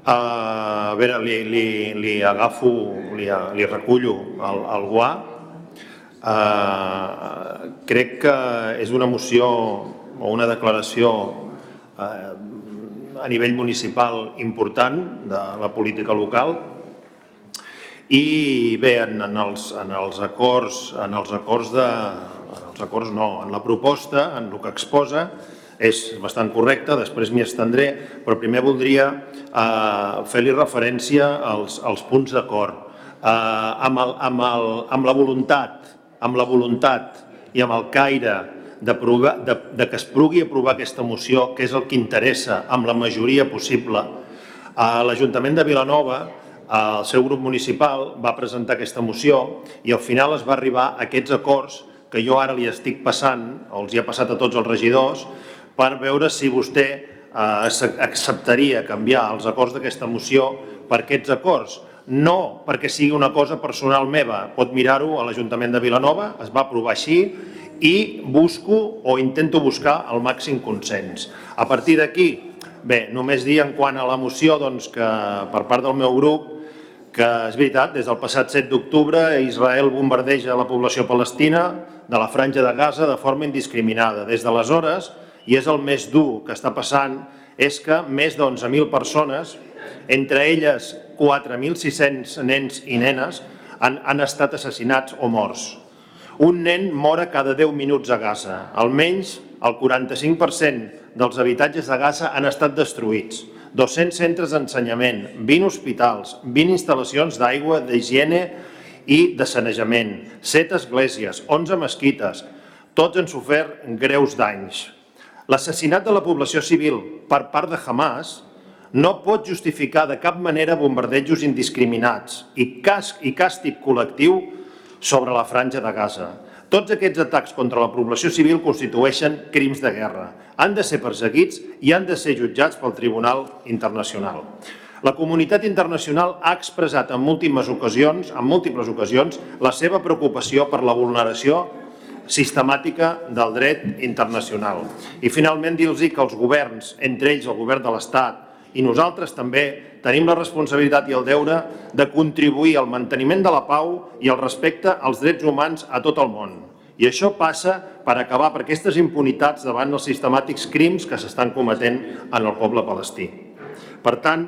Uh, 0.07 0.91
a 0.91 0.95
veure, 0.97 1.17
li, 1.25 1.39
li, 1.49 1.65
li 1.97 2.13
agafo, 2.23 2.69
li, 3.17 3.25
li 3.57 3.65
recullo 3.65 4.13
el, 4.37 4.61
el 4.75 4.85
guà. 4.91 5.09
Uh, 6.17 7.73
crec 7.89 8.17
que 8.21 8.35
és 8.83 8.93
una 8.93 9.07
moció 9.09 9.47
o 9.47 10.31
una 10.33 10.47
declaració 10.49 11.11
uh, 11.97 12.05
a 13.17 13.27
nivell 13.31 13.55
municipal 13.57 14.35
important 14.43 15.01
de 15.31 15.43
la 15.61 15.71
política 15.73 16.13
local 16.13 16.55
i 18.13 18.77
bé, 18.81 18.97
en, 19.01 19.21
en, 19.21 19.37
els, 19.47 19.71
en 19.81 19.91
els 19.97 20.21
acords, 20.23 20.91
en 21.03 21.17
els 21.17 21.33
acords 21.33 21.73
de, 21.73 21.87
en 22.53 22.71
els 22.71 22.81
acords 22.85 23.13
no, 23.13 23.31
en 23.43 23.51
la 23.51 23.63
proposta, 23.65 24.29
en 24.37 24.51
el 24.51 24.61
que 24.61 24.71
exposa, 24.71 25.31
és 25.77 26.01
bastant 26.21 26.49
correcte, 26.53 26.97
després 26.97 27.31
m'hi 27.31 27.45
estendré, 27.45 27.87
però 28.25 28.37
primer 28.41 28.63
voldria 28.65 29.07
eh, 29.13 30.25
fer-li 30.29 30.55
referència 30.55 31.29
als, 31.45 31.79
als 31.85 32.03
punts 32.09 32.33
d'acord. 32.33 32.85
Eh, 33.17 33.29
amb, 33.29 34.01
el, 34.01 34.13
amb, 34.29 34.45
el, 34.49 34.69
amb 34.97 35.09
la 35.09 35.15
voluntat, 35.17 35.91
amb 36.19 36.37
la 36.37 36.47
voluntat 36.49 37.23
i 37.53 37.61
amb 37.65 37.77
el 37.77 37.89
caire 37.93 38.37
de, 38.81 38.93
provar, 38.97 39.37
de, 39.45 39.57
de 39.77 39.87
que 39.89 39.97
es 39.97 40.05
pugui 40.05 40.43
aprovar 40.45 40.75
aquesta 40.75 41.05
moció, 41.05 41.51
que 41.57 41.65
és 41.65 41.73
el 41.77 41.87
que 41.89 41.97
interessa 41.97 42.63
amb 42.69 42.89
la 42.89 42.97
majoria 42.97 43.47
possible, 43.49 44.03
a 44.77 45.01
l'Ajuntament 45.05 45.57
de 45.57 45.65
Vilanova 45.65 46.19
el 46.67 47.05
seu 47.07 47.23
grup 47.23 47.39
municipal 47.41 48.11
va 48.21 48.35
presentar 48.37 48.75
aquesta 48.75 49.01
moció 49.01 49.63
i 49.87 49.93
al 49.95 50.01
final 50.03 50.35
es 50.35 50.43
va 50.45 50.53
arribar 50.57 50.91
a 50.91 51.07
aquests 51.07 51.33
acords 51.33 51.79
que 52.11 52.21
jo 52.23 52.37
ara 52.39 52.55
li 52.55 52.67
estic 52.69 53.01
passant, 53.03 53.45
o 53.71 53.81
els 53.83 53.93
hi 53.93 54.01
ha 54.01 54.05
passat 54.07 54.29
a 54.31 54.37
tots 54.39 54.55
els 54.55 54.67
regidors, 54.67 55.25
per 55.77 55.97
veure 56.01 56.29
si 56.33 56.49
vostè 56.49 56.87
eh, 56.97 57.89
acceptaria 58.03 58.85
canviar 58.87 59.27
els 59.35 59.45
acords 59.49 59.75
d'aquesta 59.75 60.09
moció 60.09 60.49
per 60.89 61.03
aquests 61.03 61.33
acords. 61.37 61.77
No 62.07 62.63
perquè 62.65 62.89
sigui 62.89 63.11
una 63.15 63.33
cosa 63.35 63.59
personal 63.61 64.07
meva, 64.07 64.47
pot 64.55 64.73
mirar-ho 64.73 65.19
a 65.19 65.27
l'Ajuntament 65.27 65.75
de 65.75 65.83
Vilanova, 65.83 66.33
es 66.43 66.51
va 66.53 66.63
aprovar 66.65 66.95
així 66.95 67.19
i 67.83 68.23
busco 68.25 68.77
o 69.05 69.17
intento 69.21 69.61
buscar 69.61 70.05
el 70.13 70.23
màxim 70.25 70.61
consens. 70.63 71.27
A 71.55 71.67
partir 71.69 71.97
d'aquí, 71.99 72.29
bé, 72.87 73.07
només 73.13 73.45
dir 73.45 73.59
en 73.61 73.75
quant 73.77 73.99
a 73.99 74.07
la 74.07 74.17
moció 74.17 74.57
doncs, 74.57 74.87
que 74.89 75.09
per 75.51 75.67
part 75.69 75.85
del 75.85 75.97
meu 75.99 76.15
grup 76.15 76.53
que 77.17 77.27
és 77.49 77.55
veritat, 77.57 77.95
des 77.95 78.05
del 78.05 78.19
passat 78.21 78.51
7 78.53 78.69
d'octubre 78.69 79.39
Israel 79.41 79.89
bombardeja 79.89 80.57
la 80.57 80.67
població 80.69 81.07
palestina 81.09 81.63
de 82.07 82.17
la 82.17 82.27
franja 82.29 82.61
de 82.61 82.73
Gaza 82.77 83.07
de 83.09 83.17
forma 83.17 83.47
indiscriminada. 83.47 84.25
Des 84.29 84.45
d'aleshores, 84.45 85.09
i 85.47 85.57
és 85.57 85.67
el 85.71 85.79
més 85.81 86.09
dur 86.11 86.43
que 86.45 86.55
està 86.55 86.73
passant, 86.75 87.21
és 87.57 87.79
que 87.81 88.03
més 88.07 88.37
d'11.000 88.37 88.91
persones, 88.91 89.55
entre 90.11 90.43
elles 90.45 90.93
4.600 91.17 92.37
nens 92.45 92.81
i 92.85 92.99
nenes, 93.01 93.41
han, 93.79 93.99
han 94.05 94.21
estat 94.21 94.53
assassinats 94.57 95.15
o 95.19 95.29
morts. 95.31 95.71
Un 96.43 96.61
nen 96.67 96.91
mora 96.93 97.31
cada 97.33 97.55
10 97.57 97.73
minuts 97.73 98.11
a 98.13 98.19
Gaza. 98.21 98.57
Almenys 98.77 99.39
el 99.65 99.77
45% 99.79 101.15
dels 101.17 101.39
habitatges 101.41 101.87
de 101.89 101.97
Gaza 101.97 102.33
han 102.37 102.45
estat 102.45 102.75
destruïts 102.77 103.45
200 103.77 104.15
centres 104.15 104.53
d'ensenyament, 104.53 105.23
20 105.45 105.67
hospitals, 105.67 106.35
20 106.43 106.77
instal·lacions 106.77 107.37
d'aigua, 107.37 107.81
d'higiene 107.85 108.41
i 109.05 109.19
de 109.37 109.45
sanejament, 109.45 110.13
7 110.41 110.77
esglésies, 110.79 111.43
11 111.47 111.77
mesquites, 111.81 112.43
tots 112.97 113.19
han 113.19 113.29
sofert 113.29 113.83
greus 114.01 114.37
danys. 114.39 114.87
L'assassinat 115.47 116.03
de 116.03 116.11
la 116.11 116.19
població 116.25 116.59
civil 116.59 116.97
per 117.31 117.45
part 117.53 117.71
de 117.71 117.77
Hamas 117.79 118.41
no 118.91 119.13
pot 119.23 119.47
justificar 119.47 120.03
de 120.09 120.17
cap 120.19 120.35
manera 120.43 120.75
bombardejos 120.75 121.45
indiscriminats 121.47 122.41
i, 122.55 122.81
cas, 122.83 123.13
i 123.23 123.31
càstig 123.31 123.79
col·lectiu 123.83 124.41
sobre 124.99 125.31
la 125.31 125.45
franja 125.47 125.79
de 125.79 125.93
Gaza. 125.95 126.27
Tots 126.67 126.91
aquests 126.91 127.23
atacs 127.23 127.55
contra 127.55 127.79
la 127.79 127.93
població 127.93 128.27
civil 128.27 128.59
constitueixen 128.59 129.39
crims 129.53 129.79
de 129.79 129.93
guerra. 129.95 130.33
Han 130.59 130.75
de 130.75 130.83
ser 130.83 130.99
perseguits 130.99 131.61
i 131.79 131.95
han 131.95 132.03
de 132.09 132.19
ser 132.19 132.35
jutjats 132.35 132.75
pel 132.81 132.95
Tribunal 132.97 133.45
Internacional. 133.71 134.43
La 135.05 135.15
comunitat 135.15 135.63
internacional 135.63 136.41
ha 136.41 136.57
expressat 136.57 137.13
en 137.15 137.23
múltiples 137.23 137.69
ocasions, 137.71 138.33
en 138.35 138.43
múltiples 138.43 138.91
ocasions 138.91 139.39
la 139.63 139.71
seva 139.71 140.03
preocupació 140.03 140.67
per 140.67 140.83
la 140.83 140.97
vulneració 140.97 141.67
sistemàtica 142.27 143.13
del 143.33 143.53
dret 143.55 144.01
internacional. 144.03 144.83
I 145.21 145.31
finalment 145.33 145.77
dir-los 145.79 146.03
que 146.03 146.21
els 146.21 146.35
governs, 146.35 146.95
entre 146.99 147.33
ells 147.33 147.47
el 147.47 147.57
govern 147.57 147.83
de 147.83 147.93
l'Estat 147.95 148.43
i 148.77 148.83
nosaltres 148.85 149.33
també 149.33 149.65
tenim 150.03 150.27
la 150.27 150.35
responsabilitat 150.37 151.07
i 151.09 151.15
el 151.17 151.25
deure 151.25 151.61
de 151.97 152.05
contribuir 152.11 152.77
al 152.77 152.89
manteniment 152.91 153.41
de 153.43 153.51
la 153.51 153.63
pau 153.67 153.93
i 154.21 154.29
al 154.29 154.39
respecte 154.41 154.91
als 154.91 155.23
drets 155.23 155.43
humans 155.43 155.87
a 155.89 156.01
tot 156.03 156.19
el 156.21 156.29
món. 156.29 156.59
I 156.97 157.07
això 157.09 157.31
passa 157.37 157.77
per 158.05 158.17
acabar 158.17 158.49
per 158.53 158.63
aquestes 158.63 158.97
impunitats 158.97 159.65
davant 159.65 159.91
els 159.93 160.05
sistemàtics 160.09 160.65
crims 160.73 161.05
que 161.05 161.19
s'estan 161.19 161.53
cometent 161.53 161.99
en 162.31 162.41
el 162.41 162.55
poble 162.57 162.83
palestí. 162.85 163.29
Per 164.01 164.15
tant, 164.23 164.47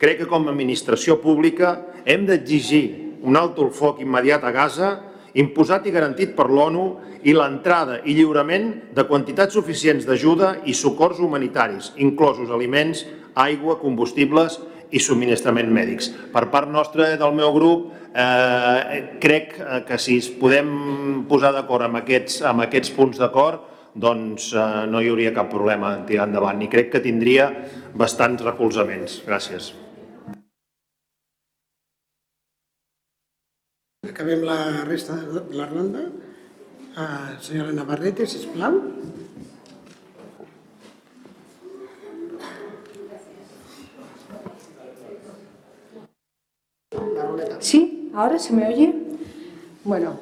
crec 0.00 0.20
que 0.20 0.28
com 0.28 0.44
a 0.44 0.52
administració 0.52 1.16
pública 1.22 1.78
hem 2.04 2.26
d'exigir 2.28 2.84
un 3.24 3.36
alto 3.36 3.64
el 3.64 3.72
foc 3.72 4.02
immediat 4.04 4.44
a 4.44 4.52
Gaza 4.52 4.90
imposat 5.36 5.86
i 5.86 5.92
garantit 5.94 6.32
per 6.36 6.48
l'ONU 6.48 6.86
i 7.28 7.34
l'entrada 7.36 8.00
i 8.04 8.14
lliurament 8.16 8.70
de 8.96 9.04
quantitats 9.08 9.56
suficients 9.56 10.06
d'ajuda 10.08 10.62
i 10.64 10.74
socors 10.74 11.20
humanitaris, 11.20 11.92
inclosos 12.00 12.50
aliments, 12.54 13.04
aigua, 13.36 13.76
combustibles 13.80 14.58
i 14.94 15.02
subministrament 15.02 15.70
mèdics. 15.72 16.10
Per 16.32 16.46
part 16.52 16.70
nostra 16.70 17.12
del 17.20 17.34
meu 17.36 17.52
grup, 17.52 17.88
eh, 18.14 19.18
crec 19.20 19.56
que 19.86 19.98
si 19.98 20.18
es 20.18 20.28
podem 20.30 21.24
posar 21.28 21.52
d'acord 21.52 21.84
amb, 21.84 22.00
aquests, 22.02 22.42
amb 22.42 22.64
aquests 22.64 22.94
punts 22.96 23.18
d'acord, 23.18 23.66
doncs 23.94 24.52
eh, 24.52 24.86
no 24.86 25.00
hi 25.00 25.10
hauria 25.10 25.34
cap 25.34 25.50
problema 25.50 25.96
en 25.96 26.06
tirar 26.06 26.28
endavant 26.28 26.62
i 26.62 26.68
crec 26.68 26.92
que 26.92 27.04
tindria 27.04 27.50
bastants 27.96 28.44
recolzaments. 28.44 29.22
Gràcies. 29.26 29.72
Acabem 34.10 34.42
la 34.42 34.84
resta 34.84 35.14
la 35.50 35.66
ronda. 35.66 36.00
Uh, 36.96 37.36
senyora 37.40 37.72
Navarrete, 37.72 38.26
sisplau. 38.26 38.80
¿Sí? 47.60 48.10
¿Ahora 48.14 48.38
se 48.38 48.52
me 48.52 48.66
oye? 48.68 48.94
Bueno, 49.84 50.18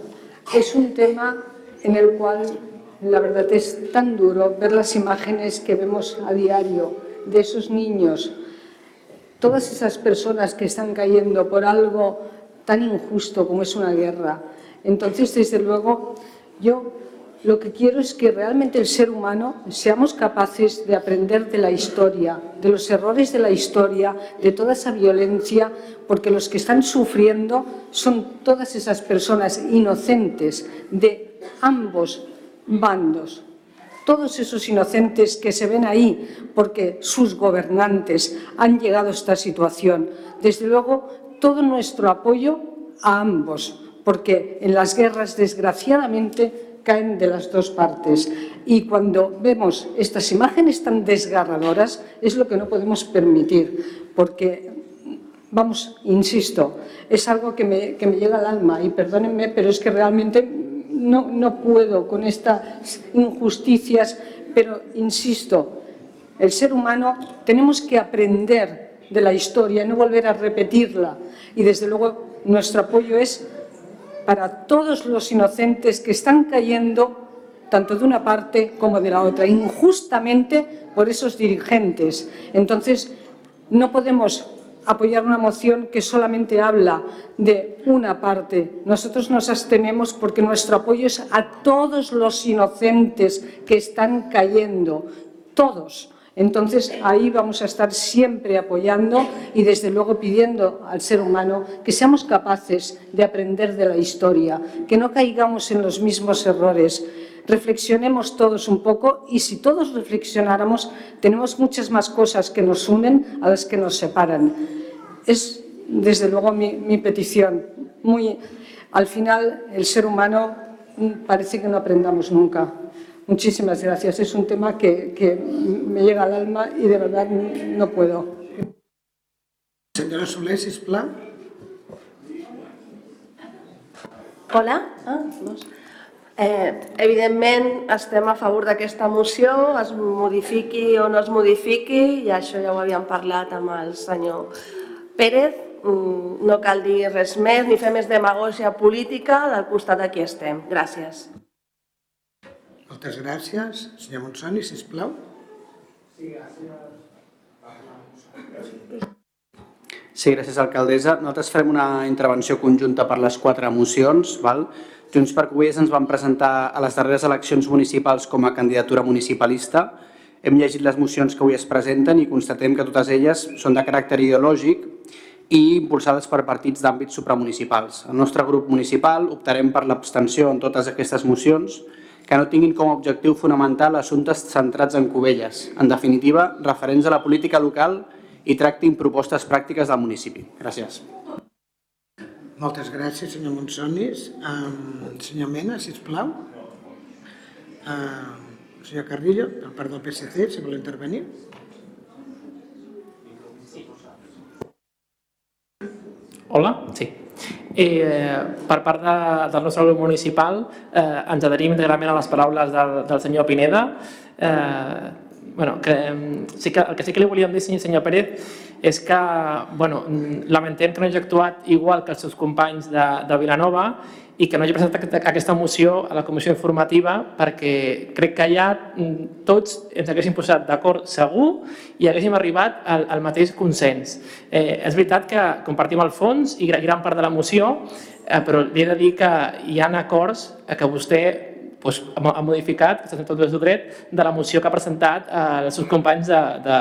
es 0.54 0.74
un 0.74 0.94
tema 0.94 1.44
en 1.82 1.96
el 1.96 2.12
cual 2.12 2.58
la 3.02 3.20
verdad 3.20 3.52
es 3.52 3.92
tan 3.92 4.16
duro 4.16 4.56
ver 4.58 4.72
las 4.72 4.96
imágenes 4.96 5.60
que 5.60 5.74
vemos 5.74 6.18
a 6.26 6.32
diario 6.32 6.96
de 7.26 7.40
esos 7.40 7.70
niños, 7.70 8.32
todas 9.38 9.70
esas 9.70 9.98
personas 9.98 10.54
que 10.54 10.64
están 10.64 10.94
cayendo 10.94 11.48
por 11.48 11.64
algo 11.64 12.33
tan 12.64 12.82
injusto 12.82 13.46
como 13.46 13.62
es 13.62 13.76
una 13.76 13.92
guerra. 13.92 14.42
Entonces, 14.82 15.34
desde 15.34 15.58
luego, 15.58 16.14
yo 16.60 16.92
lo 17.44 17.58
que 17.58 17.72
quiero 17.72 18.00
es 18.00 18.14
que 18.14 18.32
realmente 18.32 18.78
el 18.78 18.86
ser 18.86 19.10
humano 19.10 19.56
seamos 19.68 20.14
capaces 20.14 20.86
de 20.86 20.96
aprender 20.96 21.50
de 21.50 21.58
la 21.58 21.70
historia, 21.70 22.40
de 22.60 22.70
los 22.70 22.90
errores 22.90 23.32
de 23.32 23.38
la 23.38 23.50
historia, 23.50 24.16
de 24.40 24.52
toda 24.52 24.72
esa 24.72 24.92
violencia, 24.92 25.70
porque 26.08 26.30
los 26.30 26.48
que 26.48 26.56
están 26.56 26.82
sufriendo 26.82 27.66
son 27.90 28.40
todas 28.42 28.74
esas 28.76 29.02
personas 29.02 29.58
inocentes 29.70 30.66
de 30.90 31.38
ambos 31.60 32.26
bandos. 32.66 33.42
Todos 34.06 34.38
esos 34.38 34.66
inocentes 34.68 35.36
que 35.36 35.52
se 35.52 35.66
ven 35.66 35.84
ahí 35.84 36.50
porque 36.54 36.98
sus 37.00 37.34
gobernantes 37.34 38.38
han 38.56 38.80
llegado 38.80 39.08
a 39.08 39.12
esta 39.12 39.36
situación. 39.36 40.08
Desde 40.42 40.66
luego, 40.66 41.08
todo 41.44 41.60
nuestro 41.60 42.08
apoyo 42.08 42.58
a 43.02 43.20
ambos, 43.20 43.78
porque 44.02 44.56
en 44.62 44.72
las 44.72 44.96
guerras, 44.96 45.36
desgraciadamente, 45.36 46.80
caen 46.82 47.18
de 47.18 47.26
las 47.26 47.52
dos 47.52 47.68
partes. 47.68 48.32
Y 48.64 48.88
cuando 48.88 49.38
vemos 49.42 49.86
estas 49.98 50.32
imágenes 50.32 50.82
tan 50.82 51.04
desgarradoras, 51.04 52.02
es 52.22 52.36
lo 52.36 52.48
que 52.48 52.56
no 52.56 52.66
podemos 52.66 53.04
permitir, 53.04 54.08
porque, 54.16 54.72
vamos, 55.50 56.00
insisto, 56.04 56.78
es 57.10 57.28
algo 57.28 57.54
que 57.54 57.64
me, 57.64 57.96
que 57.96 58.06
me 58.06 58.16
llega 58.16 58.38
al 58.38 58.46
alma, 58.46 58.82
y 58.82 58.88
perdónenme, 58.88 59.50
pero 59.50 59.68
es 59.68 59.78
que 59.78 59.90
realmente 59.90 60.48
no, 60.88 61.28
no 61.30 61.60
puedo 61.60 62.08
con 62.08 62.24
estas 62.24 63.02
injusticias, 63.12 64.18
pero 64.54 64.80
insisto, 64.94 65.82
el 66.38 66.50
ser 66.50 66.72
humano 66.72 67.18
tenemos 67.44 67.82
que 67.82 67.98
aprender 67.98 68.83
de 69.10 69.20
la 69.20 69.32
historia, 69.32 69.84
no 69.84 69.96
volver 69.96 70.26
a 70.26 70.32
repetirla, 70.32 71.16
y 71.54 71.62
desde 71.62 71.86
luego 71.86 72.40
nuestro 72.44 72.82
apoyo 72.82 73.16
es 73.16 73.46
para 74.26 74.66
todos 74.66 75.06
los 75.06 75.30
inocentes 75.32 76.00
que 76.00 76.10
están 76.10 76.44
cayendo 76.44 77.24
tanto 77.70 77.96
de 77.96 78.04
una 78.04 78.22
parte 78.22 78.74
como 78.78 79.00
de 79.00 79.10
la 79.10 79.22
otra, 79.22 79.46
injustamente 79.46 80.64
por 80.94 81.08
esos 81.08 81.36
dirigentes. 81.36 82.30
Entonces, 82.52 83.12
no 83.70 83.90
podemos 83.90 84.46
apoyar 84.86 85.24
una 85.24 85.38
moción 85.38 85.88
que 85.90 86.00
solamente 86.00 86.60
habla 86.60 87.02
de 87.36 87.82
una 87.86 88.20
parte. 88.20 88.82
Nosotros 88.84 89.30
nos 89.30 89.48
abstenemos 89.48 90.12
porque 90.12 90.42
nuestro 90.42 90.76
apoyo 90.76 91.06
es 91.06 91.26
a 91.30 91.62
todos 91.62 92.12
los 92.12 92.46
inocentes 92.46 93.44
que 93.66 93.76
están 93.76 94.30
cayendo, 94.30 95.06
todos. 95.54 96.13
Entonces 96.36 96.92
ahí 97.02 97.30
vamos 97.30 97.62
a 97.62 97.66
estar 97.66 97.92
siempre 97.92 98.58
apoyando 98.58 99.24
y 99.54 99.62
desde 99.62 99.90
luego 99.90 100.18
pidiendo 100.18 100.80
al 100.86 101.00
ser 101.00 101.20
humano 101.20 101.64
que 101.84 101.92
seamos 101.92 102.24
capaces 102.24 102.98
de 103.12 103.22
aprender 103.22 103.76
de 103.76 103.86
la 103.86 103.96
historia, 103.96 104.60
que 104.88 104.96
no 104.96 105.12
caigamos 105.12 105.70
en 105.70 105.82
los 105.82 106.00
mismos 106.00 106.44
errores. 106.46 107.04
Reflexionemos 107.46 108.36
todos 108.36 108.68
un 108.68 108.82
poco 108.82 109.26
y 109.28 109.38
si 109.40 109.58
todos 109.58 109.94
reflexionáramos 109.94 110.90
tenemos 111.20 111.58
muchas 111.60 111.90
más 111.90 112.10
cosas 112.10 112.50
que 112.50 112.62
nos 112.62 112.88
unen 112.88 113.38
a 113.40 113.50
las 113.50 113.64
que 113.64 113.76
nos 113.76 113.96
separan. 113.96 114.54
Es 115.26 115.62
desde 115.86 116.28
luego 116.28 116.50
mi, 116.52 116.98
petición. 116.98 117.66
Muy, 118.02 118.38
al 118.90 119.06
final 119.06 119.66
el 119.72 119.84
ser 119.84 120.04
humano 120.04 120.56
mm, 120.96 121.26
parece 121.26 121.60
que 121.60 121.68
no 121.68 121.76
aprendamos 121.76 122.32
nunca. 122.32 122.72
Muchísimas 123.26 123.82
gracias. 123.82 124.20
Es 124.20 124.34
un 124.34 124.46
tema 124.46 124.76
que, 124.76 125.14
que 125.14 125.34
me 125.34 126.02
llega 126.02 126.24
al 126.24 126.34
alma 126.34 126.70
y 126.76 126.86
de 126.86 126.98
verdad 126.98 127.26
no 127.28 127.90
puedo. 127.90 128.26
Senyora 129.96 130.26
Soler, 130.26 130.58
sisplau. 130.58 131.08
Hola. 134.52 134.88
Ah, 135.06 135.24
dos. 135.42 135.66
Eh, 136.36 136.80
evidentment 136.98 137.90
estem 137.94 138.26
a 138.26 138.34
favor 138.34 138.64
d'aquesta 138.66 139.06
moció, 139.06 139.52
es 139.78 139.92
modifiqui 139.94 140.96
o 140.98 141.06
no 141.08 141.20
es 141.20 141.30
modifiqui, 141.30 142.26
i 142.26 142.32
això 142.34 142.58
ja 142.58 142.72
ho 142.72 142.80
havíem 142.82 143.06
parlat 143.06 143.54
amb 143.54 143.70
el 143.76 143.94
senyor 143.94 144.50
Pérez, 145.14 145.54
mm, 145.84 146.42
no 146.42 146.58
cal 146.60 146.82
dir 146.82 147.12
res 147.12 147.36
més 147.38 147.70
ni 147.70 147.78
fer 147.78 147.94
més 147.94 148.10
demagògia 148.10 148.74
política 148.74 149.44
del 149.54 149.70
costat 149.70 150.02
de 150.02 150.10
qui 150.10 150.26
estem. 150.26 150.64
Gràcies. 150.66 151.28
Moltes 152.88 153.16
gràcies. 153.16 153.86
Senyor 153.96 154.26
Monsoni, 154.26 154.62
sisplau. 154.62 155.14
Sí, 160.14 160.30
gràcies, 160.34 160.58
alcaldessa. 160.60 161.16
Nosaltres 161.20 161.50
farem 161.50 161.72
una 161.72 162.06
intervenció 162.06 162.58
conjunta 162.60 163.08
per 163.08 163.18
les 163.22 163.38
quatre 163.40 163.70
mocions. 163.72 164.36
Val? 164.44 164.66
Junts 165.14 165.32
per 165.34 165.48
Covelles 165.50 165.80
ens 165.80 165.92
van 165.92 166.06
presentar 166.10 166.52
a 166.74 166.82
les 166.84 166.96
darreres 166.98 167.24
eleccions 167.24 167.68
municipals 167.70 168.28
com 168.30 168.44
a 168.44 168.54
candidatura 168.54 169.02
municipalista. 169.02 169.86
Hem 170.44 170.60
llegit 170.60 170.84
les 170.84 170.98
mocions 171.00 171.34
que 171.34 171.40
avui 171.40 171.56
es 171.56 171.64
presenten 171.64 172.20
i 172.20 172.28
constatem 172.28 172.76
que 172.76 172.84
totes 172.84 173.08
elles 173.14 173.46
són 173.62 173.74
de 173.78 173.84
caràcter 173.86 174.20
ideològic 174.20 174.84
i 175.54 175.60
impulsades 175.78 176.28
per 176.28 176.44
partits 176.44 176.84
d'àmbits 176.84 177.16
supramunicipals. 177.16 178.04
El 178.10 178.16
nostre 178.20 178.44
grup 178.44 178.68
municipal 178.68 179.30
optarem 179.32 179.72
per 179.72 179.86
l'abstenció 179.88 180.50
en 180.52 180.60
totes 180.60 180.90
aquestes 180.92 181.24
mocions 181.24 181.80
que 182.24 182.36
no 182.40 182.48
tinguin 182.48 182.72
com 182.76 182.90
a 182.90 182.96
objectiu 182.96 183.34
fonamental 183.36 183.96
assumptes 184.00 184.46
centrats 184.50 184.96
en 184.96 185.10
Covelles, 185.12 185.66
en 185.80 185.90
definitiva, 185.90 186.54
referents 186.64 187.06
a 187.06 187.12
la 187.12 187.22
política 187.22 187.60
local 187.60 188.00
i 188.44 188.56
tractin 188.60 188.96
propostes 188.96 189.44
pràctiques 189.48 189.88
del 189.88 190.00
municipi. 190.00 190.44
Gràcies. 190.60 191.02
Moltes 192.60 192.88
gràcies, 192.92 193.34
senyor 193.34 193.52
Monsonis. 193.56 194.28
Um, 194.38 195.18
senyor 195.20 195.50
Mena, 195.52 195.80
sisplau. 195.82 196.30
Uh, 197.84 198.30
senyor 198.86 199.04
Carrillo, 199.08 199.48
per 199.60 199.74
part 199.76 199.92
del 199.92 200.00
PSC, 200.04 200.48
si 200.54 200.64
vol 200.64 200.78
intervenir. 200.78 201.24
Hola, 206.54 206.70
sí. 206.94 207.23
Eh, 207.74 208.38
per 208.68 208.78
part 208.84 209.02
de, 209.02 209.16
del 209.50 209.64
nostre 209.66 209.82
grup 209.88 210.04
municipal 210.04 210.60
eh, 210.94 211.32
ens 211.34 211.44
adherim 211.44 211.74
íntegrament 211.74 212.12
a 212.12 212.14
les 212.20 212.28
paraules 212.30 212.70
del, 212.70 212.96
del 213.08 213.20
senyor 213.20 213.46
Pineda. 213.48 213.84
Eh, 214.38 215.10
bueno, 215.54 215.80
que, 215.80 216.46
sí 216.56 216.72
que, 216.72 216.80
el 216.80 216.96
que 216.96 217.02
sí 217.02 217.12
que 217.12 217.22
li 217.22 217.26
volíem 217.30 217.52
dir, 217.54 217.62
senyor 217.62 218.02
Pérez, 218.02 218.42
és 218.84 218.98
que 219.00 219.18
bueno, 219.78 220.02
lamentem 220.50 220.92
que 220.92 221.00
no 221.00 221.06
hagi 221.06 221.20
actuat 221.20 221.68
igual 221.70 222.04
que 222.04 222.12
els 222.12 222.20
seus 222.26 222.34
companys 222.34 222.90
de, 222.90 223.06
de 223.28 223.38
Vilanova 223.38 223.86
i 224.36 224.48
que 224.50 224.58
no 224.58 224.64
hagi 224.64 224.74
presentat 224.74 225.14
aquesta 225.30 225.54
moció 225.54 226.08
a 226.10 226.14
la 226.16 226.24
comissió 226.26 226.50
informativa 226.50 227.20
perquè 227.38 227.74
crec 228.16 228.34
que 228.34 228.46
allà 228.48 228.66
mm, 228.74 229.44
tots 229.46 229.76
ens 229.94 230.10
haguéssim 230.10 230.34
posat 230.34 230.66
d'acord 230.66 231.06
segur 231.10 231.62
i 232.02 232.08
haguéssim 232.10 232.34
arribat 232.34 232.82
al, 232.90 233.06
al 233.14 233.22
mateix 233.22 233.54
consens. 233.54 234.18
Eh, 234.50 234.80
és 234.82 234.96
veritat 234.98 235.28
que 235.30 235.44
compartim 235.66 236.02
el 236.02 236.10
fons 236.10 236.56
i 236.58 236.66
gran 236.66 237.02
part 237.02 237.16
de 237.16 237.22
la 237.22 237.30
moció, 237.30 237.84
eh, 238.26 238.40
però 238.42 238.64
li 238.66 238.82
he 238.82 238.88
de 238.90 238.98
dir 238.98 239.12
que 239.18 239.30
hi 239.70 239.78
ha 239.78 239.92
acords 240.00 240.48
que 240.66 240.90
vostè 240.90 241.22
doncs, 241.84 242.00
ha 242.16 242.42
modificat, 242.42 243.04
que 243.06 243.24
tot 243.28 243.38
el 243.38 243.50
seu 243.52 243.60
dret, 243.62 244.08
de 244.10 244.24
la 244.24 244.32
moció 244.32 244.60
que 244.60 244.66
ha 244.66 244.74
presentat 244.74 245.28
eh, 245.28 245.44
els 245.68 245.78
seus 245.78 245.86
companys 245.86 246.26
de, 246.32 246.42
de, 246.64 246.80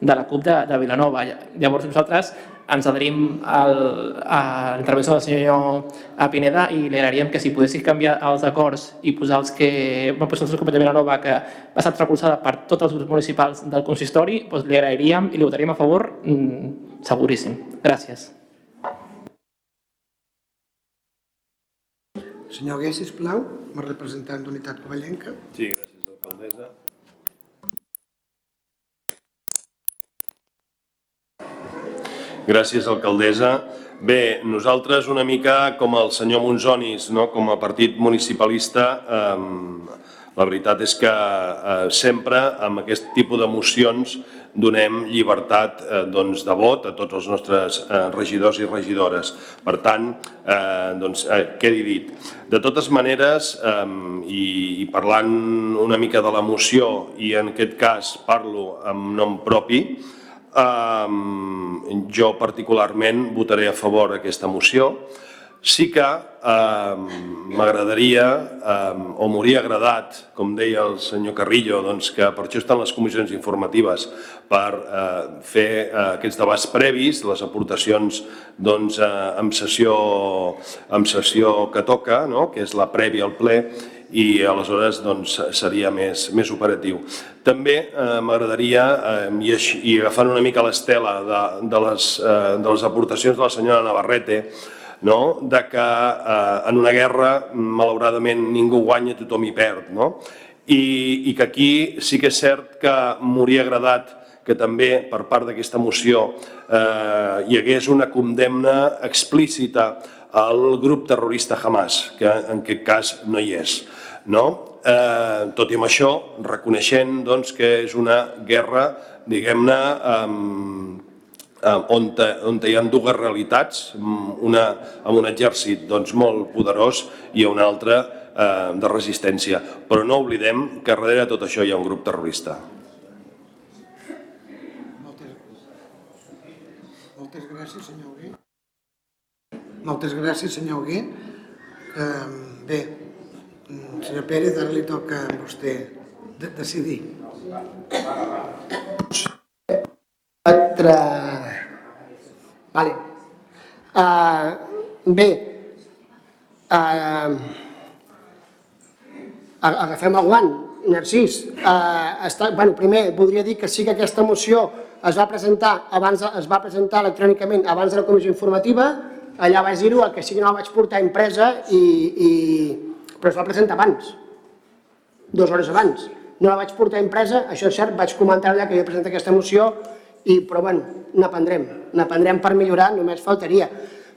de 0.00 0.14
la 0.14 0.26
CUP 0.26 0.42
de, 0.42 0.56
de 0.66 0.78
Vilanova. 0.80 1.24
Llavors 1.60 1.86
nosaltres 1.86 2.32
ens 2.70 2.86
adherim 2.88 3.40
al, 3.44 3.74
a 4.24 4.40
l'intervenció 4.78 5.16
del 5.16 5.24
senyor 5.24 6.28
Pineda 6.32 6.68
i 6.72 6.86
li 6.88 6.98
agrairíem 6.98 7.30
que 7.32 7.40
si 7.42 7.52
poguessis 7.54 7.84
canviar 7.84 8.16
els 8.30 8.44
acords 8.48 8.86
i 9.02 9.12
posar 9.18 9.42
els 9.42 9.52
que 9.56 9.70
van 10.18 10.30
posar 10.30 10.48
el 10.48 10.56
company 10.58 10.78
de 10.78 10.84
Vilanova 10.84 11.18
que 11.20 11.34
ha 11.34 11.42
estat 11.82 12.00
recolzada 12.00 12.38
per 12.44 12.56
tots 12.70 12.86
els 12.86 12.94
grups 12.96 13.10
municipals 13.10 13.64
del 13.70 13.84
consistori, 13.84 14.44
doncs 14.50 14.68
li 14.68 14.78
agrairíem 14.78 15.32
i 15.32 15.38
li 15.38 15.44
votaríem 15.44 15.74
a 15.74 15.78
favor 15.78 16.08
mm, 16.22 17.02
seguríssim. 17.04 17.58
Gràcies. 17.84 18.30
Senyor 22.54 22.78
Gué, 22.84 22.92
sisplau, 22.94 23.42
representant 23.82 24.44
d'Unitat 24.46 24.78
Covellenca. 24.84 25.34
Sí, 25.56 25.72
gràcies, 25.74 26.06
alcaldessa. 26.12 26.73
Gràcies, 32.44 32.84
alcaldessa. 32.84 33.54
Bé, 34.04 34.42
nosaltres 34.44 35.06
una 35.08 35.22
mica 35.24 35.78
com 35.78 35.94
el 35.96 36.10
senyor 36.12 36.42
Monzonis, 36.44 37.06
no? 37.08 37.30
com 37.32 37.48
a 37.48 37.56
partit 37.56 37.94
municipalista, 37.96 38.84
eh, 39.00 39.94
la 40.36 40.44
veritat 40.44 40.82
és 40.84 40.92
que 41.00 41.08
eh, 41.08 41.86
sempre 41.88 42.42
amb 42.66 42.82
aquest 42.82 43.06
tipus 43.16 43.40
de 43.40 43.48
mocions 43.48 44.18
donem 44.52 45.06
llibertat 45.08 45.80
eh, 45.86 46.02
doncs, 46.12 46.42
de 46.44 46.56
vot 46.58 46.84
a 46.84 46.92
tots 46.98 47.16
els 47.16 47.28
nostres 47.32 47.78
eh, 47.86 48.00
regidors 48.12 48.60
i 48.60 48.68
regidores. 48.68 49.30
Per 49.64 49.78
tant, 49.86 50.10
eh, 50.44 50.90
doncs, 51.00 51.24
eh, 51.24 51.46
quedi 51.62 51.80
dit. 51.86 52.10
De 52.52 52.60
totes 52.60 52.90
maneres, 52.92 53.54
eh, 53.64 53.86
i, 54.28 54.44
i 54.84 54.90
parlant 54.92 55.32
una 55.80 55.96
mica 55.96 56.20
de 56.20 56.34
la 56.34 56.44
moció, 56.44 57.14
i 57.16 57.32
en 57.40 57.54
aquest 57.54 57.78
cas 57.80 58.12
parlo 58.28 58.82
amb 58.84 59.14
nom 59.16 59.38
propi, 59.48 59.80
eh, 60.56 62.00
jo 62.14 62.34
particularment 62.38 63.28
votaré 63.34 63.68
a 63.68 63.76
favor 63.76 64.14
d'aquesta 64.14 64.48
moció. 64.48 64.94
Sí 65.64 65.86
que 65.88 66.04
eh, 66.04 66.96
m'agradaria, 67.56 68.24
eh, 68.60 68.98
o 69.16 69.28
m'hauria 69.32 69.62
agradat, 69.62 70.18
com 70.36 70.52
deia 70.58 70.82
el 70.84 70.98
senyor 71.00 71.32
Carrillo, 71.38 71.80
doncs 71.86 72.10
que 72.12 72.28
per 72.36 72.44
això 72.44 72.60
estan 72.60 72.82
les 72.82 72.92
comissions 72.92 73.32
informatives, 73.32 74.04
per 74.52 74.68
eh, 74.76 75.22
fer 75.40 75.70
eh, 75.86 76.04
aquests 76.18 76.36
debats 76.42 76.68
previs, 76.68 77.22
les 77.24 77.40
aportacions 77.46 78.20
doncs, 78.60 79.00
eh, 79.00 79.08
amb, 79.40 79.56
sessió, 79.56 79.96
amb 80.92 81.08
sessió 81.08 81.70
que 81.72 81.84
toca, 81.88 82.26
no? 82.28 82.50
que 82.52 82.60
és 82.66 82.76
la 82.76 82.90
prèvia 82.92 83.24
al 83.24 83.32
ple, 83.40 83.62
i 84.14 84.44
aleshores 84.46 85.00
doncs, 85.02 85.34
seria 85.58 85.90
més, 85.90 86.28
més 86.36 86.50
operatiu. 86.54 87.00
També 87.46 87.76
eh, 87.90 88.20
m'agradaria, 88.22 88.84
eh, 88.94 89.32
i, 89.42 89.50
així, 89.56 89.80
i 89.90 89.96
agafant 90.00 90.30
una 90.30 90.44
mica 90.44 90.62
l'estela 90.62 91.16
de, 91.26 91.42
de, 91.72 91.82
les, 91.88 92.08
eh, 92.22 92.54
de 92.62 92.70
les 92.70 92.86
aportacions 92.86 93.36
de 93.36 93.42
la 93.42 93.50
senyora 93.50 93.82
Navarrete, 93.82 94.40
no? 95.02 95.40
de 95.42 95.62
que 95.68 95.84
eh, 95.84 96.58
en 96.70 96.78
una 96.78 96.94
guerra 96.94 97.32
malauradament 97.52 98.46
ningú 98.54 98.84
guanya, 98.86 99.16
tothom 99.18 99.48
hi 99.48 99.54
perd. 99.56 99.90
No? 99.94 100.14
I, 100.66 100.82
I 101.30 101.34
que 101.36 101.48
aquí 101.48 101.72
sí 102.00 102.20
que 102.22 102.30
és 102.30 102.38
cert 102.40 102.78
que 102.80 102.94
m'hauria 103.20 103.66
agradat 103.66 104.14
que 104.44 104.54
també 104.56 104.98
per 105.10 105.24
part 105.28 105.48
d'aquesta 105.48 105.80
moció 105.80 106.28
eh, 106.68 107.44
hi 107.48 107.58
hagués 107.58 107.88
una 107.92 108.10
condemna 108.12 109.00
explícita 109.04 109.94
al 110.34 110.78
grup 110.82 111.06
terrorista 111.08 111.58
Hamas, 111.62 112.14
que 112.18 112.26
en 112.26 112.64
aquest 112.64 112.82
cas 112.86 113.12
no 113.30 113.38
hi 113.38 113.54
és. 113.60 113.76
No? 114.26 114.44
Eh, 114.84 115.52
tot 115.56 115.70
i 115.72 115.78
amb 115.78 115.86
això, 115.88 116.10
reconeixent 116.44 117.22
doncs, 117.24 117.52
que 117.56 117.70
és 117.84 117.94
una 117.96 118.18
guerra, 118.48 118.90
diguem-ne, 119.28 119.78
eh, 121.64 121.78
on, 121.88 122.10
te, 122.16 122.26
on 122.44 122.60
hi 122.60 122.74
ha 122.76 122.82
dues 122.92 123.16
realitats, 123.16 123.94
mm, 123.96 124.36
una 124.44 124.64
amb 125.02 125.18
un 125.18 125.28
exèrcit 125.30 125.86
doncs, 125.88 126.12
molt 126.12 126.52
poderós 126.52 127.06
i 127.32 127.46
una 127.48 127.64
altra 127.64 127.98
eh, 128.04 128.72
de 128.76 128.90
resistència. 128.92 129.62
Però 129.88 130.04
no 130.04 130.20
oblidem 130.24 130.82
que 130.84 130.92
darrere 130.92 131.26
tot 131.30 131.46
això 131.46 131.64
hi 131.64 131.72
ha 131.72 131.80
un 131.80 131.88
grup 131.88 132.04
terrorista. 132.04 132.58
Moltes 137.14 137.48
gràcies, 137.48 137.86
senyor 137.88 138.10
Hugué. 138.12 138.34
Moltes 139.84 140.12
gràcies, 140.14 140.52
senyor 140.54 140.82
Hugué. 140.82 141.00
Eh, 141.94 142.28
bé, 142.68 142.78
senyor 144.04 144.26
Pérez, 144.28 144.58
ara 144.60 144.72
li 144.72 144.84
toca 144.84 145.24
a 145.24 145.36
vostè 145.40 145.74
de 146.40 146.50
decidir. 146.58 147.00
Vale. 152.74 152.92
Uh, 153.94 154.48
bé, 155.14 155.28
uh, 156.74 157.36
agafem 159.62 160.18
el 160.18 160.28
guant, 160.28 160.50
Narcís. 160.90 161.44
Uh, 161.62 162.26
està, 162.26 162.50
bueno, 162.52 162.74
primer, 162.76 163.06
voldria 163.16 163.44
dir 163.46 163.56
que 163.56 163.70
sí 163.70 163.86
que 163.86 163.94
aquesta 163.94 164.26
moció 164.26 164.66
es 165.04 165.16
va 165.16 165.28
presentar 165.28 165.84
abans 165.92 166.22
es 166.40 166.48
va 166.50 166.62
presentar 166.64 167.04
electrònicament 167.04 167.66
abans 167.68 167.92
de 167.92 168.00
la 168.00 168.06
comissió 168.08 168.32
informativa, 168.32 168.88
allà 169.38 169.62
vaig 169.62 169.78
dir-ho, 169.80 170.02
el 170.04 170.12
que 170.12 170.22
sí 170.22 170.34
que 170.34 170.42
no 170.42 170.50
la 170.50 170.58
vaig 170.58 170.70
portar 170.74 171.00
impresa, 171.04 171.54
i, 171.70 171.84
i... 172.28 172.93
però 173.20 173.32
es 173.32 173.38
va 173.38 173.46
presentar 173.46 173.78
abans, 173.78 174.12
dues 175.32 175.50
hores 175.50 175.70
abans. 175.72 176.08
No 176.40 176.50
la 176.50 176.58
vaig 176.60 176.74
portar 176.76 177.02
impresa, 177.02 177.44
això 177.50 177.70
és 177.70 177.76
cert, 177.78 177.94
vaig 177.96 178.16
comentar 178.18 178.52
allà 178.52 178.66
que 178.66 178.74
havia 178.74 178.86
presentat 178.86 179.12
aquesta 179.12 179.32
moció, 179.32 179.70
i, 180.24 180.40
però 180.48 180.62
bueno, 180.64 181.04
n'aprendrem, 181.20 181.66
n'aprendrem 181.94 182.40
per 182.42 182.54
millorar, 182.58 182.92
només 182.96 183.22
faltaria. 183.22 183.68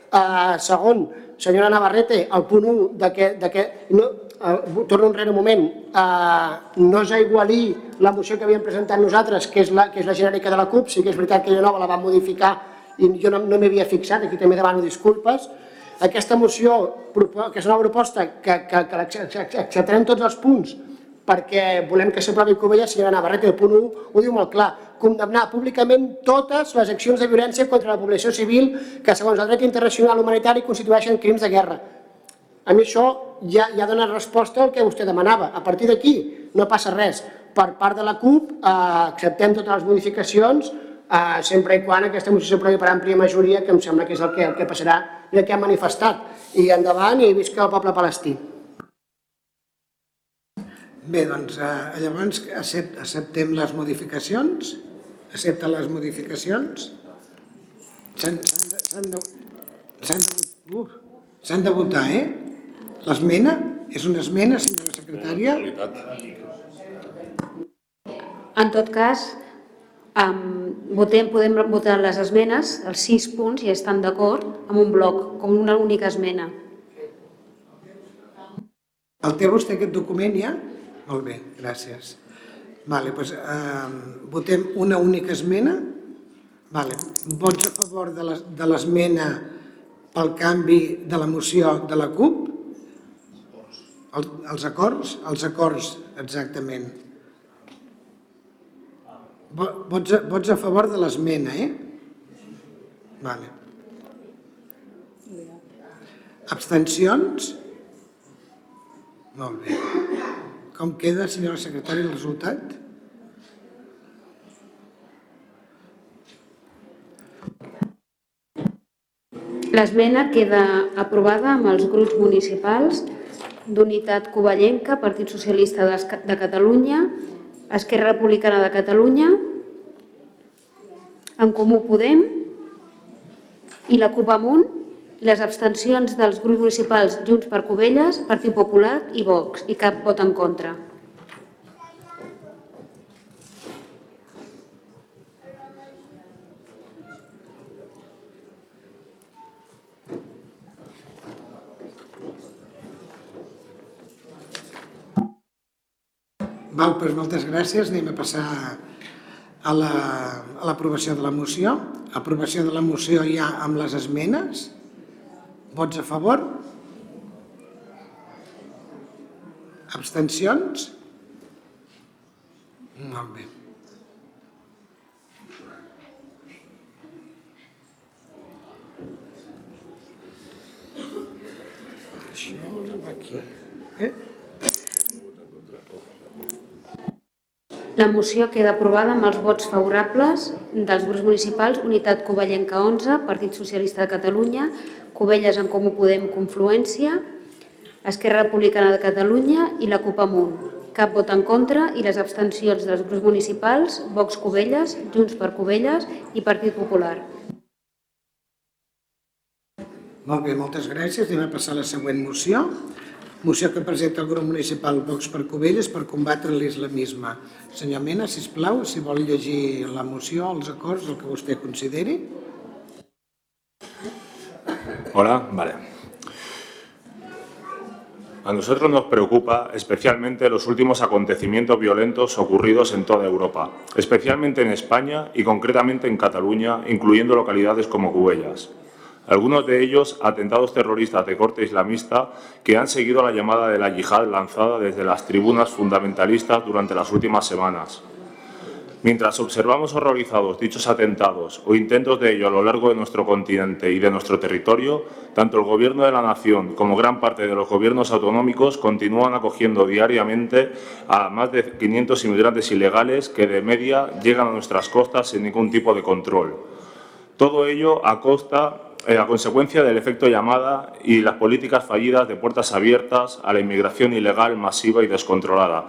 Uh, 0.07 0.55
segon, 0.63 1.03
senyora 1.37 1.69
Navarrete, 1.69 2.23
el 2.33 2.45
punt 2.47 2.65
1 2.71 2.87
de 3.01 3.11
que, 3.13 3.33
de 3.41 3.49
que 3.51 3.65
no, 3.91 4.07
uh, 4.39 4.85
torno 4.87 5.11
enrere 5.11 5.33
un 5.33 5.37
moment, 5.37 5.67
uh, 5.91 6.79
no 6.79 7.03
és 7.03 7.11
aigualir 7.17 7.75
la 7.99 8.13
moció 8.15 8.37
que 8.37 8.47
havíem 8.47 8.63
presentat 8.63 9.01
nosaltres, 9.03 9.49
que 9.51 9.61
és 9.65 9.71
la, 9.75 9.89
que 9.91 10.01
és 10.01 10.07
la 10.07 10.15
genèrica 10.17 10.53
de 10.53 10.59
la 10.59 10.69
CUP, 10.71 10.89
sí 10.89 11.03
que 11.03 11.11
és 11.11 11.19
veritat 11.19 11.45
que 11.45 11.53
jo 11.53 11.61
nova 11.61 11.83
la 11.83 11.91
vam 11.91 12.05
modificar 12.07 12.55
i 12.97 13.11
jo 13.21 13.29
no, 13.29 13.43
no 13.45 13.59
havia 13.59 13.85
fixat, 13.85 14.25
aquí 14.25 14.39
també 14.39 14.57
demano 14.57 14.81
disculpes. 14.81 15.49
Aquesta 16.05 16.35
moció, 16.37 16.75
que 17.15 17.57
és 17.57 17.65
una 17.65 17.79
proposta 17.79 18.27
que, 18.43 18.59
que, 18.69 18.83
que 18.89 19.61
acceptarem 19.63 20.05
tots 20.05 20.21
els 20.27 20.35
punts, 20.41 20.75
perquè 21.27 21.63
volem 21.89 22.11
que 22.13 22.21
s'aprovi 22.23 22.55
Covella, 22.55 22.85
senyora 22.87 23.11
Navarrete, 23.17 23.49
el 23.49 23.57
punt 23.57 23.73
1 23.75 24.05
ho 24.13 24.23
diu 24.23 24.33
molt 24.35 24.51
clar, 24.53 24.69
condemnar 25.01 25.47
públicament 25.51 26.07
totes 26.25 26.71
les 26.77 26.93
accions 26.93 27.19
de 27.19 27.27
violència 27.27 27.67
contra 27.67 27.95
la 27.95 27.99
població 27.99 28.31
civil 28.31 28.71
que, 29.03 29.15
segons 29.15 29.41
el 29.41 29.49
dret 29.49 29.65
internacional 29.65 30.21
humanitari, 30.21 30.63
constitueixen 30.67 31.19
crims 31.23 31.43
de 31.43 31.51
guerra. 31.51 31.79
A 32.67 32.75
mi 32.75 32.85
això 32.85 33.07
ja, 33.49 33.67
ja 33.75 33.89
dona 33.89 34.07
resposta 34.11 34.63
al 34.63 34.71
que 34.75 34.85
vostè 34.85 35.05
demanava. 35.07 35.51
A 35.55 35.63
partir 35.63 35.89
d'aquí 35.89 36.15
no 36.55 36.67
passa 36.67 36.93
res. 36.93 37.23
Per 37.57 37.71
part 37.79 37.97
de 37.97 38.05
la 38.05 38.17
CUP 38.21 38.51
eh, 38.57 38.69
acceptem 38.69 39.55
totes 39.57 39.73
les 39.73 39.87
modificacions 39.87 40.71
eh, 40.71 41.39
sempre 41.41 41.77
i 41.77 41.85
quan 41.85 42.07
aquesta 42.07 42.31
moció 42.31 42.53
s'aprovi 42.55 42.79
per 42.79 42.91
àmplia 42.91 43.19
majoria, 43.19 43.63
que 43.65 43.73
em 43.73 43.81
sembla 43.81 44.05
que 44.05 44.13
és 44.13 44.21
el 44.21 44.33
que, 44.35 44.51
el 44.51 44.57
que 44.59 44.67
passarà 44.69 44.99
i 45.31 45.39
el 45.39 45.45
que 45.45 45.55
ha 45.55 45.61
manifestat. 45.61 46.21
I 46.57 46.69
endavant 46.75 47.21
i 47.23 47.33
visca 47.37 47.65
el 47.65 47.71
poble 47.73 47.93
palestí. 47.95 48.35
Bé, 51.07 51.23
doncs 51.29 51.55
eh, 51.63 51.99
llavors 52.03 52.41
acceptem 52.99 53.53
les 53.55 53.73
modificacions? 53.75 54.73
Accepta 55.31 55.69
les 55.71 55.87
modificacions? 55.91 56.89
S'han 58.17 58.39
de, 58.41 58.51
de, 58.97 59.01
de, 61.47 61.61
de 61.63 61.73
votar, 61.77 62.05
eh? 62.11 62.25
L'esmena? 63.07 63.55
És 63.95 64.03
una 64.09 64.19
esmena, 64.19 64.59
senyora 64.59 64.91
secretària? 64.97 65.55
En 68.57 68.71
tot 68.73 68.89
cas, 68.91 69.23
um, 70.17 70.73
votem, 70.97 71.29
podem 71.33 71.55
votar 71.71 71.97
les 72.01 72.17
esmenes, 72.21 72.77
els 72.87 73.03
sis 73.09 73.27
punts, 73.33 73.63
i 73.63 73.73
estan 73.73 74.01
d'acord, 74.01 74.45
amb 74.67 74.81
un 74.81 74.93
bloc, 74.93 75.37
com 75.41 75.53
una 75.57 75.77
única 75.77 76.09
esmena. 76.09 76.49
El 79.27 79.35
té 79.37 79.49
vostè 79.49 79.75
aquest 79.75 79.93
document 79.95 80.35
ja? 80.37 80.53
Molt 81.07 81.23
bé, 81.25 81.39
gràcies. 81.57 82.15
Vale, 82.87 83.11
doncs, 83.11 83.33
eh, 83.33 84.27
votem 84.31 84.69
una 84.75 84.97
única 84.97 85.33
esmena. 85.33 85.75
Vale. 86.71 86.95
Vots 87.39 87.67
a 87.67 87.71
favor 87.71 88.11
de 88.13 88.67
l'esmena 88.67 89.27
pel 90.13 90.33
canvi 90.35 90.79
de 91.07 91.17
la 91.17 91.27
moció 91.27 91.79
de 91.87 91.95
la 91.95 92.09
CUP? 92.15 92.47
El, 94.17 94.29
els 94.51 94.65
acords? 94.65 95.17
Els 95.29 95.43
acords, 95.47 95.97
exactament. 96.19 97.06
Vots 99.55 100.11
a, 100.11 100.19
vots 100.27 100.49
a 100.51 100.57
favor 100.59 100.89
de 100.91 100.99
l'esmena, 100.99 101.53
eh? 101.55 101.69
Vale. 103.23 103.47
Abstencions? 106.51 107.53
Molt 109.37 109.63
bé. 109.63 109.77
Com 110.77 110.93
queda, 110.99 111.27
senyora 111.31 111.59
secretària, 111.61 112.05
el 112.05 112.13
resultat? 112.13 112.75
L'esmena 119.77 120.29
queda 120.33 120.61
aprovada 120.97 121.51
amb 121.53 121.67
els 121.69 121.85
grups 121.91 122.15
municipals 122.17 123.03
d'Unitat 123.67 124.31
Covellenca, 124.33 124.95
Partit 125.01 125.29
Socialista 125.29 125.85
de 125.87 126.37
Catalunya, 126.39 127.01
Esquerra 127.73 128.13
Republicana 128.13 128.63
de 128.63 128.71
Catalunya, 128.71 129.29
En 131.37 131.51
Comú 131.53 131.83
Podem 131.85 132.23
i 133.93 133.99
la 134.01 134.09
CUP 134.09 134.29
Amunt 134.33 134.63
les 135.27 135.41
abstencions 135.41 136.15
dels 136.17 136.39
grups 136.41 136.63
municipals 136.63 137.19
Junts 137.27 137.49
per 137.51 137.63
Covelles, 137.67 138.23
Partit 138.29 138.55
Popular 138.57 138.99
i 139.13 139.25
Vox, 139.25 139.65
i 139.69 139.75
cap 139.77 140.03
vot 140.05 140.21
en 140.23 140.33
contra. 140.37 140.73
Val, 156.77 156.93
doncs 157.01 157.15
moltes 157.17 157.45
gràcies. 157.47 157.89
Anem 157.89 158.11
a 158.11 158.13
passar 158.13 158.45
a 159.65 159.73
l'aprovació 159.73 161.15
la, 161.15 161.17
de 161.17 161.25
la 161.25 161.31
moció. 161.33 161.73
Aprovació 162.17 162.67
de 162.67 162.73
la 162.75 162.83
moció 162.85 163.23
ja 163.25 163.49
amb 163.65 163.79
les 163.81 163.95
esmenes. 163.97 164.67
Vots 165.77 165.97
a 165.97 166.05
favor? 166.05 166.43
Abstencions? 169.97 170.91
Molt 173.01 173.33
bé. 173.33 173.49
Això 182.29 182.77
va 183.01 183.13
aquí. 183.17 183.45
Eh? 183.97 184.26
La 187.97 188.05
moció 188.05 188.45
queda 188.53 188.75
aprovada 188.75 189.15
amb 189.15 189.25
els 189.25 189.39
vots 189.41 189.65
favorables 189.71 190.43
dels 190.71 191.05
grups 191.07 191.23
municipals 191.25 191.79
Unitat 191.81 192.19
Covellenca 192.27 192.77
11, 192.85 193.15
Partit 193.25 193.57
Socialista 193.57 194.03
de 194.03 194.11
Catalunya, 194.11 194.67
Covelles 195.17 195.57
en 195.57 195.65
Comú 195.71 195.95
Podem 195.97 196.27
Confluència, 196.29 197.15
Esquerra 198.11 198.43
Republicana 198.43 198.91
de 198.93 198.99
Catalunya 199.01 199.71
i 199.81 199.89
la 199.89 199.97
CUP 200.03 200.21
Amunt. 200.27 200.53
Cap 200.93 201.17
vot 201.17 201.33
en 201.33 201.41
contra 201.47 201.87
i 201.97 202.05
les 202.05 202.21
abstencions 202.21 202.85
dels 202.85 203.01
grups 203.01 203.25
municipals 203.25 203.97
Vox 204.13 204.37
Covelles, 204.45 204.93
Junts 205.15 205.33
per 205.41 205.55
Covelles 205.57 206.05
i 206.37 206.45
Partit 206.45 206.77
Popular. 206.77 207.15
Molt 210.29 210.45
bé, 210.45 210.53
moltes 210.53 210.85
gràcies. 210.93 211.25
Anem 211.31 211.47
a 211.47 211.53
passar 211.57 211.73
a 211.73 211.81
la 211.81 211.89
següent 211.95 212.21
moció. 212.21 212.67
Moció 213.43 213.71
que 213.71 213.81
presenta 213.81 214.21
el 214.21 214.27
grup 214.27 214.43
municipal 214.43 215.03
Vox 215.05 215.27
per 215.29 215.43
Covelles 215.45 215.87
per 215.93 216.07
combatre 216.09 216.49
l'islamisme. 216.49 217.35
Senyor 217.69 218.01
Mena, 218.01 218.25
sisplau, 218.25 218.81
si 218.81 219.03
vol 219.05 219.21
llegir 219.27 219.85
la 219.93 220.01
moció, 220.01 220.49
els 220.55 220.71
acords, 220.73 221.05
el 221.05 221.19
que 221.19 221.29
vostè 221.29 221.59
consideri. 221.61 222.17
Hola, 225.13 225.37
vale. 225.53 225.75
A 228.43 228.53
nosotros 228.53 228.89
nos 228.89 229.05
preocupa 229.05 229.69
especialmente 229.73 230.49
los 230.49 230.65
últimos 230.65 231.03
acontecimientos 231.03 231.79
violentos 231.79 232.39
ocurridos 232.39 232.93
en 232.93 233.03
toda 233.03 233.25
Europa, 233.25 233.69
especialmente 233.95 234.63
en 234.63 234.71
España 234.71 235.29
y 235.35 235.43
concretamente 235.43 236.07
en 236.07 236.17
Cataluña, 236.17 236.81
incluyendo 236.87 237.35
localidades 237.35 237.85
como 237.87 238.11
Cubellas. 238.11 238.71
Algunos 239.27 239.65
de 239.65 239.83
ellos 239.83 240.19
atentados 240.23 240.73
terroristas 240.73 241.25
de 241.25 241.35
corte 241.35 241.63
islamista 241.63 242.31
que 242.63 242.77
han 242.77 242.87
seguido 242.87 243.21
la 243.21 243.33
llamada 243.33 243.67
de 243.67 243.77
la 243.77 243.93
yihad 243.93 244.25
lanzada 244.27 244.79
desde 244.79 245.03
las 245.03 245.27
tribunas 245.27 245.69
fundamentalistas 245.69 246.65
durante 246.65 246.95
las 246.95 247.11
últimas 247.11 247.45
semanas. 247.45 248.01
Mientras 249.03 249.39
observamos 249.39 249.93
horrorizados 249.93 250.59
dichos 250.59 250.87
atentados 250.87 251.61
o 251.65 251.75
intentos 251.75 252.19
de 252.19 252.33
ello 252.33 252.47
a 252.47 252.51
lo 252.51 252.63
largo 252.63 252.89
de 252.89 252.95
nuestro 252.95 253.25
continente 253.25 253.91
y 253.91 253.99
de 253.99 254.09
nuestro 254.09 254.39
territorio, 254.39 255.03
tanto 255.35 255.57
el 255.57 255.63
Gobierno 255.63 256.03
de 256.03 256.11
la 256.11 256.21
Nación 256.21 256.73
como 256.73 256.95
gran 256.95 257.19
parte 257.19 257.45
de 257.45 257.53
los 257.53 257.69
gobiernos 257.69 258.11
autonómicos 258.11 258.77
continúan 258.77 259.35
acogiendo 259.35 259.85
diariamente 259.85 260.71
a 261.07 261.29
más 261.29 261.51
de 261.51 261.77
500 261.77 262.25
inmigrantes 262.25 262.71
ilegales 262.71 263.29
que 263.29 263.45
de 263.45 263.61
media 263.61 264.09
llegan 264.21 264.47
a 264.47 264.51
nuestras 264.51 264.89
costas 264.89 265.29
sin 265.29 265.43
ningún 265.43 265.69
tipo 265.69 265.93
de 265.93 266.01
control. 266.01 266.55
Todo 267.37 267.67
ello 267.67 268.03
a 268.03 268.19
costa 268.19 268.86
eh, 269.07 269.17
a 269.17 269.25
consecuencia 269.25 269.83
del 269.83 269.95
efecto 269.95 270.27
llamada 270.27 270.91
y 271.01 271.21
las 271.21 271.35
políticas 271.35 271.85
fallidas 271.85 272.27
de 272.27 272.35
puertas 272.35 272.73
abiertas 272.73 273.39
a 273.41 273.53
la 273.53 273.61
inmigración 273.61 274.11
ilegal 274.11 274.57
masiva 274.57 275.01
y 275.01 275.07
descontrolada, 275.07 275.87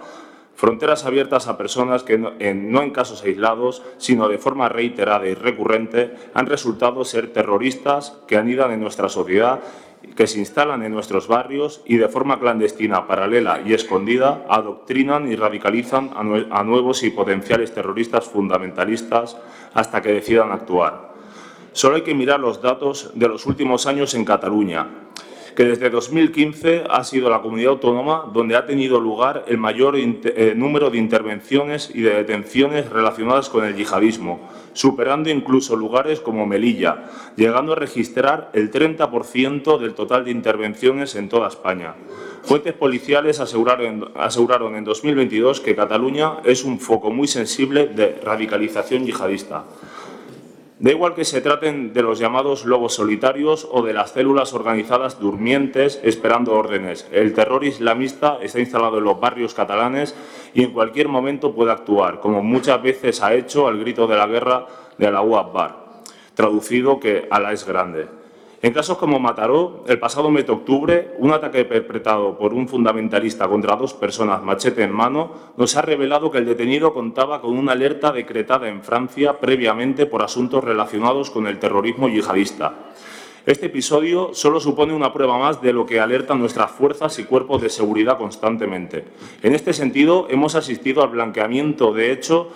fronteras 0.55 1.03
abiertas 1.03 1.49
a 1.49 1.57
personas 1.57 2.03
que 2.03 2.17
no 2.17 2.31
en, 2.39 2.91
casos 2.91 3.23
aislados, 3.23 3.83
sino 3.97 4.29
de 4.29 4.37
forma 4.37 4.69
reiterada 4.69 5.27
y 5.27 5.33
recurrente, 5.33 6.13
han 6.33 6.45
resultado 6.45 7.03
ser 7.03 7.33
terroristas 7.33 8.17
que 8.25 8.37
anidan 8.37 8.71
en 8.71 8.79
nuestra 8.79 9.09
sociedad, 9.09 9.59
que 10.15 10.25
se 10.25 10.39
instalan 10.39 10.83
en 10.83 10.93
nuestros 10.93 11.27
barrios 11.27 11.81
y 11.85 11.97
de 11.97 12.07
forma 12.07 12.39
clandestina, 12.39 13.05
paralela 13.05 13.59
y 13.65 13.73
escondida 13.73 14.45
adoctrinan 14.47 15.29
y 15.29 15.35
radicalizan 15.35 16.11
a 16.15 16.63
nuevos 16.63 17.03
y 17.03 17.09
potenciales 17.09 17.73
terroristas 17.73 18.29
fundamentalistas 18.29 19.35
hasta 19.73 20.01
que 20.01 20.13
decidan 20.13 20.53
actuar. 20.53 21.08
Solo 21.79 21.95
hay 21.95 22.01
que 22.01 22.13
mirar 22.13 22.41
los 22.41 22.61
datos 22.61 23.11
de 23.15 23.29
los 23.29 23.45
últimos 23.45 23.85
años 23.87 24.13
en 24.13 24.25
Cataluña 24.25 24.89
que 25.55 25.63
desde 25.65 25.89
2015 25.89 26.83
ha 26.89 27.03
sido 27.03 27.29
la 27.29 27.41
comunidad 27.41 27.71
autónoma 27.71 28.29
donde 28.33 28.55
ha 28.55 28.65
tenido 28.65 28.99
lugar 28.99 29.43
el 29.47 29.57
mayor 29.57 29.95
eh, 29.97 30.53
número 30.55 30.89
de 30.89 30.97
intervenciones 30.97 31.91
y 31.93 32.01
de 32.01 32.15
detenciones 32.15 32.89
relacionadas 32.89 33.49
con 33.49 33.65
el 33.65 33.75
yihadismo, 33.75 34.39
superando 34.71 35.29
incluso 35.29 35.75
lugares 35.75 36.21
como 36.21 36.45
Melilla, 36.45 37.09
llegando 37.35 37.73
a 37.73 37.75
registrar 37.75 38.51
el 38.53 38.71
30% 38.71 39.79
del 39.79 39.95
total 39.95 40.23
de 40.23 40.31
intervenciones 40.31 41.15
en 41.15 41.27
toda 41.27 41.49
España. 41.49 41.95
Fuentes 42.43 42.73
policiales 42.73 43.41
aseguraron, 43.41 44.11
aseguraron 44.15 44.75
en 44.75 44.85
2022 44.85 45.59
que 45.59 45.75
Cataluña 45.75 46.37
es 46.45 46.63
un 46.63 46.79
foco 46.79 47.11
muy 47.11 47.27
sensible 47.27 47.87
de 47.87 48.19
radicalización 48.23 49.05
yihadista. 49.05 49.65
Da 50.79 50.91
igual 50.91 51.13
que 51.13 51.25
se 51.25 51.41
traten 51.41 51.91
de 51.91 52.01
los 52.01 52.19
llamados 52.19 52.63
lobos 52.63 52.93
solitarios 52.93 53.67
o 53.69 53.81
de 53.81 53.91
las 53.91 54.11
células 54.11 54.53
organizadas 54.53 55.19
durmientes 55.19 55.99
esperando 56.03 56.53
órdenes. 56.53 57.05
El 57.11 57.33
terror 57.33 57.65
islamista 57.65 58.37
está 58.41 58.61
instalado 58.61 58.99
en 58.99 59.03
los 59.03 59.19
barrios 59.19 59.53
catalanes 59.53 60.15
y 60.53 60.63
en 60.63 60.71
cualquier 60.71 61.09
momento 61.09 61.53
puede 61.53 61.73
actuar, 61.73 62.21
como 62.21 62.41
muchas 62.41 62.81
veces 62.81 63.21
ha 63.21 63.33
hecho 63.33 63.67
al 63.67 63.77
grito 63.77 64.07
de 64.07 64.15
la 64.15 64.27
guerra 64.27 64.67
de 64.97 65.11
la 65.11 65.19
Akbar, 65.19 65.75
traducido 66.33 66.97
que 66.97 67.27
Alá 67.29 67.51
es 67.51 67.65
grande. 67.65 68.18
En 68.61 68.73
casos 68.73 68.97
como 68.97 69.21
Mataró, 69.21 69.85
el 69.87 69.99
pasado 69.99 70.29
mes 70.29 70.45
de 70.45 70.51
octubre, 70.51 71.13
un 71.19 71.31
ataque 71.31 71.63
perpetrado 71.63 72.37
por 72.37 72.53
un 72.53 72.67
fundamentalista 72.67 73.47
contra 73.47 73.77
dos 73.77 73.93
personas 73.93 74.43
machete 74.43 74.83
en 74.83 74.91
mano 74.91 75.31
nos 75.55 75.77
ha 75.77 75.81
revelado 75.81 76.29
que 76.29 76.39
el 76.39 76.45
detenido 76.45 76.93
contaba 76.93 77.39
con 77.39 77.57
una 77.57 77.71
alerta 77.71 78.11
decretada 78.11 78.67
en 78.67 78.83
Francia 78.83 79.39
previamente 79.39 80.05
por 80.07 80.23
asuntos 80.23 80.61
relacionados 80.61 81.31
con 81.31 81.47
el 81.47 81.57
terrorismo 81.57 82.09
yihadista. 82.09 82.73
Este 83.45 83.67
episodio 83.67 84.31
solo 84.33 84.59
supone 84.59 84.93
una 84.93 85.13
prueba 85.13 85.37
más 85.37 85.61
de 85.61 85.71
lo 85.71 85.85
que 85.85 86.01
alertan 86.01 86.39
nuestras 86.39 86.69
fuerzas 86.69 87.17
y 87.17 87.23
cuerpos 87.23 87.61
de 87.61 87.69
seguridad 87.69 88.17
constantemente. 88.17 89.05
En 89.41 89.55
este 89.55 89.71
sentido, 89.71 90.27
hemos 90.29 90.55
asistido 90.55 91.01
al 91.01 91.11
blanqueamiento 91.11 91.93
de 91.93 92.11
hecho 92.11 92.49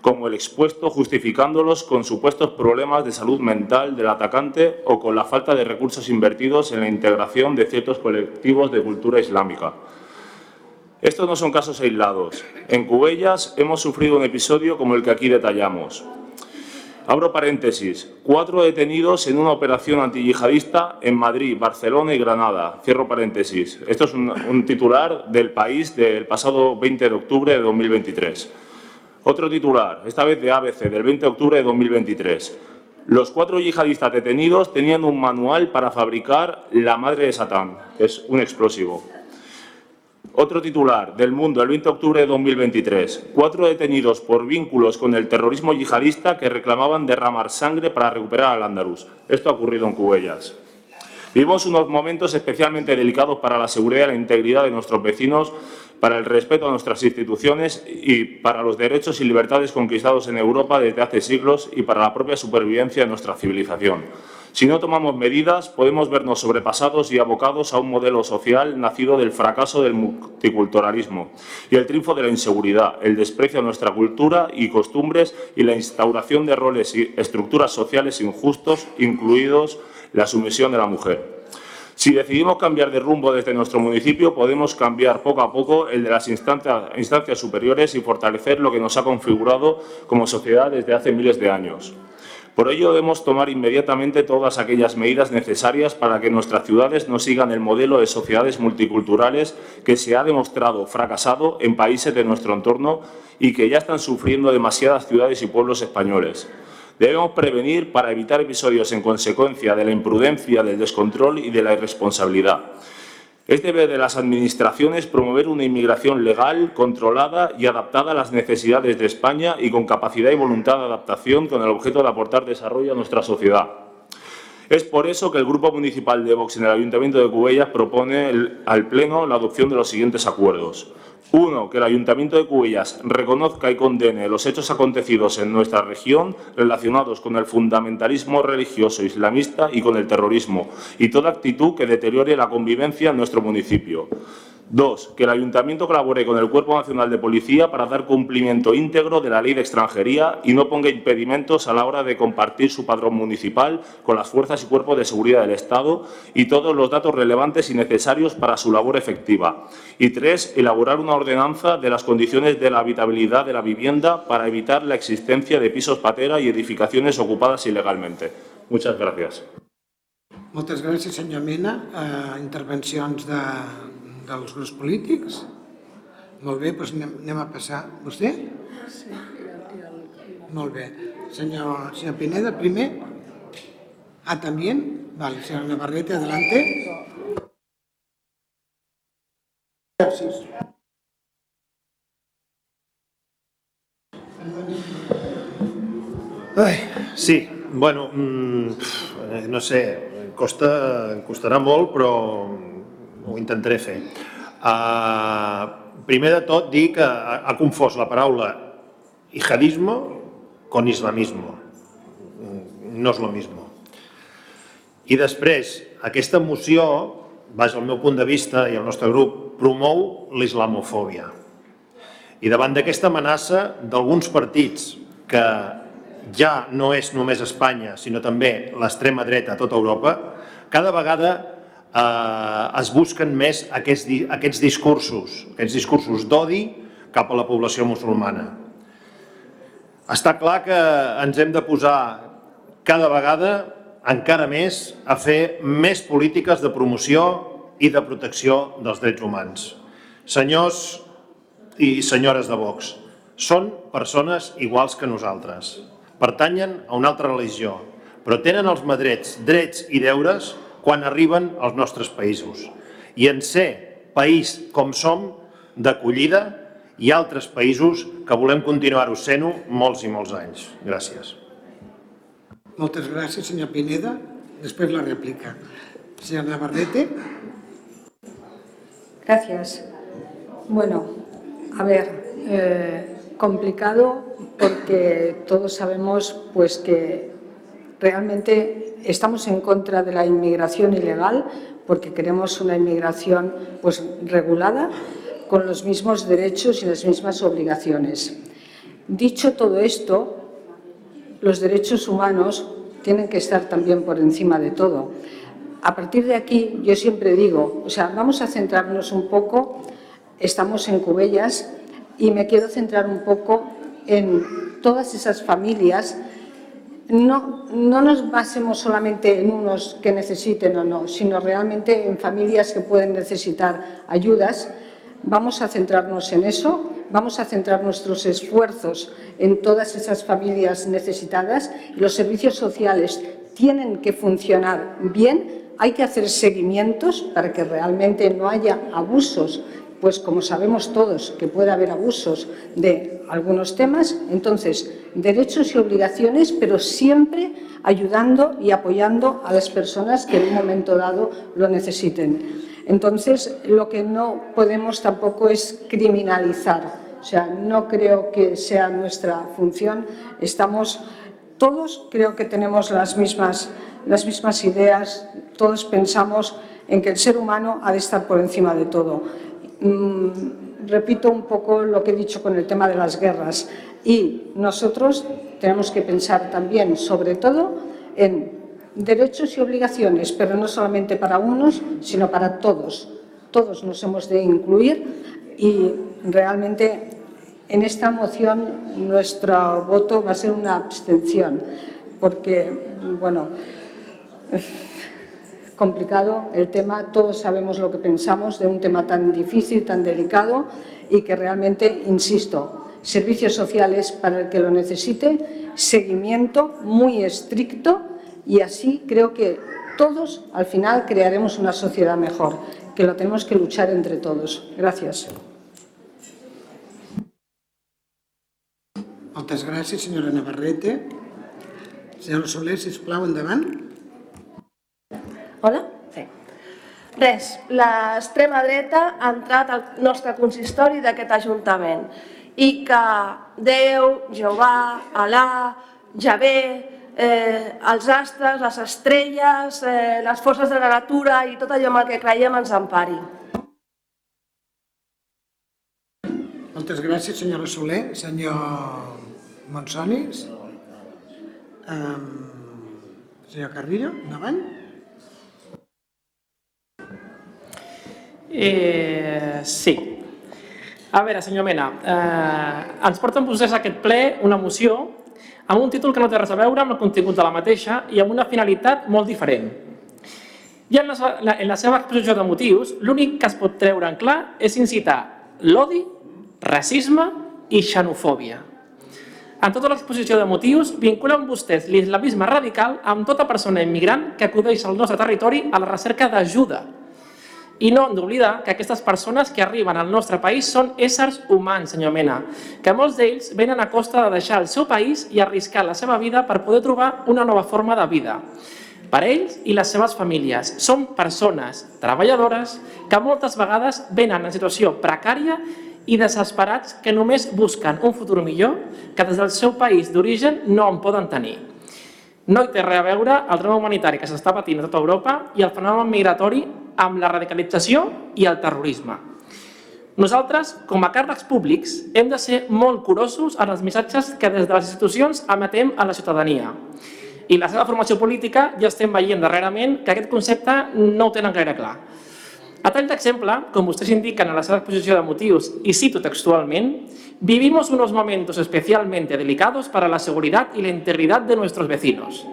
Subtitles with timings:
[0.00, 5.24] como el expuesto, justificándolos con supuestos problemas de salud mental del atacante o con la
[5.24, 9.74] falta de recursos invertidos en la integración de ciertos colectivos de cultura islámica.
[11.02, 12.44] Estos no son casos aislados.
[12.68, 16.04] En Cubellas hemos sufrido un episodio como el que aquí detallamos.
[17.06, 18.10] Abro paréntesis.
[18.22, 22.80] Cuatro detenidos en una operación antiyihadista en Madrid, Barcelona y Granada.
[22.84, 23.80] Cierro paréntesis.
[23.88, 28.50] Esto es un, un titular del país del pasado 20 de octubre de 2023.
[29.22, 32.58] Otro titular, esta vez de ABC, del 20 de octubre de 2023.
[33.06, 38.24] Los cuatro yihadistas detenidos tenían un manual para fabricar la madre de Satán, que es
[38.28, 39.04] un explosivo.
[40.32, 43.26] Otro titular del Mundo, el 20 de octubre de 2023.
[43.34, 48.62] Cuatro detenidos por vínculos con el terrorismo yihadista que reclamaban derramar sangre para recuperar al
[48.62, 49.06] Andaluz.
[49.28, 50.54] Esto ha ocurrido en Cubellas.
[51.34, 55.52] Vivimos unos momentos especialmente delicados para la seguridad y la integridad de nuestros vecinos
[56.00, 60.80] para el respeto a nuestras instituciones y para los derechos y libertades conquistados en Europa
[60.80, 64.04] desde hace siglos y para la propia supervivencia de nuestra civilización.
[64.52, 69.30] Si no tomamos medidas, podemos vernos sobrepasados y abocados a un modelo social nacido del
[69.30, 71.30] fracaso del multiculturalismo
[71.70, 75.76] y el triunfo de la inseguridad, el desprecio a nuestra cultura y costumbres y la
[75.76, 79.78] instauración de roles y estructuras sociales injustos, incluidos
[80.12, 81.39] la sumisión de la mujer.
[82.00, 86.08] Si decidimos cambiar de rumbo desde nuestro municipio, podemos cambiar poco a poco el de
[86.08, 91.38] las instancias, superiores y fortalecer lo que nos ha configurado como sociedad desde hace miles
[91.38, 91.92] de años.
[92.54, 97.52] Por ello, debemos tomar inmediatamente todas aquellas medidas necesarias para que nuestras ciudades no sigan
[97.52, 99.54] el modelo de sociedades multiculturales
[99.84, 103.02] que se ha demostrado fracasado en países de nuestro entorno
[103.38, 106.48] y que ya están sufriendo demasiadas ciudades y pueblos españoles.
[107.00, 111.72] Debemos prevenir para evitar episodios en consecuencia de la imprudencia, del descontrol y de la
[111.72, 112.72] irresponsabilidad.
[113.48, 118.98] Es deber de las Administraciones promover una inmigración legal, controlada y adaptada a las necesidades
[118.98, 122.92] de España y con capacidad y voluntad de adaptación con el objeto de aportar desarrollo
[122.92, 123.70] a nuestra sociedad.
[124.68, 128.30] Es por eso que el Grupo Municipal de Vox en el Ayuntamiento de Cubellas propone
[128.66, 130.92] al Pleno la adopción de los siguientes acuerdos.
[131.32, 136.36] Uno, que el Ayuntamiento de Cubillas reconozca y condene los hechos acontecidos en nuestra región
[136.56, 140.68] relacionados con el fundamentalismo religioso islamista y con el terrorismo
[140.98, 144.08] y toda actitud que deteriore la convivencia en nuestro municipio.
[144.72, 149.20] Dos, que el Ayuntamiento colabore con el Cuerpo Nacional de Policía para dar cumplimiento íntegro
[149.20, 152.86] de la ley de extranjería y no ponga impedimentos a la hora de compartir su
[152.86, 157.12] padrón municipal con las fuerzas y cuerpos de seguridad del Estado y todos los datos
[157.12, 159.66] relevantes y necesarios para su labor efectiva.
[159.98, 164.46] Y tres, elaborar una ordenanza de las condiciones de la habitabilidad de la vivienda para
[164.46, 168.32] evitar la existencia de pisos patera y edificaciones ocupadas ilegalmente.
[168.68, 169.42] Muchas gracias.
[170.52, 171.76] Moltes gràcies, senyor Mena.
[171.94, 173.40] Uh, intervencions de,
[174.26, 175.44] dels grups polítics?
[176.42, 177.84] Molt bé, doncs anem, anem a passar.
[178.02, 178.32] Vostè?
[178.90, 179.14] Sí.
[180.56, 180.88] Molt bé.
[181.30, 182.88] Senyor, senyor Pineda, primer.
[184.26, 184.74] Ah, també?
[185.20, 186.64] Vale, senyor Navarrete, adelante.
[190.00, 190.42] Gràcies.
[196.56, 196.76] Ai,
[197.14, 198.68] sí, bueno, mm,
[199.48, 202.12] no sé, costa, costarà molt, però
[202.48, 203.98] ho intentaré fer.
[204.60, 208.50] Uh, primer de tot, dir que ha, confós la paraula
[209.32, 209.96] jihadismo
[210.72, 211.58] con islamismo.
[212.90, 213.68] No és lo mismo.
[215.06, 216.86] I després, aquesta moció,
[217.56, 221.39] vaja al meu punt de vista i el nostre grup, promou l'islamofòbia.
[222.40, 224.94] I davant d'aquesta amenaça d'alguns partits
[225.28, 225.44] que
[226.36, 230.14] ja no és només Espanya, sinó també l'extrema dreta a tota Europa,
[230.72, 231.32] cada vegada
[231.92, 236.62] eh, es busquen més aquests, aquests discursos, aquests discursos d'odi
[237.12, 238.46] cap a la població musulmana.
[240.10, 240.80] Està clar que
[241.22, 241.98] ens hem de posar
[242.86, 243.52] cada vegada
[244.10, 247.26] encara més a fer més polítiques de promoció
[247.78, 249.68] i de protecció dels drets humans.
[250.24, 251.00] Senyors
[251.80, 252.94] i senyores de Vox,
[253.40, 255.78] són persones iguals que nosaltres.
[256.20, 257.78] Pertanyen a una altra religió,
[258.24, 260.52] però tenen els madrets, drets i deures
[260.84, 262.66] quan arriben als nostres països.
[263.16, 263.68] I en ser
[264.14, 265.30] país com som,
[265.76, 266.42] d'acollida,
[267.00, 270.66] i altres països que volem continuar-ho sent-ho molts i molts anys.
[270.84, 271.32] Gràcies.
[272.76, 274.18] Moltes gràcies, senyor Pineda.
[274.60, 275.54] Després la rèplica.
[276.20, 277.06] Señor Navarrete.
[279.24, 279.80] Gracias.
[280.68, 281.19] Bueno,
[281.78, 284.24] a ver, eh, complicado
[284.58, 287.30] porque todos sabemos pues que
[287.98, 291.46] realmente estamos en contra de la inmigración ilegal
[291.86, 294.90] porque queremos una inmigración pues regulada
[295.48, 298.38] con los mismos derechos y las mismas obligaciones.
[299.08, 300.36] Dicho todo esto,
[301.40, 302.68] los derechos humanos
[303.02, 305.10] tienen que estar también por encima de todo.
[305.82, 309.82] A partir de aquí, yo siempre digo, o sea, vamos a centrarnos un poco,
[310.40, 311.70] estamos en Cubellas,
[312.18, 313.64] y me quiero centrar un poco
[314.06, 316.16] en todas esas familias
[317.10, 322.72] no, no nos basemos solamente en unos que necesiten o no, sino realmente en familias
[322.72, 324.70] que pueden necesitar ayudas.
[325.24, 331.70] Vamos a centrarnos en eso, vamos a centrar nuestros esfuerzos en todas esas familias necesitadas
[331.96, 333.20] los servicios sociales
[333.54, 339.62] tienen que funcionar bien, hay que hacer seguimientos para que realmente no haya abusos
[340.00, 346.52] pues como sabemos todos que puede haber abusos de algunos temas, entonces derechos y obligaciones,
[346.52, 347.52] pero siempre
[347.82, 352.62] ayudando y apoyando a las personas que en un momento dado lo necesiten.
[352.86, 359.46] Entonces, lo que no podemos tampoco es criminalizar, o sea, no creo que sea nuestra
[359.56, 360.06] función.
[360.40, 361.00] Estamos
[361.58, 363.68] todos, creo que tenemos las mismas,
[364.06, 366.56] las mismas ideas, todos pensamos
[366.88, 369.22] en que el ser humano ha de estar por encima de todo.
[369.80, 373.68] Mm, repito un poco lo que he dicho con el tema de las guerras
[374.04, 375.24] y nosotros
[375.58, 377.78] tenemos que pensar también, sobre todo,
[378.16, 378.52] en
[378.94, 383.08] derechos y obligaciones, pero no solamente para unos, sino para todos.
[383.50, 385.92] Todos nos hemos de incluir y
[386.24, 387.10] realmente
[387.68, 391.62] en esta moción nuestro voto va a ser una abstención,
[392.20, 392.70] porque,
[393.18, 393.48] bueno,
[395.80, 400.66] complicado el tema, todos sabemos lo que pensamos de un tema tan difícil, tan delicado
[401.08, 408.02] y que realmente, insisto, servicios sociales para el que lo necesite, seguimiento muy estricto
[408.44, 409.58] y así creo que
[409.96, 412.58] todos al final crearemos una sociedad mejor,
[412.94, 414.70] que lo tenemos que luchar entre todos.
[414.76, 415.28] Gracias.
[419.32, 421.08] Moltes gràcies, senyora Navarrete.
[422.20, 423.89] Senyor Soler, sisplau, endavant.
[425.60, 425.80] Hola?
[426.14, 426.22] Sí.
[427.20, 432.06] Res, l'extrema dreta ha entrat al nostre consistori d'aquest Ajuntament
[432.56, 433.02] i que
[433.60, 434.72] Déu, Jehovà,
[435.20, 435.74] Alà,
[436.16, 436.56] Javé,
[437.16, 442.08] eh, els astres, les estrelles, eh, les forces de la natura i tot allò el
[442.08, 443.18] que creiem ens empari.
[446.74, 448.16] Moltes gràcies, senyora Soler.
[448.16, 448.56] Senyor
[449.68, 450.46] Monsonis.
[451.90, 452.46] Um,
[453.50, 454.79] senyor Carrillo, endavant.
[458.50, 459.94] Eh, sí.
[461.12, 464.98] A veure, senyor Mena, eh, ens porten vostès a aquest ple una moció
[465.66, 468.04] amb un títol que no té res a veure amb el contingut de la mateixa
[468.10, 469.70] i amb una finalitat molt diferent.
[470.90, 474.18] I en la, en la seva exposició de motius, l'únic que es pot treure en
[474.18, 475.20] clar és incitar
[475.62, 476.02] l'odi,
[476.62, 477.28] racisme
[477.70, 478.58] i xenofòbia.
[479.60, 484.86] En tota l'exposició de motius, vinculen vostès l'islamisme radical amb tota persona immigrant que acudeix
[484.86, 486.80] al nostre territori a la recerca d'ajuda.
[487.80, 491.94] I no hem d'oblidar que aquestes persones que arriben al nostre país són éssers humans,
[491.94, 492.42] senyor Mena,
[492.84, 496.18] que molts d'ells venen a costa de deixar el seu país i arriscar la seva
[496.20, 498.36] vida per poder trobar una nova forma de vida
[499.10, 500.76] per ells i les seves famílies.
[500.78, 502.76] Són persones treballadores
[503.10, 505.58] que moltes vegades venen en situació precària
[506.06, 508.78] i desesperats que només busquen un futur millor
[509.16, 511.58] que des del seu país d'origen no en poden tenir.
[512.50, 515.36] No hi té res a veure el drama humanitari que s'està patint a tota Europa
[515.54, 516.64] i el fenomen migratori
[517.00, 518.04] amb la radicalització
[518.34, 519.16] i el terrorisme.
[520.20, 524.66] Nosaltres, com a càrrecs públics, hem de ser molt curosos en els missatges que des
[524.66, 526.74] de les institucions emetem a la ciutadania
[527.50, 531.54] i la seva formació política ja estem veient darrerament que aquest concepte no ho tenen
[531.54, 531.96] gaire clar.
[532.82, 536.94] A tall d'exemple, com vostès indiquen en la seva exposició de motius, y cito textualment,
[537.40, 542.46] vivimos unos momentos especialmente delicados para la seguridad y la integridad de nuestros vecinos.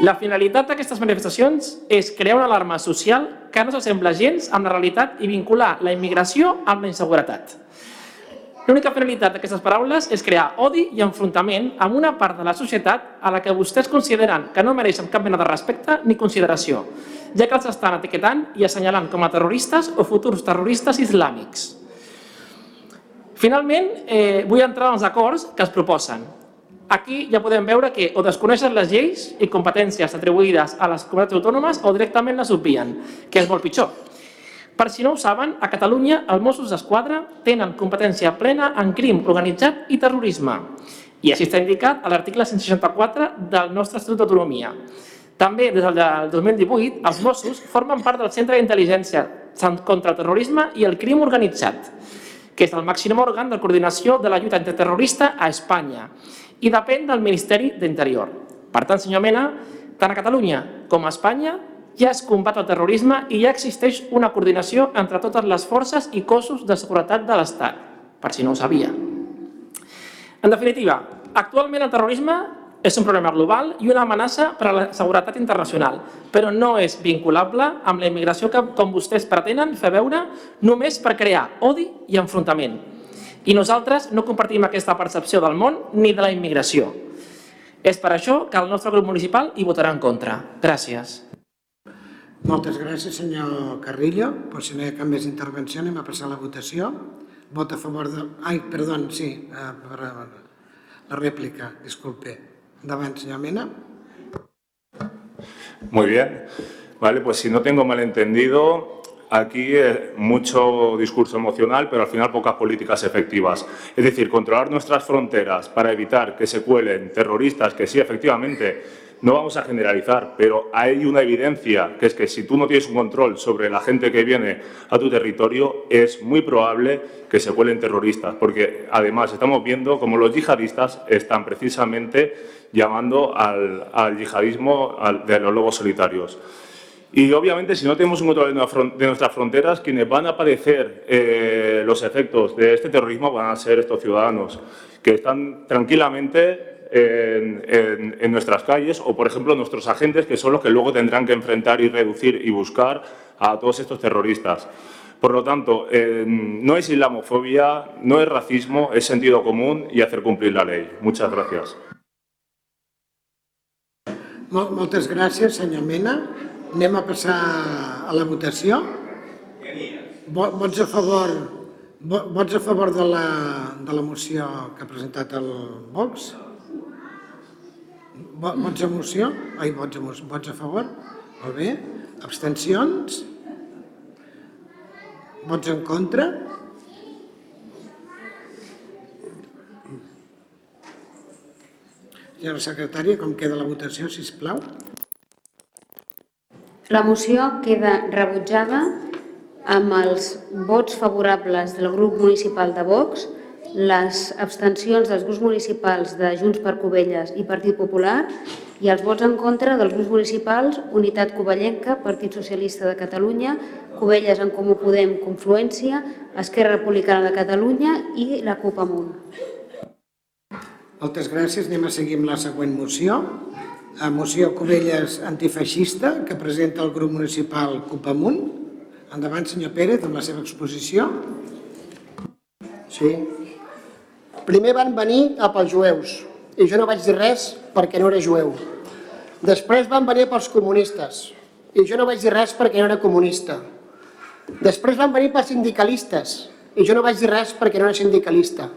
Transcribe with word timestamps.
La 0.00 0.14
finalitat 0.14 0.68
d'aquestes 0.70 1.00
manifestacions 1.02 1.72
és 1.90 2.12
crear 2.16 2.38
una 2.38 2.46
alarma 2.46 2.78
social 2.78 3.50
que 3.52 3.64
no 3.66 3.74
s'assembla 3.74 4.14
gens 4.14 4.46
amb 4.54 4.64
la 4.64 4.76
realitat 4.76 5.18
i 5.20 5.28
vincular 5.28 5.76
la 5.82 5.92
immigració 5.92 6.60
amb 6.64 6.86
la 6.86 6.92
inseguretat. 6.92 7.56
L'única 8.68 8.92
finalitat 8.94 9.34
d'aquestes 9.34 9.60
paraules 9.64 10.06
és 10.12 10.22
crear 10.22 10.54
odi 10.62 10.86
i 10.94 11.02
enfrontament 11.04 11.72
amb 11.82 11.96
una 11.98 12.14
part 12.16 12.38
de 12.38 12.44
la 12.46 12.54
societat 12.54 13.18
a 13.20 13.32
la 13.34 13.42
que 13.42 13.52
vostès 13.56 13.88
consideren 13.88 14.50
que 14.54 14.62
no 14.62 14.76
mereixen 14.76 15.08
cap 15.12 15.24
mena 15.24 15.40
de 15.40 15.48
respecte 15.48 16.00
ni 16.04 16.16
consideració, 16.20 16.84
ja 17.38 17.46
que 17.46 17.54
els 17.54 17.68
estan 17.70 17.98
etiquetant 17.98 18.48
i 18.58 18.66
assenyalant 18.66 19.06
com 19.12 19.22
a 19.22 19.30
terroristes 19.30 19.92
o 19.96 20.04
futurs 20.06 20.42
terroristes 20.46 20.98
islàmics. 20.98 21.68
Finalment, 23.38 23.88
eh, 24.06 24.44
vull 24.48 24.64
entrar 24.64 24.88
en 24.88 24.98
els 24.98 25.06
acords 25.06 25.46
que 25.54 25.62
es 25.62 25.70
proposen. 25.70 26.24
Aquí 26.88 27.28
ja 27.30 27.42
podem 27.44 27.66
veure 27.66 27.92
que 27.92 28.12
o 28.16 28.22
desconeixen 28.24 28.74
les 28.74 28.90
lleis 28.90 29.34
i 29.38 29.46
competències 29.46 30.14
atribuïdes 30.14 30.76
a 30.80 30.88
les 30.88 31.04
comunitats 31.04 31.36
autònomes 31.36 31.80
o 31.84 31.92
directament 31.92 32.36
les 32.36 32.50
obvien, 32.50 32.94
que 33.30 33.40
és 33.40 33.48
molt 33.48 33.62
pitjor. 33.62 33.90
Per 34.78 34.88
si 34.90 35.02
no 35.02 35.12
ho 35.12 35.16
saben, 35.18 35.56
a 35.60 35.68
Catalunya 35.68 36.24
els 36.30 36.42
Mossos 36.42 36.70
d'Esquadra 36.70 37.20
tenen 37.44 37.74
competència 37.78 38.32
plena 38.38 38.72
en 38.78 38.92
crim 38.94 39.20
organitzat 39.26 39.90
i 39.90 39.98
terrorisme. 39.98 40.54
I 41.22 41.32
així 41.34 41.44
està 41.48 41.58
indicat 41.58 42.04
a 42.06 42.12
l'article 42.12 42.46
164 42.46 43.32
del 43.50 43.72
nostre 43.74 43.98
Estatut 43.98 44.22
d'Autonomia. 44.22 44.72
També, 45.38 45.70
des 45.70 45.84
del 45.84 46.30
2018, 46.32 47.04
els 47.06 47.20
Mossos 47.22 47.60
formen 47.70 48.02
part 48.02 48.18
del 48.18 48.32
Centre 48.34 48.58
d'Intel·ligència 48.58 49.22
contra 49.86 50.12
el 50.12 50.18
Terrorisme 50.18 50.72
i 50.78 50.86
el 50.86 50.98
Crim 50.98 51.22
Organitzat, 51.22 51.92
que 52.58 52.66
és 52.66 52.74
el 52.74 52.82
màxim 52.82 53.14
òrgan 53.22 53.52
de 53.52 53.60
coordinació 53.62 54.18
de 54.18 54.32
la 54.32 54.40
lluita 54.42 54.58
antiterrorista 54.58 55.36
a 55.38 55.46
Espanya 55.46 56.08
i 56.58 56.72
depèn 56.74 57.06
del 57.06 57.22
Ministeri 57.22 57.70
d'Interior. 57.78 58.32
Per 58.74 58.82
tant, 58.84 58.98
senyor 58.98 59.22
Mena, 59.22 59.44
tant 59.98 60.10
a 60.10 60.18
Catalunya 60.18 60.64
com 60.90 61.06
a 61.06 61.14
Espanya 61.14 61.54
ja 61.98 62.10
es 62.10 62.22
combat 62.26 62.58
el 62.58 62.66
terrorisme 62.66 63.24
i 63.30 63.44
ja 63.44 63.54
existeix 63.54 64.04
una 64.10 64.32
coordinació 64.34 64.90
entre 64.98 65.22
totes 65.22 65.46
les 65.46 65.66
forces 65.66 66.10
i 66.18 66.22
cossos 66.26 66.66
de 66.66 66.76
seguretat 66.78 67.26
de 67.26 67.38
l'Estat, 67.38 67.78
per 68.18 68.34
si 68.34 68.42
no 68.42 68.54
ho 68.54 68.58
sabia. 68.58 68.90
En 70.42 70.50
definitiva, 70.50 70.98
actualment 71.34 71.86
el 71.86 71.94
terrorisme 71.94 72.38
és 72.82 72.96
un 72.96 73.04
problema 73.04 73.32
global 73.34 73.72
i 73.82 73.90
una 73.90 74.04
amenaça 74.06 74.52
per 74.58 74.68
a 74.70 74.74
la 74.74 74.84
seguretat 74.94 75.36
internacional, 75.40 75.98
però 76.30 76.52
no 76.54 76.76
és 76.78 76.98
vinculable 77.02 77.66
amb 77.84 78.00
la 78.00 78.06
immigració 78.10 78.50
que, 78.52 78.62
com 78.78 78.92
vostès 78.94 79.26
pretenen 79.26 79.74
fer 79.76 79.90
veure, 79.94 80.24
només 80.62 81.00
per 81.02 81.16
crear 81.18 81.48
odi 81.66 81.88
i 82.08 82.20
enfrontament. 82.20 82.78
I 83.48 83.54
nosaltres 83.56 84.10
no 84.12 84.24
compartim 84.26 84.66
aquesta 84.66 84.96
percepció 84.98 85.40
del 85.40 85.56
món 85.58 85.78
ni 85.94 86.12
de 86.12 86.22
la 86.22 86.30
immigració. 86.30 86.92
És 87.82 87.98
per 87.98 88.12
això 88.12 88.44
que 88.50 88.58
el 88.58 88.68
nostre 88.70 88.92
grup 88.94 89.06
municipal 89.06 89.52
hi 89.56 89.64
votarà 89.66 89.90
en 89.94 90.02
contra. 90.02 90.38
Gràcies. 90.62 91.22
Moltes 92.48 92.78
gràcies, 92.78 93.16
senyor 93.18 93.80
Carrillo. 93.82 94.30
Pues 94.50 94.68
si 94.68 94.76
no 94.76 94.84
hi 94.84 94.92
ha 94.92 94.98
cap 94.98 95.08
més 95.08 95.26
intervenció, 95.26 95.80
anem 95.82 95.98
a 95.98 96.04
passar 96.06 96.28
a 96.28 96.34
la 96.34 96.38
votació. 96.42 96.92
Vot 97.54 97.72
a 97.72 97.78
favor 97.80 98.10
de... 98.12 98.26
Ai, 98.44 98.60
perdó, 98.70 98.98
sí, 99.10 99.30
eh, 99.48 99.72
per 99.82 99.98
la 100.02 101.16
rèplica, 101.16 101.72
disculpe. 101.82 102.36
Endavant, 102.82 103.16
senyor 103.16 103.38
Mena. 103.38 103.68
Muy 105.90 106.06
bien. 106.06 106.46
Vale, 107.00 107.20
pues 107.20 107.38
si 107.38 107.50
no 107.50 107.62
tengo 107.62 107.84
malentendido, 107.84 109.02
aquí 109.30 109.76
eh, 109.76 110.14
mucho 110.16 110.96
discurso 110.98 111.36
emocional, 111.36 111.88
pero 111.88 112.02
al 112.02 112.08
final 112.08 112.30
pocas 112.30 112.54
políticas 112.54 113.04
efectivas. 113.04 113.66
Es 113.96 114.04
decir, 114.04 114.28
controlar 114.28 114.70
nuestras 114.70 115.04
fronteras 115.04 115.68
para 115.68 115.92
evitar 115.92 116.36
que 116.36 116.46
se 116.46 116.62
cuelen 116.62 117.12
terroristas 117.12 117.74
que 117.74 117.86
sí, 117.86 118.00
efectivamente, 118.00 118.82
no 119.20 119.34
vamos 119.34 119.56
a 119.56 119.62
generalizar, 119.62 120.34
pero 120.36 120.70
hay 120.72 121.04
una 121.04 121.22
evidencia, 121.22 121.96
que 121.98 122.06
es 122.06 122.14
que 122.14 122.26
si 122.28 122.44
tú 122.44 122.56
no 122.56 122.66
tienes 122.66 122.88
un 122.88 122.94
control 122.94 123.38
sobre 123.38 123.68
la 123.68 123.80
gente 123.80 124.12
que 124.12 124.24
viene 124.24 124.60
a 124.88 124.98
tu 124.98 125.10
territorio, 125.10 125.86
es 125.90 126.22
muy 126.22 126.42
probable 126.42 127.00
que 127.28 127.40
se 127.40 127.52
cuelen 127.52 127.80
terroristas, 127.80 128.36
porque 128.36 128.86
además 128.90 129.32
estamos 129.32 129.64
viendo 129.64 129.98
como 129.98 130.16
los 130.16 130.34
yihadistas 130.34 131.02
están 131.08 131.44
precisamente 131.44 132.34
llamando 132.72 133.36
al, 133.36 134.16
yihadismo 134.16 134.96
de 135.26 135.40
los 135.40 135.52
lobos 135.52 135.76
solitarios. 135.76 136.38
Y 137.10 137.32
obviamente, 137.32 137.74
si 137.74 137.86
no 137.86 137.96
tenemos 137.96 138.20
un 138.20 138.28
control 138.28 138.54
de 138.98 139.06
nuestras 139.06 139.32
fronteras, 139.32 139.80
quienes 139.80 140.06
van 140.06 140.26
a 140.26 140.36
padecer 140.36 141.04
eh, 141.08 141.82
los 141.84 142.02
efectos 142.02 142.54
de 142.54 142.74
este 142.74 142.90
terrorismo 142.90 143.32
van 143.32 143.50
a 143.50 143.56
ser 143.56 143.78
estos 143.78 144.02
ciudadanos, 144.02 144.60
que 145.02 145.14
están 145.14 145.66
tranquilamente 145.66 146.77
en, 146.90 148.32
nuestras 148.32 148.62
calles 148.64 149.00
o, 149.04 149.16
por 149.16 149.26
ejemplo, 149.26 149.54
nuestros 149.54 149.88
agentes, 149.88 150.26
que 150.26 150.36
son 150.36 150.52
los 150.52 150.62
que 150.62 150.70
luego 150.70 150.92
tendrán 150.92 151.26
que 151.26 151.32
enfrentar 151.32 151.80
y 151.80 151.88
reducir 151.88 152.40
y 152.44 152.50
buscar 152.50 153.02
a 153.38 153.58
todos 153.58 153.80
estos 153.80 154.00
terroristas. 154.00 154.68
Por 155.20 155.32
lo 155.32 155.42
tanto, 155.42 155.86
no 156.26 156.76
es 156.76 156.88
islamofobia, 156.88 157.90
no 158.02 158.20
es 158.20 158.28
racismo, 158.28 158.90
es 158.94 159.04
sentido 159.04 159.42
común 159.42 159.88
y 159.90 160.02
hacer 160.02 160.22
cumplir 160.22 160.52
la 160.52 160.64
ley. 160.64 160.90
Muchas 161.00 161.30
gracias. 161.30 161.76
Muchas 164.50 165.08
gracias, 165.08 165.56
señor 165.56 165.82
Mena. 165.82 166.30
Anem 166.74 166.96
a 166.96 167.02
passar 167.02 168.08
a 168.08 168.12
la 168.12 168.24
votació. 168.24 168.82
Vots 170.28 170.80
a 170.80 170.86
favor, 170.86 171.30
vots 172.00 172.54
a 172.54 172.60
favor 172.60 172.92
de 172.92 173.04
la, 173.08 173.24
de 173.80 173.92
la 173.92 174.02
moció 174.02 174.74
que 174.76 174.84
ha 174.84 174.86
presentat 174.86 175.32
el 175.32 175.48
Vox? 175.92 176.34
Vots 178.38 178.82
a 178.82 178.86
moció? 178.86 179.32
Ai, 179.58 179.72
vots 179.74 179.98
a, 179.98 180.00
moció. 180.00 180.26
vots 180.30 180.48
a 180.48 180.52
favor? 180.54 180.84
Molt 181.42 181.56
bé. 181.56 181.72
Abstencions? 182.22 183.24
Vots 185.48 185.70
en 185.72 185.80
contra? 185.88 186.28
Senyora 192.38 192.62
secretària, 192.62 193.18
com 193.18 193.34
queda 193.34 193.58
la 193.58 193.66
votació, 193.66 194.06
si 194.06 194.22
plau? 194.38 194.60
La 196.94 197.02
moció 197.02 197.48
queda 197.64 197.96
rebutjada 198.14 198.84
amb 199.66 199.96
els 199.98 200.30
vots 200.70 200.94
favorables 200.96 201.74
del 201.74 201.90
grup 201.96 202.22
municipal 202.22 202.70
de 202.78 202.86
Vox, 202.86 203.26
les 203.74 204.22
abstencions 204.40 205.08
dels 205.10 205.24
grups 205.26 205.42
municipals 205.42 206.14
de 206.18 206.30
Junts 206.40 206.60
per 206.64 206.78
Covelles 206.80 207.34
i 207.36 207.44
Partit 207.48 207.76
Popular 207.76 208.22
i 208.80 208.88
els 208.92 209.02
vots 209.02 209.24
en 209.26 209.34
contra 209.40 209.76
dels 209.76 209.92
grups 209.94 210.10
municipals 210.12 210.78
Unitat 210.96 211.34
Covellenca, 211.36 211.98
Partit 212.04 212.36
Socialista 212.38 212.86
de 212.88 212.96
Catalunya, 212.96 213.56
Covelles 213.98 214.38
en 214.40 214.52
Comú 214.54 214.78
Podem, 214.78 215.18
Confluència, 215.24 216.02
Esquerra 216.38 216.76
Republicana 216.76 217.28
de 217.28 217.34
Catalunya 217.36 217.96
i 218.16 218.42
la 218.46 218.56
CUP 218.62 218.78
Amunt. 218.78 219.14
Moltes 220.98 221.28
gràcies. 221.30 221.66
Anem 221.70 221.86
a 221.86 221.94
seguir 221.94 222.18
amb 222.18 222.30
la 222.30 222.38
següent 222.38 222.72
moció. 222.74 223.18
A 223.98 224.10
moció 224.14 224.52
Covelles 224.54 225.18
antifeixista 225.26 226.20
que 226.26 226.38
presenta 226.38 226.84
el 226.84 226.94
grup 226.94 227.12
municipal 227.14 227.80
CUP 227.90 228.06
Amunt. 228.14 228.40
Endavant, 229.14 229.46
senyor 229.46 229.74
Pérez, 229.74 230.02
amb 230.06 230.18
la 230.18 230.22
seva 230.22 230.42
exposició. 230.42 231.08
Sí. 232.90 233.14
Primer 234.48 234.72
van 234.72 234.94
venir 234.96 235.36
a 235.44 235.50
pels 235.52 235.68
jueus 235.74 236.12
i 236.56 236.64
jo 236.64 236.78
no 236.80 236.86
vaig 236.88 237.02
dir 237.04 237.12
res 237.18 237.50
perquè 237.74 238.00
no 238.00 238.08
era 238.08 238.20
jueu. 238.24 238.54
Després 239.44 239.90
van 239.90 240.06
venir 240.08 240.24
pels 240.30 240.48
comunistes 240.48 241.26
i 241.76 241.84
jo 241.84 241.98
no 242.00 242.06
vaig 242.08 242.22
dir 242.22 242.32
res 242.32 242.54
perquè 242.56 242.80
no 242.80 242.86
era 242.88 242.96
comunista. 243.02 243.58
Després 244.64 244.96
van 244.96 245.12
venir 245.12 245.34
pels 245.34 245.50
sindicalistes 245.52 246.32
i 246.80 246.86
jo 246.88 246.96
no 246.96 247.02
vaig 247.04 247.20
dir 247.20 247.28
res 247.28 247.52
perquè 247.58 247.76
no 247.76 247.90
era 247.90 247.98
sindicalista. 247.98 248.70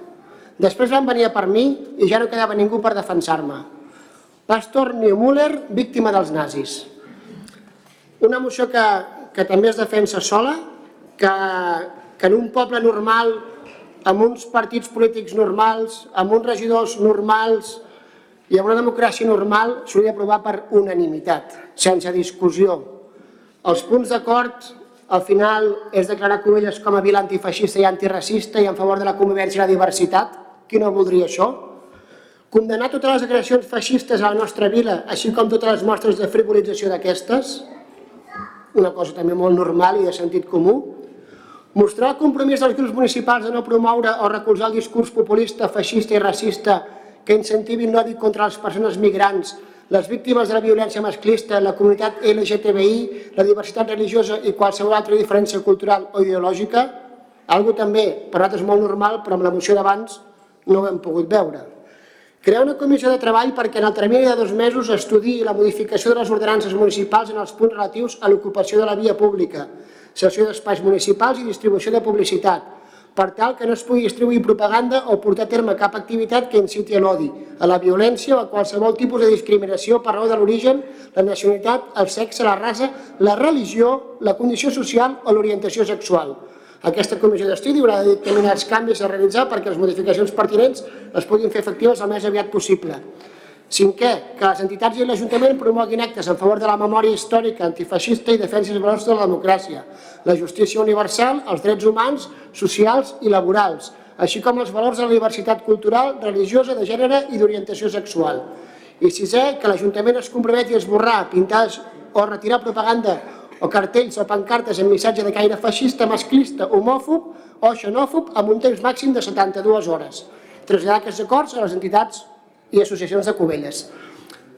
Després 0.60 0.91
van 0.91 1.07
venir 1.07 1.30
per 1.31 1.45
mi 1.48 1.64
i 2.03 2.10
ja 2.11 2.19
no 2.19 2.27
quedava 2.27 2.57
ningú 2.57 2.81
per 2.84 2.91
defensar-me. 2.98 3.61
Pastor 4.52 4.91
Neumüller, 4.93 5.69
víctima 5.72 6.11
dels 6.11 6.34
nazis. 6.35 6.81
Una 8.19 8.43
moció 8.43 8.68
que, 8.68 8.84
que 9.31 9.48
també 9.48 9.72
es 9.72 9.80
defensa 9.80 10.19
sola, 10.19 10.57
que, 11.15 11.31
que 12.19 12.27
en 12.27 12.35
un 12.35 12.52
poble 12.52 12.84
normal 12.84 13.31
amb 14.07 14.23
uns 14.26 14.45
partits 14.49 14.90
polítics 14.90 15.36
normals, 15.38 16.06
amb 16.18 16.34
uns 16.34 16.45
regidors 16.48 16.98
normals 16.99 17.78
i 18.52 18.60
amb 18.60 18.69
una 18.69 18.80
democràcia 18.80 19.28
normal 19.30 19.82
s'hauria 19.86 20.11
d'aprovar 20.11 20.41
per 20.44 20.56
unanimitat, 20.78 21.57
sense 21.76 22.11
discussió. 22.11 22.80
Els 23.61 23.84
punts 23.86 24.10
d'acord 24.10 24.72
al 25.11 25.22
final 25.28 25.68
és 25.91 26.07
declarar 26.07 26.41
Covelles 26.44 26.80
com 26.80 26.95
a 26.95 27.03
vila 27.03 27.19
antifeixista 27.22 27.82
i 27.82 27.86
antiracista 27.86 28.61
i 28.61 28.69
en 28.69 28.78
favor 28.78 28.99
de 28.99 29.06
la 29.06 29.18
convivència 29.19 29.60
i 29.60 29.64
la 29.65 29.69
diversitat. 29.69 30.38
Qui 30.68 30.80
no 30.80 30.91
voldria 30.95 31.28
això? 31.28 31.49
Condemnar 32.52 32.90
totes 32.91 33.14
les 33.14 33.26
agressions 33.28 33.68
feixistes 33.68 34.22
a 34.22 34.32
la 34.32 34.40
nostra 34.40 34.68
vila, 34.72 35.02
així 35.07 35.32
com 35.36 35.52
totes 35.52 35.69
les 35.69 35.84
mostres 35.88 36.18
de 36.19 36.28
frivolització 36.32 36.90
d'aquestes, 36.91 37.61
una 38.76 38.91
cosa 38.95 39.15
també 39.15 39.36
molt 39.36 39.56
normal 39.56 39.99
i 39.99 40.07
de 40.07 40.15
sentit 40.15 40.48
comú, 40.48 41.01
Mostrar 41.73 42.10
el 42.11 42.18
compromís 42.19 42.60
dels 42.60 42.76
grups 42.76 42.91
municipals 42.91 43.45
de 43.48 43.52
no 43.53 43.61
promoure 43.64 44.11
o 44.19 44.27
recolzar 44.27 44.68
el 44.68 44.73
discurs 44.76 45.11
populista, 45.15 45.69
feixista 45.72 46.18
i 46.18 46.19
racista 46.19 46.81
que 47.23 47.38
incentivi 47.38 47.85
l'odi 47.88 48.18
contra 48.19 48.49
les 48.49 48.57
persones 48.60 48.98
migrants, 48.99 49.53
les 49.91 50.10
víctimes 50.11 50.49
de 50.49 50.57
la 50.57 50.64
violència 50.65 51.03
masclista, 51.03 51.61
la 51.64 51.72
comunitat 51.77 52.26
LGTBI, 52.27 52.98
la 53.38 53.45
diversitat 53.48 53.93
religiosa 53.93 54.41
i 54.43 54.52
qualsevol 54.52 54.98
altra 54.98 55.15
diferència 55.15 55.61
cultural 55.64 56.10
o 56.11 56.26
ideològica, 56.26 56.84
algo 57.56 57.72
també 57.76 58.03
per 58.34 58.41
nosaltres 58.41 58.68
molt 58.68 58.84
normal, 58.84 59.22
però 59.23 59.39
amb 59.39 59.48
la 59.48 59.53
moció 59.56 59.77
d'abans 59.77 60.19
no 60.68 60.81
ho 60.81 60.89
hem 60.89 60.99
pogut 60.99 61.31
veure. 61.31 61.64
Crear 62.43 62.65
una 62.65 62.76
comissió 62.76 63.07
de 63.14 63.22
treball 63.22 63.56
perquè 63.56 63.80
en 63.80 63.88
el 63.88 63.95
termini 63.95 64.27
de 64.27 64.35
dos 64.35 64.52
mesos 64.52 64.89
estudi 64.91 65.39
la 65.45 65.56
modificació 65.56 66.11
de 66.11 66.19
les 66.19 66.35
ordenances 66.35 66.76
municipals 66.76 67.31
en 67.31 67.39
els 67.39 67.56
punts 67.56 67.77
relatius 67.77 68.18
a 68.19 68.27
l'ocupació 68.27 68.81
de 68.81 68.91
la 68.91 68.98
via 68.99 69.15
pública, 69.15 69.69
cessió 70.14 70.46
d'espais 70.48 70.84
municipals 70.84 71.40
i 71.40 71.48
distribució 71.48 71.92
de 71.92 72.02
publicitat, 72.04 72.64
per 73.16 73.32
tal 73.36 73.58
que 73.60 73.68
no 73.68 73.74
es 73.76 73.84
pugui 73.84 74.06
distribuir 74.06 74.40
propaganda 74.44 75.02
o 75.12 75.18
portar 75.20 75.44
a 75.44 75.52
terme 75.52 75.76
cap 75.76 75.96
activitat 76.00 76.48
que 76.52 76.62
inciti 76.62 76.96
a 76.96 77.02
l'odi, 77.04 77.28
a 77.60 77.68
la 77.68 77.80
violència 77.80 78.38
o 78.38 78.40
a 78.40 78.48
qualsevol 78.52 78.96
tipus 78.96 79.26
de 79.26 79.32
discriminació 79.34 80.00
per 80.04 80.16
raó 80.16 80.30
de 80.32 80.38
l'origen, 80.40 80.80
la 81.16 81.26
nacionalitat, 81.28 81.92
el 82.00 82.08
sexe, 82.08 82.46
la 82.48 82.56
raça, 82.56 82.88
la 83.20 83.36
religió, 83.36 84.18
la 84.22 84.38
condició 84.40 84.72
social 84.72 85.20
o 85.26 85.36
l'orientació 85.36 85.84
sexual. 85.86 86.38
Aquesta 86.88 87.20
comissió 87.22 87.50
d'estudi 87.50 87.84
haurà 87.84 88.00
de 88.02 88.16
determinar 88.16 88.56
els 88.56 88.64
canvis 88.66 89.04
a 89.04 89.12
realitzar 89.12 89.46
perquè 89.52 89.70
les 89.70 89.82
modificacions 89.82 90.32
pertinents 90.34 90.82
es 91.14 91.28
puguin 91.30 91.52
fer 91.52 91.62
efectives 91.62 92.00
el 92.02 92.10
més 92.10 92.26
aviat 92.26 92.50
possible. 92.50 92.96
Cinquè, 93.72 94.10
que 94.35 94.43
les 94.43 94.61
entitats 94.65 94.98
i 94.99 95.06
l'Ajuntament 95.07 95.56
promoguin 95.60 96.02
actes 96.03 96.27
en 96.27 96.35
favor 96.35 96.60
de 96.60 96.68
la 96.68 96.76
memòria 96.76 97.15
històrica 97.15 97.64
antifeixista 97.64 98.34
i 98.35 98.39
defensa 98.41 98.73
els 98.73 98.81
valors 98.84 99.06
de 99.07 99.15
la 99.15 99.23
democràcia, 99.23 99.84
la 100.27 100.35
justícia 100.35 100.81
universal, 100.81 101.39
els 101.48 101.64
drets 101.64 101.88
humans, 101.88 102.26
socials 102.52 103.14
i 103.23 103.31
laborals, 103.31 103.93
així 104.18 104.41
com 104.43 104.60
els 104.60 104.73
valors 104.76 104.99
de 104.99 105.06
la 105.06 105.14
diversitat 105.14 105.64
cultural, 105.64 106.18
religiosa, 106.19 106.76
de 106.76 106.84
gènere 106.89 107.22
i 107.31 107.39
d'orientació 107.39 107.88
sexual. 107.93 108.41
I 108.99 109.07
sisè, 109.07 109.45
que 109.61 109.72
l'Ajuntament 109.72 110.19
es 110.19 110.30
comprometi 110.34 110.76
a 110.76 110.81
esborrar, 110.84 111.30
pintar 111.31 111.69
o 112.11 112.26
retirar 112.27 112.60
propaganda 112.65 113.15
o 113.61 113.69
cartells 113.72 114.19
o 114.19 114.27
pancartes 114.27 114.84
amb 114.84 114.91
missatge 114.91 115.23
de 115.23 115.31
caire 115.31 115.56
feixista, 115.64 116.10
masclista, 116.11 116.68
homòfob 116.68 117.64
o 117.64 117.73
xenòfob 117.77 118.35
amb 118.35 118.52
un 118.52 118.60
temps 118.60 118.84
màxim 118.84 119.15
de 119.15 119.23
72 119.23 119.88
hores. 119.88 120.26
Traslladar 120.68 120.99
aquests 120.99 121.23
acords 121.23 121.56
a 121.56 121.64
les 121.64 121.80
entitats 121.80 122.26
i 122.72 122.81
associacions 122.81 123.27
de 123.27 123.35
Cubelles. 123.38 123.84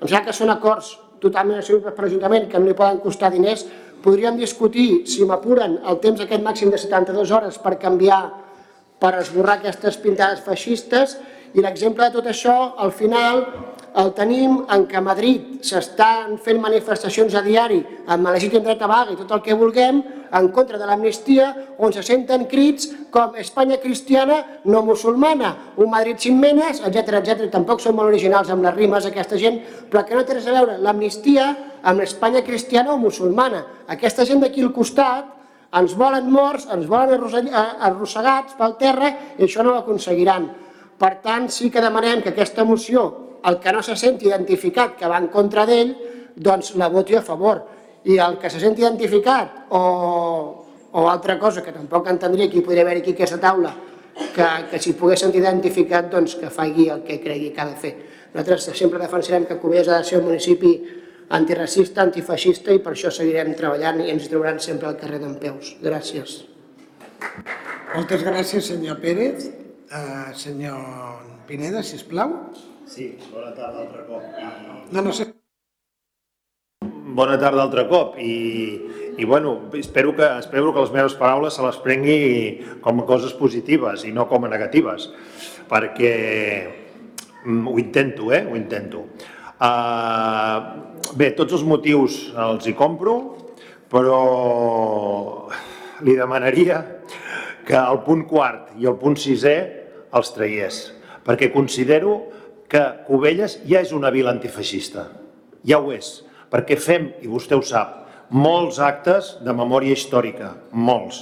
Em 0.02 0.08
sembla 0.08 0.26
que 0.28 0.36
són 0.36 0.52
acords 0.54 0.94
totalment 1.24 1.62
assumibles 1.62 1.96
per 1.96 2.06
l'Ajuntament 2.06 2.50
que 2.52 2.60
no 2.60 2.70
li 2.70 2.78
poden 2.78 3.00
costar 3.04 3.32
diners. 3.34 3.66
Podríem 4.04 4.36
discutir, 4.38 5.06
si 5.08 5.24
m'apuren, 5.26 5.78
el 5.88 6.00
temps 6.04 6.20
aquest 6.22 6.44
màxim 6.44 6.72
de 6.74 6.80
72 6.82 7.32
hores 7.32 7.60
per 7.64 7.78
canviar, 7.80 8.24
per 9.00 9.14
esborrar 9.20 9.58
aquestes 9.60 9.98
pintades 10.04 10.44
feixistes 10.44 11.18
i 11.54 11.64
l'exemple 11.64 12.06
de 12.08 12.18
tot 12.18 12.28
això, 12.32 12.56
al 12.80 12.92
final, 12.96 13.44
el 14.02 14.10
tenim 14.18 14.64
en 14.74 14.88
què 14.90 14.98
a 14.98 15.06
Madrid 15.06 15.62
s'estan 15.66 16.40
fent 16.42 16.60
manifestacions 16.62 17.36
a 17.38 17.44
diari 17.46 17.80
amb 18.10 18.30
legítim 18.34 18.64
dret 18.66 18.82
a 18.82 18.90
vaga 18.90 19.14
i 19.14 19.18
tot 19.20 19.32
el 19.36 19.44
que 19.46 19.58
vulguem 19.58 20.02
en 20.34 20.48
contra 20.50 20.80
de 20.82 20.88
l'amnistia 20.90 21.52
on 21.78 21.94
se 21.94 22.02
senten 22.02 22.48
crits 22.50 22.90
com 23.14 23.36
Espanya 23.38 23.78
cristiana 23.78 24.40
no 24.66 24.82
musulmana, 24.82 25.54
un 25.78 25.92
Madrid 25.92 26.18
sin 26.18 26.40
menes, 26.42 26.82
etc 26.82 27.20
etc. 27.20 27.52
Tampoc 27.54 27.84
són 27.84 27.96
molt 28.00 28.10
originals 28.10 28.50
amb 28.50 28.66
les 28.66 28.74
rimes 28.74 29.06
aquesta 29.06 29.38
gent, 29.38 29.62
però 29.92 30.02
que 30.08 30.18
no 30.18 30.26
té 30.26 30.40
res 30.40 30.50
a 30.50 30.56
veure 30.58 30.80
l'amnistia 30.82 31.52
amb 31.84 32.02
l'Espanya 32.02 32.42
cristiana 32.42 32.96
o 32.96 32.98
musulmana. 32.98 33.62
Aquesta 33.94 34.26
gent 34.26 34.42
d'aquí 34.42 34.66
al 34.66 34.74
costat 34.74 35.30
ens 35.78 35.94
volen 35.98 36.32
morts, 36.34 36.66
ens 36.74 36.90
volen 36.90 37.22
arrossegats 37.54 38.58
pel 38.58 38.76
terra 38.82 39.14
i 39.38 39.46
això 39.46 39.62
no 39.62 39.76
ho 39.76 39.82
aconseguiran. 39.84 40.50
Per 40.98 41.14
tant, 41.22 41.50
sí 41.50 41.70
que 41.70 41.82
demanem 41.82 42.22
que 42.22 42.34
aquesta 42.34 42.66
moció, 42.66 43.23
el 43.46 43.60
que 43.60 43.74
no 43.76 43.84
se 43.84 43.96
senti 44.00 44.30
identificat 44.30 44.98
que 45.00 45.10
va 45.10 45.20
en 45.20 45.30
contra 45.34 45.66
d'ell, 45.68 45.94
doncs 46.36 46.74
la 46.80 46.90
voti 46.90 47.16
a 47.16 47.22
favor. 47.22 47.64
I 48.04 48.18
el 48.20 48.38
que 48.40 48.50
se 48.52 48.60
senti 48.60 48.84
identificat 48.84 49.68
o, 49.72 49.84
o 50.92 51.10
altra 51.10 51.38
cosa 51.40 51.64
que 51.64 51.72
tampoc 51.76 52.08
entendria 52.12 52.50
qui 52.52 52.62
podria 52.62 52.84
haver 52.84 53.00
aquí 53.02 53.14
aquesta 53.16 53.40
taula, 53.40 53.74
que, 54.36 54.48
que 54.72 54.80
si 54.80 54.94
pogués 54.98 55.24
sentir 55.24 55.42
identificat, 55.42 56.10
doncs 56.12 56.36
que 56.40 56.52
faci 56.54 56.90
el 56.92 57.04
que 57.08 57.20
cregui 57.24 57.52
que 57.54 57.62
ha 57.62 57.70
de 57.70 57.80
fer. 57.80 57.94
Nosaltres 58.34 58.72
sempre 58.78 59.02
defensarem 59.02 59.46
que 59.46 59.60
Cubelles 59.62 59.90
ha 59.90 60.02
de 60.02 60.08
ser 60.10 60.20
un 60.20 60.28
municipi 60.28 60.74
antiracista, 61.34 62.04
antifeixista 62.04 62.74
i 62.74 62.82
per 62.84 62.94
això 62.94 63.12
seguirem 63.14 63.54
treballant 63.58 64.02
i 64.04 64.12
ens 64.14 64.28
trobaran 64.30 64.60
sempre 64.62 64.90
al 64.90 64.98
carrer 65.00 65.22
d'en 65.22 65.38
peus. 65.42 65.76
Gràcies. 65.84 66.42
Moltes 67.94 68.26
gràcies, 68.26 68.68
senyor 68.74 69.00
Pérez. 69.02 69.50
Uh, 69.94 70.34
senyor 70.34 70.80
Pineda, 71.48 71.84
si 71.86 72.00
us 72.00 72.06
plau. 72.10 72.34
Sí, 72.86 73.14
bona 73.32 73.54
tarda 73.56 73.84
altre 73.86 74.04
cop. 74.08 74.24
No, 74.92 75.02
no 75.02 75.14
sé. 75.16 75.30
Bona 77.14 77.38
tarda 77.40 77.64
altre 77.64 77.86
cop 77.88 78.18
i, 78.20 78.34
i 79.22 79.26
bueno, 79.26 79.70
espero 79.78 80.16
que, 80.18 80.28
espero 80.40 80.74
que 80.74 80.82
les 80.84 80.92
meves 80.92 81.16
paraules 81.20 81.56
se 81.56 81.64
les 81.64 81.78
prengui 81.84 82.18
com 82.84 83.00
a 83.00 83.06
coses 83.08 83.36
positives 83.38 84.04
i 84.08 84.12
no 84.16 84.26
com 84.28 84.44
a 84.44 84.52
negatives, 84.52 85.08
perquè 85.70 86.14
mm, 87.46 87.68
ho 87.70 87.78
intento, 87.80 88.32
eh? 88.34 88.42
Ho 88.50 88.58
intento. 88.60 89.06
Uh, 89.64 91.14
bé, 91.16 91.32
tots 91.38 91.56
els 91.56 91.64
motius 91.64 92.18
els 92.50 92.68
hi 92.68 92.76
compro, 92.76 93.16
però 93.94 94.20
li 96.04 96.18
demanaria 96.18 96.82
que 97.64 97.80
el 97.80 98.02
punt 98.04 98.26
quart 98.28 98.74
i 98.82 98.90
el 98.90 98.98
punt 99.00 99.16
sisè 99.16 99.56
els 100.14 100.34
traiés, 100.36 100.84
perquè 101.24 101.54
considero 101.54 102.33
que 102.74 102.82
Cubelles 103.06 103.60
ja 103.70 103.84
és 103.86 103.92
una 103.94 104.10
vila 104.10 104.32
antifeixista, 104.34 105.04
ja 105.62 105.78
ho 105.78 105.92
és, 105.94 106.24
perquè 106.50 106.74
fem, 106.82 107.12
i 107.22 107.30
vostè 107.30 107.54
ho 107.54 107.62
sap, 107.62 108.00
molts 108.34 108.80
actes 108.82 109.36
de 109.46 109.54
memòria 109.54 109.94
històrica, 109.94 110.56
molts. 110.74 111.20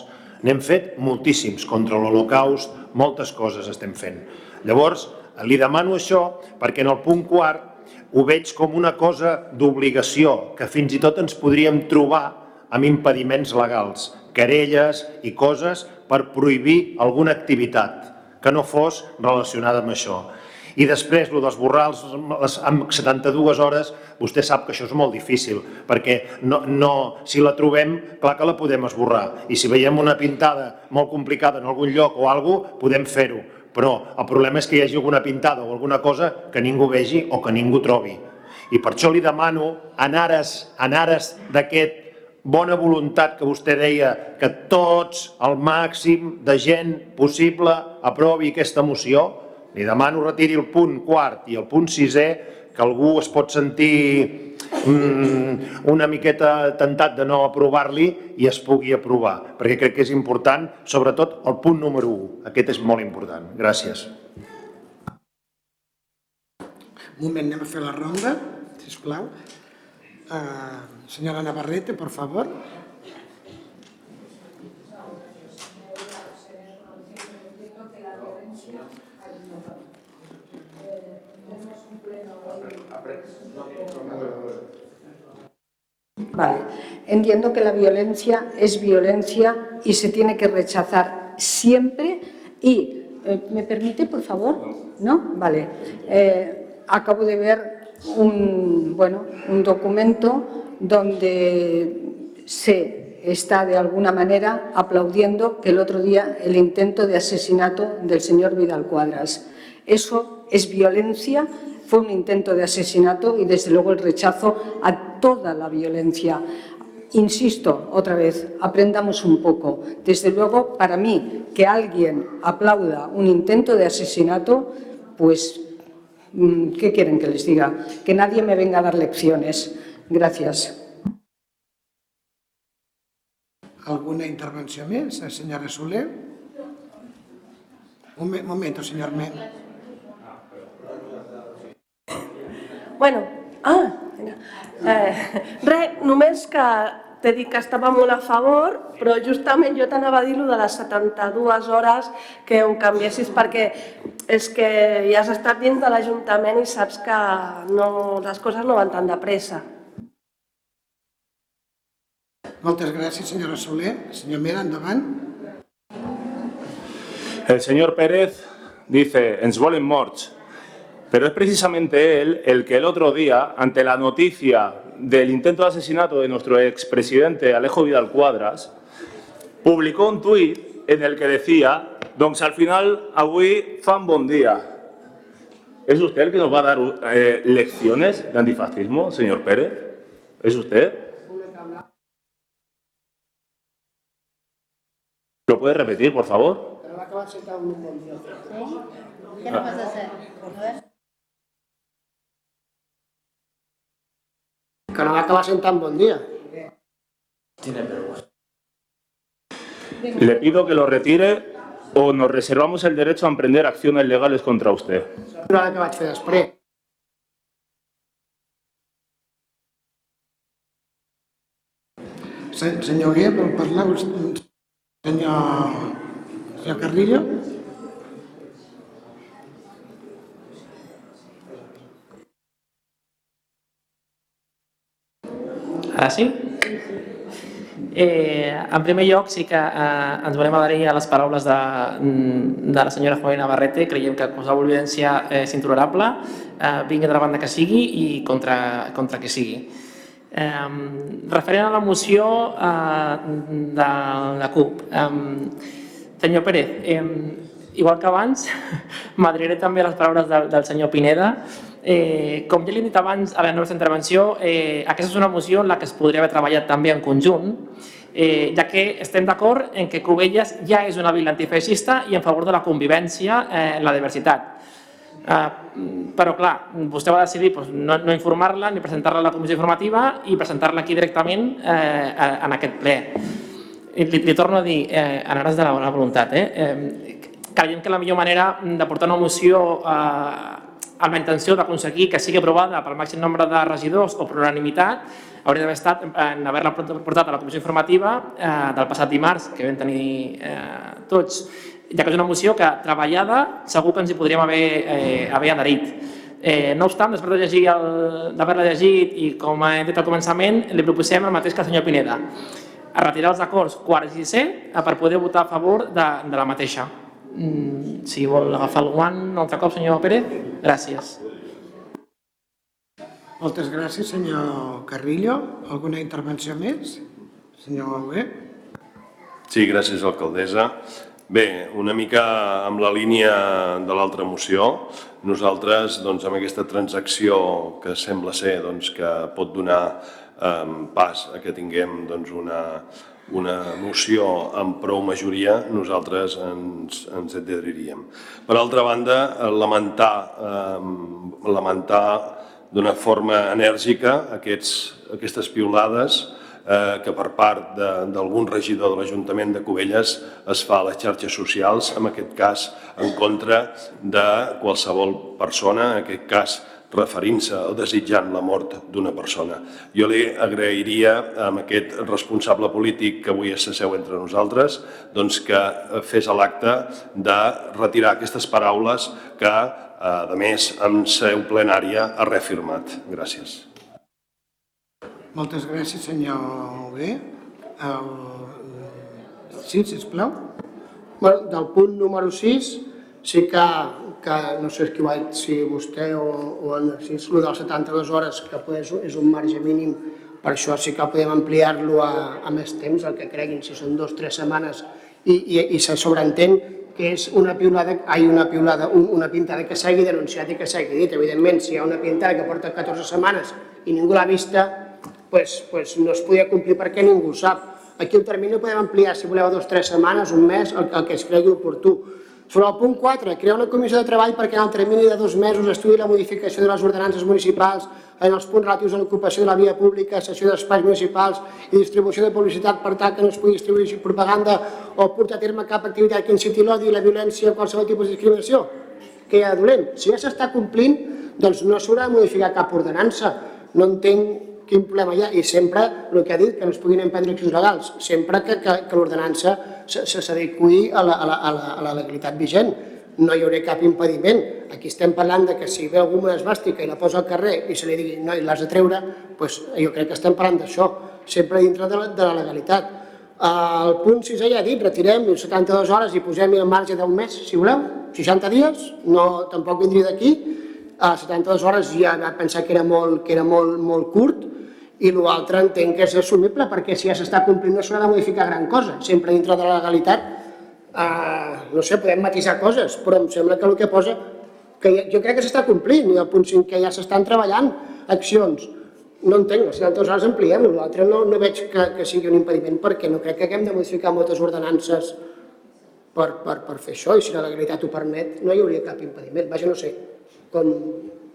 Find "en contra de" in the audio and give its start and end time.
362.97-364.27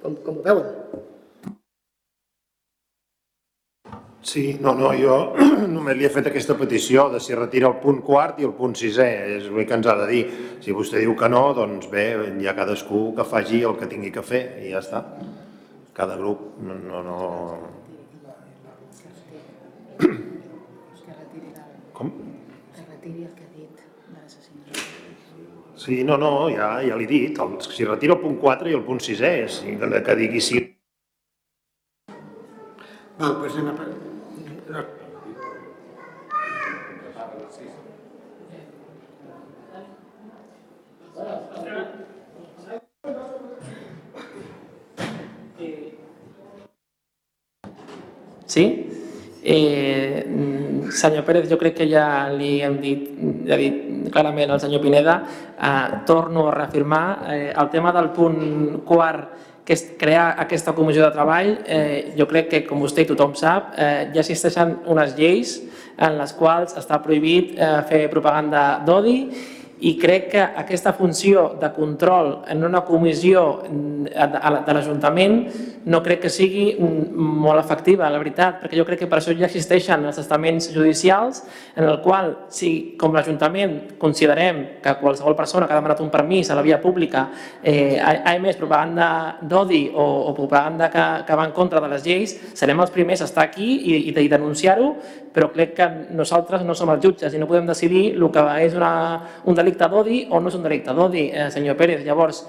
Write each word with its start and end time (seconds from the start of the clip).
com, 0.02 0.18
com 0.22 0.38
ho 0.38 0.47
veuen. 0.47 1.14
Sí, 4.26 4.58
no, 4.60 4.74
no, 4.74 4.88
jo 4.98 5.16
només 5.70 5.94
li 5.94 6.06
he 6.08 6.08
fet 6.10 6.26
aquesta 6.26 6.56
petició 6.58 7.04
de 7.12 7.20
si 7.22 7.36
retira 7.38 7.68
el 7.68 7.76
punt 7.78 8.00
quart 8.02 8.40
i 8.42 8.46
el 8.48 8.56
punt 8.58 8.72
sisè, 8.74 9.04
és 9.36 9.44
l'únic 9.46 9.68
que 9.70 9.76
ens 9.78 9.86
ha 9.86 9.94
de 10.00 10.06
dir. 10.10 10.22
Si 10.64 10.72
vostè 10.74 10.98
diu 10.98 11.12
que 11.14 11.28
no, 11.30 11.42
doncs 11.54 11.86
bé, 11.92 12.08
hi 12.34 12.48
ha 12.50 12.56
cadascú 12.56 13.12
que 13.14 13.22
faci 13.22 13.60
el 13.62 13.76
que 13.78 13.86
tingui 13.86 14.10
que 14.10 14.24
fer 14.26 14.40
i 14.66 14.72
ja 14.72 14.80
està. 14.82 15.04
Cada 15.94 16.16
grup 16.18 16.56
no... 16.58 16.74
no, 16.88 17.02
no... 17.06 17.18
Com? 21.94 22.10
Sí, 25.78 26.00
no, 26.02 26.18
no, 26.18 26.32
ja, 26.50 26.72
ja 26.82 26.98
l'he 26.98 27.06
dit. 27.06 27.38
El, 27.38 27.54
si 27.62 27.86
retira 27.86 28.18
el 28.18 28.24
punt 28.26 28.42
4 28.42 28.74
i 28.74 28.76
el 28.80 28.82
punt 28.90 28.98
6è, 29.06 29.32
si, 29.60 29.78
que 29.78 30.18
digui 30.18 30.42
sí. 30.42 30.64
Val, 33.22 33.38
doncs 33.38 33.62
anem 33.62 33.80
a... 33.86 34.05
Sí? 48.56 48.66
Eh, 49.44 50.24
senyor 50.90 51.24
Pérez, 51.26 51.44
jo 51.50 51.58
crec 51.60 51.74
que 51.76 51.86
ja 51.90 52.26
li 52.32 52.56
hem 52.64 52.78
dit, 52.80 53.02
ja 53.46 53.54
ha 53.54 53.58
dit 53.60 54.08
clarament 54.10 54.54
al 54.54 54.62
senyor 54.62 54.80
Pineda, 54.80 55.18
eh, 55.60 55.98
torno 56.08 56.48
a 56.48 56.54
reafirmar 56.54 57.34
eh, 57.34 57.52
el 57.52 57.68
tema 57.70 57.92
del 57.92 58.10
punt 58.16 58.80
quart 58.88 59.44
que 59.66 59.74
és 59.74 59.82
crear 59.98 60.36
aquesta 60.38 60.72
comissió 60.72 61.02
de 61.02 61.12
treball, 61.12 61.52
eh, 61.66 62.14
jo 62.16 62.26
crec 62.30 62.48
que, 62.52 62.62
com 62.68 62.80
vostè 62.80 63.02
i 63.02 63.08
tothom 63.10 63.34
sap, 63.34 63.74
eh, 63.76 64.08
ja 64.14 64.22
existeixen 64.22 64.76
unes 64.86 65.16
lleis 65.18 65.56
en 65.98 66.16
les 66.20 66.32
quals 66.38 66.76
està 66.78 67.00
prohibit 67.02 67.56
eh, 67.58 67.70
fer 67.90 68.04
propaganda 68.12 68.78
d'odi 68.86 69.18
i 69.80 69.96
crec 70.00 70.30
que 70.32 70.40
aquesta 70.40 70.94
funció 70.96 71.50
de 71.60 71.68
control 71.76 72.42
en 72.48 72.64
una 72.64 72.80
comissió 72.84 73.62
mm, 73.68 74.06
de 74.64 74.74
l'Ajuntament 74.76 75.34
no 75.86 76.00
crec 76.02 76.24
que 76.24 76.30
sigui 76.32 76.64
molt 76.80 77.60
efectiva, 77.60 78.08
la 78.10 78.18
veritat, 78.18 78.56
perquè 78.62 78.78
jo 78.78 78.86
crec 78.88 79.04
que 79.04 79.08
per 79.10 79.20
això 79.20 79.34
ja 79.36 79.46
existeixen 79.46 80.02
els 80.08 80.18
estaments 80.18 80.70
judicials 80.74 81.42
en 81.76 81.84
el 81.84 82.00
qual, 82.02 82.32
si 82.50 82.96
com 82.98 83.14
l'Ajuntament 83.14 83.98
considerem 84.00 84.80
que 84.82 84.96
qualsevol 85.02 85.36
persona 85.38 85.68
que 85.68 85.76
ha 85.76 85.78
demanat 85.78 86.00
un 86.02 86.10
permís 86.10 86.50
a 86.50 86.56
la 86.58 86.64
via 86.64 86.80
pública 86.82 87.28
eh, 87.62 88.00
ha 88.00 88.34
emès 88.34 88.56
propaganda 88.56 89.36
d'odi 89.42 89.84
o, 89.92 90.06
o 90.30 90.34
propaganda 90.34 90.90
que, 90.90 91.04
que 91.28 91.38
va 91.38 91.46
en 91.46 91.54
contra 91.54 91.84
de 91.84 91.92
les 91.92 92.02
lleis, 92.06 92.34
serem 92.56 92.80
els 92.80 92.90
primers 92.94 93.22
a 93.22 93.28
estar 93.28 93.44
aquí 93.44 93.68
i, 93.76 94.00
i, 94.08 94.16
i 94.24 94.28
denunciar-ho, 94.32 94.94
però 95.36 95.50
crec 95.52 95.76
que 95.76 95.86
nosaltres 96.16 96.64
no 96.64 96.74
som 96.74 96.90
els 96.94 97.04
jutges 97.04 97.34
i 97.34 97.38
no 97.38 97.46
podem 97.46 97.68
decidir 97.68 98.06
el 98.16 98.26
que 98.32 98.42
és 98.64 98.74
una, 98.74 98.92
un 99.44 99.54
delicte 99.54 99.65
d'odi 99.74 100.26
o 100.30 100.38
no 100.40 100.48
és 100.48 100.55
un 100.55 100.62
delicte 100.62 100.94
d'odi, 100.94 101.30
eh, 101.32 101.51
senyor 101.51 101.76
Pérez. 101.76 102.05
Llavors, 102.06 102.44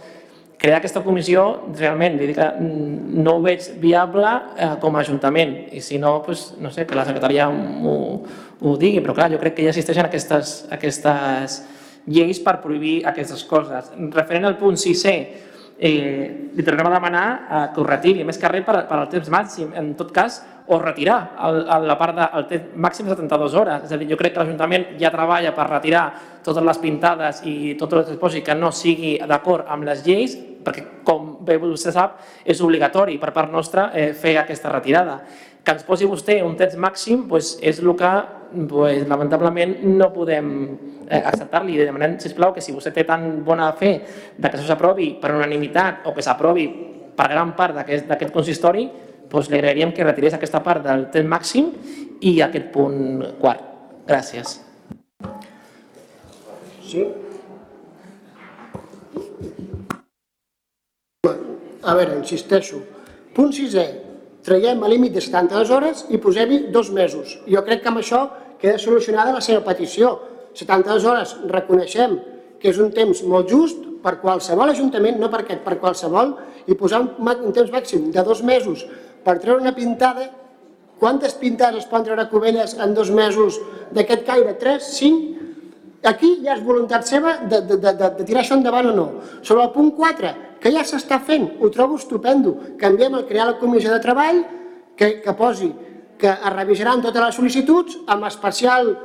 crear 0.58 0.78
aquesta 0.78 1.02
comissió, 1.02 1.64
realment, 1.78 2.18
que 2.20 2.48
mm, 2.60 3.24
no 3.24 3.38
ho 3.38 3.42
veig 3.42 3.66
viable 3.82 4.30
eh, 4.58 4.76
com 4.82 4.96
a 4.96 5.02
Ajuntament 5.02 5.74
i 5.74 5.82
si 5.82 5.98
no, 5.98 6.24
doncs, 6.26 6.54
no 6.62 6.72
sé, 6.72 6.86
que 6.86 6.96
la 6.96 7.06
secretaria 7.06 7.50
ho, 7.50 7.98
ho 8.62 8.78
digui, 8.78 9.02
però 9.02 9.14
clar, 9.18 9.32
jo 9.32 9.42
crec 9.42 9.58
que 9.58 9.66
ja 9.66 9.74
existeixen 9.74 10.06
aquestes, 10.06 10.68
aquestes 10.74 11.62
lleis 12.08 12.40
per 12.40 12.60
prohibir 12.64 13.02
aquestes 13.06 13.44
coses. 13.46 13.92
Referent 14.14 14.46
al 14.46 14.58
punt 14.58 14.78
6è, 14.80 15.16
eh, 15.78 16.50
li 16.54 16.66
tornem 16.66 16.90
a 16.90 16.96
demanar 16.96 17.28
eh, 17.28 17.64
que 17.74 17.82
ho 17.82 17.88
retiri, 17.88 18.26
més 18.26 18.40
que 18.42 18.50
res 18.52 18.66
per, 18.66 18.82
per 18.90 19.02
al 19.02 19.10
temps 19.12 19.30
màxim, 19.34 19.74
en 19.78 19.94
tot 20.00 20.14
cas, 20.16 20.42
o 20.68 20.80
retirar 20.80 21.36
el, 21.48 21.62
el, 21.64 21.88
la 21.88 21.96
part 22.00 22.18
del 22.18 22.48
temps 22.50 22.76
màxim 22.76 23.08
de 23.08 23.16
72 23.16 23.56
hores. 23.56 23.86
És 23.88 23.94
a 23.96 24.00
dir, 24.00 24.10
jo 24.12 24.18
crec 24.20 24.36
que 24.36 24.42
l'Ajuntament 24.44 24.90
ja 25.00 25.12
treballa 25.14 25.54
per 25.56 25.70
retirar 25.70 26.04
totes 26.44 26.64
les 26.64 26.82
pintades 26.84 27.42
i 27.48 27.76
tot 27.80 27.96
el 27.96 28.18
posi 28.20 28.44
que 28.44 28.56
no 28.56 28.74
sigui 28.76 29.16
d'acord 29.28 29.70
amb 29.72 29.88
les 29.88 30.04
lleis, 30.06 30.36
perquè, 30.68 30.84
com 31.08 31.38
bé 31.48 31.56
vostè 31.62 31.94
sap, 31.96 32.20
és 32.44 32.60
obligatori 32.64 33.16
per 33.22 33.32
part 33.36 33.52
nostra 33.52 33.90
eh, 33.96 34.12
fer 34.12 34.36
aquesta 34.42 34.74
retirada. 34.74 35.22
Que 35.64 35.76
ens 35.76 35.88
posi 35.88 36.08
vostè 36.08 36.42
un 36.44 36.56
temps 36.60 36.76
màxim 36.80 37.24
doncs, 37.32 37.56
és 37.64 37.80
el 37.84 37.96
que 38.00 38.12
pues, 38.68 39.08
lamentablement 39.08 39.80
no 39.88 40.12
podem 40.12 40.52
eh, 41.08 41.24
acceptar-li. 41.24 41.80
Demanem, 41.80 42.20
sisplau, 42.20 42.52
que 42.56 42.64
si 42.64 42.76
vostè 42.76 42.92
té 42.96 43.08
tan 43.08 43.46
bona 43.48 43.72
fe 43.80 43.96
de 44.36 44.48
que 44.50 44.56
això 44.56 44.68
s'aprovi 44.68 45.14
per 45.22 45.32
unanimitat 45.36 46.08
o 46.08 46.16
que 46.16 46.24
s'aprovi 46.24 46.68
per 47.18 47.32
gran 47.32 47.56
part 47.58 47.80
d'aquest 47.80 48.32
consistori, 48.36 48.86
doncs 49.32 49.50
li 49.52 49.60
agrairíem 49.60 49.94
que 49.94 50.06
retirés 50.06 50.36
aquesta 50.38 50.64
part 50.64 50.86
del 50.86 51.08
temps 51.14 51.30
màxim 51.30 51.72
i 52.22 52.40
aquest 52.42 52.72
punt 52.74 53.24
quart. 53.42 53.64
Gràcies. 54.08 54.60
Sí? 56.88 57.04
A 61.88 61.96
veure, 61.96 62.18
insisteixo. 62.20 62.80
Punt 63.36 63.54
sisè. 63.56 63.88
Traiem 64.48 64.80
el 64.84 64.94
límit 64.96 65.14
de 65.16 65.22
72 65.24 65.72
hores 65.76 66.06
i 66.12 66.20
posem-hi 66.24 66.68
dos 66.72 66.90
mesos. 66.96 67.36
Jo 67.52 67.64
crec 67.68 67.84
que 67.84 67.92
amb 67.92 68.00
això 68.00 68.22
queda 68.62 68.80
solucionada 68.80 69.36
la 69.36 69.44
seva 69.44 69.64
petició. 69.66 70.14
72 70.56 71.06
hores 71.06 71.36
reconeixem 71.52 72.16
que 72.62 72.72
és 72.72 72.80
un 72.82 72.94
temps 72.96 73.22
molt 73.28 73.52
just 73.52 73.84
per 74.04 74.16
qualsevol 74.22 74.72
ajuntament, 74.72 75.20
no 75.20 75.30
per 75.30 75.44
aquest, 75.44 75.62
per 75.66 75.76
qualsevol, 75.82 76.34
i 76.68 76.76
posar 76.80 77.04
un, 77.04 77.12
un 77.20 77.54
temps 77.54 77.72
màxim 77.74 78.10
de 78.14 78.24
dos 78.24 78.42
mesos 78.44 78.86
per 79.28 79.42
treure 79.44 79.60
una 79.60 79.76
pintada, 79.76 80.30
quantes 81.02 81.36
pintades 81.36 81.84
es 81.84 81.90
poden 81.90 82.08
treure 82.08 82.24
a 82.24 82.30
Cubelles 82.32 82.78
en 82.80 82.94
dos 82.96 83.12
mesos 83.12 83.60
d'aquest 83.92 84.24
caire? 84.30 84.56
Tres? 84.62 84.88
Cinc? 84.96 85.34
Aquí 86.08 86.38
ja 86.46 86.54
és 86.56 86.64
voluntat 86.64 87.04
seva 87.10 87.34
de, 87.44 87.60
de, 87.68 87.76
de, 87.84 87.92
de 88.00 88.24
tirar 88.24 88.46
això 88.46 88.56
endavant 88.56 88.88
o 88.94 88.94
no. 88.96 89.08
Sobre 89.42 89.66
el 89.66 89.74
punt 89.74 89.92
4, 89.98 90.32
que 90.64 90.72
ja 90.72 90.86
s'està 90.88 91.20
fent, 91.20 91.50
ho 91.60 91.70
trobo 91.74 91.98
estupendo. 92.00 92.56
Canviem 92.80 93.18
el 93.20 93.28
crear 93.28 93.50
la 93.50 93.58
comissió 93.60 93.92
de 93.92 94.00
treball, 94.06 94.46
que, 94.98 95.18
que 95.26 95.36
posi 95.38 95.74
que 96.18 96.32
es 96.32 96.54
revisaran 96.54 97.04
totes 97.04 97.22
les 97.22 97.36
sol·licituds 97.38 98.00
amb 98.10 98.26
especial 98.26 98.96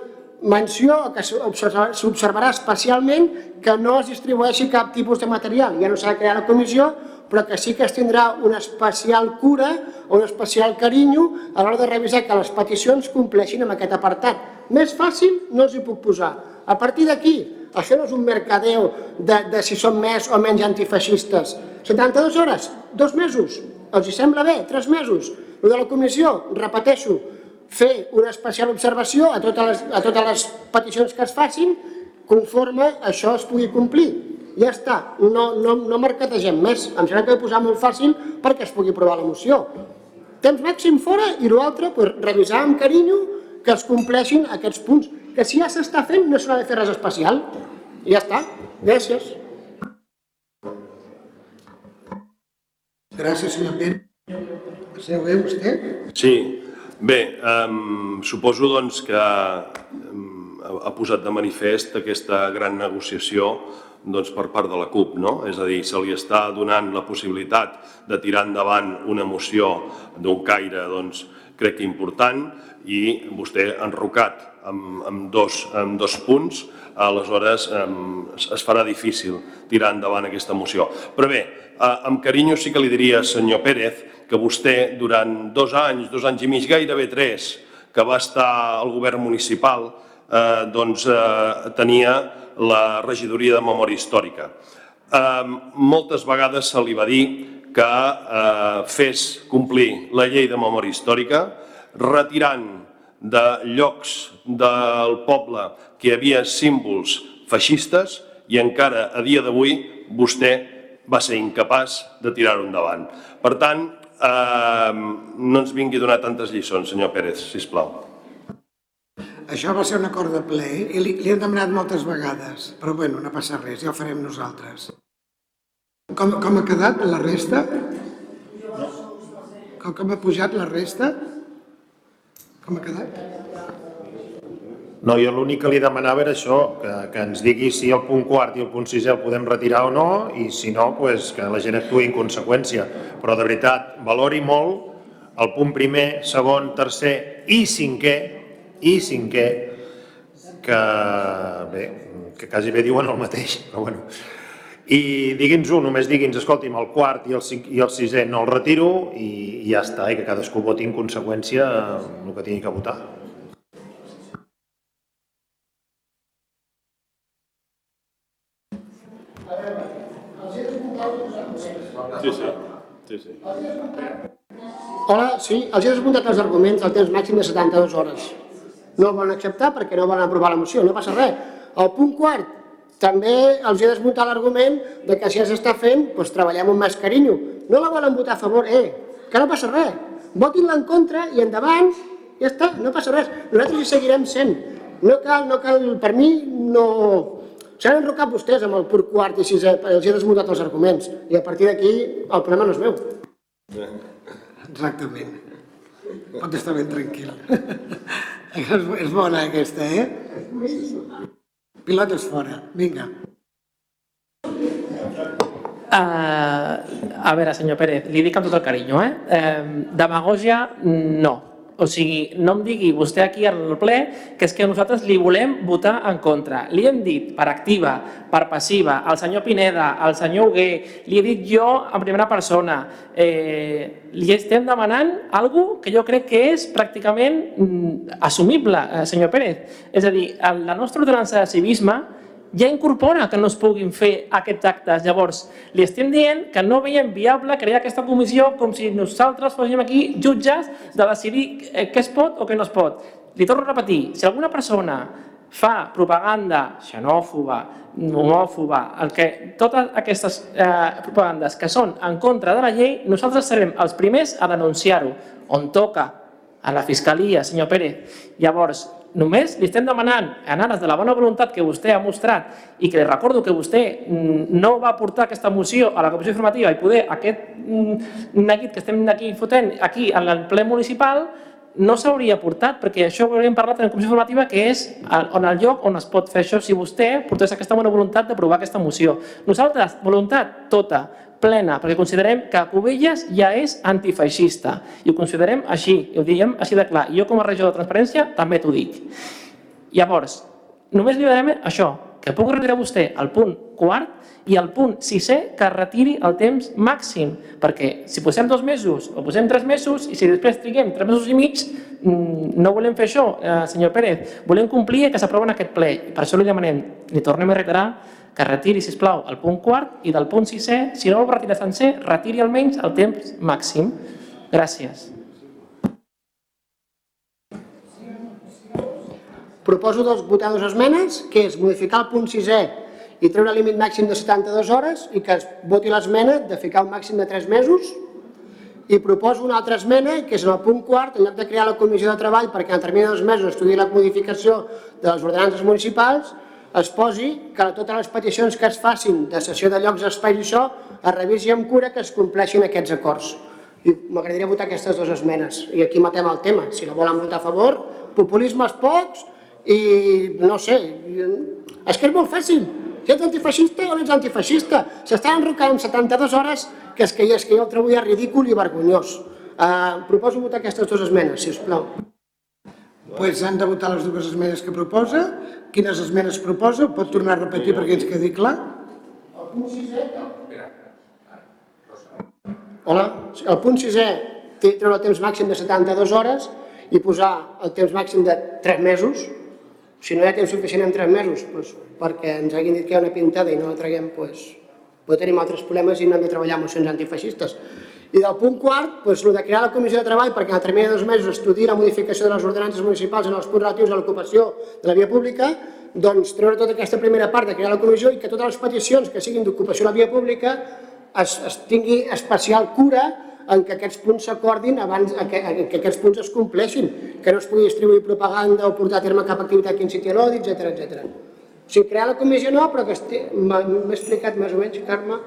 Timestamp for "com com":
126.15-126.61, 129.83-130.13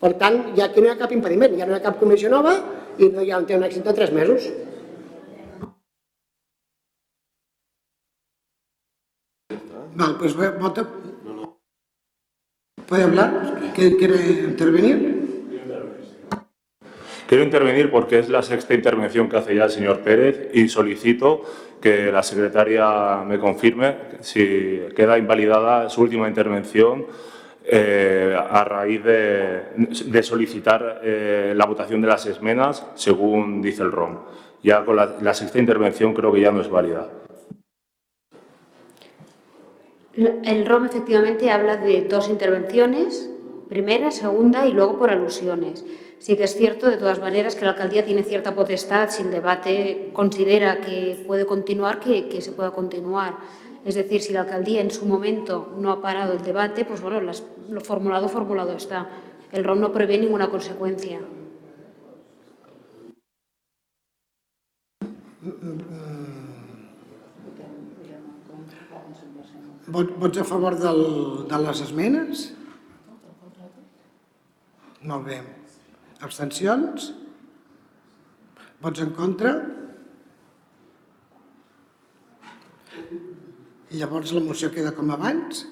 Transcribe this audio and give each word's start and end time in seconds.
Per 0.00 0.12
tant, 0.20 0.40
ja 0.56 0.66
aquí 0.68 0.82
no 0.82 0.90
hi 0.90 0.94
ha 0.94 1.00
cap 1.00 1.12
impediment, 1.16 1.56
ja 1.58 1.66
no 1.66 1.72
hi 1.72 1.78
ha 1.78 1.84
cap 1.84 1.98
comissió 2.00 2.30
nova 2.32 2.52
i 2.98 3.08
no 3.12 3.24
hi 3.24 3.30
ha 3.32 3.38
un, 3.40 3.46
té 3.48 3.56
un 3.56 3.64
èxit 3.64 3.84
de 3.86 3.94
tres 3.96 4.12
mesos. 4.12 4.50
Val, 9.96 10.16
pues 10.18 10.36
vota. 10.36 10.86
¿Puede 12.86 13.02
hablar? 13.02 13.72
¿Quiere 13.74 14.16
intervenir? 14.44 15.16
Quiero 17.26 17.42
intervenir 17.42 17.90
porque 17.90 18.20
es 18.20 18.28
la 18.28 18.42
sexta 18.42 18.74
intervención 18.74 19.28
que 19.28 19.36
hace 19.36 19.56
ya 19.56 19.64
el 19.64 19.70
señor 19.70 20.00
Pérez 20.00 20.50
y 20.54 20.68
solicito 20.68 21.42
que 21.80 22.12
la 22.12 22.22
secretaria 22.22 23.24
me 23.26 23.40
confirme 23.40 23.96
si 24.20 24.80
queda 24.94 25.18
invalidada 25.18 25.90
su 25.90 26.02
última 26.02 26.28
intervención 26.28 27.06
eh, 27.68 28.36
a 28.38 28.64
raíz 28.64 29.02
de, 29.02 29.62
de 30.06 30.22
solicitar 30.22 31.00
eh, 31.02 31.52
la 31.56 31.66
votación 31.66 32.00
de 32.00 32.08
las 32.08 32.24
esmenas 32.26 32.86
según 32.94 33.60
dice 33.60 33.82
el 33.82 33.90
ROM. 33.90 34.18
Ya 34.62 34.84
con 34.84 34.96
la, 34.96 35.16
la 35.20 35.34
sexta 35.34 35.58
intervención 35.58 36.14
creo 36.14 36.32
que 36.32 36.40
ya 36.40 36.52
no 36.52 36.60
es 36.60 36.70
válida. 36.70 37.08
El 40.14 40.64
ROM 40.64 40.86
efectivamente 40.86 41.50
habla 41.50 41.76
de 41.76 42.02
dos 42.02 42.30
intervenciones, 42.30 43.30
primera, 43.68 44.10
segunda 44.10 44.66
y 44.66 44.72
luego 44.72 44.98
por 44.98 45.10
alusiones. 45.10 45.84
Sí 46.18 46.36
que 46.36 46.44
es 46.44 46.56
cierto, 46.56 46.88
de 46.88 46.96
todas 46.96 47.20
maneras, 47.20 47.54
que 47.54 47.64
la 47.64 47.72
alcaldía 47.72 48.04
tiene 48.04 48.22
cierta 48.22 48.54
potestad, 48.54 49.10
si 49.10 49.22
el 49.22 49.30
debate 49.30 50.10
considera 50.14 50.78
que 50.78 51.22
puede 51.26 51.44
continuar, 51.44 52.00
que, 52.00 52.28
que 52.28 52.40
se 52.40 52.52
pueda 52.52 52.70
continuar. 52.70 53.34
Es 53.86 53.94
decir, 53.94 54.20
si 54.20 54.32
la 54.32 54.40
alcaldía 54.40 54.80
en 54.80 54.90
su 54.90 55.06
momento 55.06 55.72
no 55.78 55.92
ha 55.92 56.02
parado 56.02 56.32
el 56.32 56.42
debate, 56.42 56.84
pues 56.84 57.00
bueno, 57.00 57.20
las, 57.20 57.44
lo 57.70 57.80
formulado, 57.80 58.28
formulado 58.28 58.72
está. 58.72 59.08
El 59.52 59.62
ROM 59.62 59.78
no 59.78 59.92
prevé 59.92 60.18
ninguna 60.18 60.50
consecuencia. 60.50 61.20
Vot, 69.86 70.18
vots 70.18 70.38
a 70.42 70.44
favor 70.44 70.74
del, 70.74 71.46
de 71.46 71.62
les 71.62 71.80
esmenes? 71.86 72.42
Molt 75.06 75.30
bé. 75.30 75.38
Abstencions? 76.26 77.12
Vots 78.82 78.98
en 78.98 79.14
contra? 79.14 79.54
Llavors 83.94 84.32
la 84.34 84.42
moció 84.42 84.72
queda 84.74 84.90
com 84.96 85.10
abans. 85.14 85.64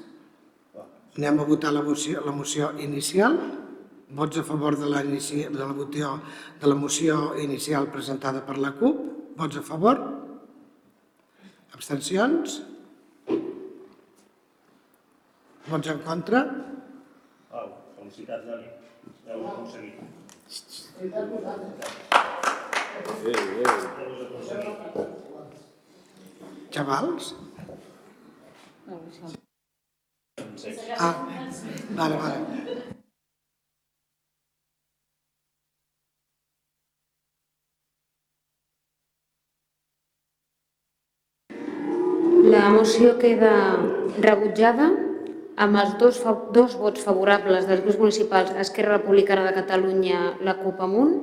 Anem 1.18 1.40
a 1.40 1.46
votar 1.46 1.72
la 1.74 1.82
moció, 1.82 2.22
la 2.26 2.32
moció 2.32 2.70
inicial. 2.78 3.38
Vots 4.14 4.38
a 4.38 4.44
favor 4.46 4.76
de 4.78 4.86
la, 4.86 5.02
inici, 5.02 5.42
de, 5.48 5.58
la 5.58 5.72
votació, 5.72 6.20
de 6.60 6.70
la 6.70 6.76
moció 6.78 7.34
inicial 7.42 7.88
presentada 7.90 8.44
per 8.46 8.58
la 8.62 8.70
CUP. 8.78 9.00
Vots 9.38 9.58
a 9.58 9.62
favor? 9.66 9.98
Abstencions? 11.74 12.60
Vots 15.66 15.90
en 15.90 16.02
contra? 16.06 16.44
Au, 17.50 17.70
felicitats, 17.98 18.46
Dani. 18.46 18.68
Ja 19.26 19.34
ho 19.34 19.40
heu 19.40 19.48
aconseguit. 19.50 19.98
Xavals? 26.74 27.34
Ah, 30.98 31.26
vale, 31.96 32.16
vale. 32.16 32.38
La 42.44 42.68
moció 42.68 43.14
queda 43.16 43.52
rebutjada 44.20 44.90
amb 45.56 45.78
els 45.80 45.94
dos, 45.98 46.18
dos 46.52 46.74
vots 46.76 47.00
favorables 47.00 47.64
dels 47.70 47.80
grups 47.86 47.98
municipals 48.02 48.52
Esquerra 48.60 48.98
Republicana 48.98 49.46
de 49.48 49.54
Catalunya, 49.62 50.34
la 50.44 50.58
CUP 50.60 50.82
Amunt, 50.84 51.14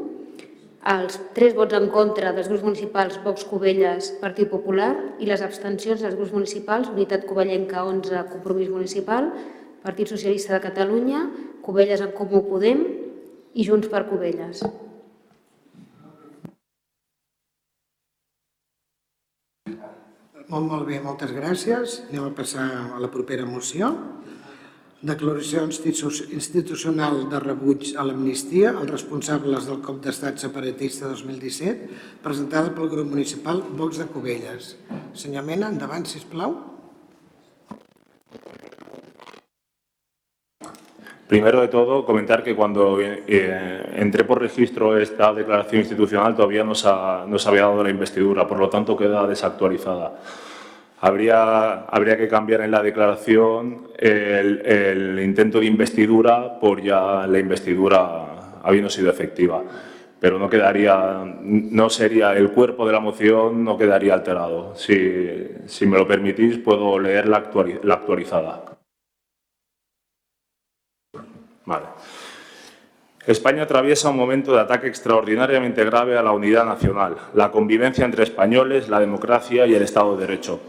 els 0.82 1.20
tres 1.36 1.54
vots 1.54 1.76
en 1.78 1.90
contra 1.94 2.32
dels 2.34 2.48
grups 2.50 2.64
municipals 2.66 3.20
Vox 3.22 3.46
Cubelles, 3.46 4.12
Partit 4.22 4.50
Popular 4.50 4.92
i 5.22 5.30
les 5.30 5.42
abstencions 5.46 6.02
dels 6.02 6.16
grups 6.18 6.34
municipals 6.34 6.90
Unitat 6.90 7.28
Covellenca 7.30 7.86
11, 7.86 8.24
Compromís 8.32 8.70
Municipal, 8.70 9.30
Partit 9.84 10.10
Socialista 10.10 10.56
de 10.56 10.62
Catalunya, 10.66 11.28
Cubelles 11.62 12.02
en 12.02 12.16
Comú 12.18 12.42
Podem 12.50 12.82
i 13.54 13.66
Junts 13.68 13.90
per 13.94 14.08
Cubelles. 14.10 14.64
Molt, 20.52 20.66
molt 20.68 20.84
bé, 20.90 20.98
moltes 21.00 21.32
gràcies. 21.32 22.02
Anem 22.10 22.26
a 22.28 22.34
passar 22.36 22.66
a 22.98 23.00
la 23.00 23.08
propera 23.08 23.46
moció. 23.48 23.94
Declaració 25.02 25.64
institu- 25.66 26.28
institucional 26.30 27.24
de 27.32 27.40
rebuig 27.42 27.96
a 27.98 28.04
l'amnistia 28.06 28.70
als 28.78 28.92
responsables 28.92 29.66
del 29.66 29.80
cop 29.82 29.98
d'estat 30.04 30.38
separatista 30.38 31.08
2017, 31.10 31.88
presentada 32.22 32.70
pel 32.76 32.90
grup 32.92 33.08
municipal 33.10 33.64
Vox 33.80 33.98
de 33.98 34.06
Cubelles. 34.14 34.76
Senyor 35.18 35.42
Mena, 35.48 35.72
endavant, 35.74 36.06
sisplau. 36.06 36.54
Primero 41.28 41.62
de 41.62 41.70
todo, 41.70 42.06
comentar 42.06 42.44
que 42.44 42.54
cuando 42.56 43.00
eh, 43.02 43.94
entré 43.96 44.24
por 44.26 44.40
registro 44.40 45.00
esta 45.00 45.34
declaración 45.34 45.82
institucional 45.82 46.36
todavía 46.36 46.64
no 46.64 46.76
se, 46.76 46.90
ha- 46.90 47.26
no 47.28 47.40
se 47.40 47.50
había 47.50 47.62
dado 47.64 47.84
la 47.84 47.90
investidura, 47.90 48.46
por 48.48 48.60
lo 48.60 48.70
tanto 48.70 48.96
queda 48.96 49.26
desactualizada. 49.26 50.20
Habría, 51.04 52.16
que 52.16 52.28
cambiar 52.28 52.62
en 52.62 52.70
la 52.70 52.84
declaración 52.84 53.88
el, 53.98 55.20
intento 55.20 55.60
de 55.60 55.66
investidura 55.66 56.60
por 56.60 56.80
ya 56.80 57.26
la 57.26 57.40
investidura 57.40 58.60
habiendo 58.62 58.88
sido 58.88 59.10
efectiva. 59.10 59.64
Pero 60.20 60.38
no 60.38 60.48
quedaría, 60.48 61.24
no 61.42 61.90
sería, 61.90 62.38
el 62.38 62.52
cuerpo 62.52 62.86
de 62.86 62.94
la 62.94 63.00
moción 63.00 63.64
no 63.64 63.80
quedaría 63.80 64.14
alterado. 64.14 64.76
Si, 64.76 65.88
me 65.88 65.98
lo 65.98 66.08
permitís, 66.08 66.60
puedo 66.60 67.00
leer 67.00 67.28
la, 67.28 67.50
la 67.82 67.96
actualizada. 67.96 68.72
España 73.26 73.64
atraviesa 73.64 74.10
un 74.10 74.18
momento 74.18 74.54
de 74.54 74.62
ataque 74.62 74.88
extraordinariamente 74.88 75.84
grave 75.86 76.18
a 76.18 76.24
la 76.24 76.32
unidad 76.32 76.66
nacional, 76.66 77.18
la 77.34 77.52
convivencia 77.52 78.04
entre 78.04 78.24
españoles, 78.24 78.90
la 78.90 79.00
democracia 79.00 79.66
y 79.66 79.74
el 79.74 79.84
Estado 79.84 80.16
de 80.16 80.28
Derecho. 80.28 80.60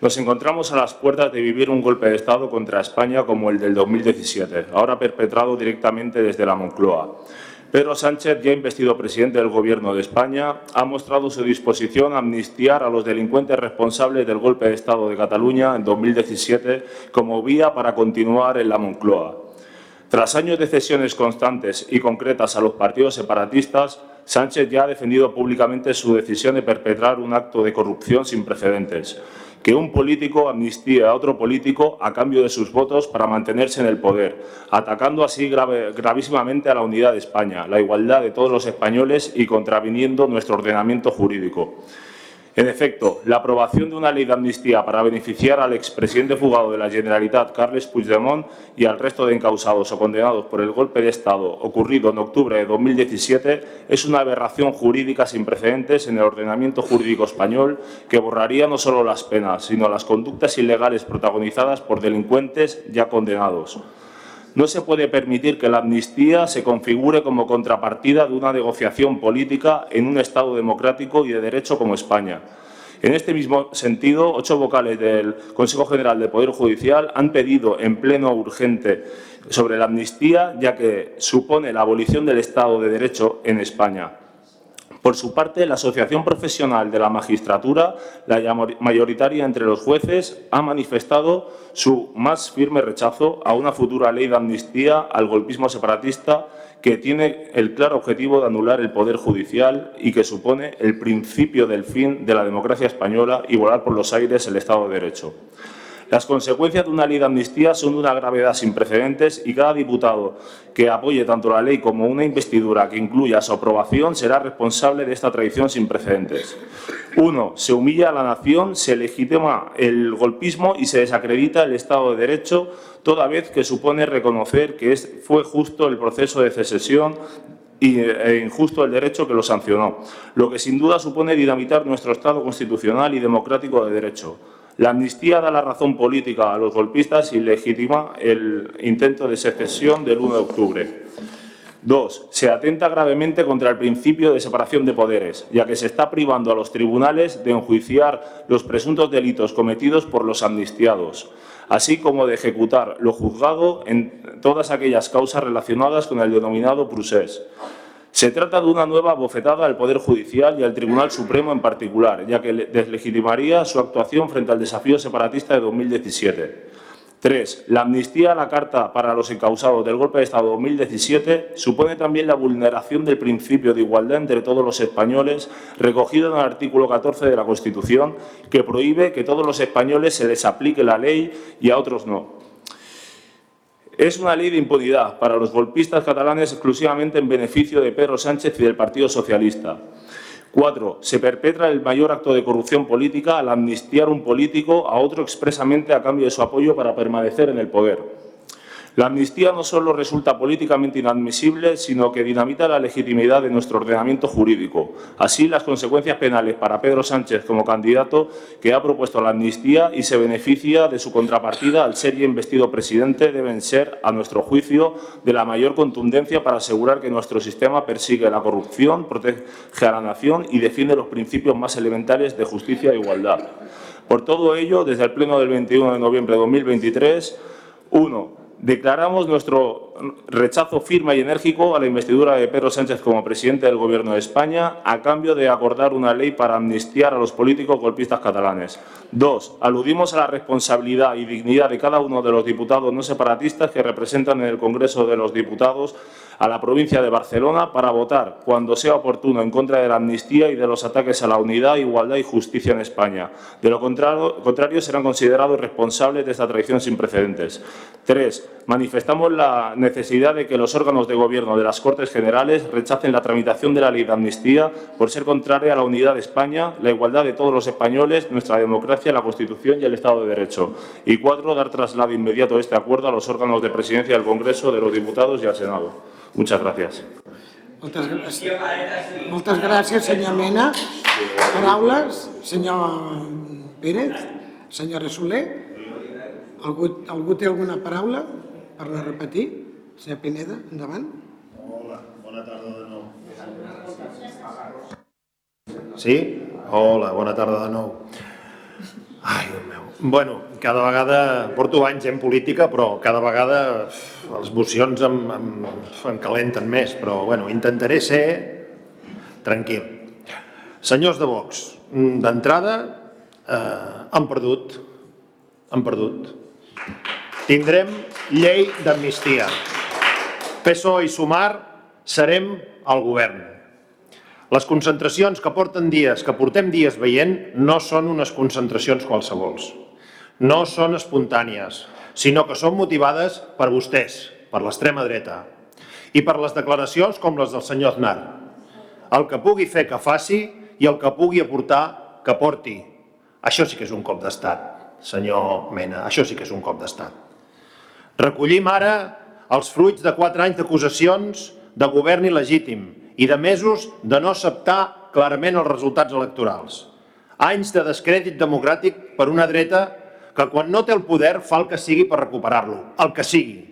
Nos 0.00 0.18
encontramos 0.18 0.72
a 0.72 0.76
las 0.76 0.92
puertas 0.92 1.32
de 1.32 1.40
vivir 1.40 1.70
un 1.70 1.80
golpe 1.80 2.08
de 2.08 2.16
Estado 2.16 2.50
contra 2.50 2.80
España 2.80 3.24
como 3.24 3.50
el 3.50 3.58
del 3.58 3.74
2017, 3.74 4.66
ahora 4.72 4.98
perpetrado 4.98 5.56
directamente 5.56 6.20
desde 6.20 6.44
la 6.44 6.56
Moncloa. 6.56 7.16
Pedro 7.70 7.94
Sánchez, 7.94 8.40
ya 8.42 8.52
investido 8.52 8.96
presidente 8.96 9.38
del 9.38 9.48
Gobierno 9.48 9.94
de 9.94 10.00
España, 10.00 10.60
ha 10.74 10.84
mostrado 10.84 11.30
su 11.30 11.42
disposición 11.42 12.12
a 12.12 12.18
amnistiar 12.18 12.82
a 12.82 12.90
los 12.90 13.04
delincuentes 13.04 13.58
responsables 13.58 14.26
del 14.26 14.38
golpe 14.38 14.68
de 14.68 14.74
Estado 14.74 15.08
de 15.08 15.16
Cataluña 15.16 15.74
en 15.74 15.84
2017 15.84 16.84
como 17.10 17.42
vía 17.42 17.74
para 17.74 17.94
continuar 17.94 18.58
en 18.58 18.68
la 18.68 18.78
Moncloa. 18.78 19.38
Tras 20.08 20.34
años 20.36 20.58
de 20.58 20.68
cesiones 20.68 21.14
constantes 21.14 21.86
y 21.90 21.98
concretas 21.98 22.54
a 22.54 22.60
los 22.60 22.74
partidos 22.74 23.14
separatistas, 23.14 24.00
Sánchez 24.24 24.70
ya 24.70 24.84
ha 24.84 24.86
defendido 24.86 25.34
públicamente 25.34 25.94
su 25.94 26.14
decisión 26.14 26.54
de 26.54 26.62
perpetrar 26.62 27.18
un 27.18 27.34
acto 27.34 27.62
de 27.62 27.72
corrupción 27.72 28.24
sin 28.24 28.44
precedentes. 28.44 29.20
Que 29.64 29.74
un 29.74 29.92
político 29.92 30.50
amnistía 30.50 31.08
a 31.08 31.14
otro 31.14 31.38
político 31.38 31.96
a 31.98 32.12
cambio 32.12 32.42
de 32.42 32.50
sus 32.50 32.70
votos 32.70 33.06
para 33.06 33.26
mantenerse 33.26 33.80
en 33.80 33.86
el 33.86 33.96
poder, 33.96 34.44
atacando 34.70 35.24
así 35.24 35.48
gravísimamente 35.48 36.68
a 36.68 36.74
la 36.74 36.82
unidad 36.82 37.12
de 37.12 37.18
España, 37.18 37.66
la 37.66 37.80
igualdad 37.80 38.20
de 38.20 38.30
todos 38.30 38.52
los 38.52 38.66
españoles 38.66 39.32
y 39.34 39.46
contraviniendo 39.46 40.26
nuestro 40.26 40.56
ordenamiento 40.56 41.10
jurídico. 41.10 41.76
En 42.56 42.68
efecto, 42.68 43.20
la 43.24 43.36
aprobación 43.36 43.90
de 43.90 43.96
una 43.96 44.12
ley 44.12 44.26
de 44.26 44.32
amnistía 44.32 44.84
para 44.84 45.02
beneficiar 45.02 45.58
al 45.58 45.72
expresidente 45.72 46.36
fugado 46.36 46.70
de 46.70 46.78
la 46.78 46.88
Generalitat, 46.88 47.50
Carles 47.50 47.88
Puigdemont, 47.88 48.46
y 48.76 48.84
al 48.84 49.00
resto 49.00 49.26
de 49.26 49.34
encausados 49.34 49.90
o 49.90 49.98
condenados 49.98 50.46
por 50.46 50.60
el 50.60 50.70
golpe 50.70 51.02
de 51.02 51.08
Estado 51.08 51.50
ocurrido 51.50 52.10
en 52.10 52.18
octubre 52.18 52.56
de 52.58 52.66
2017 52.66 53.64
es 53.88 54.04
una 54.04 54.20
aberración 54.20 54.72
jurídica 54.72 55.26
sin 55.26 55.44
precedentes 55.44 56.06
en 56.06 56.18
el 56.18 56.22
ordenamiento 56.22 56.80
jurídico 56.80 57.24
español 57.24 57.80
que 58.08 58.18
borraría 58.18 58.68
no 58.68 58.78
solo 58.78 59.02
las 59.02 59.24
penas, 59.24 59.64
sino 59.64 59.88
las 59.88 60.04
conductas 60.04 60.56
ilegales 60.56 61.04
protagonizadas 61.04 61.80
por 61.80 62.00
delincuentes 62.00 62.84
ya 62.92 63.08
condenados. 63.08 63.80
No 64.54 64.68
se 64.68 64.82
puede 64.82 65.08
permitir 65.08 65.58
que 65.58 65.68
la 65.68 65.78
amnistía 65.78 66.46
se 66.46 66.62
configure 66.62 67.24
como 67.24 67.46
contrapartida 67.46 68.26
de 68.26 68.34
una 68.34 68.52
negociación 68.52 69.18
política 69.18 69.86
en 69.90 70.06
un 70.06 70.18
Estado 70.18 70.54
democrático 70.54 71.26
y 71.26 71.32
de 71.32 71.40
derecho 71.40 71.76
como 71.76 71.94
España. 71.94 72.40
En 73.02 73.14
este 73.14 73.34
mismo 73.34 73.70
sentido, 73.72 74.32
ocho 74.32 74.56
vocales 74.56 74.98
del 74.98 75.34
Consejo 75.54 75.86
General 75.86 76.18
del 76.18 76.30
Poder 76.30 76.50
Judicial 76.50 77.10
han 77.16 77.32
pedido 77.32 77.80
en 77.80 77.96
pleno 77.96 78.32
urgente 78.32 79.04
sobre 79.50 79.76
la 79.76 79.86
amnistía, 79.86 80.54
ya 80.60 80.76
que 80.76 81.16
supone 81.18 81.72
la 81.72 81.80
abolición 81.80 82.24
del 82.24 82.38
Estado 82.38 82.80
de 82.80 82.88
Derecho 82.88 83.40
en 83.44 83.58
España. 83.58 84.23
Por 85.04 85.16
su 85.16 85.34
parte, 85.34 85.66
la 85.66 85.74
Asociación 85.74 86.24
Profesional 86.24 86.90
de 86.90 86.98
la 86.98 87.10
Magistratura, 87.10 87.94
la 88.26 88.54
mayoritaria 88.80 89.44
entre 89.44 89.66
los 89.66 89.80
jueces, 89.80 90.40
ha 90.50 90.62
manifestado 90.62 91.52
su 91.74 92.10
más 92.14 92.50
firme 92.50 92.80
rechazo 92.80 93.42
a 93.44 93.52
una 93.52 93.72
futura 93.72 94.10
ley 94.12 94.28
de 94.28 94.36
amnistía 94.36 95.00
al 95.00 95.26
golpismo 95.26 95.68
separatista 95.68 96.46
que 96.80 96.96
tiene 96.96 97.50
el 97.52 97.74
claro 97.74 97.98
objetivo 97.98 98.40
de 98.40 98.46
anular 98.46 98.80
el 98.80 98.92
poder 98.92 99.16
judicial 99.16 99.92
y 99.98 100.10
que 100.10 100.24
supone 100.24 100.72
el 100.80 100.98
principio 100.98 101.66
del 101.66 101.84
fin 101.84 102.24
de 102.24 102.34
la 102.34 102.42
democracia 102.42 102.86
española 102.86 103.42
y 103.46 103.56
volar 103.56 103.84
por 103.84 103.92
los 103.92 104.14
aires 104.14 104.46
el 104.46 104.56
Estado 104.56 104.88
de 104.88 104.94
Derecho. 104.94 105.34
Las 106.14 106.26
consecuencias 106.26 106.84
de 106.84 106.92
una 106.92 107.08
ley 107.08 107.18
de 107.18 107.24
amnistía 107.24 107.74
son 107.74 107.94
de 107.94 107.98
una 107.98 108.14
gravedad 108.14 108.54
sin 108.54 108.72
precedentes 108.72 109.42
y 109.44 109.52
cada 109.52 109.74
diputado 109.74 110.38
que 110.72 110.88
apoye 110.88 111.24
tanto 111.24 111.50
la 111.50 111.60
ley 111.60 111.78
como 111.78 112.06
una 112.06 112.24
investidura 112.24 112.88
que 112.88 112.96
incluya 112.96 113.40
su 113.40 113.52
aprobación 113.52 114.14
será 114.14 114.38
responsable 114.38 115.06
de 115.06 115.12
esta 115.12 115.32
traición 115.32 115.68
sin 115.68 115.88
precedentes. 115.88 116.56
Uno, 117.16 117.54
se 117.56 117.72
humilla 117.72 118.10
a 118.10 118.12
la 118.12 118.22
nación, 118.22 118.76
se 118.76 118.94
legitima 118.94 119.72
el 119.76 120.14
golpismo 120.14 120.76
y 120.78 120.86
se 120.86 121.00
desacredita 121.00 121.64
el 121.64 121.74
Estado 121.74 122.12
de 122.12 122.18
Derecho, 122.18 122.70
toda 123.02 123.26
vez 123.26 123.50
que 123.50 123.64
supone 123.64 124.06
reconocer 124.06 124.76
que 124.76 124.96
fue 124.96 125.42
justo 125.42 125.88
el 125.88 125.98
proceso 125.98 126.42
de 126.42 126.52
secesión 126.52 127.16
y 127.80 127.98
e 127.98 128.38
injusto 128.38 128.84
el 128.84 128.92
derecho 128.92 129.26
que 129.26 129.34
lo 129.34 129.42
sancionó, 129.42 129.98
lo 130.36 130.48
que 130.48 130.60
sin 130.60 130.78
duda 130.78 131.00
supone 131.00 131.34
dinamitar 131.34 131.84
nuestro 131.84 132.12
Estado 132.12 132.40
constitucional 132.40 133.12
y 133.16 133.18
democrático 133.18 133.84
de 133.84 133.92
derecho. 133.92 134.38
La 134.76 134.90
amnistía 134.90 135.40
da 135.40 135.52
la 135.52 135.62
razón 135.62 135.96
política 135.96 136.52
a 136.52 136.58
los 136.58 136.74
golpistas 136.74 137.32
y 137.32 137.38
legitima 137.38 138.14
el 138.18 138.72
intento 138.80 139.28
de 139.28 139.36
secesión 139.36 140.04
del 140.04 140.18
1 140.18 140.34
de 140.34 140.40
octubre. 140.40 141.04
Dos, 141.80 142.26
se 142.30 142.50
atenta 142.50 142.88
gravemente 142.88 143.44
contra 143.44 143.70
el 143.70 143.78
principio 143.78 144.32
de 144.32 144.40
separación 144.40 144.84
de 144.84 144.94
poderes, 144.94 145.46
ya 145.52 145.66
que 145.66 145.76
se 145.76 145.86
está 145.86 146.10
privando 146.10 146.50
a 146.50 146.54
los 146.56 146.72
tribunales 146.72 147.44
de 147.44 147.52
enjuiciar 147.52 148.46
los 148.48 148.64
presuntos 148.64 149.10
delitos 149.10 149.52
cometidos 149.52 150.06
por 150.06 150.24
los 150.24 150.42
amnistiados, 150.42 151.30
así 151.68 151.98
como 151.98 152.26
de 152.26 152.34
ejecutar 152.34 152.96
lo 153.00 153.12
juzgado 153.12 153.84
en 153.86 154.40
todas 154.40 154.70
aquellas 154.70 155.08
causas 155.08 155.44
relacionadas 155.44 156.06
con 156.06 156.20
el 156.20 156.32
denominado 156.32 156.88
procés. 156.88 157.42
Se 158.14 158.30
trata 158.30 158.60
de 158.60 158.68
una 158.68 158.86
nueva 158.86 159.12
bofetada 159.14 159.66
al 159.66 159.76
Poder 159.76 159.98
Judicial 159.98 160.60
y 160.60 160.62
al 160.62 160.72
Tribunal 160.72 161.10
Supremo 161.10 161.50
en 161.50 161.58
particular, 161.58 162.24
ya 162.28 162.40
que 162.40 162.52
deslegitimaría 162.52 163.64
su 163.64 163.80
actuación 163.80 164.30
frente 164.30 164.52
al 164.52 164.60
desafío 164.60 165.00
separatista 165.00 165.54
de 165.54 165.60
2017. 165.60 166.68
Tres, 167.18 167.64
la 167.66 167.80
amnistía 167.80 168.30
a 168.30 168.34
la 168.36 168.48
Carta 168.48 168.92
para 168.92 169.14
los 169.14 169.32
encausados 169.32 169.84
del 169.84 169.96
golpe 169.96 170.18
de 170.18 170.24
Estado 170.24 170.50
2017 170.50 171.54
supone 171.56 171.96
también 171.96 172.28
la 172.28 172.36
vulneración 172.36 173.04
del 173.04 173.18
principio 173.18 173.74
de 173.74 173.80
igualdad 173.80 174.18
entre 174.18 174.42
todos 174.42 174.64
los 174.64 174.78
españoles 174.78 175.50
recogido 175.76 176.30
en 176.30 176.38
el 176.38 176.44
artículo 176.44 176.88
14 176.88 177.26
de 177.26 177.34
la 177.34 177.44
Constitución, 177.44 178.14
que 178.48 178.62
prohíbe 178.62 179.12
que 179.12 179.24
todos 179.24 179.44
los 179.44 179.58
españoles 179.58 180.14
se 180.14 180.28
les 180.28 180.44
aplique 180.44 180.84
la 180.84 180.98
ley 180.98 181.32
y 181.60 181.70
a 181.70 181.78
otros 181.78 182.06
no. 182.06 182.43
Es 183.96 184.18
una 184.18 184.34
ley 184.34 184.50
de 184.50 184.56
impunidad 184.56 185.18
para 185.18 185.36
los 185.36 185.52
golpistas 185.52 186.04
catalanes 186.04 186.52
exclusivamente 186.52 187.18
en 187.18 187.28
beneficio 187.28 187.80
de 187.80 187.92
Pedro 187.92 188.18
Sánchez 188.18 188.58
y 188.58 188.64
del 188.64 188.76
Partido 188.76 189.08
Socialista. 189.08 189.78
Cuatro, 190.50 190.98
se 191.00 191.18
perpetra 191.18 191.68
el 191.68 191.80
mayor 191.80 192.10
acto 192.10 192.34
de 192.34 192.44
corrupción 192.44 192.86
política 192.86 193.38
al 193.38 193.48
amnistiar 193.48 194.08
un 194.08 194.22
político 194.22 194.88
a 194.88 194.98
otro 194.98 195.22
expresamente 195.22 195.92
a 195.92 196.02
cambio 196.02 196.24
de 196.24 196.30
su 196.30 196.42
apoyo 196.42 196.74
para 196.74 196.94
permanecer 196.94 197.48
en 197.48 197.58
el 197.58 197.68
poder. 197.68 198.23
La 198.96 199.06
amnistía 199.06 199.50
no 199.50 199.64
solo 199.64 199.92
resulta 199.92 200.38
políticamente 200.38 201.00
inadmisible, 201.00 201.76
sino 201.76 202.12
que 202.12 202.22
dinamita 202.22 202.68
la 202.68 202.78
legitimidad 202.78 203.42
de 203.42 203.50
nuestro 203.50 203.78
ordenamiento 203.78 204.28
jurídico. 204.28 204.92
Así, 205.18 205.48
las 205.48 205.64
consecuencias 205.64 206.16
penales 206.18 206.54
para 206.54 206.80
Pedro 206.80 207.02
Sánchez 207.02 207.44
como 207.44 207.64
candidato 207.64 208.28
que 208.60 208.72
ha 208.72 208.80
propuesto 208.80 209.20
la 209.20 209.30
amnistía 209.30 209.90
y 209.92 210.04
se 210.04 210.16
beneficia 210.16 210.86
de 210.86 211.00
su 211.00 211.10
contrapartida 211.10 211.82
al 211.82 211.96
ser 211.96 212.20
investido 212.20 212.70
presidente 212.70 213.32
deben 213.32 213.62
ser, 213.62 213.98
a 214.04 214.12
nuestro 214.12 214.42
juicio, 214.42 214.94
de 215.24 215.32
la 215.32 215.44
mayor 215.44 215.74
contundencia 215.74 216.44
para 216.44 216.58
asegurar 216.58 217.00
que 217.00 217.10
nuestro 217.10 217.40
sistema 217.40 217.84
persigue 217.84 218.30
la 218.30 218.42
corrupción, 218.42 219.08
protege 219.08 219.42
a 219.80 219.90
la 219.90 220.02
nación 220.02 220.46
y 220.50 220.60
defiende 220.60 220.94
los 220.94 221.08
principios 221.08 221.56
más 221.56 221.76
elementales 221.76 222.38
de 222.38 222.44
justicia 222.44 222.92
e 222.92 222.98
igualdad. 222.98 223.40
Por 224.06 224.24
todo 224.24 224.54
ello, 224.54 224.84
desde 224.84 225.02
el 225.02 225.12
Pleno 225.12 225.40
del 225.40 225.48
21 225.48 225.94
de 225.94 225.98
noviembre 225.98 226.34
de 226.34 226.40
2023, 226.40 227.40
uno, 227.90 228.43
Declaramos 228.64 229.28
nuestro 229.28 229.92
rechazo 230.26 230.80
firme 230.80 231.14
y 231.14 231.20
enérgico 231.20 231.76
a 231.76 231.78
la 231.78 231.86
investidura 231.86 232.36
de 232.36 232.48
Pedro 232.48 232.70
Sánchez 232.70 233.02
como 233.02 233.22
presidente 233.22 233.66
del 233.66 233.76
Gobierno 233.76 234.14
de 234.14 234.20
España 234.20 234.76
a 234.84 235.02
cambio 235.02 235.34
de 235.34 235.50
acordar 235.50 235.92
una 235.92 236.14
ley 236.14 236.30
para 236.30 236.56
amnistiar 236.56 237.12
a 237.12 237.18
los 237.18 237.30
políticos 237.30 237.78
golpistas 237.78 238.20
catalanes. 238.20 238.80
Dos, 239.12 239.54
aludimos 239.60 240.14
a 240.14 240.16
la 240.16 240.28
responsabilidad 240.28 241.14
y 241.16 241.26
dignidad 241.26 241.68
de 241.68 241.76
cada 241.76 242.00
uno 242.00 242.22
de 242.22 242.32
los 242.32 242.42
diputados 242.42 242.90
no 242.90 243.02
separatistas 243.02 243.70
que 243.70 243.82
representan 243.82 244.40
en 244.40 244.46
el 244.46 244.56
Congreso 244.56 245.04
de 245.04 245.18
los 245.18 245.34
Diputados 245.34 245.94
a 246.38 246.48
la 246.48 246.60
provincia 246.60 247.02
de 247.02 247.08
Barcelona 247.08 247.72
para 247.72 247.90
votar, 247.90 248.40
cuando 248.44 248.76
sea 248.76 248.94
oportuno, 248.94 249.42
en 249.42 249.50
contra 249.50 249.80
de 249.80 249.88
la 249.88 249.96
amnistía 249.96 250.50
y 250.50 250.56
de 250.56 250.66
los 250.66 250.84
ataques 250.84 251.22
a 251.22 251.26
la 251.26 251.36
unidad, 251.36 251.76
igualdad 251.76 252.16
y 252.16 252.22
justicia 252.22 252.72
en 252.72 252.80
España. 252.80 253.30
De 253.60 253.70
lo 253.70 253.80
contrario, 253.80 254.80
serán 254.80 255.02
considerados 255.02 255.60
responsables 255.60 256.24
de 256.26 256.32
esta 256.32 256.48
traición 256.48 256.80
sin 256.80 256.96
precedentes. 256.96 257.62
Tres, 258.04 258.48
manifestamos 258.66 259.32
la 259.32 259.74
necesidad 259.76 260.34
de 260.34 260.46
que 260.46 260.58
los 260.58 260.74
órganos 260.74 261.08
de 261.08 261.14
gobierno 261.14 261.56
de 261.56 261.64
las 261.64 261.80
Cortes 261.80 262.10
Generales 262.10 262.70
rechacen 262.70 263.12
la 263.12 263.22
tramitación 263.22 263.74
de 263.74 263.80
la 263.80 263.90
ley 263.90 264.04
de 264.04 264.12
amnistía 264.12 264.70
por 264.98 265.10
ser 265.10 265.24
contraria 265.24 265.72
a 265.72 265.76
la 265.76 265.82
unidad 265.82 266.14
de 266.14 266.20
España, 266.20 266.74
la 266.82 266.90
igualdad 266.90 267.24
de 267.24 267.32
todos 267.32 267.52
los 267.52 267.66
españoles, 267.66 268.30
nuestra 268.30 268.58
democracia, 268.58 269.12
la 269.12 269.22
Constitución 269.22 269.80
y 269.80 269.84
el 269.84 269.94
Estado 269.94 270.22
de 270.22 270.28
Derecho. 270.28 270.74
Y 271.04 271.18
cuatro, 271.18 271.54
dar 271.54 271.70
traslado 271.70 272.12
inmediato 272.12 272.54
de 272.54 272.60
este 272.60 272.76
acuerdo 272.76 273.08
a 273.08 273.12
los 273.12 273.28
órganos 273.28 273.62
de 273.62 273.70
presidencia 273.70 274.14
del 274.14 274.24
Congreso, 274.24 274.72
de 274.72 274.80
los 274.80 274.92
Diputados 274.92 275.42
y 275.42 275.46
al 275.46 275.54
Senado. 275.54 275.92
Muchas 276.34 276.60
gracias. 276.60 277.02
Moltes 277.80 278.06
gràcies. 278.08 278.54
Moltes 279.30 279.58
gràcies, 279.60 280.06
senyor 280.08 280.34
Mena. 280.34 280.72
Paraules, 281.52 282.24
senyor 282.42 283.28
Pérez, 283.82 284.24
senyora 284.70 285.08
Soler. 285.08 285.44
Algú, 286.64 286.88
algú 287.12 287.36
té 287.36 287.46
alguna 287.46 287.76
paraula 287.84 288.24
per 288.78 288.88
la 288.88 289.02
repetir? 289.04 289.44
Senyor 290.00 290.18
Pineda, 290.22 290.56
endavant. 290.72 291.04
Hola, 291.60 292.00
bona 292.24 292.42
tarda 292.42 292.72
de 292.72 292.86
nou. 292.88 293.04
Sí? 296.00 296.16
Hola, 296.70 297.12
bona 297.12 297.34
tarda 297.36 297.66
de 297.66 297.70
nou. 297.76 297.92
Ai, 299.22 299.44
Déu 299.52 299.62
meu. 299.68 299.84
Bueno, 300.00 300.40
cada 300.60 300.82
vegada, 300.88 301.20
porto 301.54 301.84
anys 301.86 302.08
en 302.10 302.18
política, 302.18 302.66
però 302.72 302.98
cada 303.00 303.20
vegada 303.22 303.60
les 304.30 304.50
mocions 304.54 305.02
em, 305.06 305.18
em, 305.34 305.48
em 306.10 306.18
calenten 306.22 306.68
més, 306.70 306.94
però 306.98 307.22
bueno, 307.28 307.48
intentaré 307.52 308.00
ser 308.02 308.24
tranquil. 309.46 309.82
Senyors 310.84 311.20
de 311.20 311.28
Vox, 311.28 311.64
d'entrada 311.92 312.74
eh, 313.48 314.08
han 314.12 314.28
perdut, 314.28 314.76
han 315.72 315.84
perdut. 315.86 316.28
Tindrem 317.48 317.90
llei 318.32 318.68
d'amnistia. 318.84 319.48
PSOE 320.64 321.06
i 321.06 321.10
Sumar 321.12 321.50
serem 322.04 322.54
al 322.88 323.02
govern. 323.04 323.42
Les 324.54 324.66
concentracions 324.68 325.40
que 325.42 325.52
porten 325.56 325.88
dies, 325.90 326.22
que 326.22 326.36
portem 326.36 326.70
dies 326.72 326.96
veient, 327.00 327.34
no 327.56 327.80
són 327.82 328.10
unes 328.12 328.32
concentracions 328.36 329.04
qualsevols. 329.08 329.72
No 330.44 330.62
són 330.68 330.96
espontànies, 330.98 331.84
sinó 332.14 332.46
que 332.46 332.56
són 332.58 332.76
motivades 332.78 333.40
per 333.58 333.70
vostès, 333.74 334.30
per 334.50 334.62
l'extrema 334.62 335.04
dreta, 335.06 335.42
i 336.14 336.22
per 336.22 336.38
les 336.38 336.54
declaracions 336.54 337.18
com 337.22 337.38
les 337.38 337.52
del 337.52 337.64
senyor 337.66 337.94
Aznar. 337.94 338.16
El 339.14 339.26
que 339.30 339.40
pugui 339.42 339.66
fer 339.70 339.86
que 339.90 339.98
faci 339.98 340.46
i 340.78 340.86
el 340.86 340.98
que 341.02 341.10
pugui 341.18 341.42
aportar 341.42 342.22
que 342.24 342.34
porti. 342.38 342.78
Això 343.44 343.66
sí 343.66 343.76
que 343.76 343.84
és 343.84 343.92
un 343.92 344.02
cop 344.06 344.22
d'estat, 344.22 344.62
senyor 345.04 345.72
Mena, 345.74 346.06
això 346.06 346.24
sí 346.24 346.38
que 346.38 346.46
és 346.46 346.54
un 346.54 346.62
cop 346.64 346.80
d'estat. 346.80 347.12
Recollim 348.18 348.66
ara 348.70 348.94
els 349.52 349.68
fruits 349.74 350.02
de 350.02 350.14
quatre 350.16 350.42
anys 350.42 350.56
d'acusacions 350.60 351.50
de 351.74 351.88
govern 351.90 352.24
il·legítim 352.30 352.86
i 353.18 353.26
de 353.26 353.36
mesos 353.36 353.88
de 354.02 354.20
no 354.22 354.30
acceptar 354.30 355.10
clarament 355.14 355.58
els 355.58 355.68
resultats 355.68 356.14
electorals. 356.14 356.84
Anys 357.42 357.74
de 357.74 357.82
descrèdit 357.86 358.38
democràtic 358.38 359.16
per 359.18 359.28
una 359.30 359.46
dreta 359.50 359.88
que 360.34 360.48
quan 360.50 360.70
no 360.70 360.82
té 360.84 360.92
el 360.94 361.04
poder 361.06 361.38
fa 361.46 361.60
el 361.62 361.68
que 361.70 361.78
sigui 361.78 362.08
per 362.10 362.18
recuperar-lo, 362.24 362.80
el 362.98 363.12
que 363.14 363.24
sigui. 363.24 363.62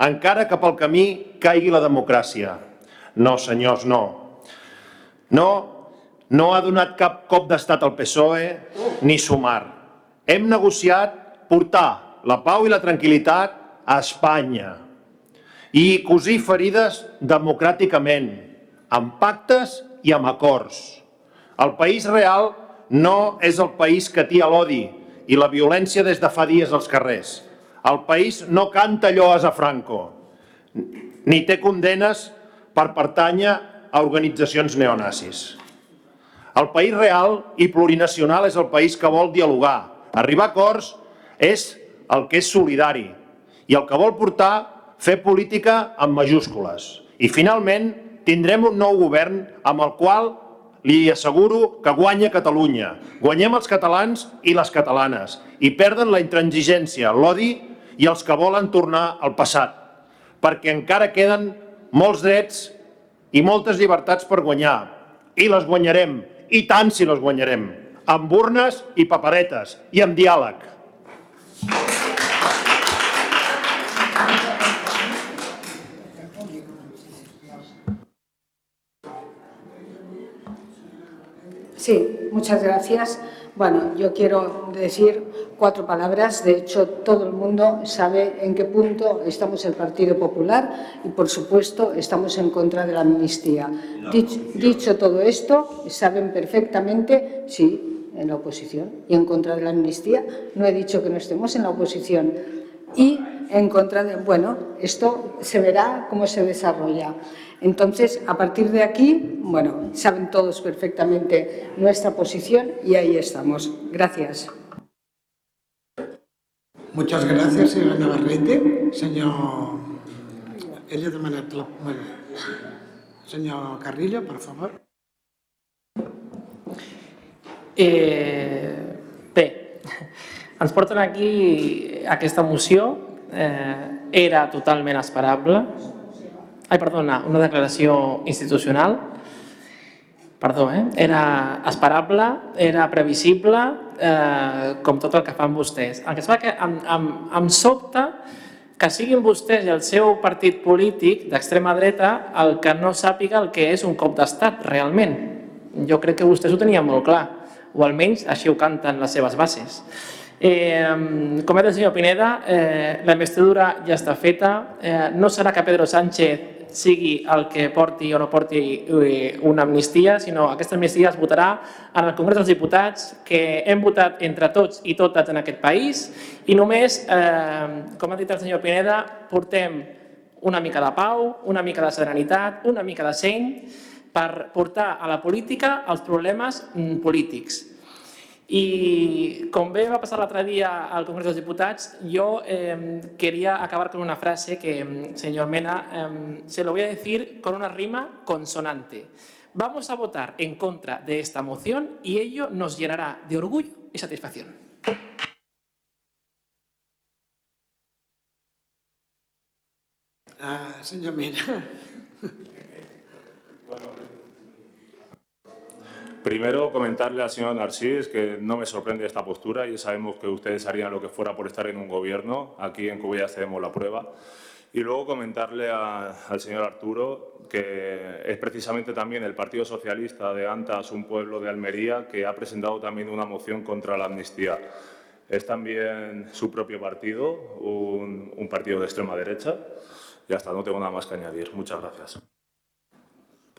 Encara 0.00 0.46
que 0.48 0.58
pel 0.60 0.76
camí 0.78 1.04
caigui 1.42 1.72
la 1.72 1.82
democràcia. 1.82 2.54
No, 3.20 3.34
senyors, 3.36 3.84
no. 3.84 4.02
No, 5.34 5.48
no 6.30 6.52
ha 6.54 6.60
donat 6.64 6.94
cap 6.98 7.24
cop 7.30 7.48
d'estat 7.50 7.82
al 7.82 7.96
PSOE 7.98 8.46
ni 9.02 9.18
sumar. 9.18 9.64
Hem 10.30 10.46
negociat 10.48 11.48
portar 11.50 12.22
la 12.24 12.38
pau 12.44 12.66
i 12.66 12.72
la 12.72 12.80
tranquil·litat 12.82 13.58
a 13.84 13.98
Espanya 13.98 14.76
i 15.74 16.02
cosir 16.06 16.38
ferides 16.42 17.02
democràticament, 17.20 18.30
amb 18.90 19.18
pactes 19.20 19.80
i 20.06 20.14
amb 20.14 20.26
acords. 20.30 20.78
El 21.60 21.76
país 21.78 22.06
real 22.10 22.52
no 22.90 23.38
és 23.42 23.60
el 23.62 23.74
país 23.78 24.08
que 24.10 24.24
tia 24.26 24.48
l'odi 24.50 24.82
i 25.30 25.38
la 25.38 25.50
violència 25.50 26.02
des 26.02 26.18
de 26.18 26.28
fa 26.32 26.46
dies 26.50 26.72
als 26.74 26.88
carrers. 26.90 27.38
El 27.86 28.02
país 28.08 28.42
no 28.50 28.66
canta 28.74 29.12
lloes 29.14 29.46
a 29.46 29.54
Franco, 29.54 30.10
ni 30.74 31.44
té 31.46 31.60
condenes 31.62 32.26
per 32.74 32.90
pertànyer 32.96 33.54
a 33.90 34.02
organitzacions 34.02 34.76
neonazis. 34.78 35.54
El 36.58 36.72
país 36.74 36.92
real 36.96 37.38
i 37.62 37.70
plurinacional 37.70 38.48
és 38.48 38.58
el 38.58 38.68
país 38.74 38.96
que 38.98 39.10
vol 39.10 39.30
dialogar. 39.32 40.10
Arribar 40.18 40.48
a 40.48 40.50
acords 40.50 40.90
és 41.38 41.70
el 42.10 42.26
que 42.28 42.40
és 42.42 42.50
solidari 42.50 43.06
i 43.70 43.78
el 43.78 43.86
que 43.86 43.98
vol 43.98 44.16
portar 44.18 44.66
fer 44.98 45.20
política 45.22 45.94
amb 45.96 46.18
majúscules. 46.18 47.00
I 47.22 47.30
finalment 47.30 47.92
tindrem 48.26 48.66
un 48.66 48.78
nou 48.82 48.98
govern 48.98 49.44
amb 49.62 49.86
el 49.86 49.94
qual 50.00 50.34
li 50.86 51.10
asseguro 51.12 51.80
que 51.84 51.92
guanya 51.92 52.30
Catalunya. 52.32 52.94
Guanyem 53.20 53.56
els 53.58 53.68
catalans 53.68 54.26
i 54.42 54.54
les 54.56 54.70
catalanes. 54.72 55.38
I 55.60 55.74
perden 55.76 56.12
la 56.12 56.20
intransigència, 56.22 57.12
l'odi 57.12 57.52
i 58.00 58.08
els 58.08 58.24
que 58.24 58.36
volen 58.36 58.70
tornar 58.72 59.18
al 59.20 59.34
passat, 59.36 59.74
perquè 60.40 60.72
encara 60.72 61.10
queden 61.12 61.50
molts 61.92 62.24
drets 62.24 62.70
i 63.36 63.42
moltes 63.44 63.76
llibertats 63.80 64.24
per 64.24 64.40
guanyar. 64.40 64.88
I 65.36 65.50
les 65.52 65.66
guanyarem, 65.68 66.20
i 66.50 66.64
tant 66.68 66.90
si 66.90 67.06
les 67.06 67.20
guanyarem, 67.20 67.68
amb 68.10 68.32
urnes 68.32 68.80
i 68.96 69.06
paperetes 69.08 69.76
i 69.92 70.02
amb 70.02 70.16
diàleg. 70.16 70.69
Sí, 81.90 82.28
muchas 82.30 82.62
gracias. 82.62 83.18
Bueno, 83.56 83.96
yo 83.96 84.14
quiero 84.14 84.70
decir 84.72 85.24
cuatro 85.58 85.88
palabras. 85.88 86.44
De 86.44 86.52
hecho, 86.52 86.86
todo 86.86 87.26
el 87.26 87.32
mundo 87.32 87.80
sabe 87.82 88.36
en 88.42 88.54
qué 88.54 88.64
punto 88.64 89.22
estamos 89.26 89.64
el 89.64 89.72
Partido 89.72 90.16
Popular 90.16 91.00
y, 91.02 91.08
por 91.08 91.28
supuesto, 91.28 91.92
estamos 91.92 92.38
en 92.38 92.50
contra 92.50 92.86
de 92.86 92.92
la 92.92 93.00
amnistía. 93.00 93.68
Dicho, 94.12 94.38
dicho 94.54 94.98
todo 94.98 95.20
esto, 95.20 95.82
saben 95.88 96.32
perfectamente, 96.32 97.42
sí, 97.48 98.12
en 98.16 98.28
la 98.28 98.36
oposición 98.36 98.88
y 99.08 99.16
en 99.16 99.24
contra 99.24 99.56
de 99.56 99.62
la 99.62 99.70
amnistía. 99.70 100.24
No 100.54 100.66
he 100.66 100.72
dicho 100.72 101.02
que 101.02 101.10
no 101.10 101.16
estemos 101.16 101.56
en 101.56 101.64
la 101.64 101.70
oposición. 101.70 102.34
Y 102.94 103.18
en 103.50 103.68
contra 103.68 104.04
de, 104.04 104.16
bueno, 104.16 104.56
esto 104.80 105.36
se 105.40 105.60
verá 105.60 106.06
cómo 106.08 106.26
se 106.26 106.44
desarrolla. 106.44 107.14
Entonces, 107.60 108.22
a 108.26 108.36
partir 108.36 108.70
de 108.70 108.82
aquí, 108.82 109.38
bueno, 109.42 109.90
saben 109.92 110.30
todos 110.30 110.60
perfectamente 110.60 111.70
nuestra 111.76 112.12
posición 112.12 112.72
y 112.84 112.94
ahí 112.94 113.16
estamos. 113.16 113.70
Gracias. 113.92 114.48
Muchas 116.92 117.24
gracias, 117.24 117.70
señora 117.70 117.98
Navarrete. 117.98 118.90
Señor... 118.92 119.78
Ella 120.88 121.08
la... 121.08 121.66
Bueno. 121.84 122.00
Senyor 123.30 123.78
Carrillo, 123.78 124.26
per 124.26 124.40
favor. 124.40 124.82
Eh, 127.76 128.98
bé, 129.32 129.80
ens 130.58 130.72
porten 130.74 130.98
aquí 130.98 132.02
aquesta 132.10 132.42
moció. 132.42 133.09
Eh, 133.32 134.10
era 134.12 134.48
totalment 134.50 134.98
esperable. 134.98 135.62
Ai, 136.68 136.78
perdona, 136.78 137.22
una 137.26 137.40
declaració 137.42 138.22
institucional. 138.26 138.98
Perdó, 140.40 140.70
eh? 140.72 140.84
Era 140.96 141.60
esperable, 141.68 142.26
era 142.56 142.86
previsible, 142.90 143.60
eh, 144.00 144.76
com 144.82 144.98
tot 144.98 145.14
el 145.18 145.24
que 145.26 145.34
fan 145.36 145.52
vostès. 145.54 146.00
El 146.06 146.14
que 146.16 146.24
es 146.24 146.30
fa 146.30 146.38
que 146.40 146.54
em, 146.54 146.78
em, 146.94 147.08
em 147.36 147.50
sobta 147.52 148.06
que 148.80 148.88
siguin 148.88 149.20
vostès 149.20 149.66
i 149.66 149.72
el 149.74 149.82
seu 149.84 150.14
partit 150.22 150.62
polític 150.64 151.26
d'extrema 151.28 151.74
dreta 151.76 152.32
el 152.40 152.56
que 152.64 152.72
no 152.78 152.94
sàpiga 152.96 153.36
el 153.42 153.50
que 153.52 153.68
és 153.74 153.84
un 153.84 153.92
cop 154.00 154.16
d'estat, 154.16 154.64
realment. 154.64 155.12
Jo 155.86 156.00
crec 156.00 156.22
que 156.22 156.28
vostès 156.28 156.54
ho 156.54 156.58
tenien 156.58 156.86
molt 156.86 157.04
clar, 157.04 157.26
o 157.76 157.84
almenys 157.84 158.24
així 158.24 158.48
ho 158.48 158.56
canten 158.56 158.98
les 159.02 159.12
seves 159.12 159.36
bases. 159.36 159.82
Eh, 160.40 161.42
com 161.44 161.58
ha 161.58 161.62
dit 161.62 161.68
el 161.68 161.74
senyor 161.76 161.92
Pineda, 161.92 162.30
eh, 162.48 163.02
la 163.04 163.12
investidura 163.12 163.74
ja 163.84 163.92
està 163.98 164.14
feta. 164.16 164.52
Eh, 164.80 165.10
no 165.12 165.28
serà 165.28 165.52
que 165.52 165.66
Pedro 165.66 165.84
Sánchez 165.84 166.60
sigui 166.72 167.26
el 167.28 167.48
que 167.48 167.68
porti 167.74 168.12
o 168.14 168.18
no 168.18 168.30
porti 168.30 168.86
eh, 168.86 169.38
una 169.42 169.62
amnistia, 169.62 170.18
sinó 170.20 170.48
aquesta 170.50 170.76
amnistia 170.76 171.10
es 171.10 171.18
votarà 171.18 171.50
en 171.94 172.04
el 172.04 172.14
Congrés 172.14 172.38
dels 172.38 172.50
Diputats 172.52 173.08
que 173.26 173.62
hem 173.66 173.82
votat 173.82 174.22
entre 174.26 174.48
tots 174.54 174.80
i 174.84 174.94
totes 174.98 175.28
en 175.28 175.40
aquest 175.42 175.60
país 175.60 176.04
i 176.46 176.54
només, 176.54 177.02
eh, 177.08 177.96
com 177.98 178.12
ha 178.12 178.18
dit 178.18 178.30
el 178.30 178.40
senyor 178.40 178.62
Pineda, 178.62 179.02
portem 179.30 179.82
una 180.46 180.60
mica 180.60 180.80
de 180.80 180.92
pau, 180.96 181.26
una 181.52 181.62
mica 181.62 181.84
de 181.84 181.92
serenitat, 181.92 182.64
una 182.64 182.82
mica 182.82 183.04
de 183.04 183.12
seny 183.14 183.50
per 184.14 184.50
portar 184.54 184.96
a 185.00 185.08
la 185.10 185.20
política 185.22 185.82
els 185.88 186.00
problemes 186.06 186.64
mm, 186.72 187.02
polítics. 187.04 187.60
I 188.50 189.46
com 189.54 189.68
bé 189.70 189.84
va 189.86 190.00
passar 190.02 190.16
l'altre 190.18 190.42
dia 190.42 190.70
al 190.90 191.04
Congrés 191.06 191.28
dels 191.28 191.36
Diputats, 191.38 191.84
jo 192.02 192.42
eh, 192.42 193.14
quería 193.16 193.62
acabar 193.62 193.92
con 193.92 194.00
una 194.02 194.16
frase 194.16 194.58
que, 194.58 195.12
señor 195.14 195.46
Mena, 195.46 195.76
eh, 195.92 196.42
se 196.46 196.64
lo 196.64 196.72
voy 196.72 196.80
a 196.80 196.88
decir 196.88 197.40
con 197.40 197.54
una 197.54 197.68
rima 197.68 198.22
consonante. 198.24 199.06
Vamos 199.54 199.88
a 199.90 199.94
votar 199.94 200.34
en 200.38 200.56
contra 200.56 200.98
de 200.98 201.20
esta 201.20 201.42
moción 201.42 202.00
y 202.02 202.18
ello 202.18 202.50
nos 202.50 202.76
llenará 202.76 203.22
de 203.28 203.38
orgullo 203.38 203.70
y 203.92 203.98
satisfacción. 203.98 204.48
Ah, 210.40 210.74
senyor 210.82 211.14
Mena. 211.14 211.38
Primero, 216.22 216.70
comentarle 216.70 217.22
al 217.22 217.30
señor 217.30 217.54
Narcís 217.56 218.08
que 218.08 218.36
no 218.40 218.58
me 218.58 218.66
sorprende 218.66 219.06
esta 219.06 219.24
postura 219.24 219.66
y 219.66 219.78
sabemos 219.78 220.16
que 220.16 220.28
ustedes 220.28 220.66
harían 220.66 220.90
lo 220.92 221.00
que 221.00 221.08
fuera 221.08 221.34
por 221.34 221.46
estar 221.46 221.66
en 221.66 221.78
un 221.78 221.88
gobierno. 221.88 222.54
Aquí 222.58 222.90
en 222.90 222.98
Cubillas 222.98 223.34
tenemos 223.34 223.60
la 223.62 223.72
prueba. 223.72 224.12
Y 224.72 224.80
luego 224.80 225.06
comentarle 225.06 225.70
a- 225.70 226.26
al 226.28 226.40
señor 226.40 226.62
Arturo 226.64 227.38
que 227.48 228.20
es 228.26 228.36
precisamente 228.38 228.92
también 228.92 229.24
el 229.24 229.34
Partido 229.34 229.64
Socialista 229.64 230.32
de 230.34 230.46
Antas, 230.46 230.92
un 230.92 231.04
pueblo 231.04 231.40
de 231.40 231.48
Almería, 231.48 232.06
que 232.06 232.26
ha 232.26 232.36
presentado 232.36 232.78
también 232.80 233.08
una 233.08 233.24
moción 233.24 233.64
contra 233.64 233.96
la 233.96 234.04
amnistía. 234.04 234.58
Es 235.28 235.46
también 235.46 236.28
su 236.32 236.50
propio 236.50 236.78
partido, 236.80 237.32
un, 237.60 238.32
un 238.36 238.48
partido 238.48 238.78
de 238.78 238.84
extrema 238.84 239.16
derecha. 239.16 239.56
Ya 240.28 240.36
está, 240.36 240.52
no 240.52 240.62
tengo 240.62 240.78
nada 240.78 240.92
más 240.92 241.06
que 241.06 241.14
añadir. 241.14 241.50
Muchas 241.54 241.80
gracias. 241.80 242.20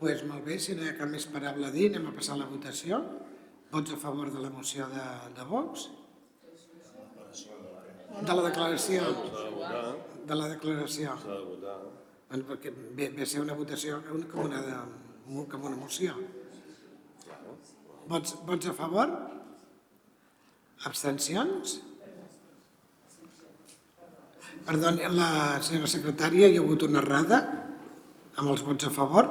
Pues 0.02 0.24
molt 0.26 0.42
bé, 0.42 0.56
si 0.58 0.74
no 0.74 0.82
hi 0.82 0.88
ha 0.90 0.96
cap 0.98 1.10
més 1.12 1.28
parable 1.30 1.68
a 1.68 1.70
dir, 1.70 1.84
anem 1.92 2.08
a 2.10 2.12
passar 2.16 2.34
a 2.34 2.40
la 2.40 2.48
votació. 2.50 2.96
Vots 3.70 3.92
a 3.94 3.98
favor 4.02 4.32
de 4.34 4.40
la 4.42 4.48
moció 4.50 4.88
de, 4.90 5.04
de 5.36 5.44
Vox? 5.46 5.84
De 8.18 8.34
la 8.34 8.42
declaració. 8.48 9.12
De 10.26 10.38
la 10.40 10.48
declaració. 10.50 11.14
Bueno, 11.22 12.48
perquè 12.48 12.72
ve, 12.74 13.12
ve 13.14 13.22
a 13.22 13.28
ser 13.30 13.44
una 13.44 13.54
votació 13.54 14.00
com 14.08 14.42
una, 14.48 14.64
de, 14.66 14.80
com 15.54 15.70
una 15.70 15.78
moció. 15.78 16.18
Vots, 18.10 18.34
vots 18.42 18.72
a 18.72 18.74
favor? 18.82 19.14
Abstencions? 20.90 21.78
Perdoni, 24.66 25.06
la 25.14 25.30
senyora 25.62 25.94
secretària, 25.94 26.50
hi 26.50 26.58
ha 26.58 26.66
hagut 26.66 26.90
una 26.90 26.98
errada 27.06 27.42
amb 28.34 28.48
els 28.50 28.66
vots 28.66 28.90
a 28.90 28.94
favor? 28.98 29.30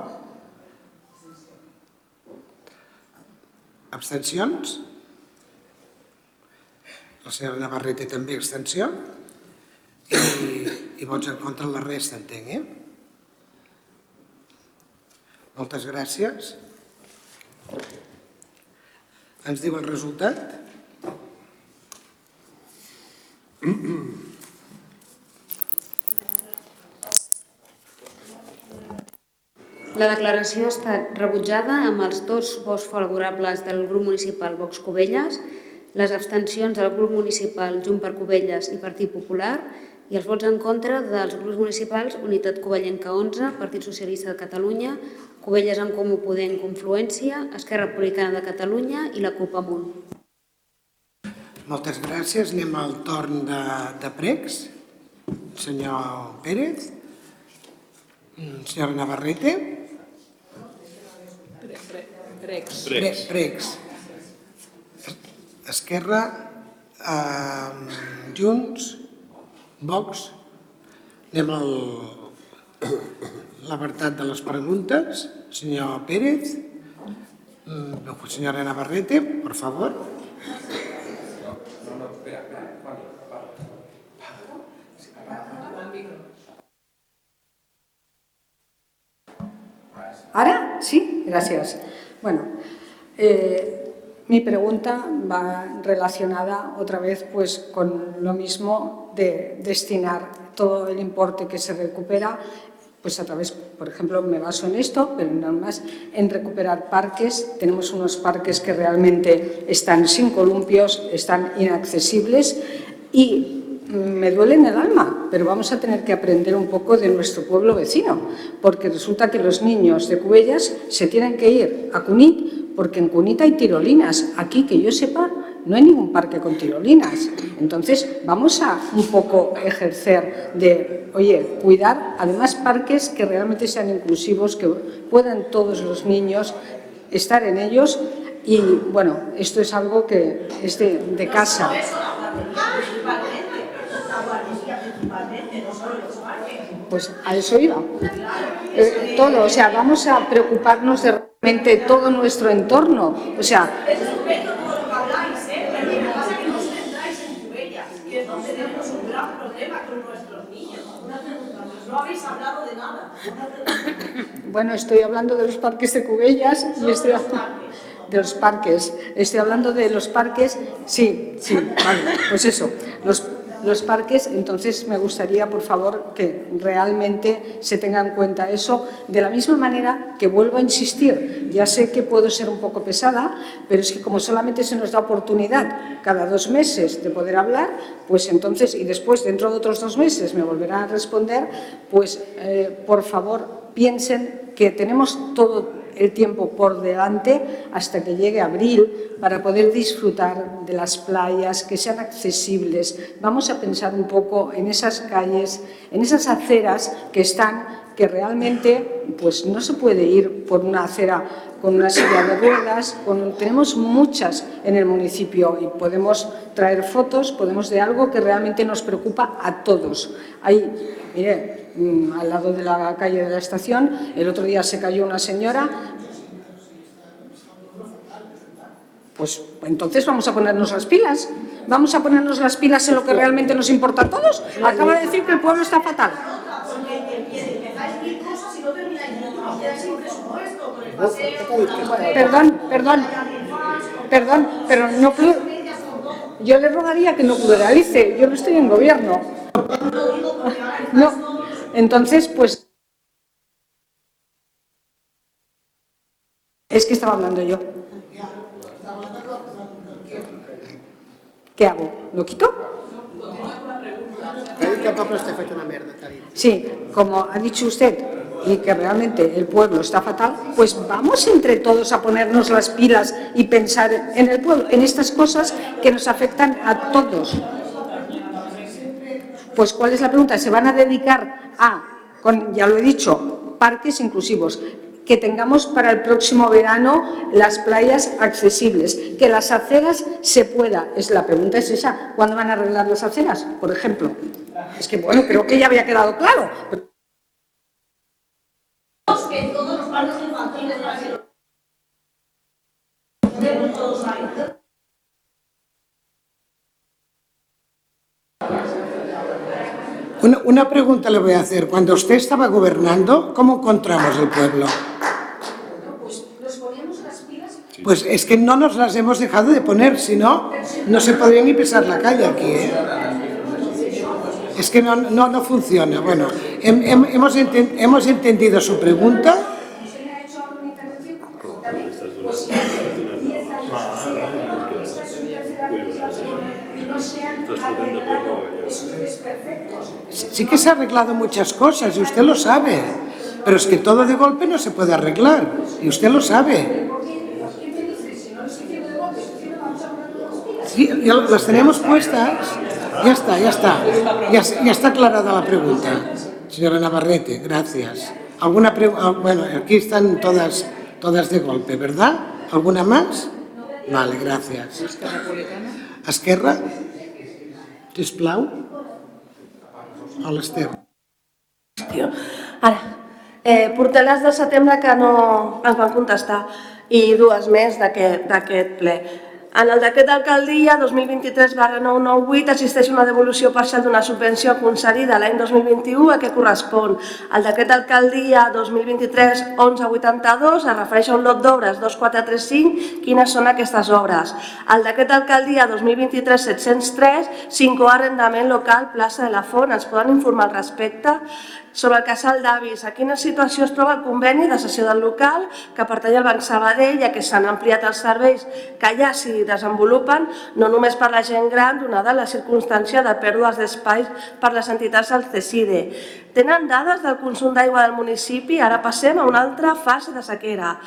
Abstencions? 3.91 4.77
La 7.25 7.31
senyora 7.33 7.59
Navarrete 7.61 8.07
també 8.09 8.37
abstenció? 8.39 8.87
I, 10.11 10.17
i 11.03 11.07
vots 11.07 11.29
en 11.31 11.37
contra 11.43 11.67
la 11.69 11.83
resta, 11.83 12.17
entenc, 12.19 12.47
eh? 12.55 12.61
Moltes 15.59 15.85
gràcies. 15.91 16.55
Ens 19.51 19.63
diu 19.63 19.77
el 19.77 19.87
resultat? 19.87 20.41
La 29.99 30.07
declaració 30.07 30.69
ha 30.69 30.71
estat 30.71 31.17
rebutjada 31.19 31.81
amb 31.89 31.99
els 32.05 32.21
dos 32.23 32.53
vots 32.63 32.85
favorables 32.87 33.65
del 33.65 33.81
grup 33.89 34.05
municipal 34.07 34.53
Vox 34.55 34.79
Cubelles, 34.79 35.35
les 35.99 36.13
abstencions 36.15 36.77
del 36.79 36.93
grup 36.95 37.11
municipal 37.11 37.81
Junt 37.83 37.99
per 37.99 38.13
Cubelles 38.15 38.69
i 38.71 38.77
Partit 38.79 39.11
Popular 39.11 39.57
i 40.07 40.15
els 40.15 40.29
vots 40.29 40.47
en 40.47 40.55
contra 40.63 41.01
dels 41.03 41.35
grups 41.41 41.59
municipals 41.59 42.15
Unitat 42.23 42.61
Covellenca 42.63 43.11
11, 43.11 43.49
Partit 43.59 43.83
Socialista 43.83 44.31
de 44.31 44.37
Catalunya, 44.39 44.93
Cubelles 45.43 45.83
en 45.83 45.91
Comú 45.97 46.21
Podent 46.23 46.55
Confluència, 46.63 47.43
Esquerra 47.59 47.89
Republicana 47.89 48.39
de 48.39 48.45
Catalunya 48.47 49.09
i 49.11 49.25
la 49.25 49.33
CUP 49.35 49.59
Amunt. 49.59 49.91
Moltes 51.67 51.99
gràcies. 51.99 52.55
Anem 52.55 52.73
al 52.79 52.95
torn 53.07 53.43
de, 53.47 53.59
de 53.99 54.15
pregs. 54.15 54.63
Senyor 55.59 56.39
Pérez. 56.47 56.89
Mm, 58.39 58.63
Senyora 58.63 58.95
Navarrete. 59.03 59.80
Pre, 62.41 63.11
pregs. 63.30 63.77
Esquerra, 65.72 66.22
eh, 67.00 67.72
Junts, 68.38 68.98
Vox. 69.82 70.30
Anem 71.32 71.50
al 71.56 71.69
l'apartat 73.69 74.17
de 74.19 74.27
les 74.27 74.41
preguntes. 74.43 75.27
Senyor 75.53 76.01
Pérez. 76.09 76.58
Mm, 77.66 78.17
Senyora 78.27 78.64
Navarrete, 78.64 79.22
por 79.22 79.56
favor. 79.56 79.93
¿Ahora? 90.33 90.70
Sí, 90.81 91.23
gracias. 91.27 91.77
Bueno, 92.21 92.41
eh, 93.17 93.93
mi 94.27 94.41
pregunta 94.41 95.05
va 95.29 95.81
relacionada 95.83 96.75
otra 96.79 96.99
vez 96.99 97.25
pues, 97.31 97.69
con 97.73 98.17
lo 98.21 98.33
mismo 98.33 99.11
de 99.15 99.59
destinar 99.63 100.53
todo 100.55 100.87
el 100.87 100.99
importe 100.99 101.47
que 101.47 101.57
se 101.57 101.73
recupera 101.73 102.39
pues 103.01 103.19
a 103.19 103.25
través, 103.25 103.51
por 103.51 103.89
ejemplo, 103.89 104.21
me 104.21 104.37
baso 104.37 104.67
en 104.67 104.75
esto, 104.75 105.15
pero 105.17 105.31
nada 105.31 105.51
más 105.51 105.81
en 106.13 106.29
recuperar 106.29 106.89
parques. 106.89 107.57
Tenemos 107.59 107.91
unos 107.93 108.17
parques 108.17 108.59
que 108.59 108.73
realmente 108.73 109.65
están 109.67 110.07
sin 110.07 110.29
columpios, 110.29 111.09
están 111.11 111.53
inaccesibles 111.57 112.61
y 113.11 113.60
me 113.91 114.31
duele 114.31 114.55
en 114.55 114.65
el 114.65 114.75
alma, 114.75 115.27
pero 115.29 115.45
vamos 115.45 115.71
a 115.71 115.79
tener 115.79 116.03
que 116.03 116.13
aprender 116.13 116.55
un 116.55 116.67
poco 116.67 116.97
de 116.97 117.09
nuestro 117.09 117.43
pueblo 117.43 117.75
vecino, 117.75 118.19
porque 118.61 118.89
resulta 118.89 119.29
que 119.29 119.39
los 119.39 119.61
niños 119.61 120.07
de 120.09 120.19
Cubellas 120.19 120.73
se 120.89 121.07
tienen 121.07 121.37
que 121.37 121.49
ir 121.49 121.89
a 121.93 122.01
Cunit, 122.01 122.75
porque 122.75 122.99
en 122.99 123.09
Cunit 123.09 123.41
hay 123.41 123.51
tirolinas. 123.53 124.29
Aquí, 124.37 124.65
que 124.65 124.81
yo 124.81 124.91
sepa, 124.91 125.29
no 125.65 125.75
hay 125.75 125.83
ningún 125.83 126.11
parque 126.11 126.39
con 126.39 126.57
tirolinas. 126.57 127.29
Entonces, 127.59 128.07
vamos 128.25 128.61
a 128.61 128.79
un 128.95 129.05
poco 129.07 129.53
ejercer 129.63 130.51
de, 130.55 131.09
oye, 131.13 131.57
cuidar, 131.61 132.15
además, 132.17 132.55
parques 132.55 133.09
que 133.09 133.25
realmente 133.25 133.67
sean 133.67 133.89
inclusivos, 133.89 134.55
que 134.55 134.67
puedan 134.67 135.51
todos 135.51 135.81
los 135.81 136.05
niños 136.05 136.53
estar 137.11 137.43
en 137.43 137.57
ellos. 137.57 137.99
Y 138.43 138.59
bueno, 138.91 139.17
esto 139.37 139.61
es 139.61 139.73
algo 139.73 140.07
que 140.07 140.47
es 140.63 140.79
de, 140.79 140.97
de 140.97 141.27
casa. 141.27 141.69
Pues 146.91 147.09
a 147.23 147.33
eso 147.33 147.57
iba. 147.57 147.77
Eh, 148.75 149.13
todo, 149.15 149.45
o 149.45 149.49
sea, 149.49 149.69
vamos 149.69 150.05
a 150.07 150.27
preocuparnos 150.27 151.01
de 151.03 151.21
realmente 151.41 151.77
todo 151.87 152.11
nuestro 152.11 152.49
entorno. 152.49 153.15
O 153.39 153.41
sea, 153.41 153.71
No 161.87 161.99
habéis 161.99 162.25
hablado 162.25 162.65
de 162.65 162.75
nada. 162.75 163.13
Bueno, 164.47 164.73
estoy 164.73 164.99
hablando 164.99 165.35
de 165.35 165.47
los 165.47 165.57
parques 165.57 165.93
de 165.93 166.03
Cubellas 166.03 166.65
y 166.81 166.91
estoy 166.91 167.13
de 168.09 168.17
los 168.17 168.33
parques. 168.33 168.93
Estoy 169.15 169.39
hablando 169.39 169.71
de 169.71 169.89
los 169.89 170.09
parques, 170.09 170.57
sí, 170.85 171.37
sí, 171.39 171.55
vale, 171.55 172.01
pues 172.29 172.43
eso, 172.45 172.69
los, 173.05 173.23
los 173.64 173.81
parques, 173.81 174.27
entonces 174.27 174.88
me 174.88 174.98
gustaría, 174.98 175.49
por 175.49 175.61
favor, 175.61 176.14
que 176.15 176.48
realmente 176.59 177.57
se 177.61 177.77
tenga 177.77 178.01
en 178.01 178.15
cuenta 178.15 178.49
eso, 178.49 178.88
de 179.07 179.22
la 179.22 179.30
misma 179.30 179.57
manera 179.57 180.15
que 180.19 180.27
vuelvo 180.27 180.57
a 180.57 180.61
insistir, 180.61 181.49
ya 181.51 181.65
sé 181.65 181.91
que 181.91 182.03
puedo 182.03 182.30
ser 182.30 182.49
un 182.49 182.59
poco 182.59 182.83
pesada, 182.83 183.35
pero 183.67 183.81
es 183.81 183.91
que 183.91 184.01
como 184.01 184.19
solamente 184.19 184.64
se 184.64 184.75
nos 184.75 184.91
da 184.91 184.99
oportunidad 184.99 186.01
cada 186.03 186.25
dos 186.25 186.49
meses 186.49 187.03
de 187.03 187.09
poder 187.09 187.35
hablar, 187.35 187.69
pues 188.07 188.30
entonces, 188.30 188.75
y 188.75 188.83
después 188.83 189.23
dentro 189.23 189.49
de 189.49 189.57
otros 189.57 189.80
dos 189.80 189.98
meses 189.98 190.33
me 190.33 190.43
volverán 190.43 190.83
a 190.83 190.88
responder, 190.88 191.48
pues 191.90 192.23
eh, 192.38 192.83
por 192.85 193.03
favor 193.03 193.61
piensen 193.73 194.51
que 194.56 194.72
tenemos 194.72 195.33
todo 195.33 195.80
el 196.01 196.11
tiempo 196.13 196.49
por 196.49 196.81
delante 196.81 197.65
hasta 197.71 198.03
que 198.03 198.15
llegue 198.15 198.41
abril 198.41 199.17
para 199.19 199.43
poder 199.43 199.71
disfrutar 199.71 200.65
de 200.65 200.73
las 200.73 200.97
playas 200.97 201.63
que 201.63 201.77
sean 201.77 201.99
accesibles. 201.99 202.97
Vamos 203.21 203.51
a 203.51 203.61
pensar 203.61 203.93
un 203.93 204.07
poco 204.07 204.51
en 204.51 204.67
esas 204.67 205.01
calles, 205.01 205.61
en 205.91 206.01
esas 206.01 206.27
aceras 206.27 206.91
que 207.11 207.21
están 207.21 207.81
que 207.95 208.07
realmente 208.07 209.03
pues 209.21 209.45
no 209.45 209.61
se 209.61 209.73
puede 209.73 210.03
ir 210.03 210.45
por 210.45 210.65
una 210.65 210.85
acera 210.85 211.23
con 211.61 211.75
una 211.75 211.91
silla 211.91 212.23
de 212.23 212.38
ruedas, 212.38 212.97
con, 213.05 213.33
tenemos 213.33 213.75
muchas 213.75 214.43
en 214.63 214.75
el 214.75 214.85
municipio 214.85 215.59
y 215.61 215.67
podemos 215.77 216.27
traer 216.55 216.83
fotos, 216.83 217.31
podemos 217.31 217.69
de 217.69 217.80
algo 217.80 218.09
que 218.09 218.19
realmente 218.19 218.65
nos 218.65 218.81
preocupa 218.81 219.38
a 219.39 219.63
todos. 219.63 220.15
Hay, 220.41 220.71
mire, 221.13 221.60
al 222.19 222.30
lado 222.30 222.53
de 222.53 222.64
la 222.64 222.95
calle 222.95 223.24
de 223.24 223.30
la 223.30 223.38
estación, 223.38 224.14
el 224.16 224.27
otro 224.27 224.43
día 224.43 224.64
se 224.64 224.80
cayó 224.80 225.06
una 225.06 225.19
señora, 225.19 225.69
pues 229.16 229.41
entonces 229.64 230.06
vamos 230.06 230.27
a 230.27 230.33
ponernos 230.33 230.72
las 230.72 230.85
pilas, 230.85 231.30
vamos 231.67 231.93
a 231.93 232.01
ponernos 232.01 232.40
las 232.40 232.58
pilas 232.58 232.88
en 232.90 232.95
lo 232.95 233.03
que 233.03 233.14
realmente 233.14 233.53
nos 233.53 233.69
importa 233.69 234.03
a 234.03 234.09
todos. 234.09 234.43
Acaba 234.64 234.95
de 234.95 235.06
decir 235.06 235.24
que 235.24 235.33
el 235.33 235.40
pueblo 235.40 235.61
está 235.61 235.80
fatal. 235.82 236.11
Perdón, 242.14 242.61
perdón, 242.69 243.06
perdón, 244.09 244.48
pero 244.67 244.91
no 244.91 245.14
yo 246.43 246.59
le 246.59 246.69
rogaría 246.69 247.16
que 247.16 247.24
no 247.24 247.35
pluralice, 247.35 248.17
yo 248.19 248.27
no 248.27 248.33
estoy 248.33 248.58
en 248.58 248.69
gobierno. 248.69 249.22
No, 250.93 251.30
entonces, 251.74 252.27
pues... 252.27 252.67
Es 256.69 256.85
que 256.85 256.93
estaba 256.93 257.14
hablando 257.14 257.41
yo. 257.41 257.59
¿Qué 261.56 261.67
hago? 261.67 261.91
¿Lo 262.14 262.25
quito? 262.25 262.53
Sí, 266.33 266.72
como 266.93 267.27
ha 267.30 267.38
dicho 267.40 267.67
usted, 267.67 267.98
y 268.45 268.58
que 268.58 268.74
realmente 268.74 269.38
el 269.38 269.45
pueblo 269.45 269.82
está 269.82 270.01
fatal, 270.01 270.35
pues 270.56 270.75
vamos 270.88 271.27
entre 271.27 271.58
todos 271.58 271.91
a 271.91 272.01
ponernos 272.01 272.50
las 272.50 272.69
pilas 272.69 273.14
y 273.35 273.43
pensar 273.45 274.14
en 274.16 274.30
el 274.30 274.41
pueblo, 274.41 274.66
en 274.69 274.82
estas 274.82 275.11
cosas 275.11 275.53
que 275.82 275.91
nos 275.91 276.08
afectan 276.08 276.59
a 276.64 276.91
todos. 276.91 277.35
Pues 279.56 279.74
¿cuál 279.74 279.93
es 279.93 280.01
la 280.01 280.09
pregunta? 280.09 280.38
¿Se 280.38 280.50
van 280.50 280.67
a 280.67 280.74
dedicar 280.74 281.50
a, 281.61 281.83
con, 282.22 282.53
ya 282.53 282.67
lo 282.67 282.77
he 282.77 282.81
dicho, 282.81 283.56
parques 283.57 284.01
inclusivos? 284.01 284.59
que 285.06 285.17
tengamos 285.17 285.65
para 285.67 285.91
el 285.91 286.03
próximo 286.03 286.49
verano 286.49 287.30
las 287.33 287.59
playas 287.59 288.14
accesibles, 288.19 288.95
que 289.17 289.27
las 289.27 289.51
aceras 289.51 290.06
se 290.22 290.45
pueda. 290.45 290.90
Es 290.95 291.09
la 291.09 291.25
pregunta 291.25 291.57
es 291.57 291.69
esa, 291.72 292.14
¿cuándo 292.15 292.35
van 292.35 292.49
a 292.49 292.53
arreglar 292.53 292.88
las 292.88 293.03
aceras, 293.03 293.45
por 293.59 293.72
ejemplo? 293.72 294.11
Es 294.80 294.88
que 294.88 294.98
bueno, 294.98 295.23
creo 295.27 295.45
que 295.45 295.57
ya 295.57 295.65
había 295.65 295.85
quedado 295.85 296.17
claro. 296.17 296.49
Una, 310.24 310.40
una, 310.43 310.69
pregunta 310.69 311.09
le 311.09 311.19
voy 311.19 311.33
a 311.33 311.40
hacer. 311.40 311.67
Cuando 311.67 311.93
usted 311.93 312.16
estaba 312.16 312.48
gobernando, 312.48 313.33
¿cómo 313.33 313.58
encontramos 313.58 314.17
el 314.17 314.30
pueblo? 314.30 314.66
Pues 317.83 318.06
es 318.08 318.25
que 318.25 318.38
no 318.38 318.56
nos 318.56 318.75
las 318.75 318.95
hemos 318.95 319.19
dejado 319.19 319.51
de 319.51 319.61
poner, 319.61 320.00
si 320.00 320.16
no, 320.16 320.51
no 320.88 321.00
se 321.00 321.14
podría 321.14 321.41
ni 321.43 321.53
pisar 321.53 321.88
la 321.88 321.98
calle 322.00 322.25
aquí. 322.25 322.45
¿eh? 322.45 322.72
Es 324.58 324.69
que 324.69 324.82
no, 324.83 324.95
no, 324.95 325.27
no 325.27 325.41
funciona. 325.41 326.00
Bueno, 326.01 326.27
hem, 326.61 326.83
hem, 326.83 327.06
hemos, 327.06 327.35
enten, 327.35 327.75
hemos 327.80 328.06
entendido 328.06 328.61
su 328.61 328.80
pregunta. 328.80 329.50
Sí 340.31 340.45
que 340.45 340.57
se 340.57 340.69
ha 340.69 340.71
arreglado 340.73 341.13
muchas 341.13 341.53
cosas 341.53 341.95
y 341.97 342.01
usted 342.01 342.21
lo 342.21 342.35
sabe, 342.35 342.79
pero 343.43 343.57
es 343.57 343.67
que 343.67 343.77
todo 343.77 344.05
de 344.05 344.15
golpe 344.15 344.47
no 344.47 344.57
se 344.57 344.71
puede 344.71 344.93
arreglar 344.93 345.51
y 345.81 345.89
usted 345.89 346.09
lo 346.09 346.21
sabe. 346.21 346.89
Sí, 350.65 350.89
ya 351.03 351.15
las 351.15 351.45
tenemos 351.45 351.79
puestas. 351.79 352.31
Ya 353.03 353.11
está, 353.11 353.39
ya 353.39 353.49
está. 353.49 353.77
Ya, 354.31 354.41
ya 354.41 354.71
está 354.71 354.89
aclarada 354.89 355.33
la 355.33 355.45
pregunta. 355.45 355.89
Señora 356.47 356.79
Navarrete, 356.79 357.39
gracias. 357.39 358.13
¿Alguna 358.39 358.73
pregunta? 358.73 359.09
Bueno, 359.09 359.43
aquí 359.55 359.77
están 359.77 360.19
todas, 360.19 360.65
todas 360.99 361.29
de 361.29 361.39
golpe, 361.39 361.75
¿verdad? 361.75 362.19
¿Alguna 362.51 362.83
más? 362.83 363.29
Vale, 363.91 364.17
gracias. 364.19 364.83
Esquerra? 366.07 366.57
Sisplau? 367.93 368.70
A 370.25 370.32
l'Ester. 370.32 370.67
Ara, 372.61 372.80
eh, 373.43 373.74
portades 373.77 374.22
de 374.24 374.32
setembre 374.32 374.77
que 374.80 374.95
no 374.95 375.11
ens 375.66 375.77
van 375.77 375.93
contestar 375.95 376.43
i 376.90 377.16
dues 377.17 377.48
més 377.50 377.80
d'aquest 377.82 378.77
ple. 378.80 378.95
En 379.51 379.67
el 379.67 379.81
decret 379.83 380.07
d'alcaldia 380.07 380.77
2023 380.80 381.57
998 381.57 382.53
existeix 382.53 382.88
una 382.88 383.03
devolució 383.03 383.49
parcial 383.51 383.81
d'una 383.83 383.99
subvenció 384.07 384.53
concedida 384.61 385.17
l'any 385.19 385.35
2021 385.41 386.07
a 386.13 386.15
què 386.21 386.30
correspon. 386.31 386.93
El 387.35 387.43
decret 387.43 387.67
d'alcaldia 387.67 388.45
2023 388.53 389.43
1182 389.57 390.69
es 390.71 390.77
refereix 390.77 391.09
a 391.09 391.17
un 391.17 391.27
lot 391.27 391.41
d'obres 391.43 391.81
2435. 391.83 393.01
Quines 393.03 393.35
són 393.35 393.51
aquestes 393.51 393.91
obres? 393.91 394.31
El 394.71 394.88
decret 394.88 395.11
d'alcaldia 395.11 395.67
2023 395.67 396.47
703 396.47 397.51
5 397.59 397.91
arrendament 397.91 398.47
local 398.47 398.88
plaça 398.95 399.25
de 399.25 399.33
la 399.35 399.43
Font. 399.43 399.75
Ens 399.75 399.89
poden 399.91 400.15
informar 400.15 400.47
al 400.47 400.61
respecte? 400.61 401.19
Sobre 401.74 401.98
el 402.00 402.03
casal 402.03 402.41
d'avis. 402.43 402.83
A 402.85 402.93
quina 402.95 403.17
situació 403.17 403.66
es 403.66 403.74
troba 403.75 403.98
el 403.98 404.03
conveni 404.06 404.48
de 404.50 404.59
cessió 404.59 404.88
del 404.88 405.01
local 405.03 405.48
que 405.75 405.85
pertany 405.88 406.17
al 406.19 406.27
Banc 406.27 406.41
Sabadell, 406.45 407.00
ja 407.01 407.11
que 407.14 407.24
s'han 407.25 407.48
ampliat 407.50 407.85
els 407.88 408.01
serveis 408.03 408.48
que 408.82 408.93
ja 409.00 409.14
s'hi 409.14 409.45
desenvolupen, 409.48 410.27
no 410.56 410.72
només 410.72 410.98
per 411.00 411.11
la 411.11 411.24
gent 411.24 411.50
gran, 411.51 411.80
donada 411.83 412.14
la 412.14 412.27
circumstància 412.27 413.06
de 413.06 413.16
pèrdues 413.22 413.58
d'espais 413.58 414.09
per 414.41 414.53
les 414.53 414.69
entitats 414.69 415.14
del 415.14 415.25
CECIDE. 415.32 415.82
Tenen 416.32 416.67
dades 416.69 417.01
del 417.03 417.17
consum 417.19 417.51
d'aigua 417.56 417.82
del 417.83 417.95
municipi? 417.98 418.61
Ara 418.64 418.77
passem 418.83 419.17
a 419.19 419.25
una 419.27 419.41
altra 419.43 419.74
fase 419.75 420.14
de 420.16 420.22
sequera. 420.24 420.77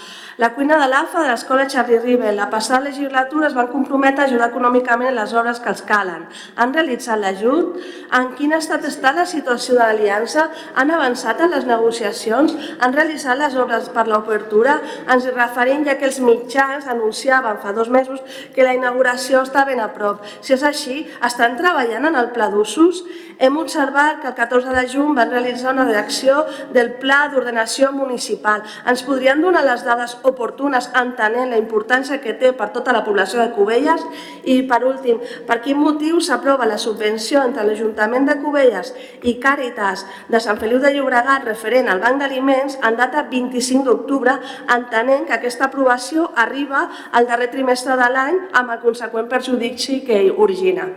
La 0.41 0.55
cuina 0.57 0.79
de 0.81 0.87
l'AFA 0.89 1.21
de 1.21 1.29
l'Escola 1.29 1.67
Charlie 1.69 2.01
Rivel. 2.01 2.37
La 2.37 2.49
passada 2.49 2.81
legislatura 2.87 3.51
es 3.51 3.57
van 3.57 3.69
comprometre 3.69 4.25
a 4.25 4.29
ajudar 4.31 4.49
econòmicament 4.49 5.11
en 5.11 5.19
les 5.19 5.35
obres 5.37 5.61
que 5.61 5.69
els 5.69 5.85
calen. 5.85 6.25
Han 6.57 6.73
realitzat 6.73 7.21
l'ajut? 7.21 7.77
En 8.17 8.33
quin 8.39 8.57
estat 8.57 8.89
està 8.89 9.13
la 9.13 9.27
situació 9.29 9.77
de 9.77 9.83
l'aliança? 9.85 10.49
Han 10.75 10.91
avançat 10.91 11.41
en 11.45 11.53
les 11.55 11.67
negociacions? 11.69 12.55
Han 12.83 12.95
realitzat 12.97 13.39
les 13.39 13.55
obres 13.61 13.87
per 13.95 14.07
l'obertura? 14.11 14.79
Ens 15.11 15.29
referim 15.31 15.85
ja 15.87 15.95
que 16.01 16.09
els 16.09 16.19
mitjans 16.25 16.89
anunciaven 16.91 17.61
fa 17.63 17.75
dos 17.77 17.91
mesos 17.95 18.23
que 18.55 18.67
la 18.67 18.75
inauguració 18.75 19.45
està 19.47 19.63
ben 19.69 19.83
a 19.83 19.91
prop. 19.95 20.25
Si 20.43 20.55
és 20.57 20.65
així, 20.67 21.05
estan 21.23 21.55
treballant 21.61 22.11
en 22.11 22.19
el 22.19 22.33
pla 22.35 22.51
d'usos? 22.51 23.05
Hem 23.39 23.57
observat 23.59 24.21
que 24.23 24.29
el 24.31 24.35
14 24.35 24.75
de 24.75 24.85
juny 24.91 25.15
van 25.15 25.31
realitzar 25.31 25.73
una 25.73 25.87
redacció 25.87 26.45
del 26.75 26.93
Pla 27.03 27.25
d'Ordenació 27.33 27.91
Municipal. 27.93 28.63
Ens 28.87 29.03
podrien 29.07 29.43
donar 29.43 29.65
les 29.67 29.83
dades 29.87 30.17
oportunes 30.23 30.91
entenent 30.95 31.51
la 31.51 31.59
importància 31.59 32.21
que 32.23 32.37
té 32.39 32.53
per 32.55 32.71
tota 32.75 32.95
la 32.95 33.03
població 33.07 33.43
de 33.43 33.51
Cubelles? 33.57 34.05
I, 34.45 34.63
per 34.71 34.85
últim, 34.87 35.19
per 35.49 35.61
quin 35.65 35.81
motiu 35.83 36.21
s'aprova 36.23 36.69
la 36.71 36.79
subvenció 36.79 37.43
entre 37.43 37.67
l'Ajuntament 37.67 38.31
de 38.31 38.39
Cubelles 38.43 38.95
i 39.23 39.37
Càritas 39.43 40.07
de 40.31 40.41
Sant 40.41 40.59
Feliu 40.59 40.64
de 40.65 40.91
Llobregat 40.95 41.45
referent 41.45 41.89
al 41.93 42.01
Banc 42.01 42.21
d'Aliments 42.23 42.79
en 42.83 42.97
data 42.97 43.25
25 43.29 43.85
d'octubre, 43.85 44.33
entenent 44.73 45.27
que 45.29 45.35
aquesta 45.37 45.67
aprovació 45.69 46.31
arriba 46.37 46.87
al 47.13 47.29
darrer 47.29 47.51
trimestre 47.53 47.97
de 48.01 48.09
l'any 48.09 48.39
amb 48.53 48.73
el 48.73 48.81
conseqüent 48.81 49.29
perjudici 49.29 50.01
que 50.07 50.31
origina. 50.33 50.89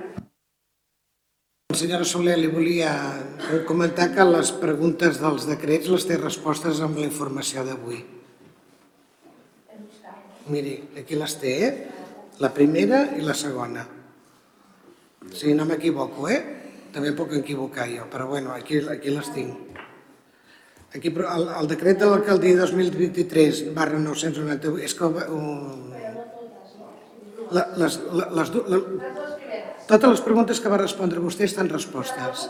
Senyora 1.75 2.07
Soler, 2.07 2.37
li 2.39 2.47
volia 2.47 2.93
comentar 3.67 4.13
que 4.15 4.23
les 4.25 4.53
preguntes 4.55 5.19
dels 5.19 5.45
decrets 5.49 5.91
les 5.91 6.07
té 6.07 6.17
respostes 6.17 6.79
amb 6.81 6.97
la 6.97 7.05
informació 7.05 7.65
d'avui. 7.67 7.99
Miri, 10.47 10.77
aquí 10.97 11.19
les 11.19 11.35
té, 11.41 11.57
eh? 11.67 11.73
la 12.39 12.53
primera 12.55 13.03
i 13.17 13.25
la 13.25 13.35
segona. 13.35 13.83
Si 15.35 15.53
no 15.53 15.65
m'equivoco, 15.67 16.29
eh? 16.31 16.56
També 16.97 17.11
puc 17.13 17.35
equivocar 17.37 17.83
jo, 17.91 18.07
però 18.09 18.25
bueno, 18.25 18.55
aquí, 18.57 18.79
aquí 18.89 19.11
les 19.13 19.27
tinc. 19.29 19.75
Aquí, 20.97 21.11
el, 21.13 21.43
el 21.59 21.67
decret 21.69 21.99
de 22.01 22.07
l'alcaldia 22.09 22.57
2023 22.63 23.59
barra 23.75 23.99
998 24.01 24.81
és 24.87 24.95
que 24.97 25.09
um, 25.35 25.91
la, 27.53 27.67
les, 27.83 27.99
les, 28.17 28.33
les, 28.39 28.49
les, 28.73 28.81
totes 29.91 30.15
les 30.15 30.25
preguntes 30.25 30.63
que 30.63 30.73
va 30.73 30.81
respondre 30.81 31.21
vostè 31.21 31.45
estan 31.45 31.69
respostes. 31.69 32.47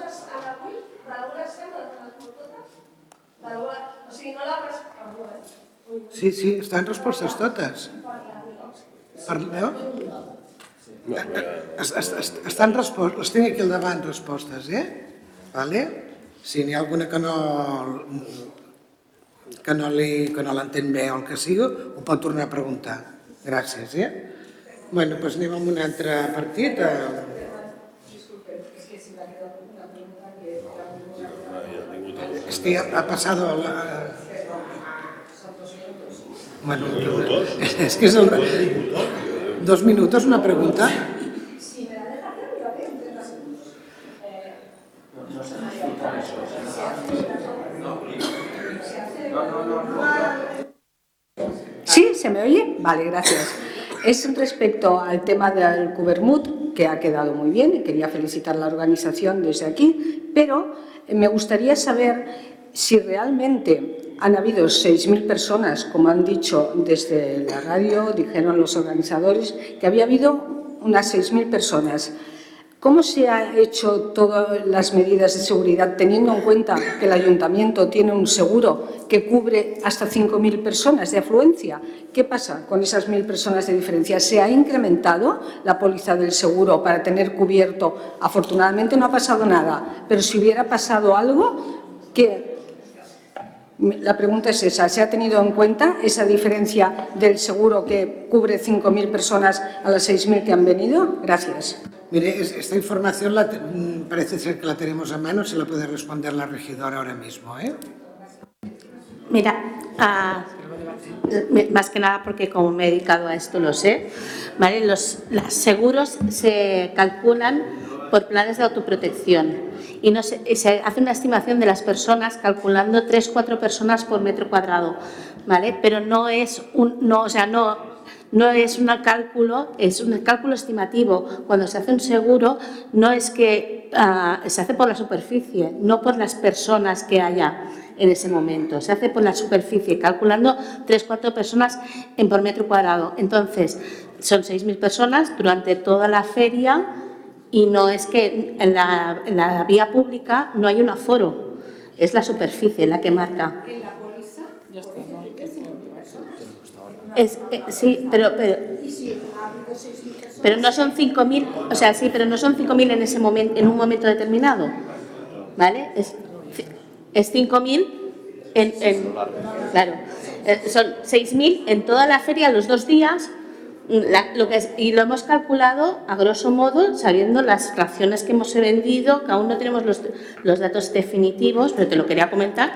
Sí, 6.15 6.31
sí, 6.31 6.55
estan 6.63 6.87
respostes 6.87 7.35
totes. 7.43 7.89
Parleu? 9.27 9.75
Estan 11.07 12.73
respostes, 12.75 13.19
les 13.21 13.31
tinc 13.31 13.45
aquí 13.51 13.63
al 13.63 13.71
davant, 13.71 14.01
respostes, 14.03 14.67
eh? 14.75 14.83
Vale? 15.53 15.83
Si 16.43 16.65
n'hi 16.67 16.75
ha 16.75 16.81
alguna 16.83 17.07
que 17.07 17.19
no 17.19 17.35
que 19.63 19.73
no 19.75 19.89
li, 19.91 20.33
que 20.35 20.43
no 20.43 20.55
l'entén 20.55 20.91
bé 20.91 21.07
o 21.11 21.19
el 21.19 21.23
que 21.27 21.37
sigui, 21.39 21.63
ho 21.63 22.03
pot 22.03 22.21
tornar 22.23 22.47
a 22.47 22.51
preguntar. 22.51 22.97
Gràcies, 23.47 23.95
eh? 23.95 24.09
Bueno, 24.91 25.17
doncs 25.21 25.35
anem 25.39 25.55
amb 25.57 25.71
un 25.71 25.79
altre 25.83 26.15
partit. 26.35 26.79
Es 32.47 32.59
que 32.59 32.77
ha 32.77 33.07
pasado 33.07 33.55
la... 33.63 34.11
Bueno, 36.63 36.85
es 37.79 37.95
que 37.95 38.05
es 38.07 38.15
el... 38.15 39.26
Dos 39.67 39.83
minutos, 39.83 40.23
una 40.23 40.41
pregunta. 40.41 40.89
¿Sí? 51.83 52.11
¿Se 52.15 52.29
me 52.29 52.43
oye? 52.43 52.77
Vale, 52.79 53.03
gracias. 53.03 53.55
Es 54.05 54.33
respecto 54.37 55.01
al 55.01 55.25
tema 55.25 55.51
del 55.51 55.93
Cubermut, 55.95 56.73
que 56.73 56.87
ha 56.87 57.01
quedado 57.01 57.33
muy 57.33 57.49
bien 57.49 57.75
y 57.75 57.83
quería 57.83 58.07
felicitar 58.07 58.55
a 58.55 58.59
la 58.59 58.67
organización 58.67 59.43
desde 59.43 59.65
aquí, 59.65 60.31
pero 60.33 60.75
me 61.09 61.27
gustaría 61.27 61.75
saber 61.75 62.25
si 62.71 62.99
realmente 62.99 64.06
han 64.19 64.35
habido 64.35 64.65
6.000 64.65 65.27
personas, 65.27 65.85
como 65.85 66.09
han 66.09 66.25
dicho 66.25 66.73
desde 66.75 67.45
la 67.49 67.61
radio, 67.61 68.11
dijeron 68.15 68.59
los 68.59 68.75
organizadores, 68.75 69.53
que 69.79 69.87
había 69.87 70.05
habido 70.05 70.57
unas 70.81 71.13
6.000 71.13 71.49
personas. 71.49 72.13
¿Cómo 72.79 73.01
se 73.01 73.27
han 73.27 73.57
hecho 73.57 74.11
todas 74.13 74.65
las 74.67 74.93
medidas 74.93 75.33
de 75.33 75.39
seguridad 75.39 75.95
teniendo 75.97 76.35
en 76.35 76.41
cuenta 76.41 76.75
que 76.99 77.07
el 77.07 77.11
ayuntamiento 77.11 77.87
tiene 77.89 78.13
un 78.13 78.27
seguro 78.27 78.87
que 79.09 79.25
cubre 79.25 79.79
hasta 79.83 80.07
5.000 80.07 80.61
personas 80.61 81.09
de 81.09 81.17
afluencia? 81.17 81.81
¿Qué 82.13 82.23
pasa 82.23 82.67
con 82.67 82.83
esas 82.83 83.09
1.000 83.09 83.25
personas 83.25 83.65
de 83.65 83.73
diferencia? 83.73 84.19
¿Se 84.19 84.39
ha 84.39 84.47
incrementado 84.47 85.41
la 85.63 85.79
póliza 85.79 86.15
del 86.15 86.31
seguro 86.31 86.83
para 86.83 87.01
tener 87.01 87.33
cubierto? 87.33 88.17
Afortunadamente 88.21 88.95
no 88.95 89.07
ha 89.07 89.11
pasado 89.11 89.45
nada, 89.47 90.05
pero 90.07 90.21
si 90.21 90.37
hubiera 90.37 90.65
pasado 90.65 91.17
algo, 91.17 91.81
¿qué, 92.13 92.56
la 93.79 94.17
pregunta 94.17 94.49
es 94.49 94.63
esa, 94.63 94.89
¿se 94.89 95.01
ha 95.01 95.09
tenido 95.09 95.41
en 95.41 95.51
cuenta 95.51 95.97
esa 96.01 96.25
diferencia 96.25 97.09
del 97.13 97.37
seguro 97.37 97.85
que 97.85 98.27
cubre 98.29 98.59
5.000 98.59 99.11
personas 99.11 99.61
a 99.83 99.91
las 99.91 100.09
6.000 100.09 100.43
que 100.43 100.53
han 100.53 100.65
venido? 100.65 101.19
Gracias. 101.21 101.81
Mire, 102.09 102.41
esta 102.41 102.75
información 102.75 103.35
la, 103.35 103.43
mm, 103.43 104.07
parece 104.09 104.39
ser 104.39 104.59
que 104.59 104.65
la 104.65 104.75
tenemos 104.75 105.11
a 105.11 105.17
mano, 105.17 105.43
se 105.43 105.57
la 105.57 105.65
puede 105.65 105.85
responder 105.85 106.33
la 106.33 106.47
regidora 106.47 106.97
ahora 106.97 107.13
mismo. 107.13 107.59
¿eh? 107.59 107.75
Mira, 109.29 109.55
uh, 109.99 111.71
más 111.71 111.89
que 111.89 111.99
nada 111.99 112.23
porque 112.23 112.49
como 112.49 112.71
me 112.71 112.87
he 112.87 112.91
dedicado 112.91 113.27
a 113.27 113.35
esto 113.35 113.59
lo 113.59 113.73
sé, 113.73 114.09
¿vale? 114.57 114.85
los, 114.85 115.19
los 115.29 115.53
seguros 115.53 116.17
se 116.29 116.93
calculan 116.95 117.61
por 118.09 118.27
planes 118.27 118.57
de 118.57 118.63
autoprotección 118.63 119.66
y 120.01 120.11
no 120.11 120.23
se, 120.23 120.55
se, 120.55 120.81
hace 120.83 121.01
una 121.01 121.11
estimación 121.11 121.59
de 121.59 121.65
las 121.65 121.81
personas 121.81 122.37
calculando 122.37 123.05
3-4 123.05 123.57
personas 123.57 124.05
por 124.05 124.21
metro 124.21 124.49
cuadrado, 124.49 124.95
¿vale? 125.45 125.77
pero 125.81 125.99
no 125.99 126.29
es 126.29 126.61
un, 126.73 126.97
no, 127.01 127.23
o 127.23 127.29
sea, 127.29 127.47
no, 127.47 127.77
no 128.31 128.49
es 128.51 128.77
un 128.77 128.87
cálculo, 129.03 129.71
es 129.77 130.01
un 130.01 130.17
cálculo 130.19 130.53
estimativo. 130.53 131.25
Cuando 131.47 131.67
se 131.67 131.77
hace 131.77 131.93
un 131.93 131.99
seguro, 131.99 132.57
no 132.91 133.11
es 133.11 133.29
que 133.29 133.89
uh, 133.93 134.49
se 134.49 134.61
hace 134.61 134.73
por 134.73 134.87
la 134.87 134.95
superficie, 134.95 135.73
no 135.79 136.01
por 136.01 136.17
las 136.17 136.35
personas 136.35 137.03
que 137.03 137.21
haya 137.21 137.69
en 137.97 138.09
ese 138.09 138.27
momento. 138.27 138.81
Se 138.81 138.91
hace 138.91 139.09
por 139.09 139.23
la 139.23 139.33
superficie, 139.33 139.97
calculando 139.97 140.57
3-4 140.87 141.33
personas 141.33 141.79
en 142.17 142.29
por 142.29 142.41
metro 142.41 142.67
cuadrado. 142.67 143.13
Entonces, 143.17 143.79
son 144.19 144.41
6.000 144.41 144.77
personas 144.77 145.37
durante 145.37 145.75
toda 145.75 146.07
la 146.07 146.23
feria 146.23 147.06
y 147.51 147.65
no 147.65 147.89
es 147.89 148.05
que 148.05 148.55
en 148.59 148.73
la, 148.73 149.21
en 149.25 149.37
la 149.37 149.63
vía 149.63 149.91
pública 149.91 150.51
no 150.55 150.67
hay 150.67 150.81
un 150.81 150.89
aforo, 150.89 151.57
es 151.97 152.13
la 152.13 152.23
superficie 152.23 152.87
la 152.87 153.01
que 153.01 153.11
marca. 153.11 153.63
Es, 157.15 157.39
eh, 157.51 157.63
sí, 157.69 158.07
pero, 158.11 158.33
pero, 158.37 158.57
pero 160.41 160.57
no 160.57 160.71
son 160.71 160.93
5.000, 160.93 161.71
o 161.71 161.75
sea, 161.75 161.93
sí, 161.93 162.09
pero 162.11 162.25
no 162.25 162.37
son 162.37 162.55
5.000 162.55 162.91
en 162.91 163.01
ese 163.01 163.19
momento, 163.19 163.59
en 163.59 163.67
un 163.67 163.75
momento 163.75 164.05
determinado, 164.05 164.69
¿vale? 165.57 165.91
Es, 165.95 166.15
es 167.13 167.33
5.000 167.33 167.87
en, 168.53 168.73
en, 168.81 169.13
claro, 169.71 169.93
eh, 170.45 170.61
son 170.67 170.85
6.000 171.03 171.63
en 171.67 171.85
toda 171.85 172.05
la 172.07 172.19
feria 172.19 172.51
los 172.51 172.67
dos 172.67 172.85
días, 172.85 173.29
La- 173.89 174.33
lo 174.35 174.49
que 174.49 174.57
es- 174.57 174.69
y 174.77 174.91
lo 174.91 175.01
hemos 175.01 175.23
calculado 175.23 175.99
a 176.07 176.15
grosso 176.17 176.51
modo 176.51 176.97
sabiendo 176.97 177.41
las 177.41 177.75
raciones 177.77 178.23
que 178.23 178.33
hemos 178.33 178.53
vendido, 178.53 179.23
que 179.23 179.31
aún 179.31 179.47
no 179.47 179.57
tenemos 179.57 179.85
los, 179.85 180.01
los 180.43 180.59
datos 180.59 180.91
definitivos, 180.91 181.71
pero 181.73 181.87
te 181.87 181.95
lo 181.95 182.05
quería 182.05 182.29
comentar, 182.29 182.71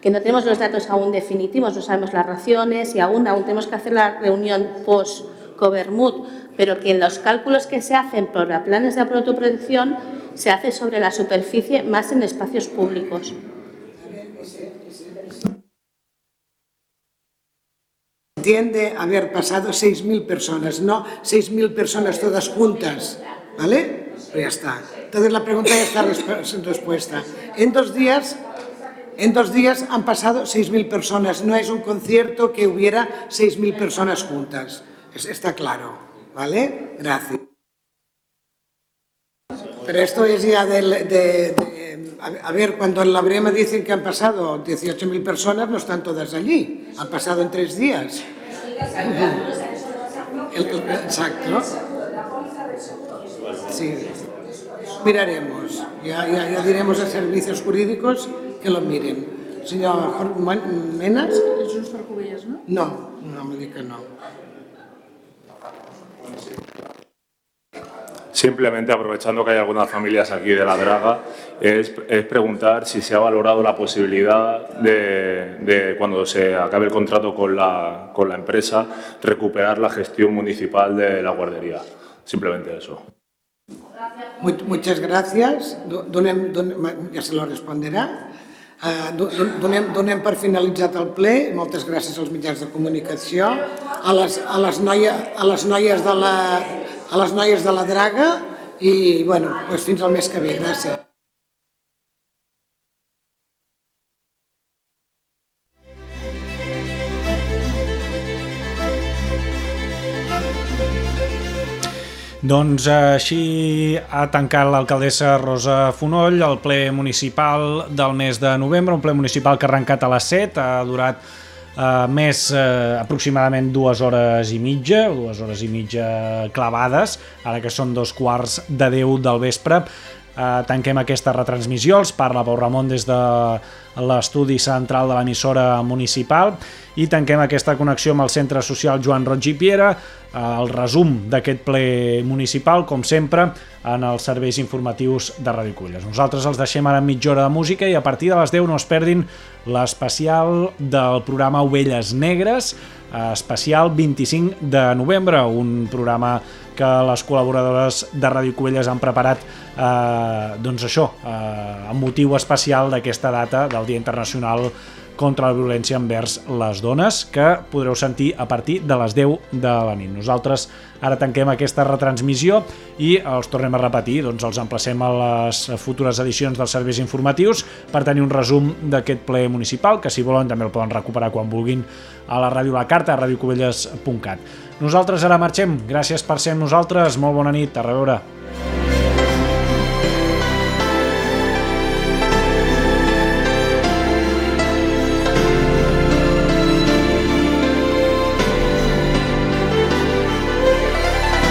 que 0.00 0.10
no 0.10 0.20
tenemos 0.20 0.46
los 0.46 0.58
datos 0.58 0.88
aún 0.88 1.12
definitivos, 1.12 1.74
no 1.76 1.82
sabemos 1.82 2.12
las 2.14 2.24
raciones 2.24 2.94
y 2.94 3.00
aún, 3.00 3.26
aún 3.28 3.42
tenemos 3.42 3.66
que 3.66 3.74
hacer 3.74 3.92
la 3.92 4.20
reunión 4.20 4.66
post-Covermut, 4.86 6.26
pero 6.56 6.80
que 6.80 6.94
los 6.94 7.18
cálculos 7.18 7.66
que 7.66 7.82
se 7.82 7.94
hacen 7.94 8.26
por 8.28 8.46
planes 8.64 8.94
de 8.94 9.00
autoprotección 9.02 9.96
se 10.34 10.50
hace 10.50 10.72
sobre 10.72 10.98
la 11.00 11.10
superficie 11.10 11.82
más 11.82 12.10
en 12.12 12.22
espacios 12.22 12.68
públicos. 12.68 13.34
Entiende 18.38 18.94
haber 18.96 19.32
pasado 19.32 19.70
6.000 19.70 20.24
personas, 20.24 20.78
no 20.80 21.04
6.000 21.24 21.74
personas 21.74 22.20
todas 22.20 22.48
juntas, 22.48 23.18
¿vale? 23.58 24.12
Pues 24.30 24.42
ya 24.42 24.46
está. 24.48 24.82
Entonces 25.06 25.32
la 25.32 25.44
pregunta 25.44 25.70
ya 25.70 25.82
está 25.82 26.44
sin 26.44 26.62
respuesta. 26.62 27.24
En 27.56 27.72
dos 27.72 27.92
días, 27.94 28.36
en 29.16 29.32
dos 29.32 29.52
días 29.52 29.84
han 29.90 30.04
pasado 30.04 30.44
6.000 30.46 30.88
personas. 30.88 31.42
No 31.44 31.56
es 31.56 31.68
un 31.68 31.80
concierto 31.80 32.52
que 32.52 32.68
hubiera 32.68 33.26
6.000 33.28 33.76
personas 33.76 34.22
juntas. 34.22 34.84
Es- 35.12 35.26
está 35.26 35.54
claro, 35.54 35.98
¿vale? 36.32 36.94
Gracias. 37.00 37.40
Pero 39.84 39.98
esto 39.98 40.24
es 40.24 40.42
ya 40.44 40.64
del- 40.64 41.08
de, 41.08 41.54
de- 41.58 41.77
a 42.20 42.52
ver, 42.52 42.76
cuando 42.76 43.02
en 43.02 43.12
la 43.12 43.20
Brema 43.20 43.50
dicen 43.50 43.84
que 43.84 43.92
han 43.92 44.02
pasado 44.02 44.62
18.000 44.64 45.22
personas, 45.22 45.68
no 45.68 45.76
están 45.76 46.02
todas 46.02 46.34
allí. 46.34 46.88
Han 46.98 47.08
pasado 47.08 47.42
en 47.42 47.50
tres 47.50 47.76
días. 47.76 48.22
El- 50.54 50.66
el- 50.68 50.90
exacto. 50.90 51.62
Sí. 53.70 53.94
Miraremos. 55.04 55.84
Ya, 56.04 56.26
ya, 56.28 56.50
ya 56.50 56.62
diremos 56.62 56.98
a 57.00 57.06
servicios 57.06 57.62
jurídicos 57.62 58.28
que 58.62 58.70
lo 58.70 58.80
miren. 58.80 59.26
Señor 59.64 60.14
Jorge 60.16 60.40
Men- 60.40 60.98
Menas. 60.98 61.34
Junts 61.72 61.90
per 61.90 62.02
Covelles, 62.02 62.44
no? 62.46 62.60
No, 62.66 63.10
no 63.22 63.44
me 63.44 63.56
diga 63.56 63.74
que 63.74 63.82
no. 63.82 63.96
Simplemente 68.38 68.92
aprovechando 68.92 69.44
que 69.44 69.50
hay 69.50 69.58
algunas 69.58 69.90
familias 69.90 70.30
aquí 70.30 70.50
de 70.50 70.64
la 70.64 70.76
Draga, 70.76 71.18
es, 71.60 71.92
es 72.08 72.24
preguntar 72.24 72.86
si 72.86 73.02
se 73.02 73.16
ha 73.16 73.18
valorado 73.18 73.64
la 73.64 73.74
posibilidad 73.74 74.68
de, 74.78 75.56
de, 75.58 75.96
cuando 75.98 76.24
se 76.24 76.54
acabe 76.54 76.86
el 76.86 76.92
contrato 76.92 77.34
con 77.34 77.56
la, 77.56 78.12
con 78.14 78.28
la 78.28 78.36
empresa, 78.36 78.86
recuperar 79.20 79.78
la 79.80 79.90
gestión 79.90 80.32
municipal 80.34 80.96
de 80.96 81.20
la 81.20 81.32
guardería. 81.32 81.82
Simplemente 82.24 82.76
eso. 82.78 83.02
Mu- 84.40 84.64
Muchas 84.68 85.00
gracias. 85.00 85.76
Do- 85.88 86.04
Donem, 86.04 86.52
donem, 86.52 87.10
ja 87.12 87.20
se 87.22 87.34
lo 87.34 87.44
responderà. 87.44 88.04
Do- 89.18 89.30
donem, 89.58 89.90
donem 89.92 90.22
per 90.22 90.36
finalitzat 90.38 90.94
el 90.94 91.08
ple. 91.10 91.50
Moltes 91.58 91.82
gràcies 91.88 92.14
als 92.22 92.30
mitjans 92.30 92.62
de 92.62 92.70
comunicació, 92.70 93.50
a 93.50 94.14
les, 94.14 94.38
a 94.46 94.60
les, 94.62 94.78
noia, 94.78 95.16
a 95.34 95.42
les 95.50 95.66
noies 95.66 96.04
de 96.06 96.14
la 96.14 96.34
a 97.10 97.18
les 97.22 97.32
noies 97.32 97.64
de 97.64 97.72
la 97.72 97.84
Draga 97.88 98.30
i 98.84 99.24
bueno, 99.24 99.54
doncs 99.70 99.84
fins 99.88 100.02
al 100.02 100.12
mes 100.14 100.28
que 100.28 100.40
ve. 100.42 100.58
Gràcies. 100.60 101.04
Doncs 112.48 112.84
així 112.86 113.98
ha 113.98 114.28
tancat 114.30 114.68
l'alcaldessa 114.70 115.34
Rosa 115.42 115.90
Fonoll 115.98 116.38
el 116.46 116.60
ple 116.62 116.92
municipal 116.94 117.88
del 117.90 118.14
mes 118.14 118.38
de 118.38 118.52
novembre, 118.62 118.94
un 118.94 119.02
ple 119.02 119.12
municipal 119.12 119.58
que 119.58 119.66
ha 119.66 119.72
arrencat 119.72 120.06
a 120.06 120.12
les 120.12 120.28
7, 120.30 120.62
ha 120.62 120.84
durat 120.86 121.18
eh, 121.78 122.06
més 122.10 122.44
eh, 122.52 122.98
aproximadament 122.98 123.70
dues 123.74 124.02
hores 124.04 124.52
i 124.54 124.58
mitja, 124.62 125.06
dues 125.14 125.40
hores 125.44 125.62
i 125.64 125.70
mitja 125.72 126.06
clavades, 126.54 127.18
ara 127.44 127.62
que 127.64 127.72
són 127.72 127.94
dos 127.96 128.12
quarts 128.16 128.60
de 128.68 128.90
10 128.98 129.22
del 129.24 129.42
vespre. 129.46 129.82
Eh, 130.38 130.62
tanquem 130.70 131.00
aquesta 131.00 131.32
retransmissió, 131.34 131.96
els 131.98 132.12
parla 132.14 132.44
Pau 132.46 132.54
Ramon 132.54 132.86
des 132.92 133.02
de 133.08 133.16
l'estudi 134.06 134.60
central 134.62 135.08
de 135.10 135.16
l'emissora 135.16 135.82
municipal. 135.82 136.52
I 136.94 137.08
tanquem 137.10 137.40
aquesta 137.42 137.74
connexió 137.78 138.14
amb 138.14 138.22
el 138.22 138.30
Centre 138.30 138.62
Social 138.62 139.02
Joan 139.02 139.26
Roig 139.26 139.48
i 139.50 139.56
Piera, 139.58 139.88
eh, 139.90 140.38
el 140.38 140.70
resum 140.70 141.24
d'aquest 141.32 141.64
ple 141.66 142.22
municipal, 142.22 142.86
com 142.86 143.02
sempre, 143.02 143.48
en 143.82 144.04
els 144.06 144.22
serveis 144.30 144.60
informatius 144.62 145.32
de 145.42 145.50
Ràdio 145.50 145.74
Culles. 145.74 146.06
Nosaltres 146.06 146.46
els 146.46 146.60
deixem 146.60 146.86
ara 146.86 147.00
mitja 147.02 147.32
hora 147.32 147.48
de 147.48 147.54
música 147.54 147.88
i 147.88 147.96
a 147.98 148.04
partir 148.06 148.30
de 148.30 148.38
les 148.38 148.54
10 148.54 148.68
no 148.68 148.76
es 148.78 148.86
perdin 148.86 149.26
l'especial 149.66 150.70
del 150.78 151.22
programa 151.26 151.64
Ovelles 151.66 152.14
Negres, 152.14 152.76
especial 153.32 153.90
25 153.94 154.56
de 154.60 154.94
novembre, 154.94 155.40
un 155.42 155.88
programa 155.90 156.38
que 156.78 156.88
les 157.08 157.24
col·laboradores 157.26 158.04
de 158.12 158.30
Ràdio 158.30 158.54
Cubelles 158.54 158.88
han 158.90 159.00
preparat 159.02 159.42
eh, 159.42 160.54
doncs 160.62 160.86
això, 160.86 161.08
eh, 161.26 161.90
amb 161.90 162.04
motiu 162.04 162.36
especial 162.38 162.92
d'aquesta 162.92 163.32
data 163.34 163.66
del 163.72 163.88
Dia 163.88 163.98
Internacional 163.98 164.68
contra 165.18 165.50
la 165.50 165.56
violència 165.58 165.98
envers 165.98 166.38
les 166.46 166.82
dones, 166.84 167.24
que 167.34 167.48
podreu 167.72 167.96
sentir 167.98 168.30
a 168.38 168.46
partir 168.48 168.78
de 168.86 168.96
les 169.00 169.16
10 169.16 169.50
de 169.52 169.72
la 169.88 169.96
nit. 169.98 170.12
Nosaltres 170.14 170.68
ara 171.02 171.18
tanquem 171.18 171.50
aquesta 171.50 171.84
retransmissió 171.86 172.62
i 173.02 173.16
els 173.18 173.50
tornem 173.50 173.74
a 173.74 173.82
repetir, 173.82 174.20
doncs 174.26 174.46
els 174.46 174.62
emplacem 174.62 175.02
a 175.02 175.10
les 175.18 175.64
futures 175.82 176.22
edicions 176.22 176.58
dels 176.58 176.74
serveis 176.78 177.02
informatius 177.02 177.64
per 177.92 178.04
tenir 178.06 178.24
un 178.24 178.32
resum 178.32 178.72
d'aquest 178.90 179.26
ple 179.26 179.44
municipal, 179.50 180.00
que 180.00 180.10
si 180.14 180.26
volen 180.26 180.48
també 180.48 180.66
el 180.66 180.74
poden 180.74 180.94
recuperar 180.94 181.32
quan 181.34 181.50
vulguin 181.50 181.84
a 182.28 182.40
la 182.40 182.50
ràdio 182.54 182.76
La 182.76 182.86
Carta, 182.86 183.14
a 183.14 183.20
radiocubelles.cat. 183.20 184.50
Nosaltres 184.78 185.24
ara 185.26 185.40
marxem. 185.42 185.80
Gràcies 185.88 186.22
per 186.22 186.38
ser 186.38 186.54
amb 186.54 186.68
nosaltres. 186.68 187.18
Molt 187.18 187.34
bona 187.34 187.54
nit. 187.54 187.74
A 187.76 187.82
reveure. 187.82 188.37